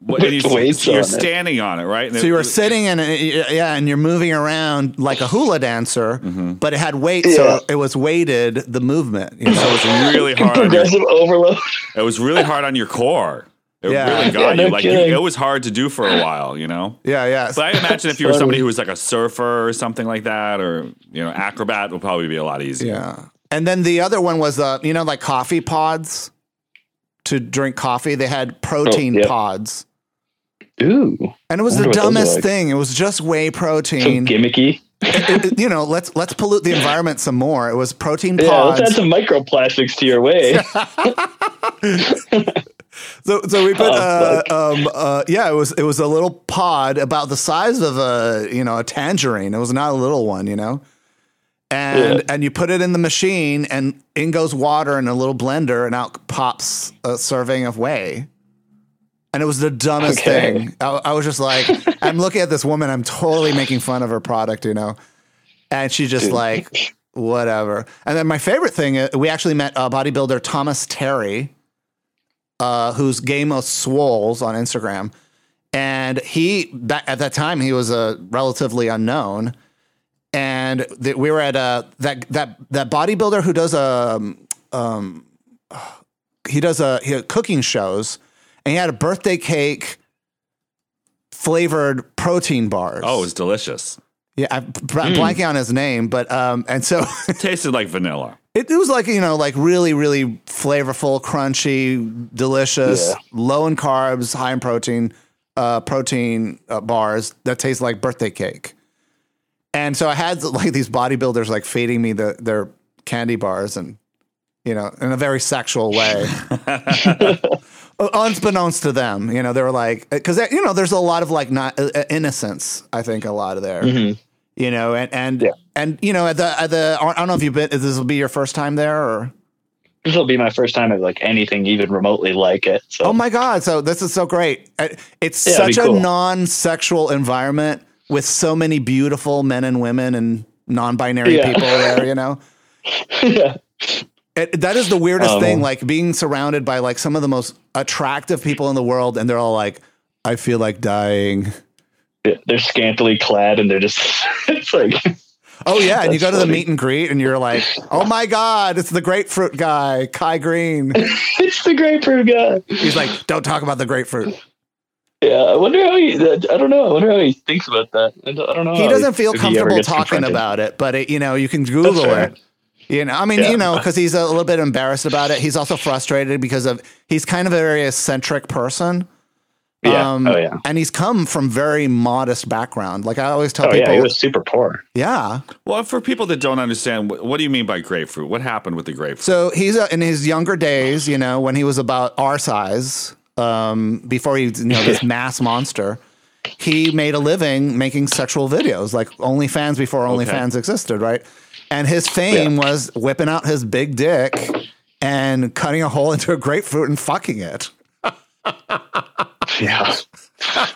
what- 0.00 0.22
and 0.24 0.32
you, 0.32 0.42
Weights 0.54 0.86
you're 0.86 0.96
on 0.96 1.00
it. 1.02 1.04
standing 1.04 1.60
on 1.60 1.78
it, 1.78 1.84
right? 1.84 2.12
So 2.14 2.26
you 2.26 2.32
were 2.32 2.42
sitting 2.42 2.86
and 2.86 3.00
yeah, 3.00 3.74
and 3.74 3.86
you're 3.86 3.96
moving 3.98 4.32
around 4.32 4.98
like 4.98 5.20
a 5.20 5.26
hula 5.28 5.58
dancer, 5.58 6.18
mm-hmm. 6.24 6.54
but 6.54 6.72
it 6.72 6.78
had 6.78 6.94
weight, 6.94 7.26
Yeah. 7.26 7.34
so 7.34 7.60
it 7.68 7.74
was 7.76 7.94
weighted 7.96 8.56
the 8.66 8.80
movement. 8.80 9.34
You 9.38 9.46
know? 9.46 9.52
So 9.52 9.68
it 9.68 9.72
was 9.72 10.14
really 10.14 10.34
hard. 10.34 10.56
On 10.56 10.62
your, 10.64 10.70
Progressive 10.70 11.02
overload. 11.02 11.58
it 11.96 12.02
was 12.02 12.18
really 12.18 12.42
hard 12.42 12.64
on 12.64 12.74
your 12.74 12.86
core. 12.86 13.46
It 13.82 13.90
Yeah. 13.92 14.08
really 14.08 14.30
got 14.30 14.40
Yeah, 14.40 14.54
no 14.54 14.64
you. 14.64 14.70
Like 14.70 14.84
you, 14.84 14.90
kidding. 14.90 15.12
it 15.12 15.20
was 15.22 15.34
hard 15.36 15.62
to 15.64 15.70
do 15.70 15.88
for 15.90 16.08
a 16.08 16.20
while, 16.22 16.56
you 16.56 16.66
know. 16.66 16.98
yeah, 17.04 17.26
yeah. 17.26 17.52
But 17.54 17.64
I 17.74 17.78
imagine 17.78 18.10
if 18.10 18.20
you 18.20 18.26
were 18.26 18.34
somebody 18.34 18.58
who 18.58 18.64
was 18.66 18.78
like 18.78 18.88
a 18.88 18.96
surfer 18.96 19.68
or 19.68 19.72
something 19.74 20.06
like 20.06 20.24
that, 20.24 20.60
or 20.60 20.84
you 21.12 21.22
know, 21.22 21.30
acrobat 21.30 21.90
it 21.90 21.92
would 21.92 22.00
probably 22.02 22.26
be 22.28 22.36
a 22.36 22.44
lot 22.44 22.62
easier. 22.62 22.94
Yeah. 22.94 23.24
And 23.50 23.66
then 23.66 23.82
the 23.82 24.00
other 24.00 24.20
one 24.20 24.38
was 24.38 24.58
uh, 24.58 24.78
you 24.82 24.92
know, 24.92 25.02
like 25.02 25.20
coffee 25.20 25.60
pods 25.60 26.30
to 27.24 27.40
drink 27.40 27.76
coffee. 27.76 28.14
They 28.14 28.26
had 28.28 28.60
protein 28.62 29.14
yeah. 29.14 29.26
pods. 29.26 29.86
Ooh. 30.82 31.16
And 31.50 31.60
it 31.60 31.64
was 31.64 31.76
the 31.76 31.86
what 31.86 31.94
those 31.94 32.02
are 32.04 32.06
dumbest 32.06 32.34
like. 32.36 32.42
thing. 32.44 32.68
It 32.70 32.74
was 32.74 32.94
just 32.94 33.20
whey 33.20 33.50
protein. 33.50 34.26
So 34.26 34.32
gimmicky. 34.32 34.80
It- 35.02 35.44
it- 35.52 35.58
you 35.58 35.68
know, 35.68 35.84
let's 35.84 36.14
let's 36.14 36.32
pollute 36.32 36.62
the 36.64 36.72
environment 36.72 37.20
some 37.20 37.34
more. 37.34 37.70
It 37.70 37.74
was 37.76 37.92
protein 37.92 38.38
Yeah, 38.38 38.48
pods. 38.48 38.80
let's 38.80 38.92
add 38.92 38.96
some 38.96 39.10
microplastics 39.10 39.96
to 39.96 40.06
your 40.06 40.20
whey. 40.20 40.58
So, 43.24 43.40
so 43.48 43.64
we 43.64 43.72
put, 43.72 43.86
Oh, 43.92 44.42
uh, 44.50 44.72
um, 44.74 44.88
uh, 44.92 45.22
yeah, 45.28 45.48
it 45.48 45.54
was 45.54 45.72
it 45.72 45.84
was 45.84 46.00
a 46.00 46.06
little 46.06 46.30
pod 46.30 46.98
about 46.98 47.28
the 47.28 47.36
size 47.36 47.80
of 47.80 47.96
a 47.96 48.48
you 48.52 48.64
know 48.64 48.78
a 48.78 48.84
tangerine. 48.84 49.54
It 49.54 49.58
was 49.58 49.72
not 49.72 49.90
a 49.90 49.94
little 49.94 50.26
one, 50.26 50.46
you 50.46 50.56
know, 50.56 50.82
and 51.70 52.18
Yeah. 52.18 52.34
and 52.34 52.42
you 52.42 52.50
put 52.50 52.70
it 52.70 52.80
in 52.80 52.92
the 52.92 52.98
machine, 52.98 53.64
and 53.66 54.02
in 54.14 54.30
goes 54.30 54.54
water 54.54 54.98
in 54.98 55.08
a 55.08 55.14
little 55.14 55.34
blender, 55.34 55.86
and 55.86 55.94
out 55.94 56.26
pops 56.28 56.92
a 57.04 57.16
serving 57.18 57.66
of 57.66 57.78
whey. 57.78 58.26
And 59.32 59.42
it 59.42 59.46
was 59.46 59.60
the 59.60 59.70
dumbest 59.70 60.20
Okay. 60.20 60.52
thing. 60.54 60.76
I, 60.80 61.00
I 61.04 61.12
was 61.12 61.24
just 61.24 61.38
like, 61.38 61.66
I'm 62.02 62.18
looking 62.18 62.40
at 62.40 62.50
this 62.50 62.64
woman. 62.64 62.90
I'm 62.90 63.04
totally 63.04 63.52
making 63.52 63.78
fun 63.78 64.02
of 64.02 64.10
her 64.10 64.18
product, 64.20 64.64
you 64.64 64.74
know, 64.74 64.96
and 65.70 65.92
she 65.92 66.08
just 66.08 66.32
like 66.32 66.96
whatever. 67.12 67.86
And 68.06 68.16
then 68.16 68.26
my 68.26 68.38
favorite 68.38 68.74
thing, 68.74 68.98
uh, 68.98 69.08
we 69.14 69.28
actually 69.28 69.54
met 69.54 69.76
uh, 69.76 69.88
bodybuilder 69.88 70.40
Thomas 70.42 70.84
Terry 70.88 71.54
uh, 72.58 72.92
who's 72.92 73.20
Game 73.20 73.52
of 73.52 73.64
Swoles 73.64 74.42
on 74.42 74.54
Instagram, 74.54 75.12
and 75.72 76.20
he 76.20 76.68
back 76.74 77.04
at 77.06 77.18
that 77.20 77.32
time 77.32 77.60
he 77.60 77.72
was 77.72 77.90
a 77.90 77.96
uh, 77.96 78.16
relatively 78.30 78.88
unknown, 78.88 79.54
and 80.32 80.86
th- 81.02 81.16
we 81.16 81.30
were 81.30 81.40
at 81.40 81.56
a 81.56 81.86
that 81.98 82.28
that 82.30 82.56
that 82.70 82.90
bodybuilder 82.90 83.42
who 83.42 83.52
does 83.52 83.74
a 83.74 84.16
um, 84.16 84.46
um 84.72 85.26
he 86.48 86.60
does 86.60 86.80
a 86.80 87.00
he 87.02 87.20
cooking 87.22 87.60
shows, 87.60 88.18
and 88.64 88.70
he 88.72 88.76
had 88.76 88.88
a 88.88 88.92
birthday 88.94 89.36
cake 89.36 89.98
flavored 91.32 92.14
protein 92.16 92.68
bars. 92.68 93.02
Oh, 93.04 93.18
it 93.18 93.20
was 93.22 93.34
delicious. 93.34 94.00
yeah, 94.36 94.46
I'm 94.50 94.66
b- 94.66 94.72
blanking 94.80 95.48
on 95.48 95.54
his 95.54 95.72
name, 95.72 96.08
but 96.08 96.30
um, 96.30 96.64
and 96.68 96.84
so. 96.84 97.04
It 97.28 97.36
tasted 97.40 97.72
like 97.72 97.88
vanilla. 97.88 98.38
It, 98.54 98.70
it 98.70 98.76
was 98.76 98.88
like 98.88 99.06
you 99.06 99.20
know, 99.20 99.36
like 99.36 99.54
really, 99.56 99.94
really 99.94 100.40
flavorful, 100.46 101.20
crunchy, 101.22 102.28
delicious, 102.34 103.08
Yeah. 103.10 103.14
low 103.32 103.66
in 103.66 103.76
carbs, 103.76 104.34
high 104.34 104.52
in 104.52 104.60
protein, 104.60 105.12
uh, 105.56 105.80
protein 105.80 106.58
uh, 106.68 106.80
bars 106.80 107.34
that 107.44 107.58
taste 107.58 107.80
like 107.80 108.00
birthday 108.00 108.30
cake. 108.30 108.74
And 109.72 109.96
so 109.96 110.08
I 110.08 110.14
had 110.14 110.42
like 110.42 110.72
these 110.72 110.88
bodybuilders 110.88 111.48
like 111.48 111.64
feeding 111.64 112.02
me 112.02 112.12
the 112.12 112.36
their 112.40 112.68
candy 113.04 113.36
bars 113.36 113.76
and 113.76 113.98
you 114.64 114.74
know 114.74 114.94
in 115.00 115.12
a 115.12 115.16
very 115.16 115.40
sexual 115.40 115.92
way, 115.92 116.26
unbeknownst 117.98 118.82
to 118.82 118.92
them. 118.92 119.30
You 119.30 119.42
know, 119.42 119.52
they 119.52 119.62
were 119.62 119.70
like 119.70 120.10
because 120.10 120.38
you 120.50 120.62
know 120.64 120.72
there's 120.72 120.92
a 120.92 120.98
lot 120.98 121.22
of 121.22 121.30
like 121.30 121.50
not 121.50 121.78
uh, 121.78 121.90
uh, 121.94 122.04
innocence. 122.10 122.82
I 122.92 123.02
think 123.02 123.24
a 123.24 123.32
lot 123.32 123.56
of 123.56 123.62
there 123.62 123.84
you 124.56 124.70
know, 124.70 124.94
and 124.94 125.12
and 125.14 125.42
Yeah. 125.42 125.50
and 125.76 125.98
you 126.02 126.12
know, 126.12 126.26
at 126.26 126.36
the 126.36 126.60
at 126.60 126.70
the 126.70 126.98
I 127.00 127.14
don't 127.14 127.28
know 127.28 127.34
if 127.34 127.42
you've 127.42 127.54
been. 127.54 127.70
This 127.70 127.96
will 127.96 128.04
be 128.04 128.16
your 128.16 128.28
first 128.28 128.54
time 128.54 128.76
there, 128.76 129.02
or 129.02 129.32
this 130.04 130.14
will 130.14 130.26
be 130.26 130.36
my 130.36 130.50
first 130.50 130.74
time 130.74 130.92
at 130.92 131.00
like 131.00 131.18
anything 131.22 131.64
even 131.66 131.90
remotely 131.90 132.32
like 132.32 132.66
it. 132.66 132.82
So 132.88 133.04
oh 133.04 133.12
my 133.12 133.30
god! 133.30 133.62
So 133.62 133.80
this 133.80 134.02
is 134.02 134.12
so 134.12 134.26
great. 134.26 134.68
Uh, 134.78 134.88
It's 135.20 135.46
Yeah, 135.46 135.54
such 135.56 135.78
a 135.78 135.82
cool. 135.86 136.00
non-sexual 136.00 137.10
environment 137.10 137.82
with 138.10 138.24
so 138.24 138.54
many 138.56 138.78
beautiful 138.78 139.42
men 139.42 139.64
and 139.64 139.80
women 139.80 140.14
and 140.14 140.44
non-binary 140.66 141.36
Yeah. 141.36 141.46
people 141.46 141.62
there. 141.68 142.04
You 142.06 142.14
know, 142.14 142.38
yeah. 143.22 143.56
it, 144.36 144.60
that 144.60 144.76
is 144.76 144.88
the 144.88 144.96
weirdest 144.96 145.30
Um, 145.34 145.40
thing. 145.40 145.60
Like 145.60 145.86
being 145.86 146.12
surrounded 146.12 146.64
by 146.64 146.78
like 146.80 146.98
some 146.98 147.16
of 147.16 147.22
the 147.22 147.28
most 147.28 147.56
attractive 147.74 148.42
people 148.42 148.68
in 148.68 148.74
the 148.74 148.82
world, 148.82 149.16
and 149.16 149.28
they're 149.28 149.38
all 149.38 149.54
like, 149.54 149.80
"I 150.24 150.36
feel 150.36 150.58
like 150.58 150.80
dying." 150.80 151.52
They're 152.46 152.58
scantily 152.58 153.16
clad 153.16 153.58
and 153.58 153.70
they're 153.70 153.80
just, 153.80 153.98
it's 154.48 154.74
like, 154.74 154.92
Oh 155.66 155.78
yeah, 155.78 156.02
and 156.02 156.12
you 156.12 156.18
go 156.18 156.30
to 156.30 156.36
the 156.36 156.46
meet 156.46 156.68
and 156.68 156.76
greet, 156.78 157.10
and 157.10 157.20
you're 157.20 157.38
like, 157.38 157.62
"Oh 157.90 158.04
my 158.06 158.24
god, 158.26 158.78
it's 158.78 158.88
the 158.90 159.00
grapefruit 159.02 159.56
guy, 159.56 160.06
Kai 160.10 160.38
Greene." 160.38 160.92
it's 160.96 161.62
the 161.64 161.74
grapefruit 161.74 162.26
guy. 162.26 162.62
He's 162.66 162.96
like, 162.96 163.26
"Don't 163.26 163.42
talk 163.42 163.62
about 163.62 163.76
the 163.78 163.84
grapefruit." 163.86 164.34
Yeah, 165.22 165.42
I 165.42 165.56
wonder 165.56 165.84
how 165.84 165.96
he. 165.96 166.14
I 166.14 166.36
don't 166.56 166.70
know. 166.70 166.86
I 166.88 166.92
wonder 166.94 167.10
how 167.10 167.18
he 167.18 167.32
thinks 167.32 167.68
about 167.68 167.90
that. 167.92 168.14
I 168.26 168.32
don't, 168.32 168.48
I 168.48 168.54
don't 168.54 168.64
know. 168.64 168.74
He 168.74 168.88
doesn't 168.88 169.12
feel 169.14 169.34
if 169.34 169.40
he 169.42 169.58
ever 169.58 169.68
comfortable 169.70 169.82
talking 169.82 170.00
confronted. 170.22 170.30
about 170.30 170.60
it, 170.60 170.78
but 170.78 170.94
it, 170.94 171.10
you 171.10 171.18
know, 171.18 171.34
you 171.34 171.48
can 171.48 171.64
Google 171.64 172.04
it. 172.06 172.40
You 172.88 173.04
know, 173.04 173.12
I 173.14 173.24
mean, 173.26 173.40
Yeah. 173.40 173.50
you 173.50 173.56
know, 173.58 173.76
because 173.76 173.94
he's 173.94 174.14
a 174.14 174.24
little 174.26 174.44
bit 174.44 174.58
embarrassed 174.58 175.04
about 175.06 175.30
it. 175.30 175.38
He's 175.38 175.56
also 175.56 175.76
frustrated 175.76 176.40
because 176.40 176.66
of 176.66 176.80
he's 177.06 177.24
kind 177.24 177.46
of 177.46 177.52
a 177.52 177.56
very 177.56 177.82
eccentric 177.82 178.48
person. 178.48 179.06
Yeah. 179.82 180.12
Um, 180.12 180.26
oh 180.26 180.36
yeah. 180.36 180.58
and 180.66 180.76
he's 180.76 180.90
come 180.90 181.24
from 181.24 181.48
very 181.48 181.86
modest 181.88 182.48
background. 182.50 183.04
Like 183.06 183.18
I 183.18 183.26
always 183.30 183.52
tell 183.52 183.66
Oh 183.68 183.70
people, 183.72 183.88
yeah. 183.88 183.94
He 183.94 184.00
was 184.02 184.16
super 184.16 184.40
poor. 184.42 184.82
yeah. 184.94 185.40
Well, 185.66 185.84
for 185.84 186.00
people 186.02 186.26
that 186.26 186.36
don't 186.40 186.58
understand, 186.58 187.10
what, 187.10 187.24
what 187.24 187.36
do 187.38 187.44
you 187.44 187.48
mean 187.50 187.64
by 187.64 187.80
grapefruit? 187.80 188.28
What 188.28 188.40
happened 188.42 188.76
with 188.76 188.84
the 188.86 188.92
grapefruit? 188.92 189.20
So 189.22 189.50
he's 189.54 189.76
uh, 189.78 189.86
in 189.92 190.00
his 190.02 190.26
younger 190.26 190.56
days, 190.56 191.08
you 191.08 191.16
know, 191.16 191.40
when 191.40 191.56
he 191.56 191.64
was 191.64 191.78
about 191.78 192.12
our 192.18 192.38
size, 192.38 193.14
um, 193.40 193.98
before 194.06 194.36
he, 194.36 194.44
you 194.44 194.64
know, 194.64 194.82
this 194.84 195.02
mass 195.02 195.40
monster. 195.40 195.98
He 196.58 196.90
made 196.90 197.14
a 197.14 197.18
living 197.18 197.76
making 197.76 198.06
sexual 198.06 198.48
videos, 198.48 198.92
like 198.94 199.10
OnlyFans 199.18 199.76
before 199.76 200.06
OnlyFans 200.06 200.56
existed, 200.56 201.00
right? 201.00 201.22
And 201.70 201.86
his 201.86 202.08
fame 202.08 202.56
was 202.56 202.90
whipping 202.94 203.28
out 203.28 203.44
his 203.44 203.64
big 203.64 203.94
dick 203.94 204.34
and 205.02 205.54
cutting 205.54 205.82
a 205.82 205.88
hole 205.88 206.12
into 206.12 206.32
a 206.32 206.36
grapefruit 206.36 206.88
and 206.88 206.98
fucking 206.98 207.38
it. 207.38 207.70
Yeah. 209.60 209.94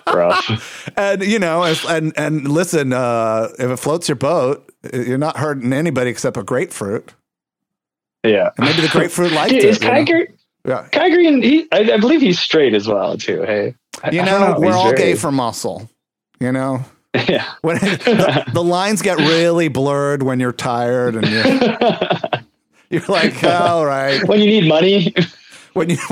Rough. 0.06 0.90
And 0.96 1.22
you 1.22 1.38
know, 1.38 1.64
if, 1.64 1.88
and 1.88 2.12
and 2.16 2.46
listen, 2.46 2.92
uh, 2.92 3.48
if 3.58 3.70
it 3.70 3.76
floats 3.78 4.08
your 4.08 4.16
boat, 4.16 4.70
you're 4.92 5.18
not 5.18 5.38
hurting 5.38 5.72
anybody 5.72 6.10
except 6.10 6.36
a 6.36 6.42
grapefruit. 6.42 7.14
Yeah. 8.22 8.50
And 8.56 8.66
maybe 8.66 8.82
the 8.82 8.88
grapefruit 8.88 9.32
liked 9.32 9.52
Dude, 9.52 9.64
it. 9.64 9.68
is 9.70 9.82
you 9.82 9.90
know? 9.90 10.24
Greene, 10.64 10.76
Yeah. 10.76 10.88
Kai 10.88 11.10
Greene? 11.10 11.42
He, 11.42 11.68
I, 11.72 11.92
I 11.92 11.96
believe 11.98 12.20
he's 12.20 12.40
straight 12.40 12.74
as 12.74 12.86
well 12.88 13.16
too. 13.16 13.42
Hey. 13.42 13.74
I- 14.02 14.10
You 14.10 14.20
I 14.22 14.24
know, 14.24 14.56
we're 14.58 14.72
all 14.72 14.84
very- 14.90 14.96
gay 14.96 15.14
for 15.14 15.30
muscle. 15.32 15.88
You 16.40 16.52
know, 16.52 16.84
Yeah. 17.28 17.44
when 17.62 17.76
the, 17.78 18.44
the 18.52 18.62
lines 18.62 19.00
get 19.02 19.18
really 19.18 19.68
blurred 19.68 20.22
when 20.22 20.40
you're 20.40 20.52
tired 20.52 21.14
and 21.14 21.26
you're, 21.28 21.78
you're 22.90 23.06
like, 23.08 23.42
all 23.44 23.86
right, 23.86 24.26
when 24.26 24.40
you 24.40 24.46
need 24.46 24.68
money, 24.68 25.14
when 25.74 25.90
you 25.90 25.96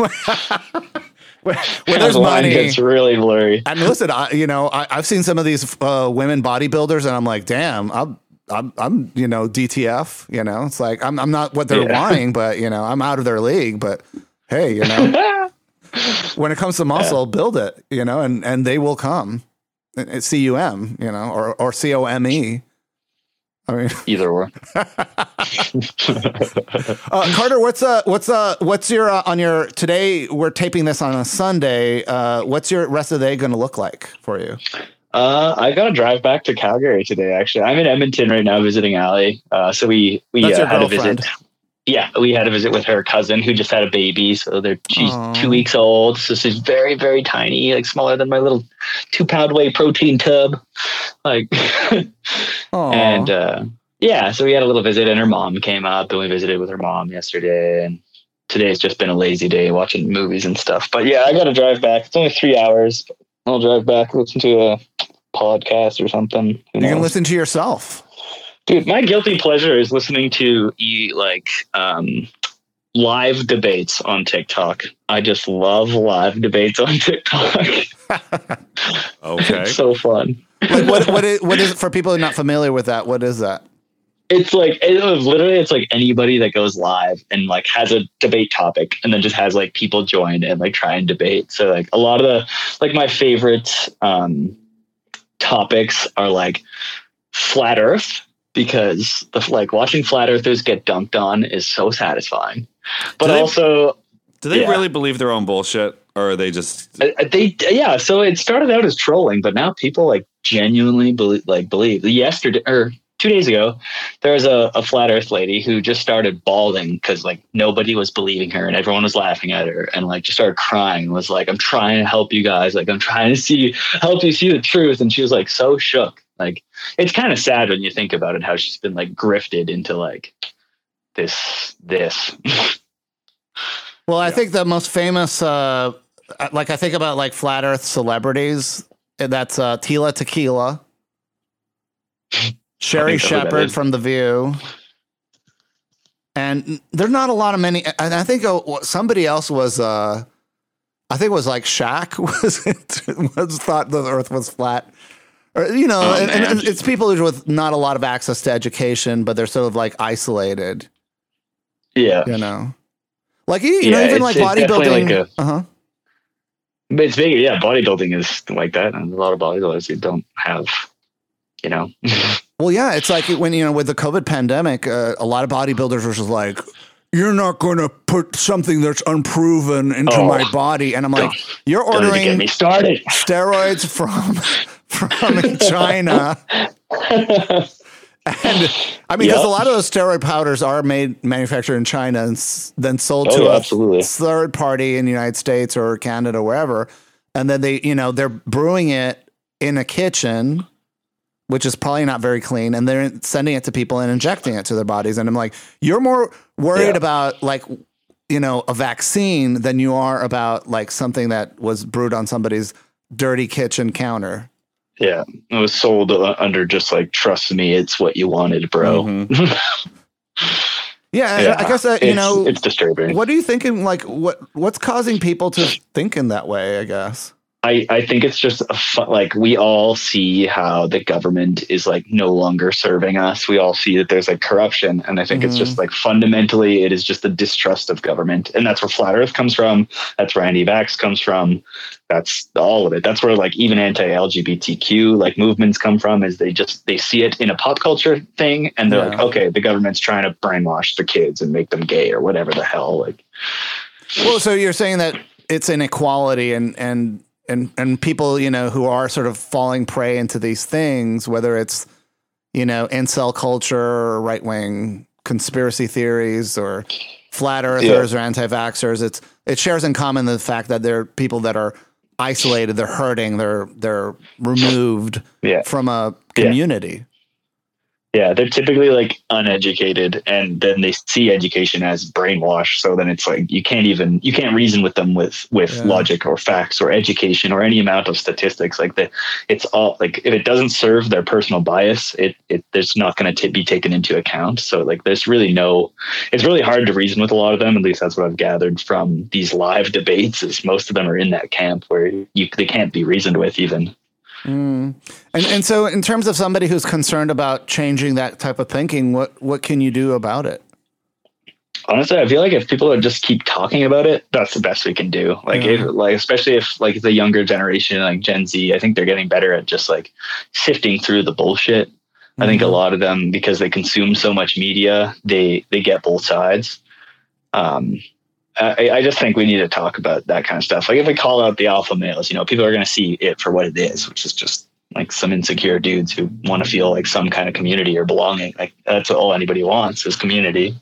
when, 1.43 1.57
when 1.87 1.99
there's 2.01 2.13
the 2.15 2.21
line 2.21 2.45
money. 2.45 2.51
gets 2.51 2.79
really 2.79 3.17
blurry. 3.17 3.63
And 3.67 3.81
listen, 3.81 4.11
I, 4.11 4.31
you 4.31 4.47
know, 4.47 4.69
I, 4.69 4.87
I've 4.91 5.07
seen 5.07 5.23
some 5.25 5.39
of 5.39 5.45
these 5.45 5.77
uh, 5.81 6.09
women 6.13 6.43
bodybuilders, 6.43 7.05
and 7.05 7.11
I'm 7.15 7.25
like, 7.25 7.47
damn, 7.47 7.91
I'm, 7.91 8.19
I'm, 8.49 8.73
I'm, 8.79 9.13
you 9.15 9.27
know, 9.27 9.49
DTF. 9.49 10.33
You 10.33 10.45
know, 10.45 10.65
it's 10.67 10.79
like 10.81 11.05
I'm, 11.05 11.19
I'm 11.19 11.31
not 11.33 11.55
what 11.55 11.67
they're 11.69 11.83
Yeah. 11.83 12.01
wanting, 12.01 12.33
but 12.33 12.59
you 12.59 12.71
know, 12.71 12.85
I'm 12.85 13.03
out 13.03 13.19
of 13.19 13.25
their 13.25 13.41
league. 13.41 13.81
But 13.81 14.03
hey, 14.53 14.75
you 14.75 14.85
know, 14.85 15.51
when 16.37 16.53
it 16.53 16.59
comes 16.59 16.77
to 16.77 16.85
muscle, 16.85 17.27
build 17.27 17.57
it. 17.57 17.85
You 17.91 18.05
know, 18.05 18.21
and 18.21 18.45
and 18.45 18.67
they 18.67 18.79
will 18.79 18.97
come. 18.97 19.43
It's 19.97 20.27
C 20.27 20.39
U 20.45 20.57
M, 20.57 20.97
you 21.01 21.11
know, 21.11 21.31
or 21.31 21.55
or 21.55 21.73
C 21.73 21.95
O 21.95 22.05
M 22.05 22.27
E. 22.27 22.63
I 23.69 23.75
mean, 23.77 23.91
Either 24.07 24.29
or. 24.29 24.51
uh, 24.75 24.85
Carter, 27.35 27.61
what's 27.61 27.83
uh, 27.83 28.03
what's 28.05 28.29
uh, 28.29 28.57
what's 28.59 28.91
your 28.91 29.09
uh, 29.09 29.23
on 29.25 29.39
your 29.39 29.67
today? 29.69 30.27
We're 30.29 30.51
taping 30.51 30.85
this 30.85 31.01
on 31.01 31.15
a 31.15 31.25
Sunday. 31.25 32.05
Uh, 32.05 32.45
what's 32.45 32.71
your 32.71 32.89
rest 32.89 33.13
of 33.13 33.21
the 33.21 33.27
day 33.27 33.37
going 33.37 33.53
to 33.53 33.59
look 33.59 33.79
like 33.79 34.09
for 34.21 34.39
you? 34.39 34.57
Uh, 35.15 35.55
I 35.59 35.73
got 35.73 35.85
to 35.85 35.93
drive 35.93 36.23
back 36.23 36.43
to 36.45 36.55
Calgary 36.55 37.05
today. 37.05 37.33
Actually, 37.33 37.65
I'm 37.65 37.79
in 37.79 37.87
Edmonton 37.87 38.31
right 38.31 38.45
now 38.45 38.63
visiting 38.63 38.95
Allie. 38.95 39.43
Uh, 39.53 39.73
so 39.73 39.87
we 39.87 40.23
we 40.33 40.45
uh, 40.53 40.67
had 40.67 40.83
a 40.83 40.89
visit. 40.89 41.25
Yeah, 41.87 42.11
we 42.21 42.33
had 42.33 42.47
a 42.47 42.51
visit 42.51 42.71
with 42.71 42.85
her 42.85 43.03
cousin 43.03 43.43
who 43.43 43.55
just 43.55 43.71
had 43.71 43.83
a 43.83 43.91
baby. 43.91 44.37
So 44.37 44.61
they're 44.61 44.79
she's 44.89 45.11
Aw. 45.11 45.33
two 45.35 45.49
weeks 45.49 45.75
old. 45.75 46.19
So 46.19 46.35
she's 46.35 46.59
very 46.59 46.95
very 46.95 47.23
tiny, 47.23 47.75
like 47.75 47.87
smaller 47.87 48.17
than 48.17 48.29
my 48.29 48.39
little 48.39 48.65
two 49.11 49.25
pound 49.25 49.53
whey 49.53 49.73
protein 49.73 50.19
tub. 50.19 50.61
Like, 51.25 51.49
and 52.73 53.31
uh, 53.31 53.65
yeah, 53.99 54.33
so 54.33 54.45
we 54.45 54.53
had 54.53 54.63
a 54.63 54.67
little 54.67 54.83
visit, 54.83 55.09
and 55.09 55.19
her 55.19 55.27
mom 55.27 55.57
came 55.57 55.85
up, 55.85 56.11
and 56.11 56.21
we 56.21 56.29
visited 56.29 56.61
with 56.61 56.71
her 56.71 56.79
mom 56.79 57.09
yesterday. 57.11 57.85
And 57.85 58.01
today's 58.49 58.79
just 58.79 58.99
been 58.99 59.09
a 59.09 59.17
lazy 59.17 59.49
day 59.49 59.71
watching 59.73 60.13
movies 60.13 60.45
and 60.45 60.59
stuff. 60.59 60.89
But 60.91 61.07
yeah, 61.07 61.25
I 61.27 61.33
got 61.33 61.45
to 61.45 61.53
drive 61.53 61.81
back. 61.81 62.07
It's 62.07 62.17
only 62.17 62.31
three 62.31 62.57
hours. 62.57 63.05
I'll 63.47 63.61
drive 63.61 63.87
back, 63.87 64.15
listen 64.15 64.41
to 64.43 64.61
a 64.61 64.81
podcast 65.35 66.05
or 66.05 66.09
something. 66.09 66.63
Who 66.73 66.81
you 66.81 66.89
can 66.89 67.01
listen 67.01 67.25
to 67.25 67.35
yourself. 67.35 68.07
Dude, 68.67 68.87
my 68.87 69.03
guilty 69.03 69.39
pleasure 69.39 69.79
is 69.79 69.91
listening 69.93 70.31
to 70.31 70.73
e 70.79 71.13
like 71.15 71.49
um 71.75 72.29
live 72.95 73.47
debates 73.47 74.01
on 74.03 74.25
TikTok. 74.25 74.85
I 75.09 75.21
just 75.21 75.49
love 75.49 75.91
live 75.91 76.41
debates 76.41 76.79
on 76.79 76.99
TikTok. 76.99 77.67
Okay. 79.23 79.63
it's 79.63 79.75
so 79.75 79.95
fun. 79.95 80.43
Like 80.61 80.87
what 80.87 81.07
what 81.07 81.25
is 81.25 81.41
what 81.41 81.59
is 81.59 81.73
for 81.73 81.89
people 81.89 82.13
who 82.13 82.17
are 82.17 82.21
not 82.21 82.35
familiar 82.35 82.73
with 82.73 82.87
that? 82.87 83.07
What 83.07 83.23
is 83.23 83.39
that? 83.39 83.65
It's 84.29 84.53
like 84.53 84.79
it 84.83 85.03
was 85.03 85.25
literally 85.25 85.59
it's 85.59 85.71
like 85.71 85.89
anybody 85.91 86.37
that 86.39 86.53
goes 86.53 86.77
live 86.77 87.25
and 87.31 87.47
like 87.47 87.67
has 87.69 87.91
a 87.91 88.01
debate 88.19 88.53
topic 88.55 88.97
and 89.03 89.15
then 89.15 89.23
just 89.23 89.37
has 89.37 89.55
like 89.55 89.73
people 89.73 90.05
join 90.05 90.45
and 90.45 90.61
like 90.61 90.75
try 90.75 90.95
and 90.95 91.09
debate. 91.09 91.51
So 91.53 91.71
like 91.71 91.89
a 91.93 91.99
lot 91.99 92.21
of 92.21 92.27
the 92.27 92.47
like 92.85 92.93
my 92.93 93.07
favorite 93.07 93.89
um 94.03 94.55
topics 95.39 96.07
are 96.19 96.29
like 96.29 96.63
flat 97.33 97.79
earth 97.79 98.21
because 98.55 99.27
the, 99.33 99.47
like 99.51 99.73
watching 99.73 100.03
flat 100.03 100.29
earthers 100.31 100.63
get 100.63 100.85
dunked 100.85 101.15
on 101.21 101.45
is 101.45 101.67
so 101.67 101.91
satisfying. 101.91 102.67
But 103.19 103.27
Do 103.27 103.33
they- 103.33 103.41
also 103.41 103.97
Do 104.41 104.49
they 104.49 104.63
Yeah. 104.63 104.71
really 104.71 104.89
believe 104.89 105.19
their 105.19 105.31
own 105.31 105.45
bullshit, 105.45 105.97
or 106.17 106.31
are 106.31 106.37
they 106.37 106.51
just? 106.51 106.93
They 106.99 107.57
yeah 107.71 107.97
so 107.97 108.21
it 108.21 108.37
started 108.39 108.71
out 108.71 108.85
as 108.85 108.97
trolling 108.97 109.41
but 109.41 109.55
now 109.55 109.73
people 109.73 110.07
like 110.07 110.27
genuinely 110.43 111.13
believe 111.13 111.45
like 111.47 111.71
believe 111.71 112.05
yesterday 112.05 112.61
or 112.67 112.91
two 113.21 113.29
days 113.29 113.47
ago 113.47 113.79
there 114.23 114.33
was 114.33 114.45
a, 114.45 114.71
a 114.75 114.83
flat 114.83 115.09
earth 115.13 115.31
lady 115.31 115.63
who 115.63 115.81
just 115.81 116.01
started 116.01 116.43
bawling 116.45 116.95
because 116.97 117.25
like 117.25 117.41
nobody 117.55 117.95
was 117.95 118.11
believing 118.11 118.51
her 118.51 118.67
and 118.67 118.75
everyone 118.75 119.05
was 119.05 119.15
laughing 119.15 119.53
at 119.53 119.69
her 119.69 119.89
and 119.95 120.09
like 120.09 120.25
just 120.25 120.37
started 120.37 120.57
crying 120.57 121.05
and 121.05 121.13
was 121.13 121.31
like 121.31 121.49
i'm 121.49 121.57
trying 121.57 121.99
to 122.01 122.05
help 122.05 122.33
you 122.33 122.43
guys 122.43 122.75
like 122.75 122.89
i'm 122.91 122.99
trying 122.99 123.33
to 123.33 123.41
see 123.41 123.73
help 124.01 124.25
you 124.25 124.33
see 124.33 124.51
the 124.51 124.61
truth 124.61 125.01
and 125.01 125.13
she 125.13 125.23
was 125.23 125.31
like 125.31 125.49
so 125.49 125.79
shook 125.79 126.21
like 126.45 126.63
it's 126.99 127.13
kind 127.13 127.33
of 127.33 127.39
sad 127.39 127.71
when 127.71 127.83
you 127.83 127.91
think 127.91 128.13
about 128.13 128.37
it 128.37 128.43
how 128.43 128.57
she's 128.57 128.77
been 128.77 128.95
like 128.95 129.15
grifted 129.15 129.71
into 129.71 129.95
like 129.95 130.35
this 131.15 131.77
this 131.83 132.37
Well, 134.09 134.19
I 134.19 134.31
think 134.31 134.53
the 134.53 134.65
most 134.65 134.91
famous, 134.91 135.43
uh, 135.43 135.93
like 136.53 136.71
I 136.71 136.77
think 136.77 136.95
about 136.95 137.17
like 137.17 137.33
flat 137.33 137.65
Earth 137.65 137.85
celebrities. 137.85 138.85
That's 139.19 139.59
uh, 139.59 139.77
Tila 139.79 140.13
Tequila, 140.13 140.81
Sherry 142.81 143.15
I 143.15 143.19
think 143.19 143.33
I 143.33 143.37
know 143.37 143.41
who 143.41 143.45
that 143.45 143.51
Shepherd 143.51 143.73
from 143.73 143.91
The 143.93 143.99
View, 143.99 144.55
and 146.35 146.81
there's 146.93 147.11
not 147.11 147.31
a 147.31 147.33
lot 147.33 147.55
of 147.55 147.61
many. 147.61 147.85
And 147.87 148.13
I 148.13 148.25
think 148.25 148.45
uh, 148.45 148.61
somebody 148.83 149.27
else 149.27 149.51
was. 149.51 149.79
Uh, 149.79 150.25
I 151.11 151.17
think 151.19 151.31
it 151.31 151.35
was 151.35 151.47
like 151.47 151.65
Shaq 151.65 152.19
was 152.19 152.67
was 153.37 153.59
thought 153.59 153.91
the 153.91 154.05
Earth 154.05 154.31
was 154.31 154.51
flat. 154.51 154.93
Or, 155.55 155.67
you 155.67 155.87
know, 155.87 156.01
Oh, 156.03 156.15
and, 156.23 156.31
and 156.31 156.65
it's 156.65 156.81
people 156.83 157.09
with 157.09 157.47
not 157.47 157.73
a 157.73 157.77
lot 157.77 157.97
of 157.97 158.05
access 158.05 158.41
to 158.43 158.51
education, 158.51 159.25
but 159.25 159.37
they're 159.37 159.47
sort 159.47 159.67
of 159.67 159.75
like 159.77 159.95
isolated. 159.99 160.89
yeah 161.95 162.25
You 162.27 162.39
know, 162.39 162.75
like 163.47 163.63
you, 163.63 163.73
you 163.83 163.91
know, 163.91 164.03
even 164.03 164.23
like 164.23 164.37
bodybuilding. 164.37 165.11
like 165.11 165.29
uh 165.39 165.45
huh. 165.45 165.63
But 166.89 167.07
it's 167.07 167.17
big, 167.17 167.39
yeah. 167.39 167.59
Bodybuilding 167.59 168.15
is 168.19 168.43
like 168.51 168.73
that, 168.75 168.95
and 168.95 169.13
a 169.13 169.17
lot 169.17 169.33
of 169.33 169.39
bodybuilders 169.39 169.89
who 169.89 169.97
don't 169.97 170.25
have, 170.37 170.67
you 171.63 171.71
know, 171.71 171.91
Well, 172.59 172.71
yeah, 172.71 172.95
it's 172.95 173.11
like 173.11 173.25
when 173.25 173.53
you 173.53 173.65
know 173.65 173.73
with 173.73 173.89
the 173.89 173.95
COVID 173.95 174.25
pandemic, 174.25 174.87
uh, 174.87 175.15
a 175.19 175.27
lot 175.27 175.43
of 175.43 175.51
bodybuilders 175.51 176.07
were 176.07 176.13
just 176.13 176.29
like, 176.29 176.61
"You're 177.13 177.33
not 177.35 177.59
going 177.59 177.79
to 177.79 177.89
put 177.89 178.37
something 178.37 178.81
that's 178.81 179.03
unproven 179.07 179.93
into 179.93 180.17
Oh. 180.17 180.27
my 180.27 180.45
body," 180.51 180.95
and 180.95 181.05
I'm 181.07 181.13
like, 181.13 181.31
"You're 181.67 181.83
don't 181.85 181.93
get 182.03 182.05
ordering 182.11 182.39
me 182.39 182.47
started. 182.47 183.03
steroids 183.11 183.87
from 183.87 184.35
from 184.89 185.57
China." 185.71 186.39
And 188.25 188.71
I 189.11 189.17
mean, 189.17 189.27
because 189.29 189.41
Yeah. 189.43 189.47
a 189.47 189.49
lot 189.49 189.67
of 189.67 189.73
those 189.73 189.91
steroid 189.91 190.21
powders 190.21 190.63
are 190.63 190.83
made 190.85 191.23
manufactured 191.25 191.75
in 191.77 191.85
China 191.85 192.23
and 192.25 192.37
s- 192.37 192.73
then 192.79 192.99
sold 192.99 193.29
Oh, 193.33 193.37
to 193.37 193.43
yeah, 193.45 193.49
a 193.51 193.57
absolutely. 193.57 194.03
third 194.05 194.53
party 194.53 194.97
in 194.97 195.05
the 195.07 195.11
United 195.11 195.37
States 195.37 195.77
or 195.77 195.97
Canada, 195.99 196.41
wherever, 196.41 196.87
and 197.35 197.51
then 197.51 197.61
they, 197.63 197.81
you 197.83 197.97
know, 197.97 198.13
they're 198.13 198.29
brewing 198.29 198.91
it 198.91 199.29
in 199.59 199.77
a 199.77 199.85
kitchen 199.85 200.65
which 201.53 201.67
is 201.67 201.77
probably 201.77 202.05
not 202.07 202.21
very 202.23 202.41
clean, 202.41 202.75
and 202.75 202.89
they're 202.89 203.13
sending 203.21 203.55
it 203.55 203.65
to 203.65 203.73
people 203.73 204.01
and 204.01 204.11
injecting 204.11 204.55
it 204.55 204.65
to 204.67 204.75
their 204.75 204.85
bodies. 204.87 205.19
And 205.19 205.29
I'm 205.29 205.35
like, 205.35 205.53
you're 205.83 206.01
more 206.01 206.33
worried 206.57 206.89
Yeah. 206.93 206.97
about 206.97 207.43
like, 207.43 207.63
you 208.31 208.41
know, 208.41 208.65
a 208.67 208.73
vaccine 208.75 209.61
than 209.61 209.79
you 209.79 209.93
are 209.95 210.23
about 210.23 210.67
like 210.67 210.91
something 210.91 211.29
that 211.29 211.61
was 211.61 211.85
brewed 211.85 212.15
on 212.15 212.27
somebody's 212.27 212.73
dirty 213.15 213.47
kitchen 213.47 213.93
counter. 213.93 214.49
Yeah, 214.99 215.25
it 215.51 215.57
was 215.57 215.75
sold 215.75 216.11
uh, 216.11 216.35
under 216.39 216.65
just 216.65 216.91
like 216.91 217.13
trust 217.13 217.53
me, 217.53 217.75
it's 217.75 218.01
what 218.01 218.17
you 218.17 218.29
wanted, 218.29 218.71
bro. 218.71 219.27
Yeah, 219.29 219.55
Yeah, 221.13 221.57
I 221.59 221.69
guess 221.69 221.83
that, 221.83 222.03
you 222.03 222.09
it's, 222.09 222.17
know, 222.17 222.47
it's 222.47 222.61
disturbing. 222.63 223.15
what 223.15 223.29
are 223.29 223.33
you 223.33 223.43
thinking? 223.43 223.85
Like, 223.85 224.03
what 224.03 224.41
what's 224.55 224.79
causing 224.79 225.19
people 225.19 225.51
to 225.53 225.67
think 225.93 226.17
in 226.17 226.29
that 226.29 226.49
way? 226.49 226.79
I 226.81 226.85
guess. 226.85 227.35
I, 227.65 227.87
I 227.91 228.05
think 228.05 228.25
it's 228.25 228.41
just 228.41 228.61
a 228.63 228.75
fu- 228.75 229.05
like 229.05 229.37
we 229.37 229.57
all 229.57 229.95
see 229.95 230.47
how 230.47 230.89
the 230.89 231.03
government 231.03 231.63
is 231.71 231.87
like 231.87 232.05
no 232.09 232.33
longer 232.33 232.73
serving 232.73 233.19
us. 233.19 233.47
We 233.47 233.57
all 233.57 233.73
see 233.73 233.97
that 233.99 234.09
there's 234.09 234.27
like 234.27 234.41
corruption, 234.41 235.01
and 235.07 235.21
I 235.21 235.25
think 235.25 235.45
it's 235.45 235.57
just 235.57 235.73
mm-hmm. 235.73 235.83
like 235.83 235.93
fundamentally 235.93 236.83
it 236.83 236.91
is 236.91 237.05
just 237.05 237.23
the 237.23 237.29
distrust 237.29 237.89
of 237.89 238.03
government, 238.03 238.51
and 238.57 238.67
that's 238.67 238.83
where 238.83 238.89
flat 238.89 239.15
Earth 239.15 239.35
comes 239.35 239.55
from. 239.55 239.87
That's 240.19 240.35
where 240.35 240.45
anti-vax 240.45 240.99
comes 240.99 241.21
from. 241.21 241.63
That's 242.09 242.49
all 242.57 242.85
of 242.85 242.93
it. 242.93 243.05
That's 243.05 243.23
where 243.23 243.37
like 243.37 243.55
even 243.55 243.79
anti-LGBTQ 243.79 245.17
like 245.17 245.39
movements 245.39 245.79
come 245.79 246.01
from. 246.01 246.25
Is 246.25 246.39
they 246.39 246.53
just 246.53 246.85
they 246.87 246.97
see 246.97 247.23
it 247.23 247.41
in 247.41 247.49
a 247.49 247.55
pop 247.55 247.79
culture 247.79 248.19
thing, 248.39 248.73
and 248.77 248.91
they're 248.91 249.09
like, 249.09 249.21
okay, 249.21 249.51
the 249.51 249.61
government's 249.61 250.01
trying 250.01 250.25
to 250.25 250.33
brainwash 250.41 250.97
the 250.97 251.05
kids 251.05 251.41
and 251.41 251.53
make 251.53 251.71
them 251.71 251.83
gay 251.83 252.11
or 252.11 252.21
whatever 252.21 252.51
the 252.51 252.65
hell. 252.65 252.99
Like 252.99 253.25
Well, 254.19 254.41
so 254.41 254.53
you're 254.53 254.73
saying 254.73 254.99
that 254.99 255.15
it's 255.49 255.69
inequality 255.69 256.55
and 256.55 256.77
and 256.77 257.23
and 257.49 257.71
and 257.77 258.01
people, 258.01 258.39
you 258.39 258.51
know, 258.51 258.71
who 258.71 258.85
are 258.85 259.09
sort 259.09 259.27
of 259.27 259.37
falling 259.37 259.87
prey 259.87 260.19
into 260.19 260.39
these 260.39 260.65
things, 260.65 261.27
whether 261.29 261.57
it's 261.57 261.87
you 262.55 262.67
know 262.67 262.87
incel 262.89 263.35
culture 263.35 263.79
or 263.79 264.21
right 264.21 264.43
wing 264.43 265.07
conspiracy 265.25 265.87
theories 265.87 266.59
or 266.59 266.85
flat 267.31 267.65
earthers 267.65 268.13
or 268.13 268.19
anti-vaxxers, 268.19 269.03
it's 269.03 269.21
it 269.47 269.59
shares 269.59 269.85
in 269.85 269.93
common 269.95 270.25
the 270.27 270.39
fact 270.39 270.69
that 270.69 270.83
they're 270.83 271.05
people 271.05 271.41
that 271.41 271.57
are 271.57 271.75
isolated, 272.19 272.75
they're 272.77 272.87
hurting, 272.87 273.37
they're 273.39 273.69
they're 273.77 274.15
removed 274.39 275.23
Yeah. 275.43 275.63
from 275.63 275.89
a 275.89 276.15
Yeah. 276.37 276.45
community. 276.45 277.07
Yeah, 278.15 278.35
they're 278.35 278.51
typically 278.51 278.91
like 278.91 279.23
uneducated 279.31 280.23
and 280.27 280.61
then 280.61 280.83
they 280.83 280.93
see 280.93 281.31
education 281.33 281.83
as 281.83 282.11
brainwash. 282.11 282.79
So 282.79 282.95
then 282.95 283.09
it's 283.09 283.27
like 283.27 283.51
you 283.51 283.63
can't 283.63 283.87
even 283.87 284.21
you 284.23 284.35
can't 284.35 284.55
reason 284.55 284.83
with 284.83 284.97
them 284.97 285.15
with 285.15 285.47
with 285.51 285.75
Yeah. 285.79 285.85
logic 285.85 286.27
or 286.27 286.37
facts 286.37 286.79
or 286.79 286.93
education 286.93 287.53
or 287.53 287.63
any 287.63 287.79
amount 287.79 288.09
of 288.09 288.19
statistics. 288.19 288.79
Like 288.79 288.97
the 288.97 289.09
it's 289.49 289.65
all 289.67 289.97
like 289.99 290.19
if 290.27 290.35
it 290.35 290.45
doesn't 290.45 290.69
serve 290.69 291.09
their 291.09 291.23
personal 291.23 291.63
bias, 291.63 292.15
it 292.19 292.37
it 292.51 292.63
there's 292.73 292.95
not 292.97 293.17
going 293.17 293.35
to 293.35 293.49
be 293.49 293.65
taken 293.65 293.95
into 293.95 294.19
account. 294.19 294.61
So 294.61 294.83
like 294.83 295.05
there's 295.05 295.27
really 295.27 295.55
no 295.55 295.91
it's 296.33 296.45
really 296.45 296.61
hard 296.61 296.87
to 296.87 296.93
reason 296.93 297.23
with 297.23 297.31
a 297.31 297.35
lot 297.37 297.55
of 297.55 297.61
them. 297.61 297.79
At 297.79 297.83
least 297.83 298.01
that's 298.01 298.19
what 298.19 298.27
I've 298.27 298.37
gathered 298.37 298.79
from 298.79 299.25
these 299.33 299.55
live 299.55 299.91
debates. 299.91 300.43
Is 300.43 300.67
most 300.67 300.91
of 300.91 300.95
them 300.97 301.09
are 301.09 301.17
in 301.17 301.31
that 301.31 301.51
camp 301.51 301.87
where 301.89 302.13
you 302.35 302.51
they 302.59 302.67
can't 302.67 302.93
be 302.93 303.05
reasoned 303.05 303.39
with 303.39 303.59
even. 303.59 303.97
And 304.45 304.95
and 305.35 305.65
so 305.65 305.87
in 305.87 306.03
terms 306.03 306.27
of 306.27 306.37
somebody 306.37 306.67
who's 306.67 306.85
concerned 306.85 307.31
about 307.31 307.67
changing 307.67 308.17
that 308.17 308.39
type 308.39 308.59
of 308.59 308.69
thinking, 308.69 309.13
what 309.13 309.41
what 309.43 309.63
can 309.63 309.81
you 309.81 309.91
do 309.91 310.13
about 310.13 310.47
it? 310.47 310.63
honestly 311.89 312.17
i 312.17 312.27
feel 312.29 312.41
like 312.41 312.53
if 312.53 312.69
people 312.69 312.87
would 312.89 313.03
just 313.03 313.25
keep 313.25 313.43
talking 313.43 313.83
about 313.83 314.07
it 314.07 314.25
that's 314.31 314.55
the 314.55 314.61
best 314.61 314.85
we 314.85 314.95
can 314.95 315.11
do. 315.11 315.37
Like 315.45 315.65
Yeah. 315.65 315.73
if 315.73 315.81
like 315.91 316.15
especially 316.15 316.55
if 316.55 316.81
like 316.81 317.01
the 317.01 317.11
younger 317.13 317.45
generation 317.45 318.01
like 318.01 318.21
gen 318.21 318.47
z 318.47 318.73
i 318.73 318.79
think 318.79 318.95
they're 318.95 319.05
getting 319.05 319.27
better 319.27 319.53
at 319.53 319.67
just 319.67 319.89
like 319.89 320.13
sifting 320.53 321.01
through 321.01 321.25
the 321.25 321.33
bullshit. 321.33 321.91
I 322.39 322.47
think 322.47 322.63
a 322.63 322.67
lot 322.69 322.93
of 322.95 323.01
them 323.01 323.31
because 323.33 323.59
they 323.59 323.69
consume 323.69 324.15
so 324.15 324.33
much 324.33 324.57
media 324.57 325.15
they 325.25 325.65
they 325.71 325.81
get 325.81 326.03
both 326.05 326.25
sides. 326.25 326.79
Um 327.53 328.01
I, 328.57 328.91
I 328.91 329.03
just 329.03 329.19
think 329.19 329.37
we 329.37 329.47
need 329.47 329.59
to 329.59 329.69
talk 329.69 329.99
about 329.99 330.27
that 330.27 330.45
kind 330.45 330.59
of 330.59 330.65
stuff. 330.65 330.89
Like 330.89 330.99
if 330.99 331.07
we 331.07 331.15
call 331.15 331.43
out 331.43 331.57
the 331.57 331.67
alpha 331.67 331.97
males, 331.97 332.31
you 332.31 332.37
know, 332.37 332.45
people 332.45 332.65
are 332.65 332.71
going 332.71 332.85
to 332.85 332.91
see 332.91 333.15
it 333.15 333.41
for 333.41 333.51
what 333.51 333.67
it 333.67 333.79
is, 333.79 334.09
which 334.09 334.27
is 334.27 334.33
just 334.33 334.69
like 334.95 335.11
some 335.11 335.33
insecure 335.33 335.79
dudes 335.79 336.13
who 336.13 336.29
want 336.45 336.63
to 336.63 336.71
feel 336.71 336.91
like 336.91 337.07
some 337.07 337.31
kind 337.31 337.49
of 337.49 337.55
community 337.55 337.97
or 337.97 338.05
belonging. 338.05 338.55
Like 338.59 338.75
that's 338.85 339.11
all 339.11 339.33
anybody 339.33 339.63
wants 339.63 340.05
is 340.05 340.17
community. 340.17 340.75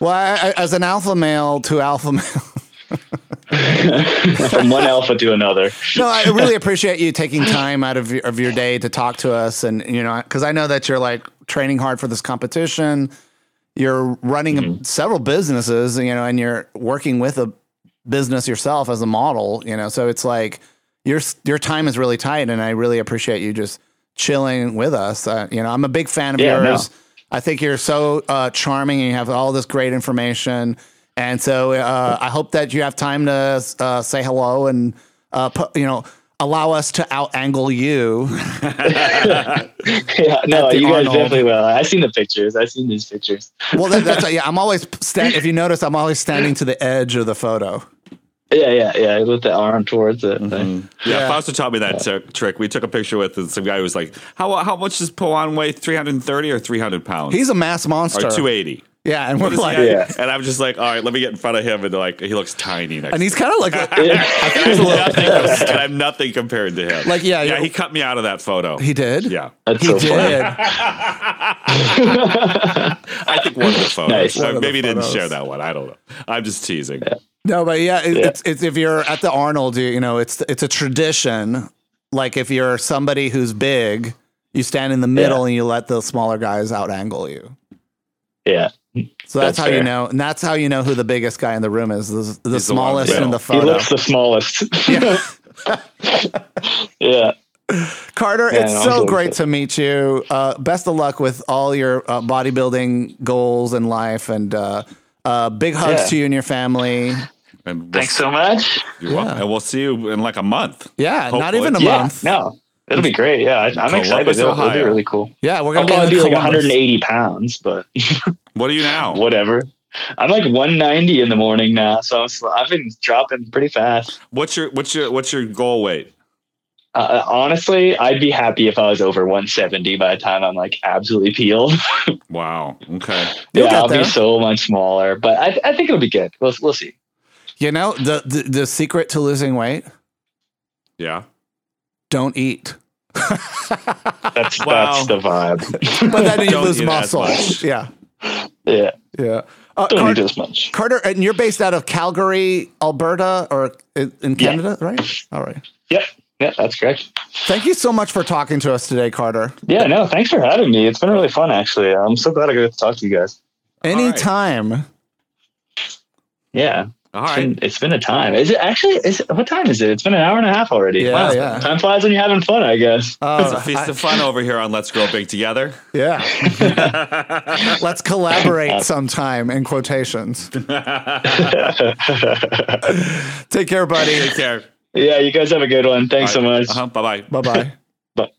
Well, 0.00 0.10
I, 0.10 0.54
as 0.56 0.72
an 0.72 0.82
alpha 0.82 1.14
male 1.14 1.60
to 1.62 1.80
alpha 1.80 2.12
male, 2.12 2.22
from 4.48 4.70
one 4.70 4.84
alpha 4.84 5.16
to 5.16 5.32
another. 5.32 5.70
no, 5.96 6.06
I 6.06 6.24
really 6.24 6.54
appreciate 6.54 6.98
you 6.98 7.12
taking 7.12 7.44
time 7.44 7.84
out 7.84 7.96
of 7.96 8.10
your, 8.10 8.22
of 8.22 8.40
your 8.40 8.52
day 8.52 8.78
to 8.78 8.88
talk 8.88 9.18
to 9.18 9.32
us, 9.32 9.64
and 9.64 9.84
you 9.86 10.02
know, 10.02 10.22
because 10.22 10.42
I 10.42 10.52
know 10.52 10.66
that 10.66 10.88
you're 10.88 10.98
like 10.98 11.26
training 11.46 11.78
hard 11.78 12.00
for 12.00 12.08
this 12.08 12.22
competition. 12.22 13.10
You're 13.76 14.18
running 14.22 14.82
several 14.84 15.18
businesses, 15.20 15.96
you 15.98 16.14
know, 16.14 16.24
and 16.24 16.38
you're 16.38 16.68
working 16.74 17.18
with 17.18 17.38
a 17.38 17.52
business 18.08 18.48
yourself 18.48 18.88
as 18.88 19.00
a 19.00 19.06
model, 19.06 19.62
you 19.64 19.76
know. 19.76 19.88
So 19.88 20.08
it's 20.08 20.24
like 20.24 20.60
your 21.04 21.20
your 21.44 21.58
time 21.58 21.88
is 21.88 21.96
really 21.96 22.16
tight, 22.16 22.50
and 22.50 22.60
I 22.60 22.70
really 22.70 22.98
appreciate 22.98 23.42
you 23.42 23.52
just 23.52 23.80
chilling 24.16 24.74
with 24.74 24.92
us. 24.92 25.26
Uh, 25.26 25.48
you 25.50 25.62
know, 25.62 25.70
I'm 25.70 25.84
a 25.84 25.88
big 25.88 26.08
fan 26.08 26.34
of 26.34 26.40
Yeah, 26.40 26.58
no. 26.62 26.70
yours. 26.70 26.90
I 27.30 27.40
think 27.40 27.62
you're 27.62 27.78
so 27.78 28.22
uh, 28.28 28.50
charming, 28.50 29.00
and 29.00 29.08
you 29.08 29.14
have 29.14 29.30
all 29.30 29.52
this 29.52 29.66
great 29.66 29.92
information. 29.92 30.76
And 31.16 31.40
so 31.40 31.72
uh, 31.72 32.18
I 32.20 32.28
hope 32.28 32.52
that 32.52 32.74
you 32.74 32.82
have 32.82 32.96
time 32.96 33.26
to 33.26 33.62
uh, 33.78 34.02
say 34.02 34.22
hello 34.22 34.66
and 34.66 34.94
uh, 35.32 35.48
put, 35.50 35.76
you 35.76 35.86
know 35.86 36.04
allow 36.40 36.72
us 36.72 36.90
to 36.92 37.06
out 37.14 37.34
angle 37.34 37.70
you. 37.70 38.26
yeah, 38.62 39.68
no, 40.46 40.70
you 40.70 40.82
guys 40.82 41.06
Arnold. 41.06 41.14
definitely 41.14 41.44
will. 41.44 41.64
I've 41.64 41.86
seen 41.86 42.00
the 42.00 42.08
pictures. 42.10 42.56
I've 42.56 42.70
seen 42.70 42.88
these 42.88 43.04
pictures. 43.04 43.52
Well, 43.74 43.88
that, 43.90 44.04
that's 44.04 44.32
yeah. 44.32 44.42
I'm 44.44 44.58
always 44.58 44.86
stand, 45.00 45.34
if 45.34 45.44
you 45.44 45.52
notice, 45.52 45.82
I'm 45.82 45.94
always 45.94 46.18
standing 46.18 46.54
to 46.54 46.64
the 46.64 46.82
edge 46.82 47.14
of 47.16 47.26
the 47.26 47.34
photo. 47.34 47.84
Yeah, 48.52 48.70
yeah, 48.72 48.96
yeah. 48.96 49.18
With 49.20 49.42
the 49.44 49.52
arm 49.52 49.84
towards 49.84 50.24
it. 50.24 50.42
Mm-hmm. 50.42 50.86
Yeah, 51.08 51.20
Yeah. 51.20 51.28
Fausto 51.28 51.52
taught 51.52 51.72
me 51.72 51.78
that 51.78 52.00
t- 52.00 52.18
trick. 52.32 52.58
We 52.58 52.66
took 52.66 52.82
a 52.82 52.88
picture 52.88 53.16
with 53.16 53.48
some 53.48 53.62
guy 53.62 53.76
who 53.76 53.84
was 53.84 53.94
like, 53.94 54.12
"How 54.34 54.56
how 54.56 54.74
much 54.74 54.98
does 54.98 55.08
Poan 55.08 55.54
weigh? 55.54 55.70
Three 55.70 55.94
hundred 55.94 56.14
and 56.14 56.24
thirty 56.24 56.50
or 56.50 56.58
three 56.58 56.80
hundred 56.80 57.04
pounds? 57.04 57.32
He's 57.32 57.48
a 57.48 57.54
mass 57.54 57.86
monster. 57.86 58.26
or 58.26 58.30
two 58.32 58.48
eighty? 58.48 58.82
Yeah, 59.04 59.30
and 59.30 59.40
we're 59.40 59.48
like, 59.50 59.78
Yeah. 59.78 60.10
And 60.18 60.30
I'm 60.30 60.42
just 60.42 60.60
like, 60.60 60.76
all 60.76 60.84
right, 60.84 61.02
let 61.02 61.14
me 61.14 61.20
get 61.20 61.30
in 61.30 61.36
front 61.36 61.56
of 61.56 61.64
him, 61.64 61.82
and 61.86 61.94
like 61.94 62.20
he 62.20 62.34
looks 62.34 62.52
tiny 62.54 63.00
next. 63.00 63.14
and 63.14 63.22
he's 63.22 63.34
kind 63.34 63.50
of 63.52 63.58
like, 63.60 63.74
a, 63.74 63.88
me. 64.02 64.10
I'm 64.10 64.76
nothing, 64.84 65.24
and 65.68 65.78
I'm 65.78 65.96
nothing 65.96 66.32
compared 66.34 66.76
to 66.76 66.84
him. 66.86 67.08
Like, 67.08 67.22
yeah, 67.24 67.42
yeah. 67.42 67.60
He 67.60 67.70
cut 67.70 67.92
me 67.94 68.02
out 68.02 68.18
of 68.18 68.24
that 68.24 68.42
photo. 68.42 68.76
he 68.76 68.92
did. 68.92 69.24
yeah, 69.24 69.50
That's 69.64 69.80
he 69.80 69.86
so 69.88 69.98
did. 69.98 70.42
I 72.12 73.40
think 73.42 73.56
one 73.56 73.68
of 73.68 73.74
the 73.74 73.80
photos. 73.90 74.10
Nice. 74.10 74.38
Uh, 74.40 74.56
of 74.56 74.60
maybe 74.62 74.76
he 74.78 74.82
didn't 74.82 75.02
photos. 75.02 75.12
share 75.12 75.28
that 75.28 75.46
one. 75.46 75.60
I 75.60 75.72
don't 75.72 75.86
know. 75.88 75.96
I'm 76.28 76.44
just 76.44 76.64
teasing. 76.64 77.02
No, 77.44 77.64
but 77.64 77.80
yeah, 77.80 78.02
it, 78.02 78.16
It's, 78.18 78.42
it's 78.44 78.62
if 78.62 78.76
you're 78.76 79.00
at 79.04 79.20
the 79.22 79.30
Arnold, 79.30 79.76
you, 79.76 79.86
you 79.86 80.00
know, 80.00 80.18
it's 80.18 80.40
it's 80.42 80.62
a 80.62 80.68
tradition. 80.68 81.68
Like 82.12 82.36
if 82.36 82.50
you're 82.50 82.76
somebody 82.76 83.28
who's 83.30 83.52
big, 83.52 84.14
you 84.52 84.62
stand 84.62 84.92
in 84.92 85.00
the 85.00 85.06
middle 85.08 85.38
Yeah. 85.40 85.46
and 85.46 85.54
you 85.54 85.64
let 85.64 85.86
the 85.88 86.00
smaller 86.02 86.36
guys 86.38 86.70
out 86.72 86.90
angle 86.90 87.28
you. 87.28 87.56
Yeah. 88.44 88.70
So 89.30 89.38
that's, 89.38 89.58
That's 89.58 89.68
how 89.68 89.72
you 89.76 89.84
know, 89.84 90.06
and 90.08 90.18
that's 90.18 90.42
how 90.42 90.54
you 90.54 90.68
know 90.68 90.82
who 90.82 90.96
the 90.96 91.04
biggest 91.04 91.38
guy 91.38 91.54
in 91.54 91.62
the 91.62 91.70
room 91.70 91.92
is. 91.92 92.08
The, 92.08 92.36
the 92.42 92.54
He's 92.54 92.66
the 92.66 92.74
one 92.74 93.06
smallest 93.06 93.12
in 93.12 93.18
the 93.18 93.24
in 93.26 93.30
the 93.30 93.38
He 93.38 93.60
looks 93.60 93.88
the 93.88 93.96
smallest. 93.96 94.88
yeah. 94.88 95.18
yeah. 96.98 97.32
Carter, 98.16 98.50
Yeah, 98.52 98.62
it's 98.64 98.72
no, 98.72 98.80
I'm 98.80 98.84
so 98.88 99.06
great 99.06 99.26
good. 99.26 99.34
to 99.34 99.46
meet 99.46 99.78
you. 99.78 100.24
Uh, 100.30 100.58
best 100.58 100.88
of 100.88 100.96
luck 100.96 101.20
with 101.20 101.44
all 101.46 101.76
your 101.76 102.02
uh, 102.10 102.20
bodybuilding 102.20 103.22
goals 103.22 103.72
in 103.72 103.84
life, 103.84 104.28
and 104.30 104.52
uh, 104.52 104.82
uh, 105.24 105.48
big 105.48 105.74
hugs 105.74 106.00
Yeah. 106.00 106.06
to 106.06 106.16
you 106.16 106.24
and 106.24 106.34
your 106.34 106.42
family. 106.42 107.12
And 107.64 107.82
we'll, 107.82 107.90
Thanks 107.92 108.16
so 108.16 108.32
much. 108.32 108.80
you're 108.98 109.14
welcome. 109.14 109.38
And 109.42 109.48
we'll 109.48 109.60
see 109.60 109.82
you 109.82 110.10
in 110.10 110.18
like 110.18 110.38
a 110.38 110.42
month. 110.42 110.90
Yeah, 110.96 111.30
not 111.30 111.54
even 111.54 111.76
a 111.76 111.80
yeah. 111.80 111.98
month. 111.98 112.24
No. 112.24 112.58
It'll 112.90 113.02
be 113.02 113.12
great. 113.12 113.40
Yeah, 113.42 113.60
I, 113.60 113.66
I'm 113.68 113.72
Columbus, 113.74 114.08
excited. 114.08 114.28
It'll, 114.38 114.52
it'll 114.52 114.70
be 114.72 114.82
really 114.82 115.04
cool. 115.04 115.30
Yeah, 115.42 115.62
we're 115.62 115.78
I'll 115.78 115.84
gonna 115.86 115.94
probably 115.94 116.10
be 116.10 116.16
be 116.16 116.22
like 116.22 116.32
180 116.32 116.98
pounds, 116.98 117.56
but 117.58 117.86
What 118.54 118.68
are 118.70 118.72
you 118.74 118.82
now? 118.82 119.14
whatever. 119.14 119.62
I'm 120.18 120.30
like 120.30 120.44
190 120.44 121.20
in 121.20 121.28
the 121.28 121.36
morning 121.36 121.74
now, 121.74 122.00
so 122.00 122.22
I'm 122.22 122.28
sl- 122.28 122.48
I've 122.48 122.68
been 122.68 122.90
dropping 123.00 123.50
pretty 123.50 123.68
fast. 123.68 124.20
What's 124.30 124.56
your 124.56 124.70
what's 124.70 124.94
your 124.94 125.10
what's 125.10 125.32
your 125.32 125.44
goal 125.46 125.82
weight? 125.82 126.12
Uh, 126.94 127.22
honestly, 127.28 127.96
I'd 127.98 128.18
be 128.20 128.30
happy 128.32 128.66
if 128.66 128.76
I 128.76 128.88
was 128.90 129.00
over 129.00 129.24
170 129.24 129.96
by 129.96 130.16
the 130.16 130.20
time 130.20 130.42
I'm 130.42 130.56
like 130.56 130.78
absolutely 130.82 131.32
peeled. 131.32 131.72
Wow. 132.28 132.78
Okay. 132.94 133.32
You'll 133.52 133.66
yeah, 133.66 133.78
I'll 133.80 133.88
there. 133.88 134.04
be 134.04 134.08
so 134.08 134.38
much 134.38 134.66
smaller, 134.66 135.16
but 135.16 135.36
I, 135.38 135.58
I 135.64 135.76
think 135.76 135.88
it'll 135.88 136.00
be 136.00 136.08
good. 136.10 136.32
We'll, 136.40 136.54
we'll 136.62 136.72
see. 136.72 136.94
You 137.58 137.72
know 137.72 137.92
the, 137.94 138.22
the 138.24 138.42
the 138.42 138.66
secret 138.66 139.08
to 139.10 139.20
losing 139.20 139.54
weight: 139.56 139.84
Yeah. 140.98 141.24
don't 142.08 142.36
eat. 142.36 142.74
That's 144.34 144.64
Wow. 144.64 145.04
that's 145.04 145.06
the 145.06 145.18
vibe. 145.18 146.10
But 146.12 146.22
then 146.24 146.40
you 146.40 146.50
Don't 146.50 146.64
lose 146.64 146.80
muscle. 146.82 147.22
much. 147.22 147.62
Yeah, 147.62 147.88
yeah, 148.64 148.90
yeah. 149.18 149.42
Uh, 149.76 149.86
don't 149.86 149.98
Car- 150.00 150.10
eat 150.12 150.18
as 150.18 150.36
much. 150.36 150.72
Carter, 150.72 151.00
and 151.04 151.22
you're 151.22 151.32
based 151.34 151.60
out 151.62 151.72
of 151.74 151.86
Calgary, 151.86 152.70
Alberta, 152.82 153.46
or 153.50 153.74
in 153.96 154.12
in 154.22 154.36
Canada, 154.36 154.76
right? 154.80 155.00
All 155.32 155.42
right. 155.42 155.66
Yep. 155.90 156.02
Yeah, 156.40 156.52
that's 156.56 156.76
correct. 156.78 157.18
Thank 157.46 157.66
you 157.66 157.74
so 157.74 157.92
much 157.92 158.12
for 158.12 158.24
talking 158.24 158.60
to 158.60 158.72
us 158.72 158.86
today, 158.88 159.10
Carter. 159.10 159.52
Yeah, 159.66 159.86
no, 159.86 160.06
thanks 160.06 160.30
for 160.30 160.40
having 160.40 160.70
me. 160.70 160.86
It's 160.86 160.98
been 160.98 161.10
really 161.10 161.28
fun, 161.28 161.50
actually. 161.50 161.94
I'm 161.94 162.16
so 162.16 162.32
glad 162.32 162.48
I 162.48 162.54
got 162.54 162.72
to 162.72 162.76
talk 162.78 162.96
to 162.96 163.06
you 163.06 163.14
guys. 163.16 163.40
Anytime. 163.84 164.86
Yeah. 166.52 166.86
All 167.12 167.24
It's 167.24 167.36
right. 167.36 167.56
been, 167.56 167.58
it's 167.60 167.78
been 167.80 167.92
a 167.92 167.98
time. 167.98 168.34
Is 168.34 168.50
it 168.50 168.58
actually? 168.58 168.94
Is 169.04 169.18
it, 169.18 169.28
what 169.34 169.48
time 169.48 169.66
is 169.66 169.82
it? 169.82 169.90
It's 169.90 170.04
been 170.04 170.14
an 170.14 170.20
hour 170.20 170.38
and 170.38 170.46
a 170.46 170.54
half 170.54 170.70
already. 170.70 171.00
Yeah, 171.00 171.12
wow. 171.12 171.32
yeah. 171.32 171.58
Time 171.58 171.76
flies 171.80 172.04
when 172.04 172.12
you're 172.12 172.22
having 172.22 172.40
fun, 172.40 172.62
I 172.62 172.76
guess. 172.76 173.14
It's 173.14 173.18
a 173.20 173.26
Uh, 173.56 173.60
feast 173.60 173.88
of 173.88 173.98
fun 173.98 174.20
over 174.20 174.42
here 174.42 174.58
on 174.58 174.70
Let's 174.70 174.92
Grow 174.92 175.10
Big 175.10 175.26
Together. 175.26 175.74
yeah. 175.92 176.22
Let's 177.82 178.00
collaborate 178.00 178.82
sometime 178.84 179.50
in 179.50 179.64
quotations. 179.64 180.48
Take 180.50 180.68
care, 183.68 183.86
buddy. 183.86 184.18
Take 184.20 184.36
care. 184.36 184.62
yeah, 184.94 185.18
you 185.18 185.32
guys 185.32 185.50
have 185.50 185.62
a 185.62 185.66
good 185.66 185.86
one. 185.86 186.08
Thanks 186.08 186.32
so 186.32 186.40
much. 186.40 186.68
Uh-huh. 186.70 186.86
Bye 186.86 187.02
bye. 187.02 187.20
Bye 187.22 187.40
bye. 187.40 187.72
Bye. 188.14 188.30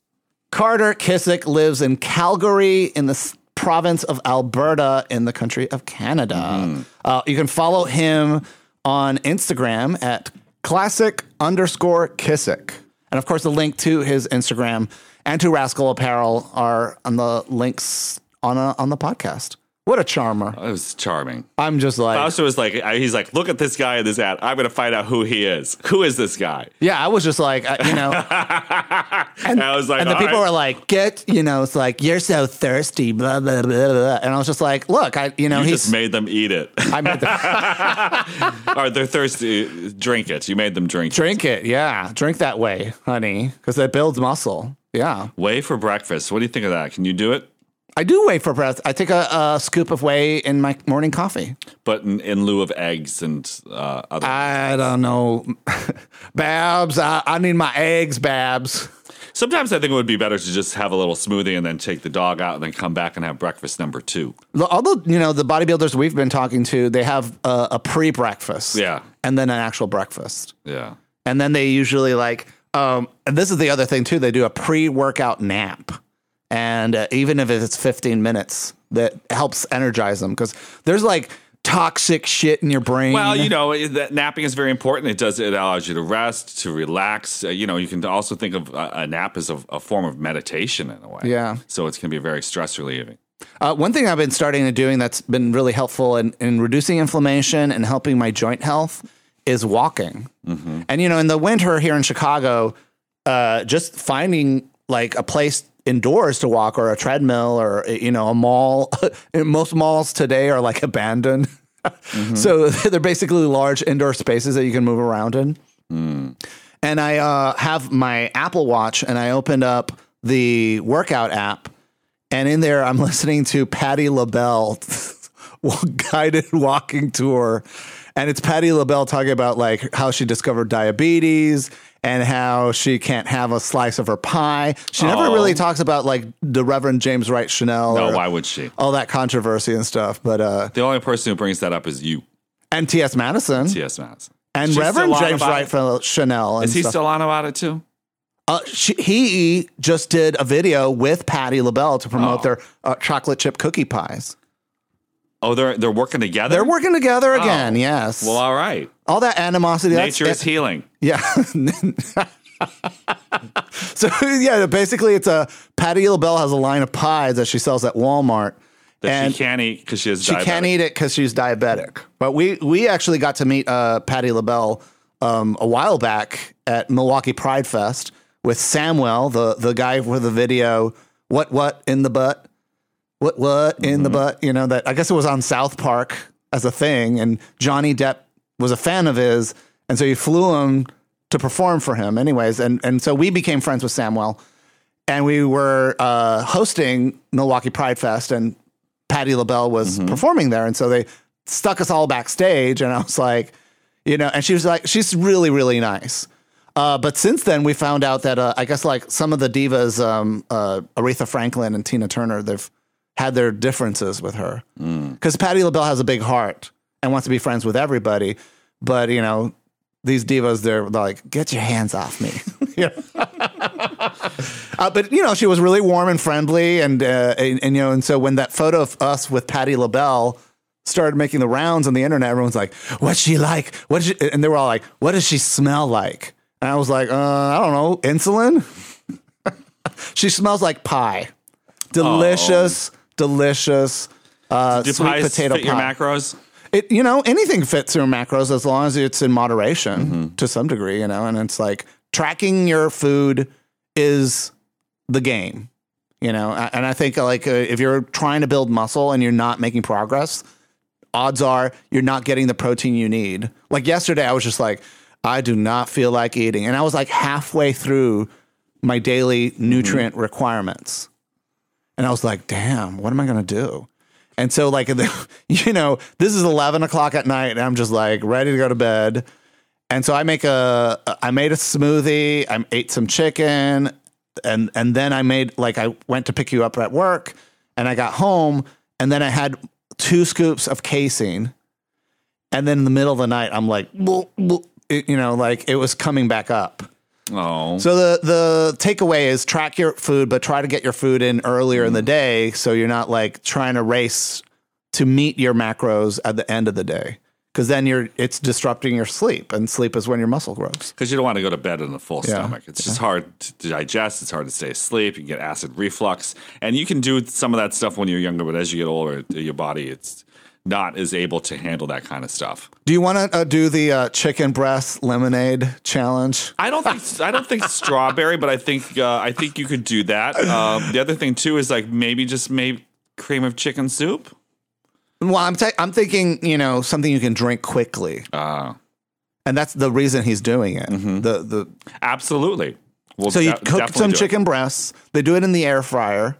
Carter 0.52 0.93
Kissick 0.93 1.45
lives 1.45 1.81
in 1.81 1.98
Calgary 1.98 2.85
in 2.85 3.06
the 3.07 3.34
province 3.56 4.03
of 4.03 4.19
Alberta 4.26 5.06
in 5.10 5.26
the 5.26 5.34
country 5.34 5.69
of 5.72 5.85
Canada. 5.85 6.84
Uh, 7.06 7.22
you 7.27 7.35
can 7.35 7.48
follow 7.48 7.84
him 7.85 8.41
on 8.85 9.17
Instagram 9.19 10.01
at 10.03 10.31
classic 10.63 11.23
underscore 11.39 12.07
Kissick. 12.09 12.73
And 13.11 13.17
of 13.17 13.25
course, 13.25 13.43
the 13.43 13.51
link 13.51 13.77
to 13.77 13.99
his 13.99 14.27
Instagram 14.31 14.89
and 15.25 15.39
to 15.41 15.47
Raskol 15.47 15.91
Apparel 15.91 16.49
are 16.53 16.97
on 17.05 17.15
the 17.15 17.43
links 17.47 18.19
on, 18.41 18.57
a, 18.57 18.75
on 18.77 18.89
the 18.89 18.97
podcast. 18.97 19.55
What 19.85 19.97
a 19.97 20.03
charmer. 20.03 20.53
It 20.55 20.71
was 20.71 20.93
charming. 20.93 21.43
I'm 21.57 21.79
just 21.79 21.97
like, 21.97 22.17
Fausto 22.17 22.43
was 22.43 22.57
like, 22.57 22.73
he's 22.73 23.15
like, 23.15 23.33
look 23.33 23.49
at 23.49 23.57
this 23.57 23.75
guy 23.75 23.97
in 23.97 24.05
this 24.05 24.19
ad. 24.19 24.37
I'm 24.41 24.55
going 24.55 24.69
to 24.69 24.73
find 24.73 24.93
out 24.93 25.05
who 25.05 25.23
he 25.23 25.45
is. 25.45 25.75
Who 25.87 26.03
is 26.03 26.17
this 26.17 26.37
guy? 26.37 26.67
yeah, 26.79 27.03
I 27.03 27.07
was 27.07 27.23
just 27.23 27.39
like, 27.39 27.69
uh, 27.69 27.77
you 27.83 27.95
know, 27.95 28.11
And 29.45 29.61
I 29.61 29.75
was 29.75 29.89
like, 29.89 30.01
and 30.01 30.09
the 30.09 30.15
people 30.15 30.37
right. 30.37 30.45
were 30.45 30.51
like, 30.51 30.87
"Get, 30.87 31.25
you 31.27 31.43
know, 31.43 31.63
it's 31.63 31.75
like 31.75 32.01
you're 32.01 32.19
so 32.19 32.45
thirsty." 32.45 33.11
Blah 33.11 33.39
blah 33.39 33.61
blah. 33.61 33.71
blah. 33.71 34.19
And 34.21 34.33
I 34.33 34.37
was 34.37 34.47
just 34.47 34.61
like, 34.61 34.87
"Look, 34.89 35.17
I, 35.17 35.33
you 35.37 35.49
know, 35.49 35.61
he's." 35.61 35.71
just 35.71 35.91
made 35.91 36.11
them 36.11 36.27
eat 36.29 36.51
it. 36.51 36.71
I 36.77 37.01
made 37.01 37.19
the, 37.19 38.73
or 38.77 38.89
they're 38.89 39.05
thirsty. 39.05 39.91
Drink 39.93 40.29
it. 40.29 40.47
You 40.47 40.55
made 40.55 40.75
them 40.75 40.87
drink. 40.87 41.13
it. 41.13 41.15
drink 41.15 41.43
it, 41.45 41.65
yeah, 41.65 42.11
drink 42.13 42.37
that 42.37 42.59
whey, 42.59 42.93
honey, 43.05 43.47
because 43.47 43.77
it 43.77 43.91
builds 43.91 44.19
muscle. 44.19 44.77
Yeah, 44.93 45.29
Whey 45.37 45.61
for 45.61 45.77
breakfast. 45.77 46.31
What 46.31 46.39
do 46.39 46.45
you 46.45 46.49
think 46.49 46.65
of 46.65 46.71
that? 46.71 46.91
Can 46.91 47.05
you 47.05 47.13
do 47.13 47.31
it? 47.33 47.49
I 47.97 48.03
do 48.03 48.26
whey 48.26 48.39
for 48.39 48.53
breath. 48.53 48.80
I 48.85 48.93
take 48.93 49.09
a, 49.09 49.27
a 49.31 49.59
scoop 49.59 49.91
of 49.91 50.01
whey 50.01 50.38
in 50.38 50.61
my 50.61 50.77
morning 50.88 51.11
coffee. 51.11 51.55
But 51.84 52.03
in, 52.03 52.19
in 52.22 52.45
lieu 52.45 52.61
of 52.61 52.72
eggs 52.76 53.22
and 53.22 53.49
uh, 53.69 54.01
other. 54.09 54.26
I 54.27 54.77
don't 54.77 55.01
know, 55.01 55.45
Babs. 56.35 56.97
I, 56.97 57.22
I 57.26 57.38
need 57.38 57.53
my 57.53 57.73
eggs, 57.76 58.19
Babs. 58.19 58.88
Sometimes 59.34 59.72
I 59.72 59.80
think 59.80 59.91
it 59.91 59.95
would 59.95 60.05
be 60.05 60.18
better 60.18 60.38
to 60.38 60.51
just 60.51 60.73
have 60.76 60.91
a 60.91 60.95
little 60.95 61.15
smoothie 61.15 61.55
and 61.55 61.65
then 61.65 61.77
take 61.77 62.01
the 62.01 62.09
dog 62.09 62.41
out 62.41 62.55
and 62.55 62.63
then 62.63 62.73
come 62.73 62.93
back 62.93 63.15
and 63.15 63.26
have 63.26 63.39
breakfast 63.39 63.80
number 63.80 64.01
two. 64.01 64.34
Although 64.59 65.01
you 65.05 65.19
know 65.19 65.31
the 65.34 65.45
bodybuilders 65.45 65.95
we've 65.95 66.15
been 66.15 66.30
talking 66.30 66.63
to, 66.65 66.89
they 66.89 67.03
have 67.03 67.38
a, 67.45 67.69
a 67.72 67.80
pre-breakfast, 67.80 68.76
Yeah. 68.76 69.01
and 69.23 69.38
then 69.38 69.49
an 69.49 69.57
actual 69.59 69.88
breakfast. 69.88 70.53
Yeah. 70.65 70.95
And 71.26 71.39
then 71.39 71.53
they 71.53 71.68
usually 71.68 72.13
like, 72.13 72.47
um, 72.73 73.07
and 73.26 73.38
this 73.38 73.51
is 73.51 73.57
the 73.57 73.69
other 73.69 73.85
thing 73.85 74.03
too. 74.03 74.19
They 74.19 74.31
do 74.31 74.43
a 74.43 74.49
pre-workout 74.49 75.39
nap, 75.39 75.91
and 76.51 76.95
uh, 76.95 77.07
even 77.11 77.39
if 77.39 77.49
it's 77.49 77.77
15 77.77 78.21
minutes, 78.21 78.73
that 78.91 79.13
helps 79.29 79.65
energize 79.71 80.19
them 80.19 80.31
because 80.31 80.53
there's 80.83 81.01
like 81.01 81.29
toxic 81.63 82.25
shit 82.25 82.61
in 82.61 82.69
your 82.69 82.81
brain. 82.81 83.13
Well, 83.13 83.35
you 83.35 83.47
know, 83.47 83.87
that 83.87 84.13
napping 84.13 84.43
is 84.43 84.53
very 84.53 84.69
important. 84.69 85.09
It 85.09 85.17
does 85.17 85.39
it 85.39 85.53
allows 85.53 85.87
you 85.87 85.93
to 85.93 86.01
rest, 86.01 86.59
to 86.59 86.73
relax. 86.73 87.45
Uh, 87.45 87.49
you 87.49 87.65
know, 87.65 87.77
you 87.77 87.87
can 87.87 88.03
also 88.03 88.35
think 88.35 88.53
of 88.53 88.69
a, 88.73 88.91
a 88.93 89.07
nap 89.07 89.37
as 89.37 89.49
a, 89.49 89.63
a 89.69 89.79
form 89.79 90.03
of 90.03 90.19
meditation 90.19 90.89
in 90.89 91.01
a 91.01 91.07
way. 91.07 91.21
Yeah. 91.23 91.55
So 91.67 91.87
it's 91.87 91.97
going 91.97 92.11
to 92.11 92.15
be 92.15 92.21
very 92.21 92.43
stress 92.43 92.77
relieving. 92.77 93.17
Uh, 93.61 93.73
one 93.73 93.93
thing 93.93 94.07
I've 94.07 94.17
been 94.17 94.29
starting 94.29 94.65
to 94.65 94.71
doing 94.73 94.99
that's 94.99 95.21
been 95.21 95.53
really 95.53 95.71
helpful 95.71 96.17
in, 96.17 96.35
in 96.41 96.59
reducing 96.59 96.97
inflammation 96.97 97.71
and 97.71 97.85
helping 97.85 98.17
my 98.17 98.29
joint 98.29 98.61
health 98.61 99.09
is 99.45 99.65
walking. 99.65 100.29
And 100.89 101.01
you 101.01 101.07
know, 101.07 101.17
in 101.17 101.27
the 101.27 101.37
winter 101.37 101.79
here 101.79 101.95
in 101.95 102.03
Chicago, 102.03 102.75
uh, 103.25 103.63
just 103.63 103.95
finding 103.95 104.69
like 104.89 105.15
a 105.15 105.23
place 105.23 105.63
indoors 105.85 106.39
to 106.39 106.47
walk 106.47 106.77
or 106.77 106.91
a 106.91 106.97
treadmill 106.97 107.59
or 107.59 107.85
you 107.87 108.11
know 108.11 108.27
a 108.27 108.33
mall. 108.33 108.91
Most 109.35 109.73
malls 109.73 110.13
today 110.13 110.49
are 110.49 110.61
like 110.61 110.83
abandoned, 110.83 111.47
so 112.35 112.69
they're 112.69 112.99
basically 112.99 113.43
large 113.43 113.83
indoor 113.83 114.13
spaces 114.13 114.55
that 114.55 114.65
you 114.65 114.71
can 114.71 114.83
move 114.83 114.99
around 114.99 115.35
in. 115.35 115.57
And 116.83 116.99
I 116.99 117.17
uh, 117.17 117.55
have 117.57 117.91
my 117.91 118.31
Apple 118.33 118.65
Watch, 118.65 119.03
and 119.03 119.17
I 119.17 119.31
opened 119.31 119.63
up 119.63 119.91
the 120.23 120.79
workout 120.79 121.31
app, 121.31 121.69
and 122.31 122.49
in 122.49 122.59
there 122.59 122.83
I'm 122.83 122.97
listening 122.97 123.43
to 123.45 123.65
Patti 123.65 124.09
LaBelle 124.09 124.79
guided 126.11 126.51
walking 126.51 127.11
tour, 127.11 127.63
and 128.15 128.29
it's 128.29 128.39
Patti 128.39 128.71
LaBelle 128.71 129.05
talking 129.05 129.31
about 129.31 129.57
like 129.57 129.93
how 129.93 130.11
she 130.11 130.25
discovered 130.25 130.69
diabetes 130.69 131.69
and 132.03 132.23
how 132.23 132.71
she 132.71 132.97
can't 132.99 133.27
have 133.27 133.51
a 133.51 133.59
slice 133.59 133.99
of 133.99 134.07
her 134.07 134.17
pie. 134.17 134.75
She 134.91 135.05
never 135.05 135.25
Oh. 135.25 135.33
really 135.33 135.53
talks 135.53 135.79
about 135.79 136.03
like 136.05 136.25
the 136.41 136.63
Reverend 136.63 137.01
James 137.01 137.29
Wright 137.29 137.49
Chanel 137.49 137.95
No, 137.95 138.11
why 138.15 138.27
would 138.27 138.45
she? 138.45 138.71
all 138.77 138.93
that 138.93 139.07
controversy 139.07 139.73
and 139.73 139.85
stuff. 139.85 140.21
But 140.23 140.41
uh, 140.41 140.69
The 140.73 140.81
only 140.81 140.99
person 140.99 141.31
who 141.31 141.35
brings 141.35 141.59
that 141.59 141.73
up 141.73 141.85
is 141.87 142.01
you, 142.01 142.23
and 142.71 142.89
T.S. 142.89 143.15
Madison 143.15 143.67
T.S. 143.67 143.99
Madison. 143.99 144.33
and 144.55 144.69
She's 144.69 144.77
Reverend 144.79 145.13
James 145.19 145.41
Wright 145.41 145.67
from 145.67 146.01
Chanel. 146.01 146.57
And 146.57 146.65
Is 146.65 146.73
he 146.73 146.81
stuff. 146.81 146.91
still 146.91 147.05
on 147.05 147.21
about 147.21 147.45
it 147.45 147.55
too? 147.55 147.81
Uh, 148.47 148.59
she, 148.65 148.93
he 148.95 149.69
just 149.79 150.09
did 150.09 150.35
a 150.39 150.43
video 150.43 150.89
with 150.89 151.25
Patti 151.27 151.61
LaBelle 151.61 151.99
to 151.99 152.09
promote 152.09 152.39
Oh. 152.39 152.43
their 152.43 152.59
uh, 152.83 152.95
chocolate 152.95 153.37
chip 153.39 153.57
cookie 153.59 153.85
pies. 153.85 154.35
Oh, 155.43 155.55
they're 155.55 155.77
they're 155.77 155.91
working 155.91 156.22
together. 156.22 156.55
They're 156.55 156.65
working 156.65 156.93
together 156.93 157.34
again. 157.34 157.76
Yes. 157.76 158.23
Well, 158.23 158.38
all 158.38 158.53
right. 158.53 158.89
all 159.07 159.22
that 159.22 159.39
animosity. 159.39 159.95
that's- 159.95 160.19
Nature 160.19 160.31
is 160.31 160.41
healing. 160.41 160.84
Yeah. 160.99 161.19
so 163.72 164.09
yeah, 164.22 164.65
basically, 164.65 165.15
it's 165.15 165.27
a 165.27 165.47
Patti 165.76 166.07
LaBelle 166.07 166.38
has 166.38 166.51
a 166.51 166.55
line 166.55 166.81
of 166.81 166.91
pies 166.91 167.35
that 167.38 167.45
she 167.47 167.59
sells 167.59 167.84
at 167.85 167.95
Walmart, 167.95 168.53
That 169.01 169.09
and 169.11 169.34
she 169.34 169.39
can't 169.39 169.61
eat 169.61 169.80
because 169.80 169.99
she 169.99 170.09
has 170.09 170.23
she 170.23 170.34
diabetic. 170.34 170.43
can't 170.43 170.65
eat 170.65 170.80
it 170.80 170.93
because 170.93 171.13
she's 171.13 171.34
diabetic. 171.34 171.99
But 172.19 172.34
we 172.34 172.55
we 172.61 172.88
actually 172.88 173.18
got 173.18 173.35
to 173.38 173.45
meet 173.45 173.68
uh, 173.68 173.99
Patti 174.01 174.31
LaBelle 174.31 174.81
um, 175.22 175.57
a 175.59 175.68
while 175.68 175.97
back 175.97 176.55
at 176.68 176.89
Milwaukee 176.89 177.34
Pride 177.34 177.65
Fest 177.68 178.11
with 178.43 178.57
Samwell, 178.57 179.31
the 179.31 179.55
the 179.55 179.73
guy 179.73 179.99
with 180.01 180.23
the 180.23 180.31
video. 180.31 180.93
What 181.30 181.51
what 181.51 181.81
in 181.88 182.03
the 182.03 182.09
butt? 182.09 182.45
What 183.22 183.38
what 183.38 183.85
in 183.85 184.02
the 184.02 184.10
Mm-hmm. 184.10 184.14
butt? 184.14 184.43
You 184.43 184.52
know 184.52 184.65
that 184.65 184.88
I 184.88 184.93
guess 184.93 185.11
it 185.11 185.14
was 185.14 185.27
on 185.27 185.43
South 185.43 185.77
Park 185.77 186.18
as 186.52 186.65
a 186.65 186.72
thing, 186.72 187.19
and 187.19 187.38
Johnny 187.60 187.93
Depp 187.93 188.18
was 188.57 188.72
a 188.72 188.77
fan 188.77 189.06
of 189.06 189.15
his, 189.15 189.53
and 189.88 189.99
so 189.99 190.06
he 190.06 190.15
flew 190.15 190.56
him 190.64 190.88
to 191.30 191.38
perform 191.38 191.81
for 191.81 191.93
him, 191.93 192.18
anyways. 192.18 192.60
And 192.60 192.80
and 192.84 192.99
so 192.99 193.14
we 193.14 193.30
became 193.30 193.61
friends 193.61 193.84
with 193.84 193.91
Samwell, 193.91 194.39
and 195.07 195.23
we 195.23 195.43
were 195.45 195.95
uh, 195.99 196.43
hosting 196.43 197.19
Milwaukee 197.31 197.69
Pride 197.69 197.99
Fest, 197.99 198.31
and 198.31 198.56
Patti 199.07 199.35
LaBelle 199.35 199.69
was 199.69 199.99
performing 199.99 200.49
there, 200.49 200.65
and 200.65 200.76
so 200.76 200.89
they 200.89 201.06
stuck 201.45 201.80
us 201.80 201.91
all 201.91 202.07
backstage, 202.07 202.81
and 202.81 202.91
I 202.91 202.98
was 203.03 203.19
like, 203.19 203.53
you 204.03 204.18
know, 204.18 204.31
and 204.34 204.43
she 204.43 204.53
was 204.53 204.65
like, 204.65 204.88
she's 204.88 205.15
really 205.15 205.52
really 205.52 205.80
nice. 205.80 206.27
Uh, 206.76 206.98
but 206.98 207.18
since 207.18 207.43
then, 207.43 207.64
we 207.64 207.73
found 207.73 208.03
out 208.03 208.23
that 208.23 208.39
uh, 208.39 208.56
I 208.57 208.65
guess 208.65 208.84
like 208.84 209.11
some 209.11 209.31
of 209.31 209.38
the 209.38 209.49
divas, 209.49 210.03
um, 210.03 210.43
uh, 210.49 210.81
Aretha 210.98 211.27
Franklin 211.27 211.76
and 211.76 211.85
Tina 211.85 212.07
Turner, 212.07 212.41
they've 212.41 212.72
had 213.22 213.35
their 213.35 213.52
differences 213.52 214.19
with 214.19 214.34
her 214.34 214.64
because 214.77 215.38
Patti 215.38 215.64
LaBelle 215.64 215.84
has 215.84 215.99
a 215.99 216.03
big 216.03 216.22
heart 216.22 216.72
and 217.03 217.11
wants 217.11 217.26
to 217.26 217.30
be 217.30 217.38
friends 217.38 217.64
with 217.64 217.76
everybody. 217.76 218.35
But 218.81 219.10
you 219.10 219.22
know, 219.22 219.53
these 220.03 220.26
divas, 220.26 220.64
they're 220.64 220.89
like, 220.89 221.30
get 221.30 221.53
your 221.53 221.61
hands 221.61 221.93
off 221.93 222.19
me. 222.19 222.31
Uh, 224.80 224.89
but 224.89 225.11
you 225.11 225.22
know, 225.22 225.35
she 225.35 225.45
was 225.45 225.60
really 225.60 225.81
warm 225.81 226.10
and 226.10 226.19
friendly, 226.19 226.81
and, 226.81 227.03
uh, 227.03 227.35
and 227.38 227.64
and 227.64 227.76
you 227.76 227.84
know, 227.84 227.91
and 227.91 228.03
so 228.03 228.18
when 228.18 228.35
that 228.35 228.52
photo 228.52 228.81
of 228.81 228.98
us 228.99 229.30
with 229.30 229.45
Patty 229.45 229.76
LaBelle 229.76 230.39
started 230.88 231.15
making 231.15 231.39
the 231.39 231.48
rounds 231.48 231.85
on 231.85 231.93
the 231.93 232.02
internet, 232.02 232.27
everyone's 232.31 232.56
like, 232.56 232.73
"What's 232.99 233.19
she 233.19 233.38
like? 233.38 233.76
What?" 233.89 234.02
She? 234.02 234.15
And 234.19 234.43
they 234.43 234.48
were 234.48 234.57
all 234.57 234.65
like, 234.65 234.84
"What 234.98 235.11
does 235.11 235.23
she 235.27 235.38
smell 235.38 235.85
like?" 235.85 236.34
And 236.64 236.72
I 236.72 236.77
was 236.77 236.89
like, 236.89 237.11
uh, 237.11 237.15
"I 237.15 237.60
don't 237.60 237.73
know, 237.73 237.98
insulin." 237.98 238.65
she 240.15 240.30
smells 240.30 240.64
like 240.64 240.84
pie, 240.84 241.30
delicious, 241.91 242.89
delicious. 243.26 244.10
Uh, 244.49 244.81
Do 244.81 244.91
sweet 244.93 245.22
potato 245.22 245.56
fit 245.56 245.64
your 245.65 245.76
macros? 245.76 246.35
It 246.72 246.91
you 246.91 247.03
know 247.03 247.22
anything 247.26 247.64
fits 247.64 247.95
your 247.95 248.06
macros 248.06 248.49
as 248.52 248.65
long 248.65 248.85
as 248.88 248.95
it's 248.98 249.22
in 249.22 249.31
moderation 249.31 249.98
Mm-hmm. 250.06 250.35
to 250.35 250.48
some 250.48 250.68
degree, 250.68 250.99
you 251.02 251.07
know. 251.07 251.26
And 251.27 251.38
it's 251.38 251.60
like 251.60 251.85
tracking 252.11 252.68
your 252.68 252.89
food 252.89 253.48
is 253.95 254.52
the 255.07 255.22
game, 255.22 255.69
you 256.22 256.31
know. 256.34 256.52
And 256.73 256.85
I 256.85 256.93
think 256.93 257.18
like 257.18 257.45
uh, 257.48 257.52
if 257.73 257.80
you're 257.80 258.02
trying 258.02 258.41
to 258.41 258.48
build 258.48 258.69
muscle 258.69 259.11
and 259.11 259.22
you're 259.23 259.31
not 259.45 259.60
making 259.60 259.81
progress, 259.84 260.43
odds 261.14 261.41
are 261.41 261.72
you're 261.91 262.02
not 262.14 262.23
getting 262.26 262.48
the 262.48 262.53
protein 262.53 262.95
you 262.95 263.10
need. 263.10 263.49
Like 263.69 263.85
yesterday, 263.88 264.26
I 264.26 264.31
was 264.31 264.43
just 264.43 264.60
like, 264.60 264.81
I 265.23 265.41
do 265.41 265.56
not 265.56 265.88
feel 265.89 266.11
like 266.11 266.35
eating. 266.38 266.65
And 266.65 266.76
I 266.76 266.81
was 266.81 266.93
like 266.93 267.10
halfway 267.10 267.73
through 267.73 268.27
my 268.81 268.98
daily 268.99 269.53
nutrient 269.57 270.15
requirements. 270.15 271.10
And 272.01 272.07
I 272.07 272.09
was 272.09 272.23
like, 272.23 272.47
damn, 272.47 272.97
what 272.97 273.13
am 273.13 273.19
I 273.19 273.27
going 273.27 273.45
to 273.45 273.55
do? 273.55 273.87
And 274.35 274.51
so, 274.51 274.69
like, 274.69 274.87
you 275.47 275.71
know, 275.71 275.99
this 276.17 276.33
is 276.33 276.41
11 276.41 276.81
o'clock 276.81 277.13
at 277.13 277.27
night, 277.27 277.51
and 277.51 277.59
I'm 277.59 277.75
just 277.75 277.91
like 277.91 278.23
ready 278.23 278.49
to 278.49 278.57
go 278.57 278.67
to 278.67 278.73
bed. 278.73 279.23
And 279.91 280.03
so 280.03 280.15
I 280.15 280.23
make 280.23 280.43
a, 280.43 280.99
I 281.21 281.29
made 281.29 281.51
a 281.51 281.55
smoothie, 281.55 282.49
I 282.49 282.65
ate 282.71 282.89
some 282.89 283.05
chicken, 283.05 283.91
and 284.43 284.71
and 284.73 284.95
then 284.95 285.13
I 285.13 285.21
made 285.21 285.55
like 285.59 285.77
I 285.77 285.95
went 286.07 286.25
to 286.25 286.33
pick 286.33 286.51
you 286.51 286.63
up 286.63 286.75
at 286.79 286.91
work, 286.91 287.35
and 287.77 287.87
I 287.87 287.93
got 287.93 288.13
home, 288.13 288.65
and 288.99 289.11
then 289.11 289.21
I 289.21 289.29
had 289.29 289.55
two 289.99 290.25
scoops 290.25 290.67
of 290.67 290.81
casein, 290.81 291.53
and 292.51 292.67
then 292.67 292.79
in 292.79 292.83
the 292.83 292.89
middle 292.89 293.13
of 293.13 293.19
the 293.19 293.27
night, 293.27 293.51
I'm 293.53 293.67
like, 293.67 293.89
you 293.93 294.63
know, 294.89 295.35
like 295.35 295.69
it 295.69 295.75
was 295.75 295.93
coming 295.93 296.27
back 296.27 296.49
up. 296.49 296.81
Oh, 297.31 297.77
So 297.77 297.95
the 297.95 298.19
the 298.23 298.75
takeaway 298.77 299.25
is 299.27 299.45
track 299.45 299.77
your 299.77 299.93
food, 299.93 300.29
but 300.29 300.41
try 300.41 300.61
to 300.61 300.67
get 300.67 300.83
your 300.83 300.93
food 300.93 301.21
in 301.21 301.41
earlier 301.45 301.85
in 301.85 301.93
the 301.93 302.01
mm. 302.01 302.05
day, 302.05 302.51
so 302.51 302.73
you're 302.73 302.87
not 302.87 303.09
like 303.09 303.41
trying 303.43 303.75
to 303.75 303.83
race 303.83 304.41
to 304.93 305.05
meet 305.05 305.39
your 305.39 305.53
macros 305.53 306.19
at 306.25 306.35
the 306.35 306.49
end 306.51 306.67
of 306.67 306.75
the 306.75 306.83
day, 306.83 307.17
because 307.53 307.67
then 307.69 307.85
you're 307.85 308.09
it's 308.17 308.39
disrupting 308.39 308.95
your 308.95 309.05
sleep, 309.05 309.53
and 309.53 309.69
sleep 309.69 309.95
is 309.95 310.07
when 310.07 310.19
your 310.19 310.27
muscle 310.27 310.53
grows. 310.55 310.91
because 310.91 311.09
you 311.11 311.15
don't 311.17 311.23
want 311.23 311.37
to 311.37 311.41
go 311.41 311.49
to 311.49 311.57
bed 311.57 311.79
in 311.81 311.93
a 311.93 311.99
full 311.99 312.21
Yeah. 312.25 312.35
stomach. 312.35 312.63
It's 312.67 312.83
just 312.83 312.97
hard 312.97 313.23
to 313.39 313.69
digest. 313.69 314.21
It's 314.21 314.31
hard 314.31 314.47
to 314.47 314.51
stay 314.51 314.71
asleep. 314.71 315.15
You 315.15 315.23
can 315.23 315.27
get 315.27 315.39
acid 315.39 315.71
reflux, 315.77 316.35
and 316.61 316.75
you 316.75 316.85
can 316.85 316.99
do 316.99 317.25
some 317.25 317.53
of 317.53 317.57
that 317.59 317.73
stuff 317.73 317.97
when 317.97 318.07
you're 318.09 318.19
younger. 318.19 318.43
But 318.43 318.55
as 318.55 318.73
you 318.73 318.79
get 318.83 318.89
older, 318.89 319.23
your 319.29 319.53
body 319.53 319.87
it's 319.87 320.25
not 320.65 320.97
as 320.97 321.13
able 321.13 321.39
to 321.41 321.57
handle 321.57 321.88
that 321.88 322.03
kind 322.03 322.23
of 322.23 322.29
stuff. 322.31 322.69
Do 322.85 322.93
you 322.93 323.01
want 323.01 323.17
to 323.31 323.38
uh, 323.39 323.43
do 323.43 323.69
the 323.69 323.91
uh, 323.91 324.09
chicken 324.09 324.51
breast 324.51 325.01
lemonade 325.03 325.75
challenge? 325.83 326.53
I 326.59 326.69
don't 326.69 326.83
think 326.83 327.21
I 327.21 327.31
don't 327.31 327.47
think 327.47 327.63
strawberry, 327.65 328.38
but 328.38 328.49
I 328.49 328.57
think 328.57 328.97
uh, 328.97 329.17
I 329.17 329.31
think 329.31 329.57
you 329.57 329.65
could 329.65 329.83
do 329.83 330.03
that. 330.03 330.35
Um, 330.39 330.91
the 330.91 330.99
other 330.99 331.15
thing 331.15 331.35
too 331.35 331.57
is 331.57 331.69
like 331.71 331.88
maybe 331.88 332.25
just 332.25 332.49
maybe 332.49 332.85
cream 333.17 333.43
of 333.43 333.55
chicken 333.55 333.89
soup. 333.89 334.35
Well, 335.19 335.35
I'm 335.38 335.55
I'm 335.79 335.91
thinking 335.91 336.43
you 336.45 336.57
know 336.57 336.81
something 336.81 337.11
you 337.11 337.19
can 337.19 337.33
drink 337.33 337.61
quickly, 337.61 338.23
Uh, 338.33 338.73
and 339.45 339.57
that's 339.57 339.73
the 339.73 339.91
reason 339.91 340.23
he's 340.23 340.41
doing 340.41 340.75
it. 340.77 340.89
The 340.89 341.43
the 341.43 341.67
absolutely. 342.01 342.77
Well, 343.17 343.29
so 343.31 343.39
you 343.39 343.53
de- 343.53 343.65
cook 343.65 343.89
some 343.89 344.11
it. 344.11 344.15
chicken 344.17 344.43
breasts. 344.43 344.93
They 345.13 345.21
do 345.21 345.35
it 345.35 345.43
in 345.43 345.51
the 345.51 345.65
air 345.65 345.83
fryer 345.83 346.38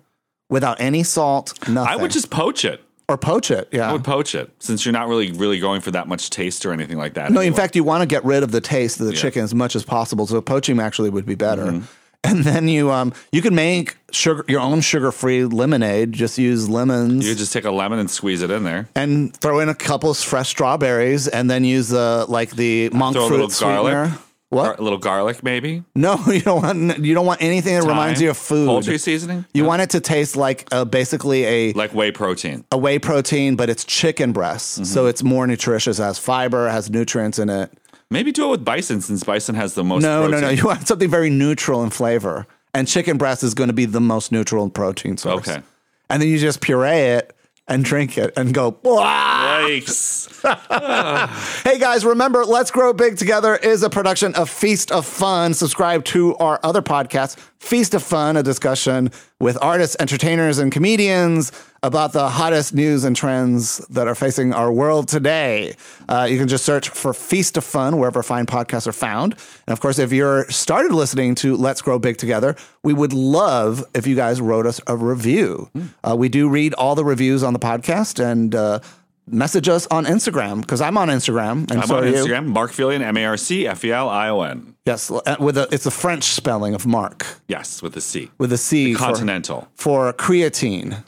without 0.50 0.80
any 0.82 1.04
salt, 1.04 1.54
nothing. 1.68 1.92
I 1.92 1.96
would 1.96 2.12
just 2.12 2.30
poach 2.32 2.66
it. 2.66 2.84
Or 3.08 3.18
poach 3.18 3.52
it. 3.52 3.68
Yeah. 3.72 3.90
I 3.90 3.94
would 3.94 4.04
poach 4.04 4.36
it 4.36 4.52
since 4.60 4.86
you're 4.86 4.94
not 4.94 5.08
really 5.08 5.32
really 5.32 5.60
going 5.60 5.82
for 5.82 5.92
that 5.92 6.08
much 6.08 6.30
taste 6.30 6.66
or 6.66 6.72
anything 6.74 6.98
like 6.98 7.16
that. 7.16 7.32
No, 7.32 7.42
in 7.42 7.54
fact, 7.54 7.76
you 7.76 7.84
want 7.84 8.02
to 8.02 8.06
get 8.06 8.24
rid 8.24 8.44
of 8.44 8.52
the 8.52 8.62
taste 8.62 9.00
of 9.00 9.08
the 9.08 9.14
chicken 9.14 9.44
as 9.44 9.54
much 9.54 9.76
as 9.76 9.84
possible. 9.84 10.28
So 10.28 10.42
poaching 10.42 10.80
actually 10.80 11.10
would 11.10 11.26
be 11.26 11.36
better. 11.36 11.66
Mm-hmm. 11.66 11.86
And 12.24 12.44
then 12.44 12.68
you 12.68 12.92
um 12.92 13.14
you 13.32 13.42
can 13.42 13.56
make 13.56 13.98
sugar 14.12 14.46
your 14.48 14.62
own 14.62 14.82
sugar 14.82 15.12
free 15.12 15.44
lemonade. 15.46 16.14
Just 16.14 16.38
use 16.38 16.70
lemons 16.70 17.28
you 17.28 17.34
just 17.34 17.52
take 17.52 17.66
a 17.66 17.72
lemon 17.72 17.98
and 17.98 18.12
squeeze 18.12 18.44
it 18.44 18.52
in 18.52 18.64
there. 18.64 18.88
and 18.96 19.36
throw 19.36 19.60
in 19.60 19.70
a 19.70 19.76
couple 19.76 20.12
of 20.12 20.18
fresh 20.18 20.50
strawberries, 20.50 21.28
and 21.28 21.50
then 21.50 21.64
use 21.64 21.90
the 21.90 22.26
like 22.30 22.52
the 22.52 22.90
monk 22.92 23.16
fruit 23.18 23.32
little 23.32 23.48
garlic. 23.48 24.12
What? 24.52 24.64
Gar- 24.66 24.76
a 24.78 24.82
little 24.82 24.98
garlic, 25.00 25.44
maybe. 25.44 25.84
No, 25.96 26.18
you 26.28 26.42
don't 26.42 26.62
want 26.62 27.04
you 27.04 27.14
don't 27.14 27.26
want 27.26 27.42
anything 27.42 27.74
that 27.74 27.88
reminds 27.88 28.22
you 28.22 28.30
of 28.30 28.38
food. 28.38 28.68
Poultry 28.68 28.98
seasoning. 28.98 29.46
You 29.54 29.64
want 29.66 29.82
it 29.82 29.90
to 29.92 30.00
taste 30.00 30.36
like 30.36 30.68
uh, 30.72 30.86
basically 30.86 31.46
a 31.46 31.74
like 31.74 31.94
whey 31.94 32.12
protein. 32.12 32.64
a 32.72 32.78
whey 32.78 33.00
protein, 33.00 33.56
but 33.56 33.70
it's 33.70 33.84
chicken 33.86 34.32
breast, 34.34 34.76
Mm-hmm. 34.76 34.84
so 34.84 35.06
it's 35.08 35.24
more 35.24 35.48
nutritious. 35.48 36.00
It 36.00 36.04
has 36.04 36.20
fiber, 36.20 36.70
has 36.70 36.90
nutrients 36.90 37.40
in 37.40 37.50
it. 37.50 37.72
Maybe 38.10 38.32
do 38.32 38.48
it 38.48 38.52
with 38.52 38.66
bison 38.66 39.00
since 39.02 39.24
bison 39.24 39.56
has 39.56 39.74
the 39.74 39.84
most. 39.86 40.04
No, 40.04 40.28
no, 40.28 40.40
no. 40.42 40.50
You 40.50 40.66
want 40.66 40.86
something 40.88 41.10
very 41.10 41.30
neutral 41.30 41.82
in 41.84 41.90
flavor. 41.90 42.46
And 42.74 42.88
chicken 42.88 43.18
breast 43.18 43.44
is 43.44 43.54
going 43.54 43.68
to 43.70 43.74
be 43.74 43.86
the 43.86 44.02
most 44.02 44.32
neutral 44.32 44.64
in 44.64 44.70
protein 44.72 45.18
source. 45.18 45.48
Okay. 45.48 45.62
And 46.10 46.22
then 46.22 46.28
you 46.30 46.38
just 46.38 46.60
puree 46.62 46.90
it 47.16 47.36
and 47.72 47.86
drink 47.86 48.18
it 48.18 48.34
and 48.38 48.54
go! 48.54 48.74
Yikes. 48.84 50.28
Hey 51.64 51.78
guys, 51.78 52.04
remember, 52.04 52.44
Let's 52.44 52.72
Grow 52.72 52.94
Big 52.94 53.16
Together 53.16 53.56
is 53.56 53.84
a 53.84 53.90
production 53.90 54.34
of 54.36 54.50
Feast 54.50 54.92
of 54.92 55.06
Fun. 55.06 55.54
Subscribe 55.54 56.04
to 56.06 56.36
our 56.38 56.60
other 56.64 56.82
podcast, 56.82 57.38
Feast 57.60 57.94
of 57.94 58.02
Fun, 58.02 58.36
a 58.38 58.44
discussion 58.44 59.12
with 59.40 59.58
artists, 59.62 59.96
entertainers, 60.00 60.58
and 60.58 60.72
comedians 60.72 61.52
about 61.84 62.14
the 62.14 62.30
hottest 62.30 62.74
news 62.76 63.04
and 63.04 63.16
trends 63.16 63.80
that 63.90 64.08
are 64.08 64.14
facing 64.14 64.54
our 64.54 64.72
world 64.72 65.08
today. 65.08 65.76
Uh, 66.08 66.28
you 66.30 66.38
can 66.38 66.48
just 66.48 66.64
search 66.64 66.90
for 66.90 67.12
Feast 67.14 67.58
of 67.58 67.64
Fun 67.64 67.98
wherever 67.98 68.22
fine 68.22 68.46
podcasts 68.46 68.86
are 68.86 68.92
found. 68.92 69.34
And 69.66 69.74
of 69.74 69.80
course, 69.82 69.98
if 69.98 70.12
you're 70.12 70.48
started 70.52 70.92
listening 70.92 71.34
to 71.36 71.56
Let's 71.58 71.82
Grow 71.82 71.98
Big 71.98 72.18
Together, 72.18 72.56
we 72.84 72.94
would 72.94 73.14
love 73.14 73.84
if 73.96 74.06
you 74.06 74.16
guys 74.16 74.40
wrote 74.40 74.68
us 74.68 74.80
a 74.86 74.96
review. 74.96 75.70
Uh, 76.04 76.16
we 76.16 76.30
do 76.30 76.48
read 76.50 76.74
all 76.76 76.94
the 76.94 77.06
reviews 77.06 77.42
on 77.42 77.54
the 77.54 77.60
podcast 77.60 78.24
and 78.24 78.54
uh, 78.54 78.80
message 79.28 79.68
us 79.68 79.88
on 79.88 80.06
Instagram 80.06 80.62
because 80.62 80.82
I'm 80.82 80.98
on 81.00 81.08
Instagram 81.08 81.70
and 81.72 81.82
I'm 81.82 81.88
so 81.88 81.98
on 81.98 82.04
are 82.04 82.08
you. 82.08 82.14
Instagram. 82.14 82.46
Marc 82.48 82.74
Felion, 82.74 83.02
M 83.02 83.18
A 83.18 83.26
R 83.26 83.38
C 83.38 83.66
F 83.66 83.84
E 83.84 83.92
L 83.92 84.08
I 84.08 84.30
O 84.30 84.42
N. 84.42 84.76
Yes, 84.86 85.10
uh, 85.10 85.36
with 85.40 85.58
a 85.58 85.68
it's 85.72 85.86
a 85.88 85.92
French 85.92 86.26
spelling 86.26 86.74
of 86.76 86.86
Mark 86.86 87.26
Yes, 87.48 87.82
with 87.82 87.96
a 87.98 88.02
C. 88.02 88.30
with 88.38 88.52
a 88.54 88.58
C 88.58 88.94
for, 88.94 89.00
Continental. 89.00 89.68
for 89.76 90.12
creatine, 90.14 91.08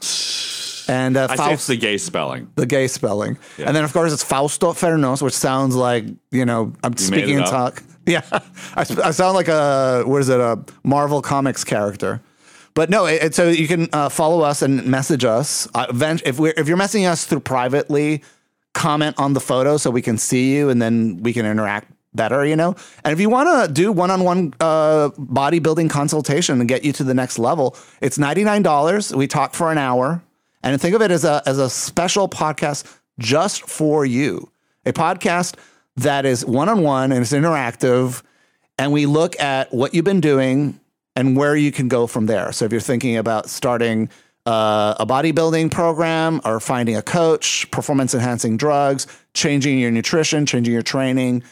and 0.88 1.16
uh, 1.16 1.26
I 1.30 1.36
Faust, 1.36 1.52
it's 1.52 1.66
the 1.68 1.76
gay 1.76 1.98
spelling. 1.98 2.50
the 2.56 2.66
gay 2.66 2.86
spelling, 2.88 3.38
and 3.58 3.74
then 3.76 3.84
of 3.84 3.92
course 3.92 4.12
it's 4.12 4.22
Fausto 4.24 4.72
Fernos, 4.72 5.22
which 5.22 5.34
sounds 5.34 5.74
like 5.74 6.04
you 6.30 6.44
know 6.44 6.72
I'm 6.82 6.92
made 6.92 7.00
speaking 7.00 7.38
in 7.38 7.44
talk. 7.44 7.82
Yeah, 8.06 8.20
I, 8.32 8.80
I 8.80 9.10
sound 9.12 9.34
like 9.34 9.48
a 9.48 10.02
what 10.04 10.20
is 10.20 10.28
it 10.28 10.38
a 10.38 10.62
Marvel 10.82 11.22
Comics 11.22 11.64
character. 11.64 12.20
But 12.74 12.90
no, 12.90 13.06
it, 13.06 13.22
it- 13.22 13.34
so 13.34 13.48
you 13.48 13.66
can 13.66 13.88
uh, 13.94 14.10
follow 14.10 14.42
us 14.42 14.60
and 14.60 14.84
message 14.84 15.24
us. 15.24 15.66
Uh, 15.74 15.86
event- 15.88 16.20
if 16.26 16.38
we're 16.38 16.52
if 16.56 16.68
you're 16.68 16.76
messaging 16.76 17.08
us 17.10 17.24
through 17.24 17.40
privately, 17.40 18.22
comment 18.74 19.14
on 19.18 19.32
the 19.32 19.40
photo 19.40 19.78
so 19.78 19.90
we 19.90 20.02
can 20.02 20.18
see 20.18 20.54
you 20.54 20.68
and 20.68 20.82
then 20.82 21.22
we 21.22 21.32
can 21.32 21.46
interact 21.46 21.90
better, 22.14 22.44
you 22.44 22.56
know? 22.56 22.74
And 23.04 23.12
if 23.12 23.20
you 23.20 23.30
want 23.30 23.48
to 23.68 23.72
do 23.72 23.90
one 23.90 24.10
on 24.10 24.22
one 24.22 24.52
bodybuilding 24.52 25.90
consultation 25.90 26.60
and 26.60 26.68
get 26.68 26.84
you 26.84 26.92
to 26.92 27.04
the 27.04 27.14
next 27.14 27.38
level, 27.38 27.76
it's 28.00 28.18
$99. 28.18 29.14
We 29.16 29.26
talk 29.26 29.54
for 29.54 29.70
an 29.72 29.78
hour. 29.78 30.22
And 30.64 30.80
think 30.80 30.94
of 30.94 31.02
it 31.02 31.10
as 31.10 31.24
a, 31.24 31.42
as 31.44 31.58
a 31.58 31.68
special 31.68 32.26
podcast 32.26 32.90
just 33.18 33.68
for 33.68 34.06
you. 34.06 34.50
A 34.86 34.92
podcast 34.92 35.56
that 35.96 36.24
is 36.24 36.44
one 36.44 36.70
on 36.70 36.82
one 36.82 37.12
and 37.12 37.20
it's 37.20 37.32
interactive. 37.32 38.22
And 38.78 38.90
we 38.90 39.04
look 39.04 39.38
at 39.38 39.72
what 39.72 39.94
you've 39.94 40.06
been 40.06 40.22
doing 40.22 40.80
and 41.14 41.36
where 41.36 41.54
you 41.54 41.70
can 41.70 41.88
go 41.88 42.06
from 42.06 42.26
there. 42.26 42.50
So 42.50 42.64
if 42.64 42.72
you're 42.72 42.80
thinking 42.80 43.18
about 43.18 43.50
starting 43.50 44.08
uh, 44.46 44.94
a 44.98 45.06
bodybuilding 45.06 45.70
program 45.70 46.40
or 46.46 46.60
finding 46.60 46.96
a 46.96 47.02
coach, 47.02 47.70
performance 47.70 48.14
enhancing 48.14 48.56
drugs, 48.56 49.06
changing 49.34 49.78
your 49.78 49.90
nutrition, 49.90 50.46
changing 50.46 50.72
your 50.72 50.82
training, 50.82 51.42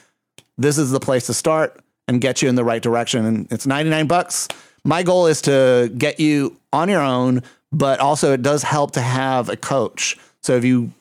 this 0.56 0.78
is 0.78 0.90
the 0.90 1.00
place 1.00 1.26
to 1.26 1.34
start 1.34 1.80
and 2.08 2.20
get 2.22 2.40
you 2.40 2.48
in 2.48 2.54
the 2.54 2.64
right 2.64 2.82
direction. 2.82 3.26
And 3.26 3.52
it's 3.52 3.66
99 3.66 4.06
bucks. 4.06 4.48
My 4.84 5.02
goal 5.02 5.26
is 5.26 5.42
to 5.42 5.92
get 5.96 6.18
you 6.18 6.56
on 6.72 6.88
your 6.88 7.02
own, 7.02 7.42
but 7.72 8.00
also 8.00 8.32
it 8.32 8.42
does 8.42 8.62
help 8.62 8.92
to 8.92 9.00
have 9.00 9.48
a 9.48 9.56
coach. 9.56 10.16
So 10.42 10.56
if 10.56 10.64
you 10.64 10.92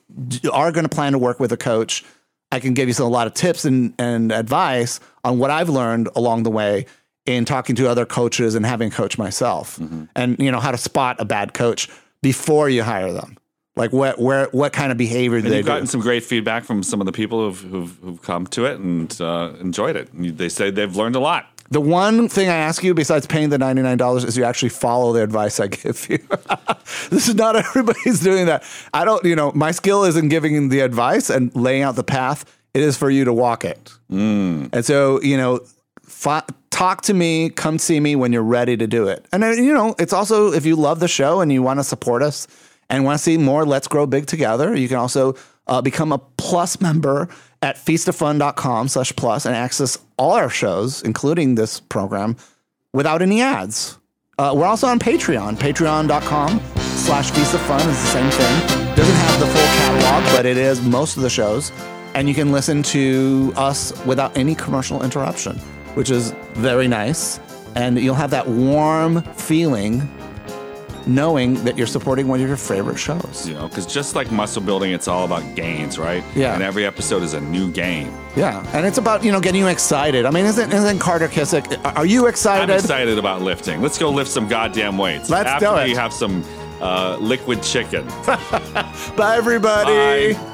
are 0.51 0.71
going 0.71 0.85
to 0.85 0.89
plan 0.89 1.11
to 1.13 1.17
work 1.17 1.39
with 1.39 1.51
a 1.51 1.57
coach, 1.57 2.03
I 2.51 2.59
can 2.59 2.73
give 2.73 2.87
you 2.87 2.93
some, 2.93 3.05
a 3.05 3.09
lot 3.09 3.27
of 3.27 3.33
tips 3.33 3.65
and, 3.65 3.93
and 3.97 4.31
advice 4.31 4.99
on 5.23 5.39
what 5.39 5.51
I've 5.51 5.69
learned 5.69 6.09
along 6.15 6.43
the 6.43 6.51
way 6.51 6.85
in 7.25 7.45
talking 7.45 7.75
to 7.75 7.87
other 7.87 8.05
coaches 8.05 8.55
and 8.55 8.65
having 8.65 8.89
a 8.89 8.91
coach 8.91 9.17
myself 9.17 9.79
and 10.15 10.39
you 10.39 10.51
know 10.51 10.59
how 10.59 10.71
to 10.71 10.77
spot 10.77 11.17
a 11.19 11.25
bad 11.25 11.53
coach 11.53 11.87
before 12.23 12.67
you 12.67 12.81
hire 12.81 13.13
them 13.13 13.37
like 13.75 13.93
what 13.93 14.19
where 14.19 14.47
what 14.47 14.73
kind 14.73 14.91
of 14.91 14.97
behavior 14.97 15.39
do 15.39 15.45
And 15.45 15.53
they 15.53 15.57
you've 15.57 15.65
do 15.65 15.71
gotten 15.71 15.87
some 15.87 16.01
great 16.01 16.23
feedback 16.23 16.63
from 16.63 16.83
some 16.83 16.99
of 16.99 17.05
the 17.05 17.11
people 17.11 17.45
who've, 17.45 17.61
who've, 17.61 17.97
who've 18.01 18.21
come 18.21 18.45
to 18.47 18.65
it 18.65 18.79
and 18.79 19.21
uh, 19.21 19.53
enjoyed 19.61 19.95
it. 19.95 20.09
They 20.13 20.49
say 20.49 20.71
they've 20.71 20.95
learned 20.95 21.15
a 21.15 21.19
lot. 21.19 21.50
The 21.71 21.81
one 21.81 22.27
thing 22.27 22.49
I 22.49 22.55
ask 22.55 22.83
you 22.83 22.93
besides 22.93 23.25
paying 23.25 23.49
the 23.49 23.57
$99 23.57 24.25
is 24.25 24.37
you 24.37 24.43
actually 24.43 24.69
follow 24.69 25.13
the 25.13 25.23
advice 25.23 25.59
I 25.59 25.67
give 25.67 26.07
you. 26.09 26.17
this 27.09 27.29
is 27.29 27.35
not 27.35 27.55
everybody's 27.55 28.19
doing 28.23 28.45
that. 28.47 28.63
I 28.93 29.05
don't, 29.05 29.23
you 29.23 29.37
know, 29.37 29.53
my 29.55 29.71
skill 29.71 30.03
isn't 30.03 30.27
giving 30.27 30.67
the 30.67 30.81
advice 30.81 31.29
and 31.29 31.55
laying 31.55 31.81
out 31.81 31.95
the 31.95 32.03
path. 32.03 32.43
It 32.73 32.81
is 32.81 32.97
for 32.97 33.09
you 33.09 33.23
to 33.23 33.33
walk 33.33 33.63
it. 33.63 33.93
And 34.73 34.85
so, 34.85 35.21
you 35.21 35.37
know, 35.37 35.61
fi- 36.03 36.43
talk 36.71 37.03
to 37.03 37.13
me, 37.13 37.49
come 37.49 37.77
see 37.79 38.01
me 38.01 38.17
when 38.17 38.33
you're 38.33 38.43
ready 38.43 38.75
to 38.75 38.85
do 38.85 39.07
it. 39.07 39.25
And, 39.31 39.41
you 39.43 39.73
know, 39.73 39.95
it's 39.97 40.13
also 40.13 40.51
if 40.51 40.65
you 40.65 40.75
love 40.75 40.99
the 40.99 41.07
show 41.07 41.39
and 41.39 41.53
you 41.53 41.63
want 41.63 41.79
to 41.79 41.85
support 41.85 42.21
us 42.21 42.47
and 42.89 43.05
want 43.05 43.17
to 43.17 43.23
see 43.23 43.37
more 43.37 43.65
Let's 43.65 43.87
Grow 43.87 44.05
Big 44.05 44.25
Together, 44.25 44.75
you 44.75 44.89
can 44.89 44.97
also 44.97 45.35
uh, 45.67 45.81
become 45.81 46.11
a 46.11 46.17
plus 46.17 46.81
member 46.81 47.29
at 47.61 47.75
feastoffun.com 47.77 48.87
slash 48.87 49.15
plus 49.15 49.45
and 49.45 49.55
access 49.55 49.97
all 50.17 50.33
our 50.33 50.49
shows, 50.49 51.01
including 51.03 51.55
this 51.55 51.79
program, 51.79 52.35
without 52.93 53.21
any 53.21 53.41
ads. 53.41 53.97
Uh, 54.37 54.53
we're 54.55 54.65
also 54.65 54.87
on 54.87 54.97
Patreon. 54.99 55.55
Patreon.com 55.57 56.59
slash 56.77 57.31
Feast 57.31 57.53
of 57.53 57.61
Fun 57.61 57.79
is 57.81 58.01
the 58.01 58.07
same 58.07 58.29
thing. 58.31 58.95
Doesn't 58.95 59.15
have 59.15 59.39
the 59.39 59.45
full 59.45 59.67
catalog, 59.77 60.23
but 60.35 60.45
it 60.45 60.57
is 60.57 60.81
most 60.81 61.17
of 61.17 61.23
the 61.23 61.29
shows. 61.29 61.71
and 62.13 62.27
you 62.27 62.35
can 62.35 62.51
listen 62.51 62.83
to 62.83 63.53
us 63.55 63.93
without 64.05 64.35
any 64.37 64.53
commercial 64.53 65.01
interruption, 65.03 65.57
which 65.95 66.09
is 66.09 66.31
very 66.55 66.87
nice. 66.87 67.39
And 67.75 67.97
you'll 67.97 68.15
have 68.15 68.31
that 68.31 68.45
warm 68.47 69.21
feeling 69.35 70.01
knowing 71.07 71.55
that 71.63 71.77
you're 71.77 71.87
supporting 71.87 72.27
one 72.27 72.41
of 72.41 72.47
your 72.47 72.57
favorite 72.57 72.97
shows. 72.97 73.45
You 73.47 73.55
know, 73.55 73.67
because 73.67 73.85
just 73.85 74.15
like 74.15 74.31
muscle 74.31 74.61
building, 74.61 74.91
it's 74.91 75.07
all 75.07 75.25
about 75.25 75.55
gains, 75.55 75.97
right? 75.97 76.23
Yeah. 76.35 76.53
And 76.53 76.63
every 76.63 76.85
episode 76.85 77.23
is 77.23 77.33
a 77.33 77.41
new 77.41 77.71
game. 77.71 78.13
Yeah, 78.35 78.65
and 78.73 78.85
it's 78.85 78.97
about 78.97 79.23
you 79.23 79.31
know 79.31 79.41
getting 79.41 79.61
you 79.61 79.67
excited. 79.67 80.25
I 80.25 80.31
mean, 80.31 80.45
isn't 80.45 80.71
isn't 80.71 80.99
Carter 80.99 81.27
Kissick? 81.27 81.79
Are 81.97 82.05
you 82.05 82.27
excited? 82.27 82.69
I'm 82.71 82.79
excited 82.79 83.17
about 83.17 83.41
lifting. 83.41 83.81
Let's 83.81 83.97
go 83.97 84.09
lift 84.09 84.29
some 84.29 84.47
goddamn 84.47 84.97
weights. 84.97 85.29
Let's 85.29 85.49
After 85.49 85.65
do 85.67 85.75
it. 85.77 85.87
we 85.87 85.95
have 85.95 86.13
some 86.13 86.43
uh, 86.79 87.17
liquid 87.19 87.61
chicken. 87.61 88.05
Bye, 88.25 89.35
everybody. 89.37 90.33
Bye. 90.33 90.47